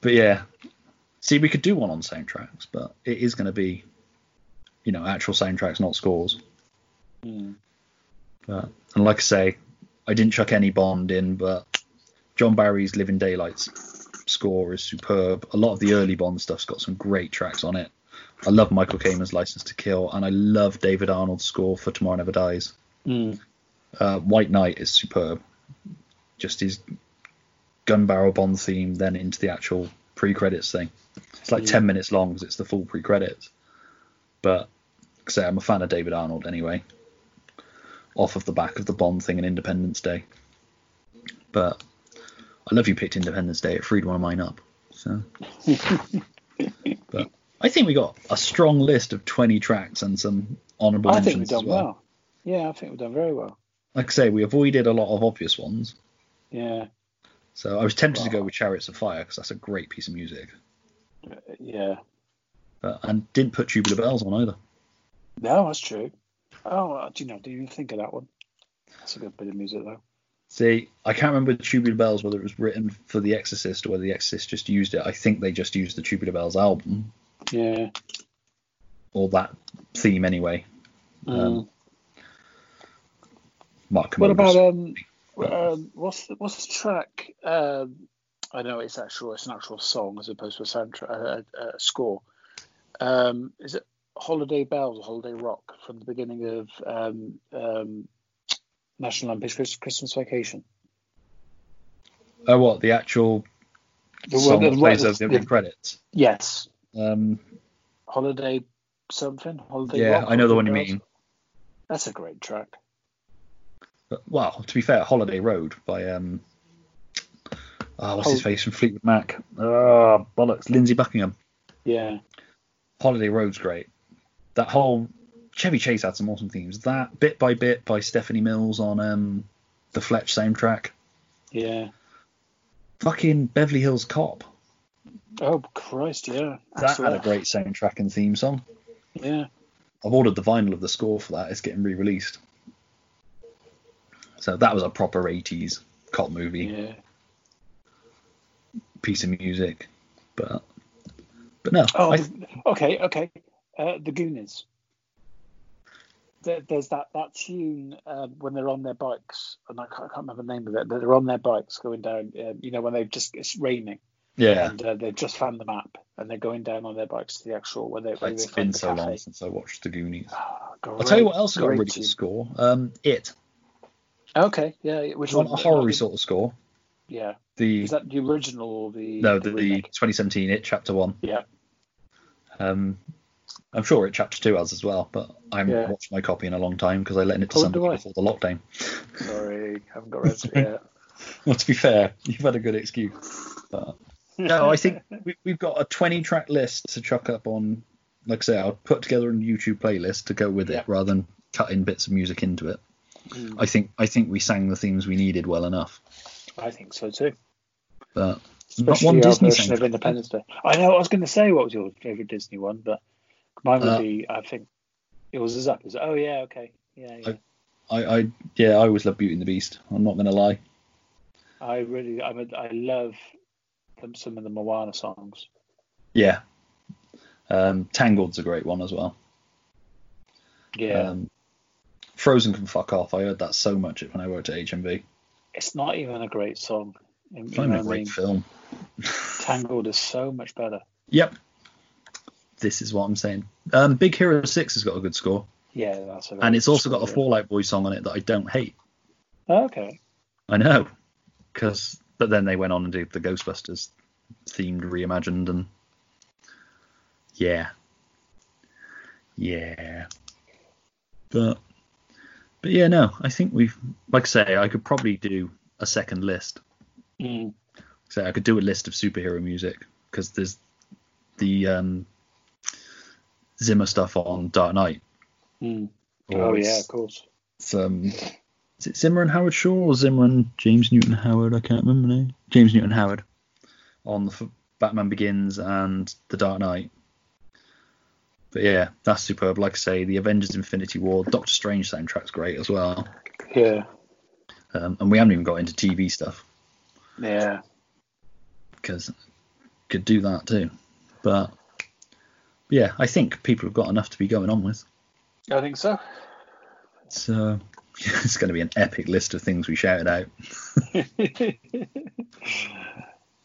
but 0.00 0.12
yeah. 0.12 0.42
See, 1.20 1.38
we 1.38 1.48
could 1.48 1.62
do 1.62 1.76
one 1.76 1.90
on 1.90 2.00
soundtracks, 2.00 2.66
but 2.70 2.94
it 3.04 3.18
is 3.18 3.34
going 3.34 3.46
to 3.46 3.52
be, 3.52 3.84
you 4.84 4.92
know, 4.92 5.06
actual 5.06 5.32
soundtracks, 5.32 5.80
not 5.80 5.94
scores. 5.94 6.38
Mm. 7.24 7.54
But, 8.46 8.68
and 8.94 9.04
like 9.04 9.18
I 9.18 9.20
say, 9.20 9.56
I 10.06 10.14
didn't 10.14 10.32
chuck 10.32 10.52
any 10.52 10.70
Bond 10.70 11.10
in, 11.10 11.36
but 11.36 11.66
John 12.36 12.54
Barry's 12.54 12.96
Living 12.96 13.18
Daylights 13.18 14.08
score 14.26 14.74
is 14.74 14.82
superb. 14.82 15.48
A 15.52 15.56
lot 15.56 15.72
of 15.72 15.80
the 15.80 15.94
early 15.94 16.14
Bond 16.14 16.40
stuff's 16.40 16.64
got 16.64 16.80
some 16.80 16.94
great 16.94 17.32
tracks 17.32 17.64
on 17.64 17.76
it. 17.76 17.90
I 18.46 18.50
love 18.50 18.70
Michael 18.70 18.98
Kamen's 18.98 19.32
License 19.32 19.64
to 19.64 19.74
Kill, 19.74 20.10
and 20.10 20.24
I 20.24 20.28
love 20.28 20.78
David 20.78 21.08
Arnold's 21.08 21.44
score 21.44 21.78
for 21.78 21.90
Tomorrow 21.90 22.16
Never 22.16 22.32
Dies. 22.32 22.74
Mm. 23.06 23.40
Uh, 23.98 24.18
White 24.20 24.50
Knight 24.50 24.78
is 24.78 24.90
superb. 24.90 25.40
Just 26.36 26.60
his 26.60 26.80
gun 27.84 28.06
barrel 28.06 28.32
Bond 28.32 28.58
theme, 28.60 28.94
then 28.94 29.16
into 29.16 29.38
the 29.40 29.50
actual 29.50 29.88
pre-credits 30.14 30.70
thing. 30.72 30.90
It's 31.40 31.52
like 31.52 31.64
Yeah. 31.64 31.72
ten 31.72 31.86
minutes 31.86 32.12
long 32.12 32.30
because 32.30 32.42
it's 32.42 32.56
the 32.56 32.64
full 32.64 32.84
pre-credits. 32.84 33.50
But 34.42 34.68
say 35.28 35.44
I'm 35.46 35.58
a 35.58 35.60
fan 35.60 35.82
of 35.82 35.88
David 35.88 36.12
Arnold 36.12 36.46
anyway. 36.46 36.82
Off 38.14 38.36
of 38.36 38.44
the 38.44 38.52
back 38.52 38.78
of 38.78 38.86
the 38.86 38.92
Bond 38.92 39.24
thing 39.24 39.38
and 39.38 39.46
Independence 39.46 40.00
Day. 40.00 40.24
But 41.52 41.82
I 42.70 42.74
love 42.74 42.88
you 42.88 42.94
picked 42.94 43.16
Independence 43.16 43.60
Day. 43.60 43.74
It 43.74 43.84
freed 43.84 44.04
one 44.04 44.14
of 44.14 44.20
mine 44.20 44.40
up. 44.40 44.60
So. 44.92 45.22
but 47.10 47.30
I 47.60 47.68
think 47.68 47.86
we 47.86 47.94
got 47.94 48.16
a 48.30 48.36
strong 48.36 48.78
list 48.78 49.12
of 49.12 49.24
20 49.24 49.60
tracks 49.60 50.02
and 50.02 50.18
some 50.18 50.56
honourable 50.80 51.10
I 51.10 51.14
mentions 51.14 51.34
think 51.34 51.38
we've 51.40 51.48
done 51.48 51.64
as 51.64 51.68
well. 51.68 51.84
well. 51.84 52.02
Yeah, 52.44 52.68
I 52.68 52.72
think 52.72 52.92
we've 52.92 52.98
done 53.00 53.14
very 53.14 53.32
well. 53.32 53.58
Like 53.94 54.06
I 54.06 54.10
say, 54.10 54.30
we 54.30 54.42
avoided 54.42 54.86
a 54.86 54.92
lot 54.92 55.14
of 55.14 55.22
obvious 55.24 55.58
ones. 55.58 55.94
Yeah. 56.50 56.86
So 57.54 57.78
I 57.78 57.84
was 57.84 57.94
tempted 57.94 58.24
to 58.24 58.30
go 58.30 58.42
with 58.42 58.52
Chariots 58.52 58.88
of 58.88 58.96
Fire 58.96 59.20
because 59.20 59.36
that's 59.36 59.52
a 59.52 59.56
great 59.56 59.88
piece 59.88 60.08
of 60.08 60.14
music. 60.14 60.48
Yeah. 61.60 61.96
But 62.80 63.00
and 63.04 63.32
didn't 63.32 63.52
put 63.52 63.68
Tubular 63.68 63.96
Bells 63.96 64.22
on 64.22 64.34
either. 64.34 64.56
No, 65.40 65.66
that's 65.66 65.78
true. 65.78 66.10
Oh, 66.66 66.92
uh, 66.92 67.10
do 67.14 67.24
you 67.24 67.28
know? 67.28 67.36
Didn't 67.36 67.52
even 67.52 67.68
think 67.68 67.92
of 67.92 67.98
that 67.98 68.12
one. 68.12 68.28
That's 68.98 69.16
a 69.16 69.20
good 69.20 69.36
bit 69.36 69.48
of 69.48 69.54
music 69.54 69.84
though. 69.84 70.00
See, 70.48 70.88
I 71.04 71.12
can't 71.12 71.32
remember 71.32 71.54
Tubular 71.54 71.96
Bells 71.96 72.22
whether 72.22 72.38
it 72.38 72.42
was 72.42 72.58
written 72.58 72.90
for 73.06 73.20
The 73.20 73.34
Exorcist 73.34 73.86
or 73.86 73.90
whether 73.90 74.02
The 74.02 74.12
Exorcist 74.12 74.48
just 74.48 74.68
used 74.68 74.94
it. 74.94 75.02
I 75.04 75.12
think 75.12 75.40
they 75.40 75.52
just 75.52 75.74
used 75.74 75.96
the 75.96 76.02
Tubular 76.02 76.32
Bells 76.32 76.56
album 76.56 77.12
Yeah. 77.50 77.90
or 79.12 79.28
that 79.30 79.54
theme 79.94 80.24
anyway. 80.24 80.64
Mm. 81.26 81.38
Um, 81.38 81.68
Mark 83.90 84.14
what 84.16 84.30
about 84.30 84.56
um, 84.56 84.94
um, 85.38 85.90
what's 85.94 86.26
the, 86.26 86.34
what's 86.38 86.66
the 86.66 86.72
track? 86.72 87.32
Um, 87.44 88.08
I 88.52 88.62
know 88.62 88.80
it's 88.80 88.98
actual. 88.98 89.32
It's 89.34 89.46
an 89.46 89.52
actual 89.54 89.78
song 89.78 90.18
as 90.20 90.28
opposed 90.28 90.58
to 90.58 90.62
a 90.62 90.66
soundtrack, 90.66 91.10
a, 91.10 91.44
a, 91.58 91.80
score. 91.80 92.22
Um, 93.00 93.52
is 93.58 93.74
it 93.74 93.84
Holiday 94.16 94.64
Bells 94.64 94.98
or 94.98 95.04
Holiday 95.04 95.32
Rock 95.32 95.74
from 95.86 95.98
the 95.98 96.04
beginning 96.04 96.44
of 96.46 96.68
um, 96.86 97.34
um, 97.52 98.08
National 98.98 99.32
Lampoon's 99.32 99.76
Christmas 99.76 100.14
Vacation? 100.14 100.62
Oh, 102.46 102.58
what 102.58 102.80
the 102.80 102.92
actual 102.92 103.44
The 104.28 104.38
song 104.38 104.62
that 104.62 104.74
plays 104.74 105.02
the- 105.02 105.08
over 105.08 105.18
the 105.34 105.38
the- 105.40 105.46
credits? 105.46 105.98
Yes, 106.12 106.68
Um, 106.96 107.40
Holiday 108.06 108.62
something. 109.10 109.58
Holiday. 109.58 109.98
yeah, 110.00 110.10
Rock, 110.20 110.24
I 110.28 110.36
know 110.36 110.46
the 110.46 110.54
one 110.54 110.66
you 110.66 110.72
Bells. 110.72 110.88
mean. 110.90 111.00
That's 111.88 112.06
a 112.06 112.12
great 112.12 112.40
track. 112.40 112.68
Well, 114.28 114.64
to 114.66 114.74
be 114.74 114.80
fair, 114.80 115.04
Holiday 115.04 115.40
Road 115.40 115.74
by 115.86 116.10
um, 116.10 116.40
oh, 117.98 118.16
what's 118.16 118.30
his 118.30 118.42
face 118.42 118.62
from 118.62 118.72
Fleetwood 118.72 119.04
Mac? 119.04 119.42
Oh, 119.58 120.26
bollocks, 120.36 120.70
Lindsey 120.70 120.94
Buckingham. 120.94 121.34
Yeah. 121.84 122.18
Holiday 123.00 123.28
Road's 123.28 123.58
great. 123.58 123.88
That 124.54 124.68
whole 124.68 125.08
Chevy 125.52 125.78
Chase 125.78 126.02
had 126.02 126.16
some 126.16 126.28
awesome 126.28 126.48
themes. 126.48 126.80
That 126.80 127.18
bit 127.18 127.38
by 127.38 127.54
bit 127.54 127.84
by 127.84 128.00
Stephanie 128.00 128.40
Mills 128.40 128.80
on 128.80 129.00
um, 129.00 129.44
the 129.92 130.00
Fletch 130.00 130.34
soundtrack. 130.34 130.90
Yeah. 131.52 131.88
Fucking 133.00 133.46
Beverly 133.46 133.80
Hills 133.80 134.04
Cop. 134.04 134.44
Oh 135.40 135.62
Christ, 135.74 136.28
yeah. 136.28 136.58
That 136.76 136.96
had 136.96 137.12
a 137.12 137.18
great 137.18 137.42
soundtrack 137.42 137.98
and 137.98 138.12
theme 138.12 138.36
song. 138.36 138.62
Yeah. 139.14 139.46
I've 140.04 140.12
ordered 140.12 140.34
the 140.34 140.42
vinyl 140.42 140.72
of 140.72 140.80
the 140.80 140.88
score 140.88 141.18
for 141.18 141.32
that. 141.32 141.50
It's 141.50 141.60
getting 141.60 141.82
re-released. 141.82 142.38
So 144.44 144.58
that 144.58 144.74
was 144.74 144.82
a 144.82 144.90
proper 144.90 145.22
80s 145.22 145.80
cop 146.10 146.30
movie 146.30 146.66
Yeah. 146.66 146.92
piece 149.00 149.24
of 149.24 149.30
music. 149.30 149.88
But 150.36 150.62
but 151.62 151.72
no, 151.72 151.86
Oh, 151.94 152.12
I, 152.12 152.22
okay, 152.66 152.98
okay. 152.98 153.30
Uh, 153.78 153.94
the 154.02 154.12
Goonies. 154.12 154.66
There, 156.42 156.60
there's 156.60 156.88
that 156.88 157.06
that 157.14 157.32
tune 157.34 157.96
um, 158.06 158.34
when 158.38 158.52
they're 158.52 158.68
on 158.68 158.82
their 158.82 158.92
bikes, 158.92 159.56
and 159.70 159.80
I 159.80 159.86
can't, 159.86 160.10
I 160.10 160.14
can't 160.14 160.26
remember 160.28 160.42
the 160.42 160.52
name 160.52 160.68
of 160.68 160.74
it. 160.74 160.88
But 160.88 161.00
they're 161.00 161.14
on 161.14 161.24
their 161.24 161.38
bikes 161.38 161.78
going 161.78 162.02
down. 162.02 162.34
Uh, 162.38 162.52
you 162.60 162.70
know, 162.70 162.82
when 162.82 162.92
they've 162.92 163.08
just 163.08 163.34
it's 163.34 163.56
raining 163.56 163.98
yeah. 164.36 164.66
and 164.66 164.82
uh, 164.84 164.92
they've 164.92 165.14
just 165.14 165.38
found 165.38 165.58
the 165.58 165.64
map 165.64 165.96
and 166.18 166.28
they're 166.28 166.36
going 166.36 166.64
down 166.64 166.84
on 166.84 166.96
their 166.96 167.06
bikes 167.06 167.38
to 167.38 167.48
the 167.48 167.54
actual 167.56 167.88
where 167.88 168.02
they. 168.02 168.12
Where 168.12 168.30
It's 168.32 168.44
they 168.44 168.52
been 168.62 168.74
so 168.74 168.88
cafe. 168.88 169.00
long 169.02 169.16
since 169.16 169.40
I 169.40 169.48
watched 169.48 169.84
The 169.84 169.88
Goonies. 169.88 170.28
Ah, 170.32 170.72
I'll 170.84 170.98
tell 170.98 171.18
you 171.18 171.24
what 171.24 171.36
else 171.36 171.56
got 171.56 171.64
a 171.64 171.70
really 171.70 171.86
good 171.86 172.04
score. 172.04 172.46
Um, 172.58 172.92
It. 173.02 173.32
Okay, 174.36 174.74
yeah. 174.82 175.12
Which 175.14 175.32
one? 175.34 175.46
a 175.46 175.56
horror 175.56 175.90
sort 175.92 176.12
of 176.14 176.20
score. 176.20 176.52
Yeah. 177.08 177.34
The 177.56 177.84
Is 177.84 177.90
that 177.90 178.08
the 178.08 178.18
original 178.18 178.68
or 178.68 178.90
the? 178.92 179.20
no, 179.20 179.38
the, 179.38 179.50
the 179.50 179.56
remake? 179.56 179.84
2017 179.92 180.50
It 180.50 180.64
Chapter 180.64 180.92
One. 180.94 181.14
Yeah. 181.22 181.42
Um, 182.58 182.98
I'm 183.72 183.82
sure 183.84 184.06
It 184.06 184.14
Chapter 184.14 184.40
Two 184.40 184.56
has 184.56 184.72
as 184.72 184.82
well, 184.84 185.08
but 185.12 185.30
I 185.52 185.58
haven't 185.58 185.74
Yeah. 185.74 185.90
watched 185.90 186.10
my 186.12 186.20
copy 186.20 186.46
in 186.46 186.54
a 186.54 186.58
long 186.58 186.76
time 186.76 187.02
because 187.02 187.16
I 187.16 187.24
lent 187.24 187.42
it 187.42 187.50
to 187.50 187.58
Oh, 187.58 187.62
somebody 187.62 187.96
before 187.96 188.12
the 188.14 188.22
lockdown. 188.22 188.58
Sorry, 189.16 189.76
I 189.76 189.80
haven't 189.94 190.10
got 190.10 190.18
around 190.20 190.36
to 190.38 190.58
it 190.58 190.68
yet. 190.68 190.82
Well, 191.46 191.54
to 191.54 191.66
be 191.66 191.74
fair, 191.74 192.12
you've 192.24 192.40
had 192.40 192.56
a 192.56 192.58
good 192.60 192.74
excuse. 192.74 193.12
But 193.70 193.94
no, 194.36 194.68
I 194.68 194.74
think 194.76 195.00
we, 195.24 195.36
we've 195.44 195.58
got 195.60 195.80
a 195.80 195.84
20 195.84 196.22
track 196.22 196.48
list 196.48 196.92
to 196.94 197.00
chuck 197.00 197.28
up 197.28 197.46
on. 197.46 197.84
Like 198.26 198.40
I 198.40 198.42
say, 198.42 198.58
I'll 198.58 198.72
put 198.82 199.02
together 199.02 199.30
a 199.30 199.32
YouTube 199.32 199.78
playlist 199.78 200.24
to 200.26 200.34
go 200.34 200.50
with 200.50 200.70
Yeah. 200.70 200.78
it 200.80 200.88
rather 200.88 201.04
than 201.12 201.26
cutting 201.52 201.84
bits 201.84 202.08
of 202.08 202.12
music 202.14 202.42
into 202.42 202.68
it. 202.68 202.80
Mm, 203.28 203.56
I 203.58 203.66
think 203.66 203.90
I 203.98 204.06
think 204.06 204.30
we 204.30 204.40
sang 204.40 204.68
the 204.68 204.76
themes 204.76 205.06
we 205.06 205.16
needed 205.16 205.46
well 205.46 205.64
enough. 205.64 206.00
I 206.58 206.70
think 206.70 206.92
so 206.92 207.10
too. 207.10 207.32
But 208.14 208.40
not 208.78 209.00
one 209.02 209.20
Disney 209.20 209.50
version 209.50 209.72
of. 209.72 209.82
Independence 209.82 210.28
Day. 210.28 210.44
I 210.64 210.76
know. 210.76 210.94
I 210.94 210.98
was 210.98 211.08
going 211.08 211.20
to 211.20 211.26
say 211.26 211.52
what 211.52 211.64
was 211.64 211.74
your 211.74 211.90
favorite 212.02 212.28
Disney 212.28 212.58
one, 212.58 212.78
but 212.84 213.00
mine 213.62 213.80
would 213.80 213.88
Uh, 213.88 213.98
be. 213.98 214.26
I 214.28 214.42
think 214.42 214.68
yours 215.32 215.56
is 215.56 215.68
up. 215.68 215.84
Is 215.84 215.94
it? 215.94 216.00
Oh 216.02 216.14
yeah. 216.14 216.40
Okay. 216.42 216.72
Yeah. 216.96 217.16
yeah. 217.16 217.32
I, 217.90 218.04
I 218.04 218.26
yeah, 218.56 218.70
I 218.70 218.86
always 218.86 219.04
love 219.04 219.18
Beauty 219.18 219.34
and 219.34 219.42
the 219.42 219.46
Beast. 219.46 219.78
I'm 219.90 220.04
not 220.04 220.16
gonna 220.16 220.30
lie. 220.30 220.58
I 221.60 221.78
really. 221.78 222.22
I'm. 222.22 222.38
A, 222.38 222.56
I 222.56 222.70
love 222.72 223.14
them, 224.00 224.14
some 224.14 224.38
of 224.38 224.44
the 224.44 224.50
Moana 224.50 224.94
songs. 224.94 225.48
Yeah. 226.12 226.40
Um, 227.50 227.88
Tangled's 227.92 228.38
a 228.38 228.42
great 228.42 228.64
one 228.64 228.80
as 228.82 228.92
well. 228.92 229.16
Yeah. 230.76 231.10
Um, 231.10 231.30
Frozen 232.24 232.54
can 232.54 232.64
fuck 232.64 232.94
off. 232.94 233.12
I 233.12 233.20
heard 233.20 233.40
that 233.40 233.54
so 233.54 233.76
much 233.76 234.02
when 234.02 234.18
I 234.24 234.28
worked 234.28 234.48
at 234.48 234.56
HMV. 234.56 235.02
it's 235.52 235.74
not 235.74 235.96
even 235.96 236.22
a 236.22 236.26
great 236.26 236.56
song. 236.56 236.94
It's 237.34 237.54
not 237.54 237.66
even 237.66 237.80
a 237.80 237.82
great 237.82 237.98
mean? 237.98 238.06
film. 238.06 238.44
Tangled 239.40 239.86
is 239.86 239.98
so 239.98 240.32
much 240.32 240.54
better. 240.54 240.80
Yep. 241.10 241.34
This 242.60 242.80
is 242.80 242.94
what 242.94 243.04
I'm 243.04 243.14
saying. 243.14 243.46
Um, 243.74 243.96
Big 243.96 244.14
Hero 244.14 244.42
6 244.42 244.72
has 244.72 244.84
got 244.84 244.96
a 244.96 245.00
good 245.00 245.14
score. 245.14 245.44
Yeah, 245.74 246.00
that's 246.06 246.32
a 246.32 246.36
And 246.36 246.56
it's 246.56 246.66
also 246.66 246.88
got 246.88 247.02
a 247.02 247.06
Fall 247.06 247.34
Out 247.34 247.46
Boy 247.50 247.60
song 247.60 247.84
on 247.84 247.92
it 247.92 248.04
that 248.04 248.12
I 248.12 248.20
don't 248.20 248.50
hate. 248.50 248.74
yeah. 249.46 249.64
Okay. 249.64 250.00
I 250.48 250.56
know. 250.56 250.86
Cause, 251.52 252.00
but 252.16 252.30
then 252.30 252.46
they 252.46 252.56
went 252.56 252.72
on 252.72 252.84
and 252.84 252.92
did 252.94 253.12
the 253.12 253.20
Ghostbusters 253.20 253.90
themed 254.46 254.80
reimagined 254.80 255.50
and 255.50 255.66
yeah. 257.34 257.68
Yeah. 259.36 260.06
But 261.28 261.58
but 262.64 262.72
yeah, 262.72 262.88
no, 262.88 263.10
I 263.20 263.28
think 263.28 263.52
we've 263.52 263.76
like 264.10 264.22
I 264.22 264.26
say, 264.26 264.56
I 264.56 264.68
could 264.68 264.82
probably 264.82 265.18
do 265.18 265.50
a 265.80 265.84
second 265.84 266.24
list. 266.24 266.60
Mm. 267.20 267.52
So 268.08 268.24
I 268.24 268.32
could 268.32 268.42
do 268.42 268.58
a 268.58 268.62
list 268.62 268.88
of 268.88 268.94
superhero 268.94 269.42
music 269.42 269.84
because 270.10 270.30
there's 270.30 270.56
the 271.36 271.66
um, 271.66 272.06
Zimmer 273.62 273.84
stuff 273.84 274.16
on 274.16 274.48
Dark 274.48 274.74
Knight. 274.74 275.02
Mm. 275.60 275.90
Oh 276.32 276.54
yeah, 276.54 276.80
of 276.80 276.88
course. 276.88 277.26
It's, 277.58 277.74
um, 277.74 278.06
is 278.78 278.86
it 278.86 278.96
Zimmer 278.96 279.20
and 279.20 279.30
Howard 279.30 279.52
Shore 279.52 279.88
or 279.88 279.94
Zimmer 279.94 280.24
and 280.24 280.48
James 280.56 280.90
Newton 280.90 281.12
Howard? 281.12 281.54
I 281.54 281.60
can't 281.60 281.84
remember 281.84 282.08
now. 282.08 282.28
James 282.48 282.72
Newton 282.72 282.92
Howard 282.92 283.24
on 284.06 284.24
the 284.24 284.32
f- 284.32 284.48
Batman 284.78 285.10
Begins 285.10 285.58
and 285.58 286.14
The 286.28 286.38
Dark 286.38 286.60
Knight. 286.60 286.90
But 288.54 288.62
yeah, 288.62 288.88
that's 289.02 289.22
superb. 289.22 289.58
Like 289.58 289.72
I 289.72 289.76
say, 289.76 290.04
the 290.04 290.16
Avengers 290.16 290.54
Infinity 290.54 290.98
War, 291.00 291.24
Doctor 291.24 291.52
Strange 291.52 291.90
soundtrack's 291.90 292.30
great 292.30 292.58
as 292.58 292.70
well. 292.70 293.06
Yeah. 293.54 293.82
Um, 294.72 294.96
and 295.00 295.10
we 295.10 295.18
haven't 295.18 295.32
even 295.32 295.44
got 295.44 295.56
into 295.56 295.74
TV 295.74 296.10
stuff 296.10 296.44
Yeah. 297.18 297.60
because 298.76 299.12
could 299.88 300.04
do 300.04 300.20
that 300.22 300.46
too. 300.46 300.70
But 301.22 301.52
yeah, 302.70 302.92
I 302.98 303.06
think 303.08 303.42
people 303.42 303.66
have 303.66 303.74
got 303.74 303.88
enough 303.88 304.10
to 304.10 304.18
be 304.18 304.28
going 304.28 304.50
on 304.50 304.62
with. 304.62 304.84
I 305.50 305.60
think 305.60 305.76
so. 305.76 305.98
So 307.08 307.58
it's 307.98 308.36
going 308.36 308.48
to 308.48 308.54
be 308.54 308.60
an 308.60 308.70
epic 308.76 309.08
list 309.08 309.34
of 309.34 309.42
things 309.42 309.66
we 309.68 309.74
shouted 309.76 310.06
out. 310.08 310.26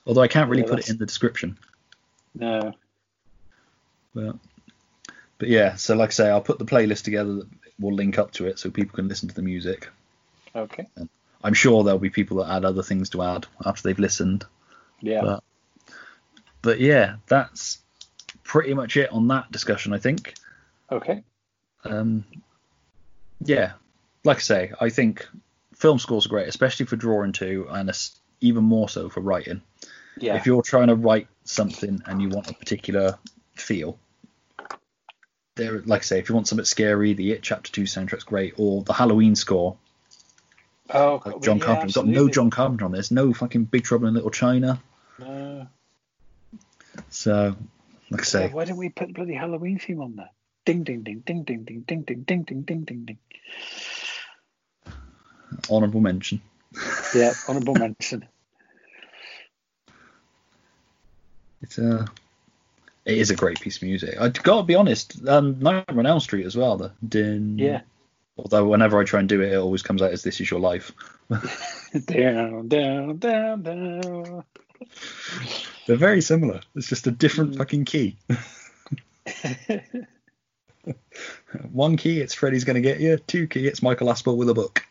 Although 0.06 0.22
I 0.22 0.28
can't 0.28 0.50
really 0.50 0.64
Yeah, 0.64 0.70
put 0.70 0.80
it 0.80 0.90
in 0.90 0.98
the 0.98 1.06
description. 1.06 1.58
no. 2.36 2.74
But 4.16 4.38
but 5.40 5.48
yeah, 5.48 5.76
so 5.76 5.96
like 5.96 6.10
I 6.10 6.12
say, 6.12 6.30
I'll 6.30 6.42
put 6.42 6.60
the 6.60 6.66
playlist 6.66 7.04
together 7.04 7.36
that 7.36 7.48
will 7.80 7.94
link 7.94 8.20
up 8.20 8.32
to 8.34 8.46
it 8.46 8.60
so 8.60 8.70
people 8.70 8.96
can 8.96 9.08
listen 9.08 9.30
to 9.30 9.36
the 9.36 9.42
music. 9.42 9.90
Okay. 10.56 10.86
I'm 11.44 11.54
sure 11.54 11.84
there'll 11.84 12.00
be 12.00 12.10
people 12.10 12.38
that 12.38 12.52
add 12.52 12.66
other 12.66 12.84
things 12.84 13.10
to 13.12 13.24
add 13.24 13.48
after 13.66 13.84
they've 13.84 13.98
listened. 13.98 14.46
Yeah. 15.02 15.22
But 15.22 15.44
but 16.62 16.80
yeah, 16.82 17.16
that's 17.28 17.80
pretty 18.44 18.74
much 18.74 18.98
it 18.98 19.12
on 19.12 19.30
that 19.30 19.52
discussion, 19.52 19.94
I 19.94 19.98
think. 19.98 20.34
okay. 20.92 21.24
Um, 21.86 22.26
yeah, 23.42 23.72
like 24.26 24.38
I 24.38 24.42
say, 24.42 24.72
I 24.82 24.90
think 24.90 25.26
film 25.74 25.98
scores 25.98 26.26
are 26.26 26.30
great, 26.30 26.50
especially 26.50 26.86
for 26.86 26.98
drawing 26.98 27.32
to, 27.34 27.68
and 27.70 27.90
even 28.42 28.66
more 28.66 28.90
so 28.90 29.08
for 29.08 29.22
writing. 29.22 29.62
Yeah. 30.18 30.36
If 30.36 30.46
you're 30.46 30.62
trying 30.62 30.88
to 30.88 30.96
write 30.96 31.30
something 31.46 32.02
and 32.06 32.22
you 32.22 32.28
want 32.28 32.52
a 32.52 32.54
particular 32.54 33.18
feel, 33.54 33.98
there, 35.60 35.82
like 35.86 36.02
I 36.02 36.04
say, 36.04 36.20
if 36.20 36.30
you 36.30 36.36
want 36.36 36.48
something 36.48 36.66
scary, 36.66 37.14
the 37.14 37.32
It 37.32 37.44
Chapter 37.44 37.72
Two 37.72 37.84
soundtrack's 37.84 38.24
great, 38.24 38.56
or 38.58 38.84
the 38.84 38.94
Halloween 38.94 39.36
score, 39.36 39.78
oh, 40.90 41.22
like 41.24 41.26
well, 41.26 41.40
John 41.40 41.58
yeah, 41.60 41.66
Carpenter. 41.66 41.86
We've 41.88 41.94
got 41.94 42.08
no. 42.08 42.30
John 42.30 42.50
Carpenter 42.50 42.86
on 42.86 42.92
this, 42.92 43.12
no 43.12 43.34
fucking 43.34 43.66
Big 43.66 43.84
Trouble 43.84 44.08
in 44.08 44.14
Little 44.16 44.32
China. 44.32 44.80
No. 45.20 45.68
So, 47.10 47.56
like 48.10 48.22
I 48.22 48.24
Yeah, 48.24 48.24
say, 48.24 48.48
why 48.50 48.66
didn't 48.66 48.78
we 48.78 48.90
put 48.90 49.08
the 49.08 49.14
bloody 49.14 49.34
Halloween 49.36 49.80
theme 49.80 50.02
on 50.02 50.16
there? 50.16 50.32
Ding 50.66 50.84
ding 50.84 51.04
ding 51.04 51.20
ding 51.20 51.44
ding 51.44 51.64
ding 51.64 51.84
ding 51.84 52.04
ding 52.04 52.24
ding 52.24 52.44
ding 52.44 52.62
ding 52.64 52.84
ding 52.84 53.06
ding. 53.06 53.18
honourable 55.70 56.02
mention. 56.02 56.42
Yeah, 57.16 57.34
honourable 57.48 57.76
mention. 57.76 58.28
It's 61.62 61.78
a, 61.78 62.08
it 63.10 63.18
is 63.18 63.30
a 63.32 63.36
great 63.36 63.60
piece 63.60 63.78
of 63.78 63.84
music. 63.84 64.20
I 64.20 64.30
gotta 64.30 64.64
be 64.64 64.76
honest. 64.76 65.28
Um, 65.28 65.60
Nightmare 65.60 66.00
on 66.00 66.06
Elm 66.06 66.20
Street 66.20 66.46
as 66.46 66.56
well. 66.56 66.78
The 66.78 66.92
din. 67.08 67.58
Yeah. 67.58 67.82
Although 68.38 68.68
whenever 68.68 69.00
I 69.00 69.04
try 69.04 69.20
and 69.20 69.28
do 69.28 69.42
it, 69.42 69.52
it 69.52 69.58
always 69.58 69.82
comes 69.82 70.02
out 70.02 70.12
as 70.12 70.24
"This 70.24 70.40
Is 70.40 70.50
Your 70.50 70.60
Life." 70.62 70.92
down, 72.06 72.68
down, 72.70 73.18
down, 73.18 73.62
down. 73.64 74.44
They're 75.88 75.98
very 75.98 76.22
similar. 76.22 76.62
It's 76.76 76.88
just 76.88 77.08
a 77.08 77.12
different 77.12 77.56
Mm. 77.56 77.58
fucking 77.58 77.86
key. 77.86 78.16
One 81.72 81.98
key, 81.98 82.22
it's 82.22 82.34
Freddy's 82.34 82.64
gonna 82.64 82.82
get 82.82 83.00
you. 83.00 83.18
Two 83.18 83.48
key, 83.48 83.68
it's 83.68 83.82
Michael 83.82 84.08
Aspel 84.08 84.38
with 84.38 84.50
a 84.50 84.54
book. 84.54 84.84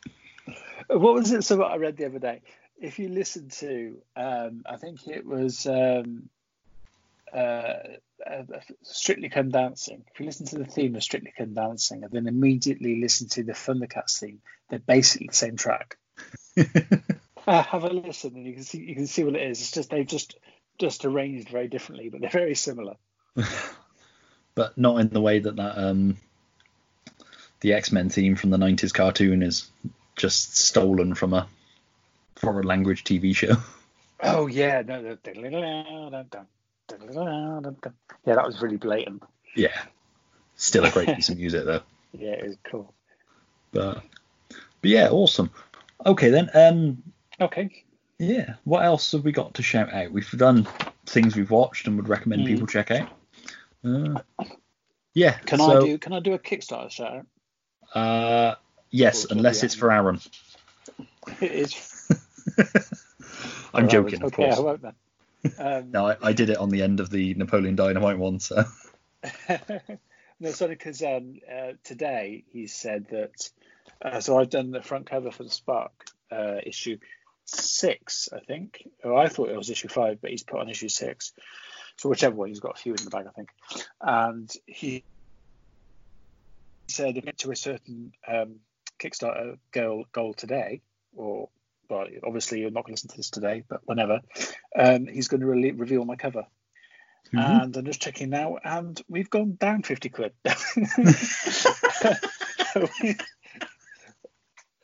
what 0.88 1.14
was 1.14 1.32
it? 1.32 1.44
So 1.44 1.56
what 1.56 1.70
I 1.72 1.76
read 1.76 1.96
the 1.96 2.06
other 2.06 2.18
day. 2.18 2.42
If 2.80 2.98
you 2.98 3.08
listen 3.08 3.48
to, 3.58 3.96
um, 4.16 4.62
I 4.68 4.76
think 4.76 5.08
it 5.08 5.24
was 5.26 5.66
um, 5.66 6.28
uh, 7.32 7.74
uh, 8.26 8.42
Strictly 8.82 9.28
Come 9.28 9.50
Dancing. 9.50 10.04
If 10.12 10.20
you 10.20 10.26
listen 10.26 10.46
to 10.46 10.58
the 10.58 10.64
theme 10.64 10.94
of 10.96 11.02
Strictly 11.02 11.32
Come 11.36 11.54
Dancing 11.54 12.04
and 12.04 12.12
then 12.12 12.26
immediately 12.26 13.00
listen 13.00 13.28
to 13.30 13.42
the 13.42 13.52
Thundercats 13.52 14.18
theme, 14.18 14.40
they're 14.68 14.78
basically 14.78 15.28
the 15.28 15.36
same 15.36 15.56
track. 15.56 15.96
Uh, 17.46 17.62
have 17.62 17.84
a 17.84 17.88
listen 17.88 18.34
and 18.36 18.46
you 18.46 18.52
can 18.52 18.62
see 18.62 18.78
you 18.78 18.94
can 18.94 19.06
see 19.06 19.24
what 19.24 19.34
it 19.34 19.40
is. 19.40 19.60
It's 19.60 19.70
just 19.70 19.88
they've 19.88 20.06
just 20.06 20.36
just 20.78 21.06
arranged 21.06 21.48
very 21.48 21.66
differently, 21.66 22.10
but 22.10 22.20
they're 22.20 22.28
very 22.28 22.54
similar. 22.54 22.96
but 24.54 24.76
not 24.76 25.00
in 25.00 25.08
the 25.08 25.20
way 25.22 25.38
that 25.38 25.56
that 25.56 25.78
um, 25.78 26.18
the 27.60 27.72
X 27.72 27.90
Men 27.90 28.10
theme 28.10 28.36
from 28.36 28.50
the 28.50 28.58
'90s 28.58 28.92
cartoon 28.92 29.42
is 29.42 29.70
just 30.16 30.58
stolen 30.58 31.14
from 31.14 31.32
a 31.32 31.48
foreign 32.36 32.66
language 32.66 33.04
TV 33.04 33.34
show. 33.34 33.56
Oh 34.22 34.46
yeah, 34.46 34.82
no, 34.82 35.16
yeah, 36.90 38.34
that 38.34 38.46
was 38.46 38.60
really 38.62 38.76
blatant. 38.76 39.22
yeah, 39.54 39.82
still 40.56 40.84
a 40.84 40.90
great 40.90 41.08
piece 41.14 41.28
of 41.28 41.38
music 41.38 41.64
though. 41.64 41.82
Yeah, 42.12 42.32
it 42.32 42.46
was 42.46 42.56
cool. 42.70 42.94
But 43.72 44.02
but 44.80 44.90
yeah, 44.90 45.08
awesome. 45.10 45.50
Okay 46.06 46.30
then, 46.30 46.50
um, 46.54 47.02
Okay, 47.40 47.84
yeah, 48.18 48.54
what 48.64 48.84
else 48.84 49.12
have 49.12 49.24
we 49.24 49.32
got 49.32 49.54
to 49.54 49.62
shout 49.62 49.92
out? 49.92 50.10
We've 50.12 50.30
done 50.30 50.66
things 51.06 51.36
we've 51.36 51.50
watched 51.50 51.86
and 51.86 51.96
would 51.96 52.08
recommend 52.08 52.42
Mm. 52.42 52.46
people 52.46 52.66
check 52.66 52.90
out. 52.90 53.08
Uh, 53.84 54.20
yeah, 55.14 55.32
can 55.38 55.58
so, 55.58 55.76
I 55.76 55.80
do 55.86 55.98
can 55.98 56.12
I 56.12 56.20
do 56.20 56.32
a 56.34 56.38
Kickstarter 56.38 56.90
shout 56.90 57.24
out? 57.94 57.98
Uh, 58.00 58.54
yes, 58.90 59.26
unless 59.30 59.62
it's 59.62 59.74
for 59.74 59.90
Aaron. 59.92 60.20
It 61.42 61.52
is. 61.52 62.08
I'm 63.74 63.84
Well, 63.84 63.88
joking, 63.88 64.22
of 64.22 64.32
Okay, 64.32 64.44
I 64.44 64.48
course. 64.48 64.58
won't 64.60 64.82
then. 64.82 64.94
Um, 65.58 65.90
No, 65.90 66.06
I, 66.06 66.16
I 66.22 66.32
did 66.32 66.50
it 66.50 66.58
on 66.58 66.68
the 66.68 66.82
end 66.82 67.00
of 67.00 67.10
the 67.10 67.34
Napoleon 67.34 67.76
Dynamite 67.76 68.18
one, 68.18 68.40
so 68.40 68.64
no, 70.40 70.50
sorry, 70.50 70.74
because 70.74 71.02
um, 71.02 71.40
uh, 71.50 71.72
today 71.84 72.44
he 72.50 72.66
said 72.66 73.06
that. 73.10 73.50
Uh, 74.00 74.20
so 74.20 74.38
I've 74.38 74.50
done 74.50 74.70
the 74.70 74.82
front 74.82 75.06
cover 75.06 75.30
for 75.30 75.42
the 75.42 75.50
Spark 75.50 75.92
uh, 76.30 76.56
issue 76.64 76.98
six, 77.44 78.28
I 78.32 78.40
think. 78.40 78.86
Or 79.02 79.16
I 79.16 79.28
thought 79.28 79.48
it 79.48 79.56
was 79.56 79.70
issue 79.70 79.88
five, 79.88 80.20
but 80.20 80.30
he's 80.30 80.44
put 80.44 80.60
on 80.60 80.68
issue 80.68 80.88
six. 80.88 81.32
So 81.96 82.08
whichever 82.08 82.36
one, 82.36 82.48
he's 82.48 82.60
got 82.60 82.76
a 82.76 82.80
few 82.80 82.94
in 82.94 83.02
the 83.02 83.10
bag, 83.10 83.26
I 83.26 83.32
think. 83.32 83.48
And 84.00 84.52
he 84.66 85.04
said 86.88 87.10
if 87.10 87.16
you 87.16 87.22
get 87.22 87.38
to 87.38 87.50
a 87.50 87.56
certain 87.56 88.12
um, 88.26 88.56
Kickstarter 89.00 89.58
goal 89.72 90.04
goal 90.12 90.34
today, 90.34 90.80
or 91.16 91.48
well, 91.88 92.06
obviously 92.26 92.60
you're 92.60 92.70
not 92.70 92.84
going 92.84 92.94
to 92.96 93.00
listen 93.02 93.10
to 93.10 93.16
this 93.16 93.30
today, 93.30 93.64
but 93.68 93.80
whenever, 93.84 94.20
um, 94.78 95.06
he's 95.06 95.28
going 95.28 95.40
to 95.40 95.46
re- 95.46 95.70
reveal 95.72 96.04
my 96.04 96.16
cover. 96.16 96.46
Mhm. 97.32 97.62
And 97.64 97.76
I'm 97.76 97.84
just 97.84 98.00
checking 98.00 98.30
now, 98.30 98.56
and 98.64 99.00
we've 99.08 99.28
gone 99.28 99.56
down 99.60 99.82
50 99.82 100.08
quid. 100.08 100.32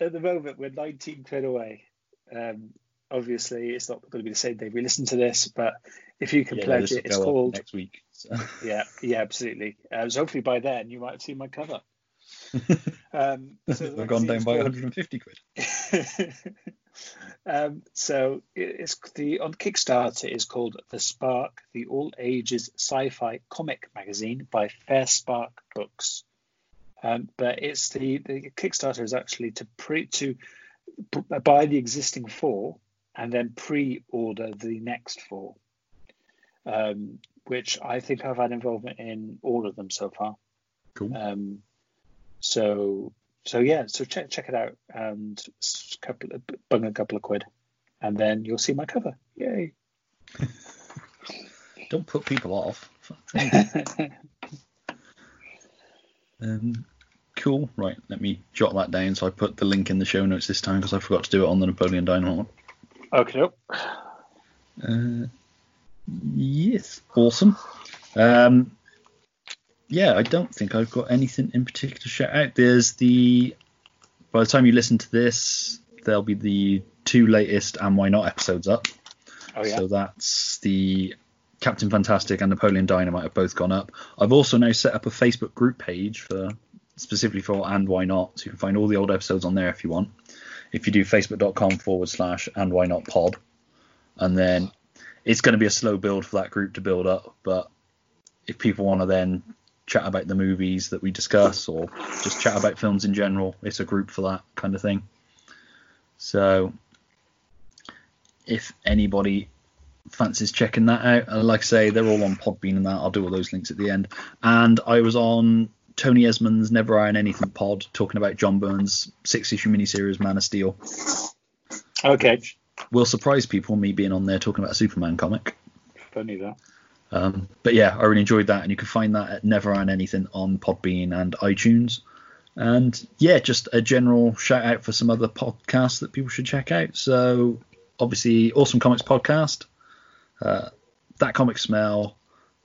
At 0.00 0.12
the 0.12 0.20
moment, 0.20 0.58
we're 0.58 0.70
19 0.70 1.24
quid 1.24 1.44
away. 1.44 1.84
Um, 2.34 2.70
obviously, 3.10 3.70
it's 3.70 3.88
not 3.88 4.02
going 4.10 4.20
to 4.20 4.24
be 4.24 4.30
the 4.30 4.36
same 4.36 4.56
day 4.56 4.68
we 4.68 4.82
listen 4.82 5.06
to 5.06 5.16
this, 5.16 5.48
but 5.48 5.74
if 6.20 6.32
you 6.34 6.44
can 6.44 6.58
yeah, 6.58 6.64
pledge 6.64 6.92
it, 6.92 7.06
it's 7.06 7.16
called. 7.16 7.54
next 7.54 7.72
week. 7.72 8.02
So. 8.12 8.34
Yeah, 8.64 8.82
yeah, 9.02 9.20
absolutely. 9.22 9.76
Uh, 9.92 10.08
so 10.08 10.20
hopefully 10.20 10.40
by 10.42 10.58
then 10.60 10.90
you 10.90 11.00
might 11.00 11.12
have 11.12 11.22
seen 11.22 11.38
my 11.38 11.48
cover. 11.48 11.80
Um, 13.12 13.58
so 13.72 13.94
We've 13.96 14.08
gone 14.08 14.26
down 14.26 14.42
by 14.42 14.54
called- 14.58 14.74
150 14.74 15.20
quid. 15.20 15.38
um, 17.46 17.82
so 17.92 18.42
it's 18.54 18.96
the 19.14 19.40
on 19.40 19.54
Kickstarter 19.54 20.28
is 20.28 20.44
called 20.44 20.76
The 20.90 20.98
Spark, 20.98 21.62
the 21.72 21.86
all 21.86 22.12
ages 22.18 22.70
sci-fi 22.76 23.40
comic 23.48 23.88
magazine 23.94 24.46
by 24.50 24.68
Fair 24.86 25.06
Spark 25.06 25.52
Books. 25.74 26.24
Um, 27.02 27.28
but 27.36 27.62
it's 27.62 27.90
the 27.90 28.18
the 28.18 28.50
Kickstarter 28.50 29.02
is 29.02 29.14
actually 29.14 29.52
to 29.52 29.66
pre 29.76 30.06
to 30.06 30.36
buy 31.42 31.66
the 31.66 31.76
existing 31.76 32.28
four 32.28 32.76
and 33.14 33.32
then 33.32 33.52
pre-order 33.54 34.50
the 34.56 34.80
next 34.80 35.20
four, 35.22 35.54
um, 36.66 37.18
which 37.46 37.78
I 37.80 38.00
think 38.00 38.24
I've 38.24 38.36
had 38.36 38.52
involvement 38.52 38.98
in 38.98 39.38
all 39.42 39.66
of 39.66 39.76
them 39.76 39.90
so 39.90 40.10
far. 40.10 40.36
Cool. 40.94 41.16
Um, 41.16 41.58
so 42.40 43.12
so 43.46 43.58
yeah, 43.58 43.84
so 43.86 44.04
check 44.04 44.30
check 44.30 44.48
it 44.48 44.54
out 44.54 44.76
and 44.92 45.42
couple 46.00 46.28
bung 46.68 46.84
a 46.84 46.92
couple 46.92 47.16
of 47.16 47.22
quid, 47.22 47.44
and 48.00 48.16
then 48.16 48.44
you'll 48.44 48.58
see 48.58 48.74
my 48.74 48.84
cover. 48.84 49.16
Yay! 49.36 49.72
Don't 51.90 52.06
put 52.06 52.24
people 52.24 52.52
off. 52.52 52.90
Um, 56.44 56.84
cool. 57.36 57.70
Right, 57.76 57.96
let 58.08 58.20
me 58.20 58.40
jot 58.52 58.74
that 58.74 58.90
down. 58.90 59.14
So 59.14 59.26
I 59.26 59.30
put 59.30 59.56
the 59.56 59.64
link 59.64 59.90
in 59.90 59.98
the 59.98 60.04
show 60.04 60.26
notes 60.26 60.46
this 60.46 60.60
time 60.60 60.76
because 60.76 60.92
I 60.92 60.98
forgot 60.98 61.24
to 61.24 61.30
do 61.30 61.44
it 61.44 61.48
on 61.48 61.60
the 61.60 61.66
Napoleon 61.66 62.04
Dynamite. 62.04 62.46
okay. 63.12 63.38
nope. 63.38 63.58
Uh, 64.82 65.26
yes, 66.34 67.00
awesome. 67.14 67.56
Um, 68.16 68.76
yeah, 69.88 70.14
I 70.14 70.22
don't 70.22 70.54
think 70.54 70.74
I've 70.74 70.90
got 70.90 71.10
anything 71.10 71.50
in 71.54 71.64
particular 71.64 72.00
to 72.00 72.08
shout 72.08 72.34
out. 72.34 72.54
There's 72.54 72.92
the. 72.94 73.54
By 74.32 74.40
the 74.40 74.46
time 74.46 74.66
you 74.66 74.72
listen 74.72 74.98
to 74.98 75.10
this, 75.10 75.78
there'll 76.04 76.22
be 76.22 76.34
the 76.34 76.82
two 77.04 77.26
latest 77.26 77.76
and 77.80 77.96
why 77.96 78.08
not 78.08 78.26
episodes 78.26 78.66
up. 78.66 78.88
Oh 79.54 79.64
yeah. 79.64 79.76
So 79.76 79.86
that's 79.86 80.58
the 80.58 81.14
Captain 81.60 81.90
Fantastic 81.90 82.40
and 82.40 82.50
Napoleon 82.50 82.86
Dynamite 82.86 83.22
have 83.22 83.34
both 83.34 83.54
gone 83.54 83.72
up. 83.72 83.92
I've 84.18 84.32
also 84.32 84.58
now 84.58 84.72
set 84.72 84.94
up 84.94 85.06
a 85.06 85.10
Facebook 85.10 85.54
group 85.54 85.78
page 85.78 86.20
for 86.20 86.50
specifically 86.96 87.40
for 87.40 87.66
and 87.66 87.88
why 87.88 88.04
not, 88.04 88.38
so 88.38 88.46
you 88.46 88.50
can 88.50 88.58
find 88.58 88.76
all 88.76 88.88
the 88.88 88.96
old 88.96 89.10
episodes 89.10 89.44
on 89.44 89.54
there 89.54 89.68
if 89.68 89.84
you 89.84 89.90
want. 89.90 90.10
If 90.72 90.86
you 90.86 90.92
do 90.92 91.04
facebook.com 91.04 91.78
forward 91.78 92.08
slash 92.08 92.48
and 92.54 92.72
why 92.72 92.86
not 92.86 93.06
pod, 93.06 93.36
and 94.18 94.36
then 94.36 94.72
it's 95.24 95.40
going 95.40 95.52
to 95.52 95.58
be 95.58 95.66
a 95.66 95.70
slow 95.70 95.96
build 95.96 96.26
for 96.26 96.36
that 96.36 96.50
group 96.50 96.74
to 96.74 96.80
build 96.80 97.06
up. 97.06 97.34
But 97.42 97.70
if 98.46 98.58
people 98.58 98.84
want 98.84 99.00
to 99.00 99.06
then 99.06 99.42
chat 99.86 100.06
about 100.06 100.26
the 100.26 100.34
movies 100.34 100.90
that 100.90 101.02
we 101.02 101.10
discuss 101.10 101.68
or 101.68 101.88
just 102.22 102.40
chat 102.40 102.56
about 102.56 102.78
films 102.78 103.04
in 103.04 103.14
general, 103.14 103.54
it's 103.62 103.80
a 103.80 103.84
group 103.84 104.10
for 104.10 104.22
that 104.22 104.42
kind 104.54 104.74
of 104.74 104.80
thing. 104.80 105.02
So 106.16 106.72
if 108.46 108.72
anybody 108.84 109.48
fancies 110.10 110.52
checking 110.52 110.86
that 110.86 111.04
out, 111.04 111.28
and 111.28 111.46
like 111.46 111.60
I 111.60 111.64
say, 111.64 111.90
they're 111.90 112.06
all 112.06 112.24
on 112.24 112.36
Podbean 112.36 112.76
and 112.76 112.86
that. 112.86 112.92
I'll 112.92 113.10
do 113.10 113.24
all 113.24 113.30
those 113.30 113.52
links 113.52 113.70
at 113.70 113.76
the 113.76 113.90
end. 113.90 114.08
And 114.42 114.80
I 114.86 115.00
was 115.00 115.16
on 115.16 115.70
Tony 115.96 116.22
Esmond's 116.22 116.72
Never 116.72 116.98
Iron 116.98 117.16
Anything 117.16 117.50
pod 117.50 117.86
talking 117.92 118.18
about 118.18 118.36
John 118.36 118.58
Byrne's 118.58 119.10
six 119.24 119.52
issue 119.52 119.70
miniseries 119.70 120.20
Man 120.20 120.36
of 120.36 120.44
Steel. 120.44 120.76
Okay. 122.04 122.40
Will 122.90 123.06
surprise 123.06 123.46
people 123.46 123.76
me 123.76 123.92
being 123.92 124.12
on 124.12 124.26
there 124.26 124.38
talking 124.38 124.64
about 124.64 124.72
a 124.72 124.76
Superman 124.76 125.16
comic. 125.16 125.56
Funny 126.12 126.36
that. 126.36 126.56
Um, 127.14 127.48
but 127.62 127.74
yeah, 127.74 127.96
I 127.96 128.02
really 128.06 128.22
enjoyed 128.22 128.48
that, 128.48 128.62
and 128.62 128.72
you 128.72 128.76
can 128.76 128.88
find 128.88 129.14
that 129.14 129.30
at 129.30 129.44
Never 129.44 129.72
Iron 129.72 129.88
Anything 129.88 130.26
on 130.32 130.58
Podbean 130.58 131.16
and 131.16 131.36
iTunes. 131.36 132.00
And 132.56 133.06
yeah, 133.18 133.38
just 133.38 133.68
a 133.72 133.80
general 133.80 134.34
shout 134.34 134.64
out 134.64 134.82
for 134.82 134.90
some 134.90 135.10
other 135.10 135.28
podcasts 135.28 136.00
that 136.00 136.12
people 136.12 136.28
should 136.28 136.46
check 136.46 136.72
out. 136.72 136.96
So 136.96 137.60
obviously, 138.00 138.52
Awesome 138.52 138.80
Comics 138.80 139.02
podcast, 139.02 139.66
uh, 140.42 140.70
That 141.18 141.34
Comic 141.34 141.58
Smell, 141.58 142.16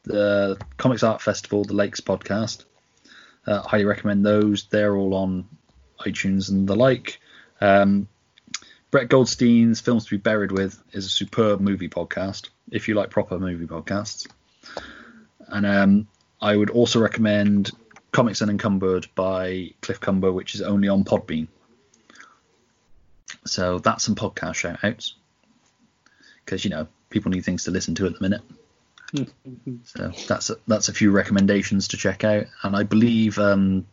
the 0.04 0.58
Comics 0.78 1.04
Art 1.04 1.22
Festival, 1.22 1.64
the 1.64 1.74
Lakes 1.74 2.02
podcast. 2.02 2.66
Uh, 3.46 3.62
highly 3.62 3.86
recommend 3.86 4.26
those. 4.26 4.64
They're 4.64 4.96
all 4.96 5.14
on 5.14 5.48
iTunes 6.00 6.50
and 6.50 6.68
the 6.68 6.76
like. 6.76 7.20
Um, 7.62 8.08
Brett 8.90 9.10
Goldstein's 9.10 9.80
Films 9.80 10.06
to 10.06 10.10
be 10.10 10.18
Buried 10.18 10.52
with 10.52 10.82
is 10.92 11.06
a 11.06 11.10
superb 11.10 11.60
movie 11.60 11.90
podcast 11.90 12.50
if 12.72 12.88
you 12.88 12.96
like 12.96 13.12
proper 13.12 13.38
movie 13.38 13.68
podcasts. 13.68 14.28
And 15.48 15.66
um, 15.66 16.08
I 16.42 16.56
would 16.56 16.70
also 16.70 17.00
recommend 17.00 17.72
Comics 18.12 18.42
Unencumbered 18.42 19.08
by 19.16 19.74
Cliff 19.82 20.00
Cumber, 20.00 20.32
which 20.32 20.56
is 20.56 20.62
only 20.62 20.88
on 20.88 21.04
Podbean. 21.04 21.48
So 23.46 23.80
that's 23.80 24.04
some 24.04 24.16
podcast 24.16 24.56
shout 24.56 24.84
outs. 24.84 25.16
Because, 26.44 26.64
you 26.64 26.70
know, 26.70 26.88
people 27.10 27.32
need 27.32 27.46
things 27.46 27.64
to 27.66 27.72
listen 27.72 27.96
to 27.96 28.06
at 28.06 28.14
the 28.14 28.22
minute. 28.22 28.42
so 29.84 30.12
that's 30.28 30.50
a, 30.50 30.58
that's 30.68 30.90
a 30.90 30.94
few 30.94 31.12
recommendations 31.12 31.88
to 31.90 31.98
check 31.98 32.24
out. 32.24 32.46
And 32.64 32.76
I 32.76 32.84
believe 32.84 33.40
um, 33.40 33.86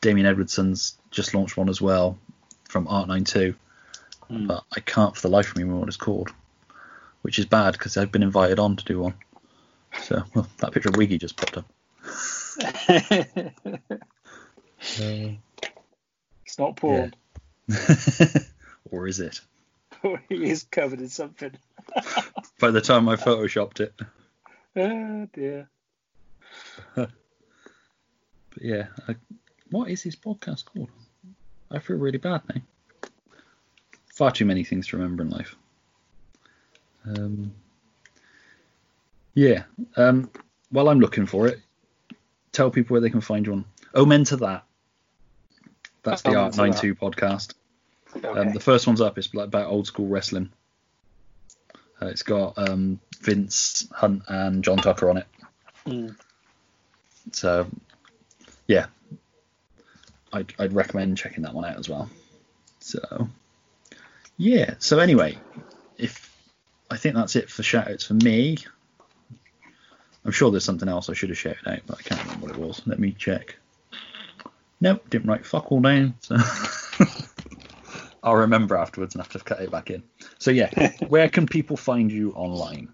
Damien 0.00 0.26
Edwardson's 0.26 0.98
just 1.10 1.34
launched 1.34 1.56
one 1.56 1.68
as 1.68 1.80
well 1.80 2.18
from 2.68 2.86
Art92. 2.86 3.54
But 4.30 4.64
I 4.76 4.80
can't 4.80 5.16
for 5.16 5.22
the 5.22 5.30
life 5.30 5.50
of 5.50 5.56
me 5.56 5.62
remember 5.62 5.80
what 5.80 5.88
it's 5.88 5.96
called 5.96 6.32
which 7.22 7.38
is 7.38 7.46
bad 7.46 7.72
because 7.72 7.96
I've 7.96 8.12
been 8.12 8.22
invited 8.22 8.58
on 8.58 8.76
to 8.76 8.84
do 8.84 9.00
one. 9.00 9.14
So 10.02 10.22
well, 10.34 10.48
that 10.58 10.72
picture 10.72 10.88
of 10.88 10.96
Wiggy 10.96 11.18
just 11.18 11.36
popped 11.36 11.58
up. 11.58 11.64
it's 16.44 16.58
not 16.58 16.76
porn. 16.76 17.14
or 18.90 19.06
is 19.06 19.20
it? 19.20 19.40
he 20.28 20.50
is 20.50 20.64
covered 20.64 21.00
in 21.00 21.08
something. 21.08 21.52
By 22.58 22.70
the 22.70 22.80
time 22.80 23.08
I 23.08 23.16
photoshopped 23.16 23.80
it. 23.80 23.94
Oh 24.76 25.28
dear. 25.32 25.68
But 26.94 27.10
yeah, 28.60 28.86
I, 29.06 29.16
what 29.70 29.90
is 29.90 30.02
his 30.02 30.16
podcast 30.16 30.64
called? 30.64 30.90
I 31.70 31.80
feel 31.80 31.96
really 31.96 32.18
bad 32.18 32.42
now. 32.48 32.60
Far 34.14 34.32
too 34.32 34.46
many 34.46 34.64
things 34.64 34.88
to 34.88 34.96
remember 34.96 35.22
in 35.22 35.30
life. 35.30 35.54
Um, 37.06 37.52
yeah. 39.38 39.62
Um, 39.96 40.30
while 40.70 40.88
I'm 40.88 40.98
looking 40.98 41.26
for 41.26 41.46
it, 41.46 41.60
tell 42.50 42.70
people 42.70 42.94
where 42.94 43.00
they 43.00 43.10
can 43.10 43.20
find 43.20 43.46
you 43.46 43.52
on. 43.52 43.64
Omen 43.94 44.24
to 44.24 44.36
that. 44.38 44.64
That's 46.02 46.22
the 46.22 46.34
Art 46.34 46.52
to 46.52 46.56
That. 46.56 46.62
92 46.62 46.94
podcast. 46.96 47.54
Okay. 48.16 48.26
Um, 48.26 48.52
the 48.52 48.60
first 48.60 48.86
one's 48.86 49.00
up. 49.00 49.16
It's 49.16 49.28
about 49.32 49.66
old 49.66 49.86
school 49.86 50.08
wrestling. 50.08 50.50
Uh, 52.02 52.06
it's 52.06 52.24
got 52.24 52.58
um, 52.58 52.98
Vince 53.20 53.88
Hunt 53.92 54.22
and 54.26 54.64
John 54.64 54.78
Tucker 54.78 55.08
on 55.08 55.18
it. 55.18 55.26
Mm. 55.86 56.16
So, 57.32 57.68
yeah, 58.66 58.86
I'd, 60.32 60.52
I'd 60.58 60.72
recommend 60.72 61.16
checking 61.16 61.44
that 61.44 61.54
one 61.54 61.64
out 61.64 61.78
as 61.78 61.88
well. 61.88 62.10
So, 62.80 63.28
yeah. 64.36 64.74
So 64.78 64.98
anyway, 64.98 65.38
if 65.96 66.34
I 66.90 66.96
think 66.96 67.14
that's 67.14 67.36
it 67.36 67.50
for 67.50 67.62
shout 67.62 67.88
outs 67.90 68.04
for 68.04 68.14
me. 68.14 68.58
I'm 70.24 70.32
sure 70.32 70.50
there's 70.50 70.64
something 70.64 70.88
else 70.88 71.08
I 71.08 71.14
should 71.14 71.30
have 71.30 71.38
shouted 71.38 71.66
out, 71.66 71.80
but 71.86 71.98
I 71.98 72.02
can't 72.02 72.22
remember 72.24 72.46
what 72.46 72.56
it 72.56 72.60
was. 72.60 72.82
Let 72.86 72.98
me 72.98 73.12
check. 73.12 73.56
Nope, 74.80 75.08
didn't 75.10 75.28
write 75.28 75.46
fuck 75.46 75.72
all 75.72 75.80
down. 75.80 76.14
So 76.20 76.36
I'll 78.22 78.36
remember 78.36 78.76
afterwards 78.76 79.14
and 79.14 79.22
have 79.22 79.32
to 79.32 79.38
cut 79.40 79.60
it 79.60 79.70
back 79.70 79.90
in. 79.90 80.02
So 80.38 80.50
yeah, 80.50 80.70
where 81.08 81.28
can 81.28 81.46
people 81.46 81.76
find 81.76 82.10
you 82.12 82.32
online? 82.32 82.88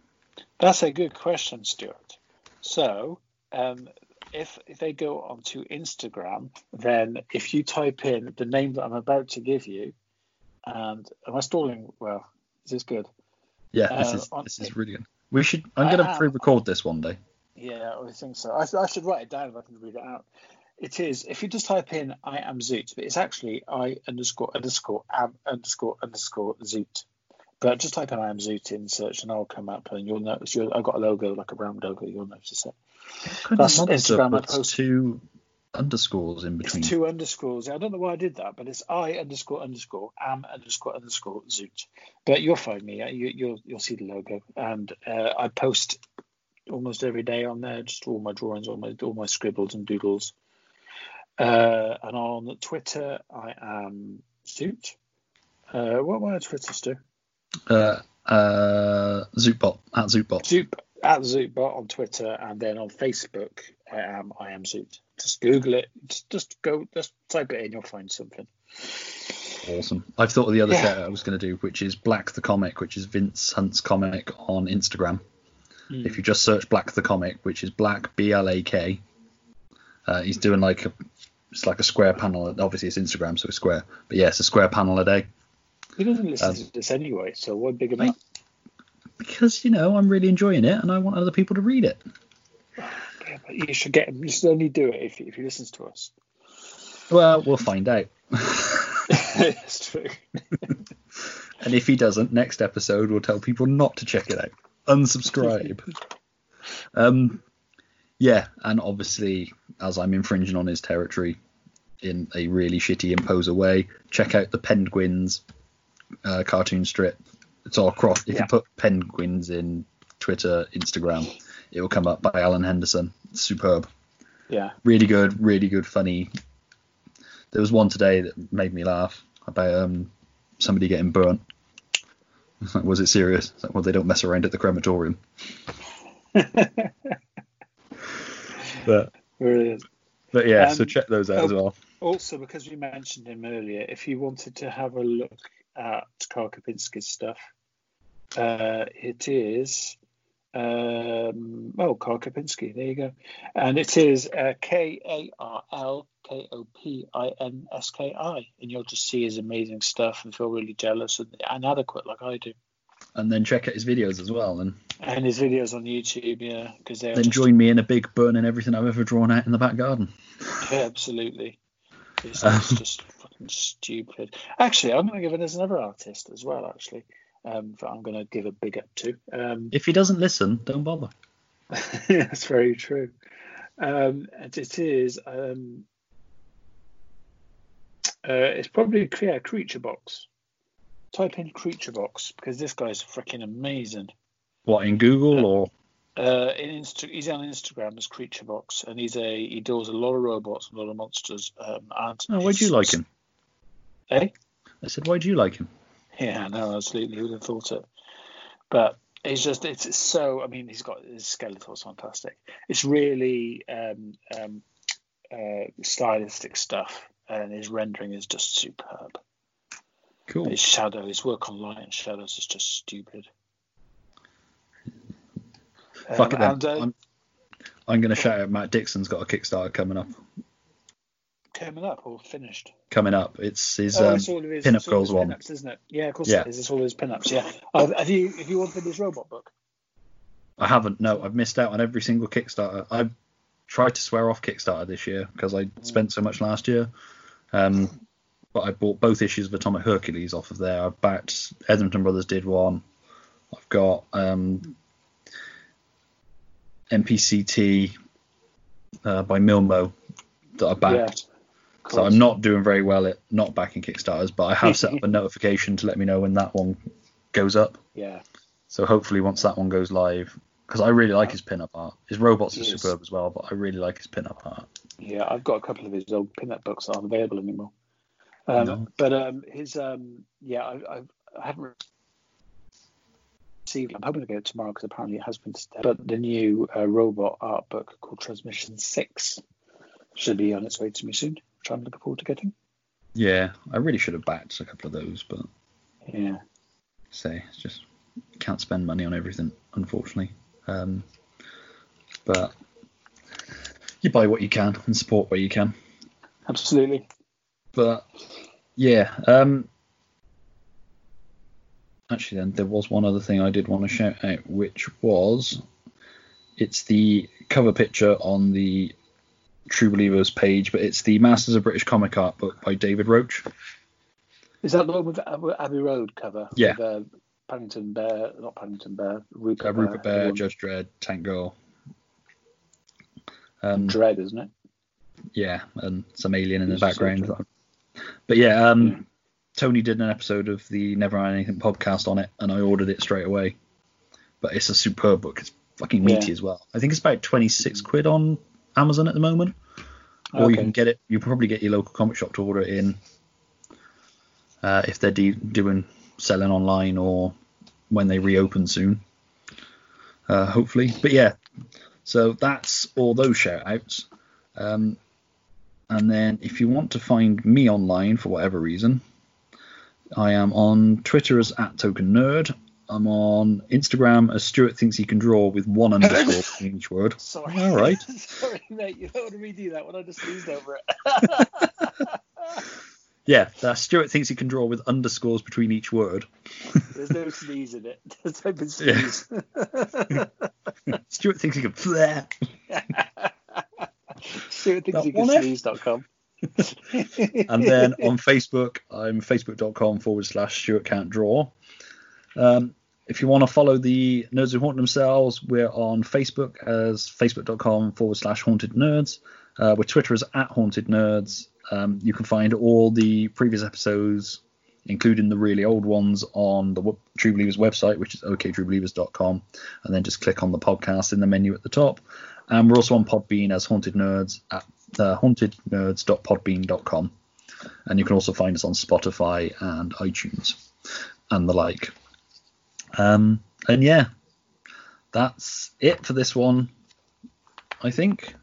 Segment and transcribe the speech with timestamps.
[0.60, 2.18] That's a good question, Stuart.
[2.60, 3.18] So,
[3.52, 3.88] um,
[4.32, 8.92] if, if they go onto Instagram, then if you type in the name that I'm
[8.94, 9.92] about to give you,
[10.64, 11.92] and am I stalling?
[12.00, 12.24] Well,
[12.64, 13.06] is this good?
[13.72, 15.04] Yeah, this Uh, is on- this is really good.
[15.30, 15.64] We should.
[15.76, 17.18] I'm gonna uh, pre-record this one day.
[17.56, 18.50] Yeah, I think so.
[18.52, 20.24] I, I should write it down if I can read it out.
[20.78, 24.50] It is if you just type in "I am Zoot," but it's actually I underscore
[24.54, 27.04] underscore am underscore underscore Zoot.
[27.60, 30.20] But just type in "I am Zoot" in search, and I'll come up, and you'll
[30.20, 30.54] notice.
[30.54, 32.06] You'll, I've got a logo like a brown logo.
[32.06, 32.74] You'll notice it.
[33.50, 35.20] That's Instagram I post- two
[35.74, 36.80] underscores in between.
[36.80, 37.68] It's two underscores.
[37.68, 41.42] I don't know why I did that, but it's I underscore underscore am underscore underscore
[41.48, 41.86] Zoot.
[42.24, 43.02] But you'll find me.
[43.12, 45.98] You, you'll you'll see the logo, and uh, I post
[46.70, 49.86] almost every day on there, just all my drawings, all my all my scribbles and
[49.86, 50.32] doodles.
[51.38, 54.94] Uh, and on Twitter, I am Zoot.
[55.72, 56.96] Uh, what am I on Twitter, Stu?
[57.68, 60.42] Uh, uh, Zootbot at Zootbot.
[60.44, 60.72] Zoot
[61.02, 63.60] at Zootbot on Twitter, and then on Facebook,
[63.94, 64.98] I am I am Zoot.
[65.20, 65.86] Just Google it.
[66.08, 66.86] Just, just go.
[66.94, 67.72] Just type it in.
[67.72, 68.46] You'll find something.
[69.68, 70.04] awesome.
[70.18, 70.82] I've thought of the other Yeah.
[70.82, 73.80] shout I was going to do, which is Blak the Comic, which is Vince Hunt's
[73.80, 75.20] comic on Instagram.
[75.88, 76.06] Hmm.
[76.06, 79.00] If you just search Blak the Comic, which is Black B L A K,
[80.06, 80.92] uh, he's doing like a
[81.52, 82.54] it's like a square panel.
[82.58, 83.84] Obviously, it's Instagram, so it's square.
[84.08, 85.26] But yeah, it's a square panel a day.
[85.96, 88.16] He doesn't listen Um, to this anyway, so why big him up?
[89.16, 91.96] Because you know I'm really enjoying it, and I want other people to read it.
[93.50, 94.22] You should get him.
[94.24, 96.10] You should only do it if, if he listens to us.
[97.10, 98.06] Well, we'll find out.
[99.36, 100.06] It's true.
[101.60, 104.50] And if he doesn't, next episode we'll tell people not to check it out.
[104.86, 105.80] Unsubscribe.
[106.94, 107.42] um,
[108.18, 111.36] yeah, and obviously, as I'm infringing on his territory
[112.00, 115.40] in a really shitty imposer way, check out the Penned Guins
[116.24, 117.16] uh, cartoon strip.
[117.66, 118.22] It's all across.
[118.28, 118.42] If Yeah.
[118.42, 119.84] you put Penned Guins in
[120.20, 121.26] Twitter, Instagram,
[121.74, 123.12] it will come up by Alan Henderson.
[123.30, 123.88] It's superb.
[124.48, 124.70] Yeah.
[124.84, 126.30] Really good, really good, funny.
[127.50, 130.10] There was one today that made me laugh about um,
[130.58, 131.40] somebody getting burnt.
[132.74, 133.50] Like, was it serious?
[133.50, 135.18] It's like, well, they don't mess around at the crematorium.
[136.32, 136.92] but
[139.38, 139.84] Brilliant.
[140.32, 141.74] but yeah, so Um, check those out as oh, well.
[142.00, 145.38] Also, because we mentioned him earlier, if you wanted to have a look
[145.76, 147.38] at Karl Kopinski's stuff,
[148.36, 149.96] uh, it is
[150.54, 152.74] um, oh Karl Kopinski.
[152.74, 153.12] There you go,
[153.54, 158.14] and it is uh, K A R L K O P I N S K
[158.18, 162.22] I, and you'll just see his amazing stuff and feel really jealous and inadequate like
[162.22, 162.52] I do.
[163.16, 166.72] And then check out his videos as well, and And his videos on YouTube, yeah,
[166.78, 169.46] because they're then just- join me in a big burning everything I've ever drawn out
[169.46, 170.12] in the back garden.
[170.70, 171.58] Yeah, absolutely.
[172.22, 174.34] It's, Um, it's just fucking stupid.
[174.58, 176.66] Actually, I'm going to give it as another artist as well.
[176.66, 177.04] Actually,
[177.44, 179.16] um, that I'm going to give a big up to.
[179.32, 181.08] Um, If he doesn't listen, don't bother.
[182.08, 183.10] that's very true.
[183.78, 185.18] Um, and it is.
[185.26, 185.84] Um,
[188.26, 190.26] uh, it's probably yeah, CreatureBox.
[191.12, 194.08] Type in CreatureBox because this guy's freaking amazing.
[194.64, 195.70] What in Google or
[196.16, 200.14] Uh, in Insta- he's on Instagram as CreatureBox, and he's a he does a lot
[200.14, 201.52] of robots, and a lot of monsters.
[201.58, 203.06] Um, and oh, why do you like him?
[204.10, 204.28] Eh?
[204.82, 205.68] I said, why do you like him?
[206.18, 207.16] Yeah, no, absolutely.
[207.16, 207.84] Who would have thought it?
[208.70, 212.38] But it's just, it's so, I mean, he's got his skeleton's fantastic.
[212.68, 214.62] It's really um, um,
[215.32, 219.18] uh, stylistic stuff, and his rendering is just superb.
[220.26, 220.48] Cool.
[220.48, 223.26] His shadow, his work on light and shadows is just stupid.
[226.16, 226.50] Fuck it Um, then.
[226.50, 226.94] and, uh, I'm,
[227.88, 230.08] I'm going to shout out Matt Dixon's got a Kickstarter coming up.
[231.54, 232.72] Coming up or finished?
[232.90, 233.38] Coming up.
[233.38, 235.28] It's his oh, um, it's all his, Pinup it's all of Girls one.
[235.28, 235.78] pinups, isn't it?
[235.88, 236.42] Yeah, of course Yeah.
[236.42, 236.58] it is.
[236.58, 237.30] It's all his pinups.
[237.30, 237.50] Yeah.
[237.72, 239.50] Uh, have you have you ordered his robot book?
[240.58, 241.00] I haven't.
[241.00, 242.86] No, I've missed out on every single Kickstarter.
[242.90, 243.10] I've
[243.66, 246.90] tried to swear off Kickstarter this year because I spent so much last year.
[247.52, 247.88] Um,
[248.52, 250.84] but I bought both issues of Atomic Hercules off of there.
[250.84, 252.82] I backed Edmonton Brothers did one.
[253.56, 254.76] I've got um,
[256.90, 257.96] NPCT
[259.04, 259.92] uh, by Milmo
[260.56, 261.26] that I backed.
[261.90, 262.04] So.
[262.04, 265.06] I'm not doing very well at not backing Kickstarters, but I have set up a
[265.08, 266.76] notification to let me know when that one
[267.32, 267.76] goes up.
[267.94, 268.20] Yeah.
[268.68, 271.94] So hopefully once that one goes live, because I really like his pin-up art.
[272.08, 274.66] His robots are superb as well, but I really like his pin-up art.
[274.98, 277.70] Yeah, I've got a couple of his old pinup books that aren't available anymore.
[278.46, 278.88] Um, No.
[278.96, 281.08] But um, his, um, yeah, I, I've,
[281.40, 281.84] I haven't
[283.66, 283.94] received.
[283.94, 285.54] I'm hoping to get it tomorrow because apparently it has been.
[285.82, 289.40] But the new uh, robot art book called Transmission Six
[290.14, 292.52] should be on its way to me soon, which I'm looking forward to getting.
[293.14, 295.40] Yeah, I really should have backed a couple of those, but
[296.12, 296.38] Yeah,
[297.10, 297.84] say it's just
[298.38, 300.32] can't spend money on everything, unfortunately.
[300.66, 301.02] Um,
[302.26, 302.52] but
[304.02, 305.72] you buy what you can and support where you can.
[306.48, 307.08] absolutely.
[307.72, 308.06] But
[308.76, 309.68] yeah, um,
[312.10, 315.62] actually, then there was one other thing I did want to shout out, which was
[316.58, 318.94] it's the cover picture on the
[319.68, 323.42] True Believers page, but it's the Masters of British Comic Art book by David Roach.
[324.62, 326.48] Is that the one with Ab- Abbey Road cover?
[326.56, 326.74] Yeah.
[326.78, 327.00] With, uh,
[327.48, 331.54] Paddington Bear, not Paddington Bear, Rupert, Uh, Rupert Bear, everyone- Judge Dredd, Tank Girl.
[333.62, 334.50] Um, Dread, isn't it?
[335.32, 337.46] yeah, and some alien in the He's just background.
[338.26, 338.98] But yeah, um, Yeah.
[339.56, 342.88] Tony did an episode of the Never Iron Anything podcast on it, and I ordered
[342.88, 343.56] it straight away.
[344.40, 345.40] But it's a superb book.
[345.40, 346.32] It's fucking meaty Yeah.
[346.32, 346.66] as well.
[346.74, 348.36] I think it's about 26 quid on
[348.76, 349.54] Amazon at the moment.
[350.32, 352.68] Or you can get it, you probably get your local comic shop to order it
[352.68, 352.96] in
[354.64, 355.84] uh, if they're de- doing
[356.18, 357.32] selling online or
[357.88, 359.00] when they reopen soon.
[360.28, 360.90] Uh, hopefully.
[361.02, 361.34] But yeah,
[362.02, 364.06] so that's all those shout outs.
[364.56, 364.96] Um,
[365.88, 369.02] and then if you want to find me online for whatever reason,
[370.16, 372.54] I am on Twitter as at Token Nerd.
[372.88, 377.20] I'm on Instagram as Stuart thinks he can draw with one underscore in each word.
[377.20, 377.58] Sorry.
[377.62, 378.00] All right.
[378.16, 378.98] Sorry, mate.
[378.98, 379.96] You don't want to redo that one.
[379.96, 381.48] I just sneezed over it.
[383.26, 386.26] Yeah, Stuart thinks he can draw with underscores between each word.
[386.94, 387.98] There's no sneeze in it.
[388.22, 390.26] Just type in Yeah.
[391.08, 391.72] Stuart thinks he can.
[391.72, 392.26] Bleh.
[394.50, 396.04] Stuart thinks That you can sneeze.com.
[396.42, 401.50] and then on Facebook, I'm facebook.com forward slash Stuart Can't Draw.
[402.36, 402.74] Um,
[403.06, 407.92] if you want to follow the Nerds Who Haunt Themselves, we're on Facebook as facebook.com
[407.92, 409.18] forward slash haunted nerds.
[409.58, 411.48] Uh, we're Twitter as at haunted nerds.
[411.70, 414.40] Um, you can find all the previous episodes,
[414.86, 419.42] including the really old ones, on the True Believers website, which is oktruebelievers.com,
[419.84, 422.00] and then just click on the podcast in the menu at the top.
[422.48, 424.64] And we're also on Podbean as Haunted Nerds at
[424.98, 427.12] uh, hauntednerds.podbean.com.
[427.86, 430.70] And you can also find us on Spotify and iTunes
[431.30, 431.90] and the like.
[432.98, 434.06] Um, and yeah,
[435.12, 436.68] that's it for this one.
[437.82, 438.34] I think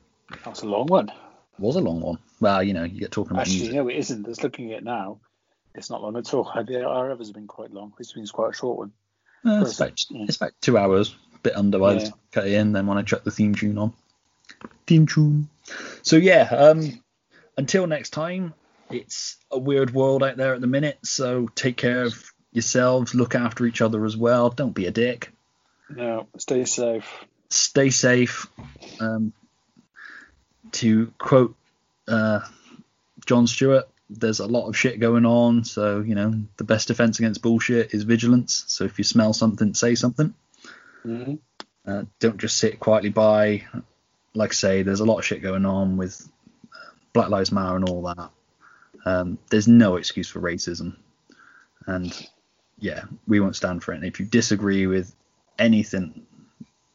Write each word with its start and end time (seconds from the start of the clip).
That's 0.45 0.61
a 0.61 0.67
long 0.67 0.87
one. 0.87 1.11
was 1.57 1.75
a 1.75 1.79
long 1.81 2.01
one. 2.01 2.19
Well, 2.39 2.63
you 2.63 2.73
know, 2.73 2.83
you 2.83 2.99
get 2.99 3.11
talking 3.11 3.31
about 3.31 3.41
Actually, 3.41 3.57
music. 3.59 3.75
no, 3.75 3.87
it 3.87 3.95
isn't. 3.97 4.25
Just 4.25 4.43
looking 4.43 4.71
at 4.71 4.79
it 4.79 4.83
now, 4.83 5.19
it's 5.75 5.89
not 5.89 6.01
long 6.01 6.17
at 6.17 6.33
all. 6.33 6.43
The- 6.67 6.85
Our 6.85 7.11
others 7.11 7.27
have 7.27 7.35
been 7.35 7.47
quite 7.47 7.71
long. 7.73 7.93
This 7.97 8.15
one's 8.15 8.31
quite 8.31 8.51
a 8.51 8.55
short 8.55 8.77
one. 8.77 8.91
Uh, 9.45 9.61
it's, 9.61 9.77
about, 9.79 10.05
Yeah. 10.09 10.25
it's 10.27 10.35
about 10.37 10.51
two 10.61 10.77
hours, 10.77 11.15
a 11.35 11.39
bit 11.39 11.55
under 11.55 11.79
by 11.79 11.93
Yeah. 11.95 12.09
cut 12.31 12.47
it 12.47 12.53
in. 12.53 12.73
Then 12.73 12.85
when 12.87 12.97
I 12.97 13.01
chuck 13.03 13.23
the 13.23 13.31
theme 13.31 13.55
tune 13.55 13.77
on, 13.77 13.93
theme 14.85 15.07
tune. 15.07 15.49
So 16.03 16.15
yeah, 16.17 16.43
um, 16.43 17.01
until 17.57 17.87
next 17.87 18.11
time, 18.11 18.53
it's 18.91 19.37
a 19.49 19.57
weird 19.57 19.93
world 19.93 20.21
out 20.23 20.37
there 20.37 20.53
at 20.53 20.61
the 20.61 20.67
minute. 20.67 20.99
So 21.03 21.47
take 21.55 21.77
care 21.77 22.03
of 22.03 22.30
yourselves, 22.51 23.15
look 23.15 23.35
after 23.35 23.65
each 23.65 23.81
other 23.81 24.05
as 24.05 24.17
well. 24.17 24.49
Don't 24.49 24.73
be 24.73 24.85
a 24.85 24.91
dick. 24.91 25.31
No, 25.89 26.27
stay 26.37 26.65
safe. 26.65 27.25
Stay 27.49 27.89
safe. 27.89 28.47
Um, 28.99 29.33
to 30.73 31.11
quote 31.17 31.55
uh, 32.07 32.41
Jon 33.25 33.47
Stewart, 33.47 33.89
there's 34.09 34.39
a 34.39 34.47
lot 34.47 34.67
of 34.67 34.77
shit 34.77 34.99
going 34.99 35.25
on. 35.25 35.63
So 35.63 36.01
you 36.01 36.15
know, 36.15 36.33
the 36.57 36.63
best 36.63 36.87
defense 36.87 37.19
against 37.19 37.41
bullshit 37.41 37.93
is 37.93 38.03
vigilance. 38.03 38.63
So 38.67 38.85
if 38.85 38.97
you 38.97 39.03
smell 39.03 39.33
something, 39.33 39.73
say 39.73 39.95
something. 39.95 40.33
hmm 41.03 41.35
Uh, 41.85 42.03
don't 42.19 42.37
just 42.37 42.57
sit 42.57 42.79
quietly 42.79 43.09
by. 43.09 43.63
Like 44.33 44.51
I 44.51 44.53
say, 44.53 44.83
there's 44.83 45.01
a 45.01 45.05
lot 45.05 45.19
of 45.19 45.25
shit 45.25 45.41
going 45.41 45.65
on 45.65 45.97
with 45.97 46.25
uh, 46.73 46.91
Black 47.11 47.29
Lives 47.29 47.51
Matter 47.51 47.75
and 47.75 47.89
all 47.89 48.03
that. 48.03 48.29
Um, 49.03 49.39
there's 49.49 49.67
no 49.67 49.97
excuse 49.97 50.29
for 50.29 50.39
racism, 50.39 50.95
and 51.85 52.13
yeah, 52.81 53.03
we 53.27 53.39
won't 53.39 53.55
stand 53.55 53.81
for 53.83 53.93
it. 53.93 53.97
And 53.97 54.05
if 54.05 54.19
you 54.19 54.25
disagree 54.25 54.87
with 54.87 55.15
anything 55.57 56.25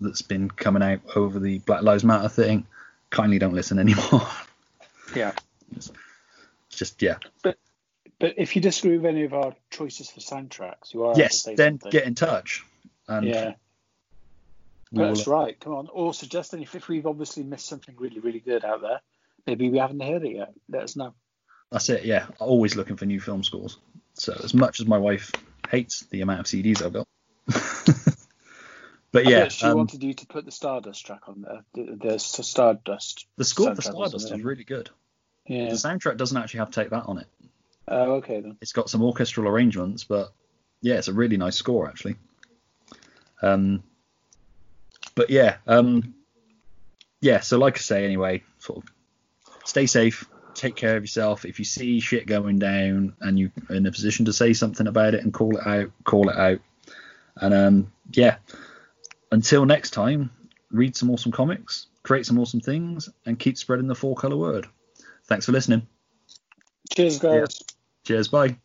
that's 0.01 0.21
been 0.21 0.51
coming 0.51 0.83
out 0.83 1.01
over 1.15 1.39
the 1.39 1.61
Black 1.61 1.83
Lives 1.83 2.05
Matter 2.05 2.29
thing, 2.29 2.67
kindly 3.09 3.39
don't 3.39 3.55
listen 3.55 3.79
anymore. 3.87 4.27
Yeah. 5.15 5.33
it's 5.75 5.91
just 6.69 7.01
yeah. 7.01 7.17
But 7.43 7.57
but 8.19 8.35
if 8.39 8.57
you 8.57 8.63
disagree 8.63 8.97
with 8.99 9.07
any 9.07 9.25
of 9.25 9.33
our 9.35 9.55
choices 9.71 10.11
for 10.11 10.21
soundtracks, 10.21 10.93
you 10.93 11.05
are 11.05 11.15
Yes, 11.17 11.45
then 11.45 11.57
something. 11.57 11.91
get 11.91 12.05
in 12.05 12.15
touch. 12.15 12.65
And 13.09 13.27
yeah, 13.27 13.55
we'll- 14.91 15.09
that's 15.15 15.27
right. 15.27 15.59
Come 15.61 15.75
on. 15.75 15.89
Or 15.93 16.13
suggest 16.13 16.53
any 16.53 16.65
if 16.65 16.89
we've 16.89 17.07
obviously 17.07 17.45
missed 17.45 17.67
something 17.67 17.95
really, 17.99 18.19
really 18.21 18.41
good 18.41 18.65
out 18.65 18.81
there. 18.83 19.01
Maybe 19.47 19.71
we 19.71 19.79
haven't 19.79 20.01
heard 20.01 20.25
it 20.25 20.35
yet. 20.37 20.53
Let 20.69 20.83
us 20.83 20.97
know. 20.97 21.15
That's 21.71 21.89
it, 21.89 22.05
yeah. 22.05 22.27
Always 22.39 22.77
looking 22.77 22.97
for 22.97 23.07
new 23.07 23.21
film 23.21 23.43
scores. 23.43 23.79
So 24.15 24.39
as 24.43 24.55
much 24.55 24.81
as 24.81 24.87
my 24.87 24.99
wife 24.99 25.33
hates 25.69 26.07
the 26.11 26.23
amount 26.23 26.41
of 26.41 26.47
CDs 26.47 26.83
I've 26.83 26.93
got, 26.93 27.07
but 29.13 29.27
yeah, 29.27 29.49
she 29.49 29.67
um, 29.67 29.77
wanted 29.77 30.03
you 30.03 30.15
to 30.15 30.27
put 30.27 30.45
the 30.45 30.51
Stardust 30.51 31.05
track 31.05 31.29
on 31.29 31.43
there. 31.43 31.65
The, 31.75 31.97
the 31.97 32.19
Stardust. 32.19 33.27
the 33.37 33.45
score 33.45 33.75
for 33.75 33.83
Stardust 33.83 34.33
is 34.33 34.43
really 34.43 34.65
good. 34.65 34.91
Yeah. 35.47 35.69
The 35.69 35.75
soundtrack 35.75 36.17
doesn't 36.17 36.37
actually 36.37 36.59
have 36.59 36.71
to 36.71 36.81
Take 36.81 36.91
That 36.91 37.07
on 37.07 37.19
it. 37.19 37.27
Oh, 37.89 38.15
okay 38.15 38.41
then. 38.41 38.57
It's 38.61 38.73
got 38.73 38.91
some 38.91 39.03
orchestral 39.03 39.49
arrangements, 39.49 40.05
but 40.05 40.33
yeah, 40.81 40.95
it's 40.95 41.09
a 41.09 41.13
really 41.13 41.37
nice 41.37 41.57
score 41.57 41.89
actually. 41.89 42.17
Um, 43.43 43.83
but 45.15 45.31
yeah, 45.31 45.57
um, 45.67 46.15
yeah. 47.21 47.41
So 47.41 47.59
like 47.59 47.77
I 47.77 47.81
say, 47.81 48.05
anyway, 48.05 48.43
sort 48.59 48.85
of 48.85 48.93
stay 49.65 49.87
safe, 49.87 50.29
take 50.57 50.77
care 50.77 50.97
of 50.97 51.03
yourself. 51.03 51.45
If 51.45 51.59
you 51.59 51.65
see 51.65 52.01
shit 52.01 52.27
going 52.27 52.59
down 52.59 53.15
and 53.21 53.39
you're 53.39 53.53
in 53.71 53.87
a 53.87 53.93
position 53.93 54.25
to 54.27 54.33
say 54.33 54.53
something 54.53 54.87
about 54.87 55.15
it 55.15 55.23
and 55.23 55.33
call 55.33 55.57
it 55.57 55.67
out, 55.67 55.91
call 56.05 56.29
it 56.29 56.37
out. 56.37 56.61
And 57.37 57.55
um, 57.55 57.93
yeah, 58.13 58.37
until 59.31 59.67
next 59.67 59.91
time, 59.91 60.31
read 60.71 60.97
some 60.97 61.11
awesome 61.11 61.33
comics, 61.33 61.87
create 62.03 62.27
some 62.27 62.39
awesome 62.39 62.61
things, 62.61 63.09
and 63.25 63.39
keep 63.39 63.59
spreading 63.59 63.87
the 63.87 63.95
four 63.95 64.17
color 64.17 64.37
word. 64.37 64.67
Thanks 65.27 65.47
for 65.47 65.53
listening. 65.53 65.87
Cheers, 66.91 67.19
guys. 67.19 67.63
Cheers. 68.05 68.29
Bye. 68.29 68.57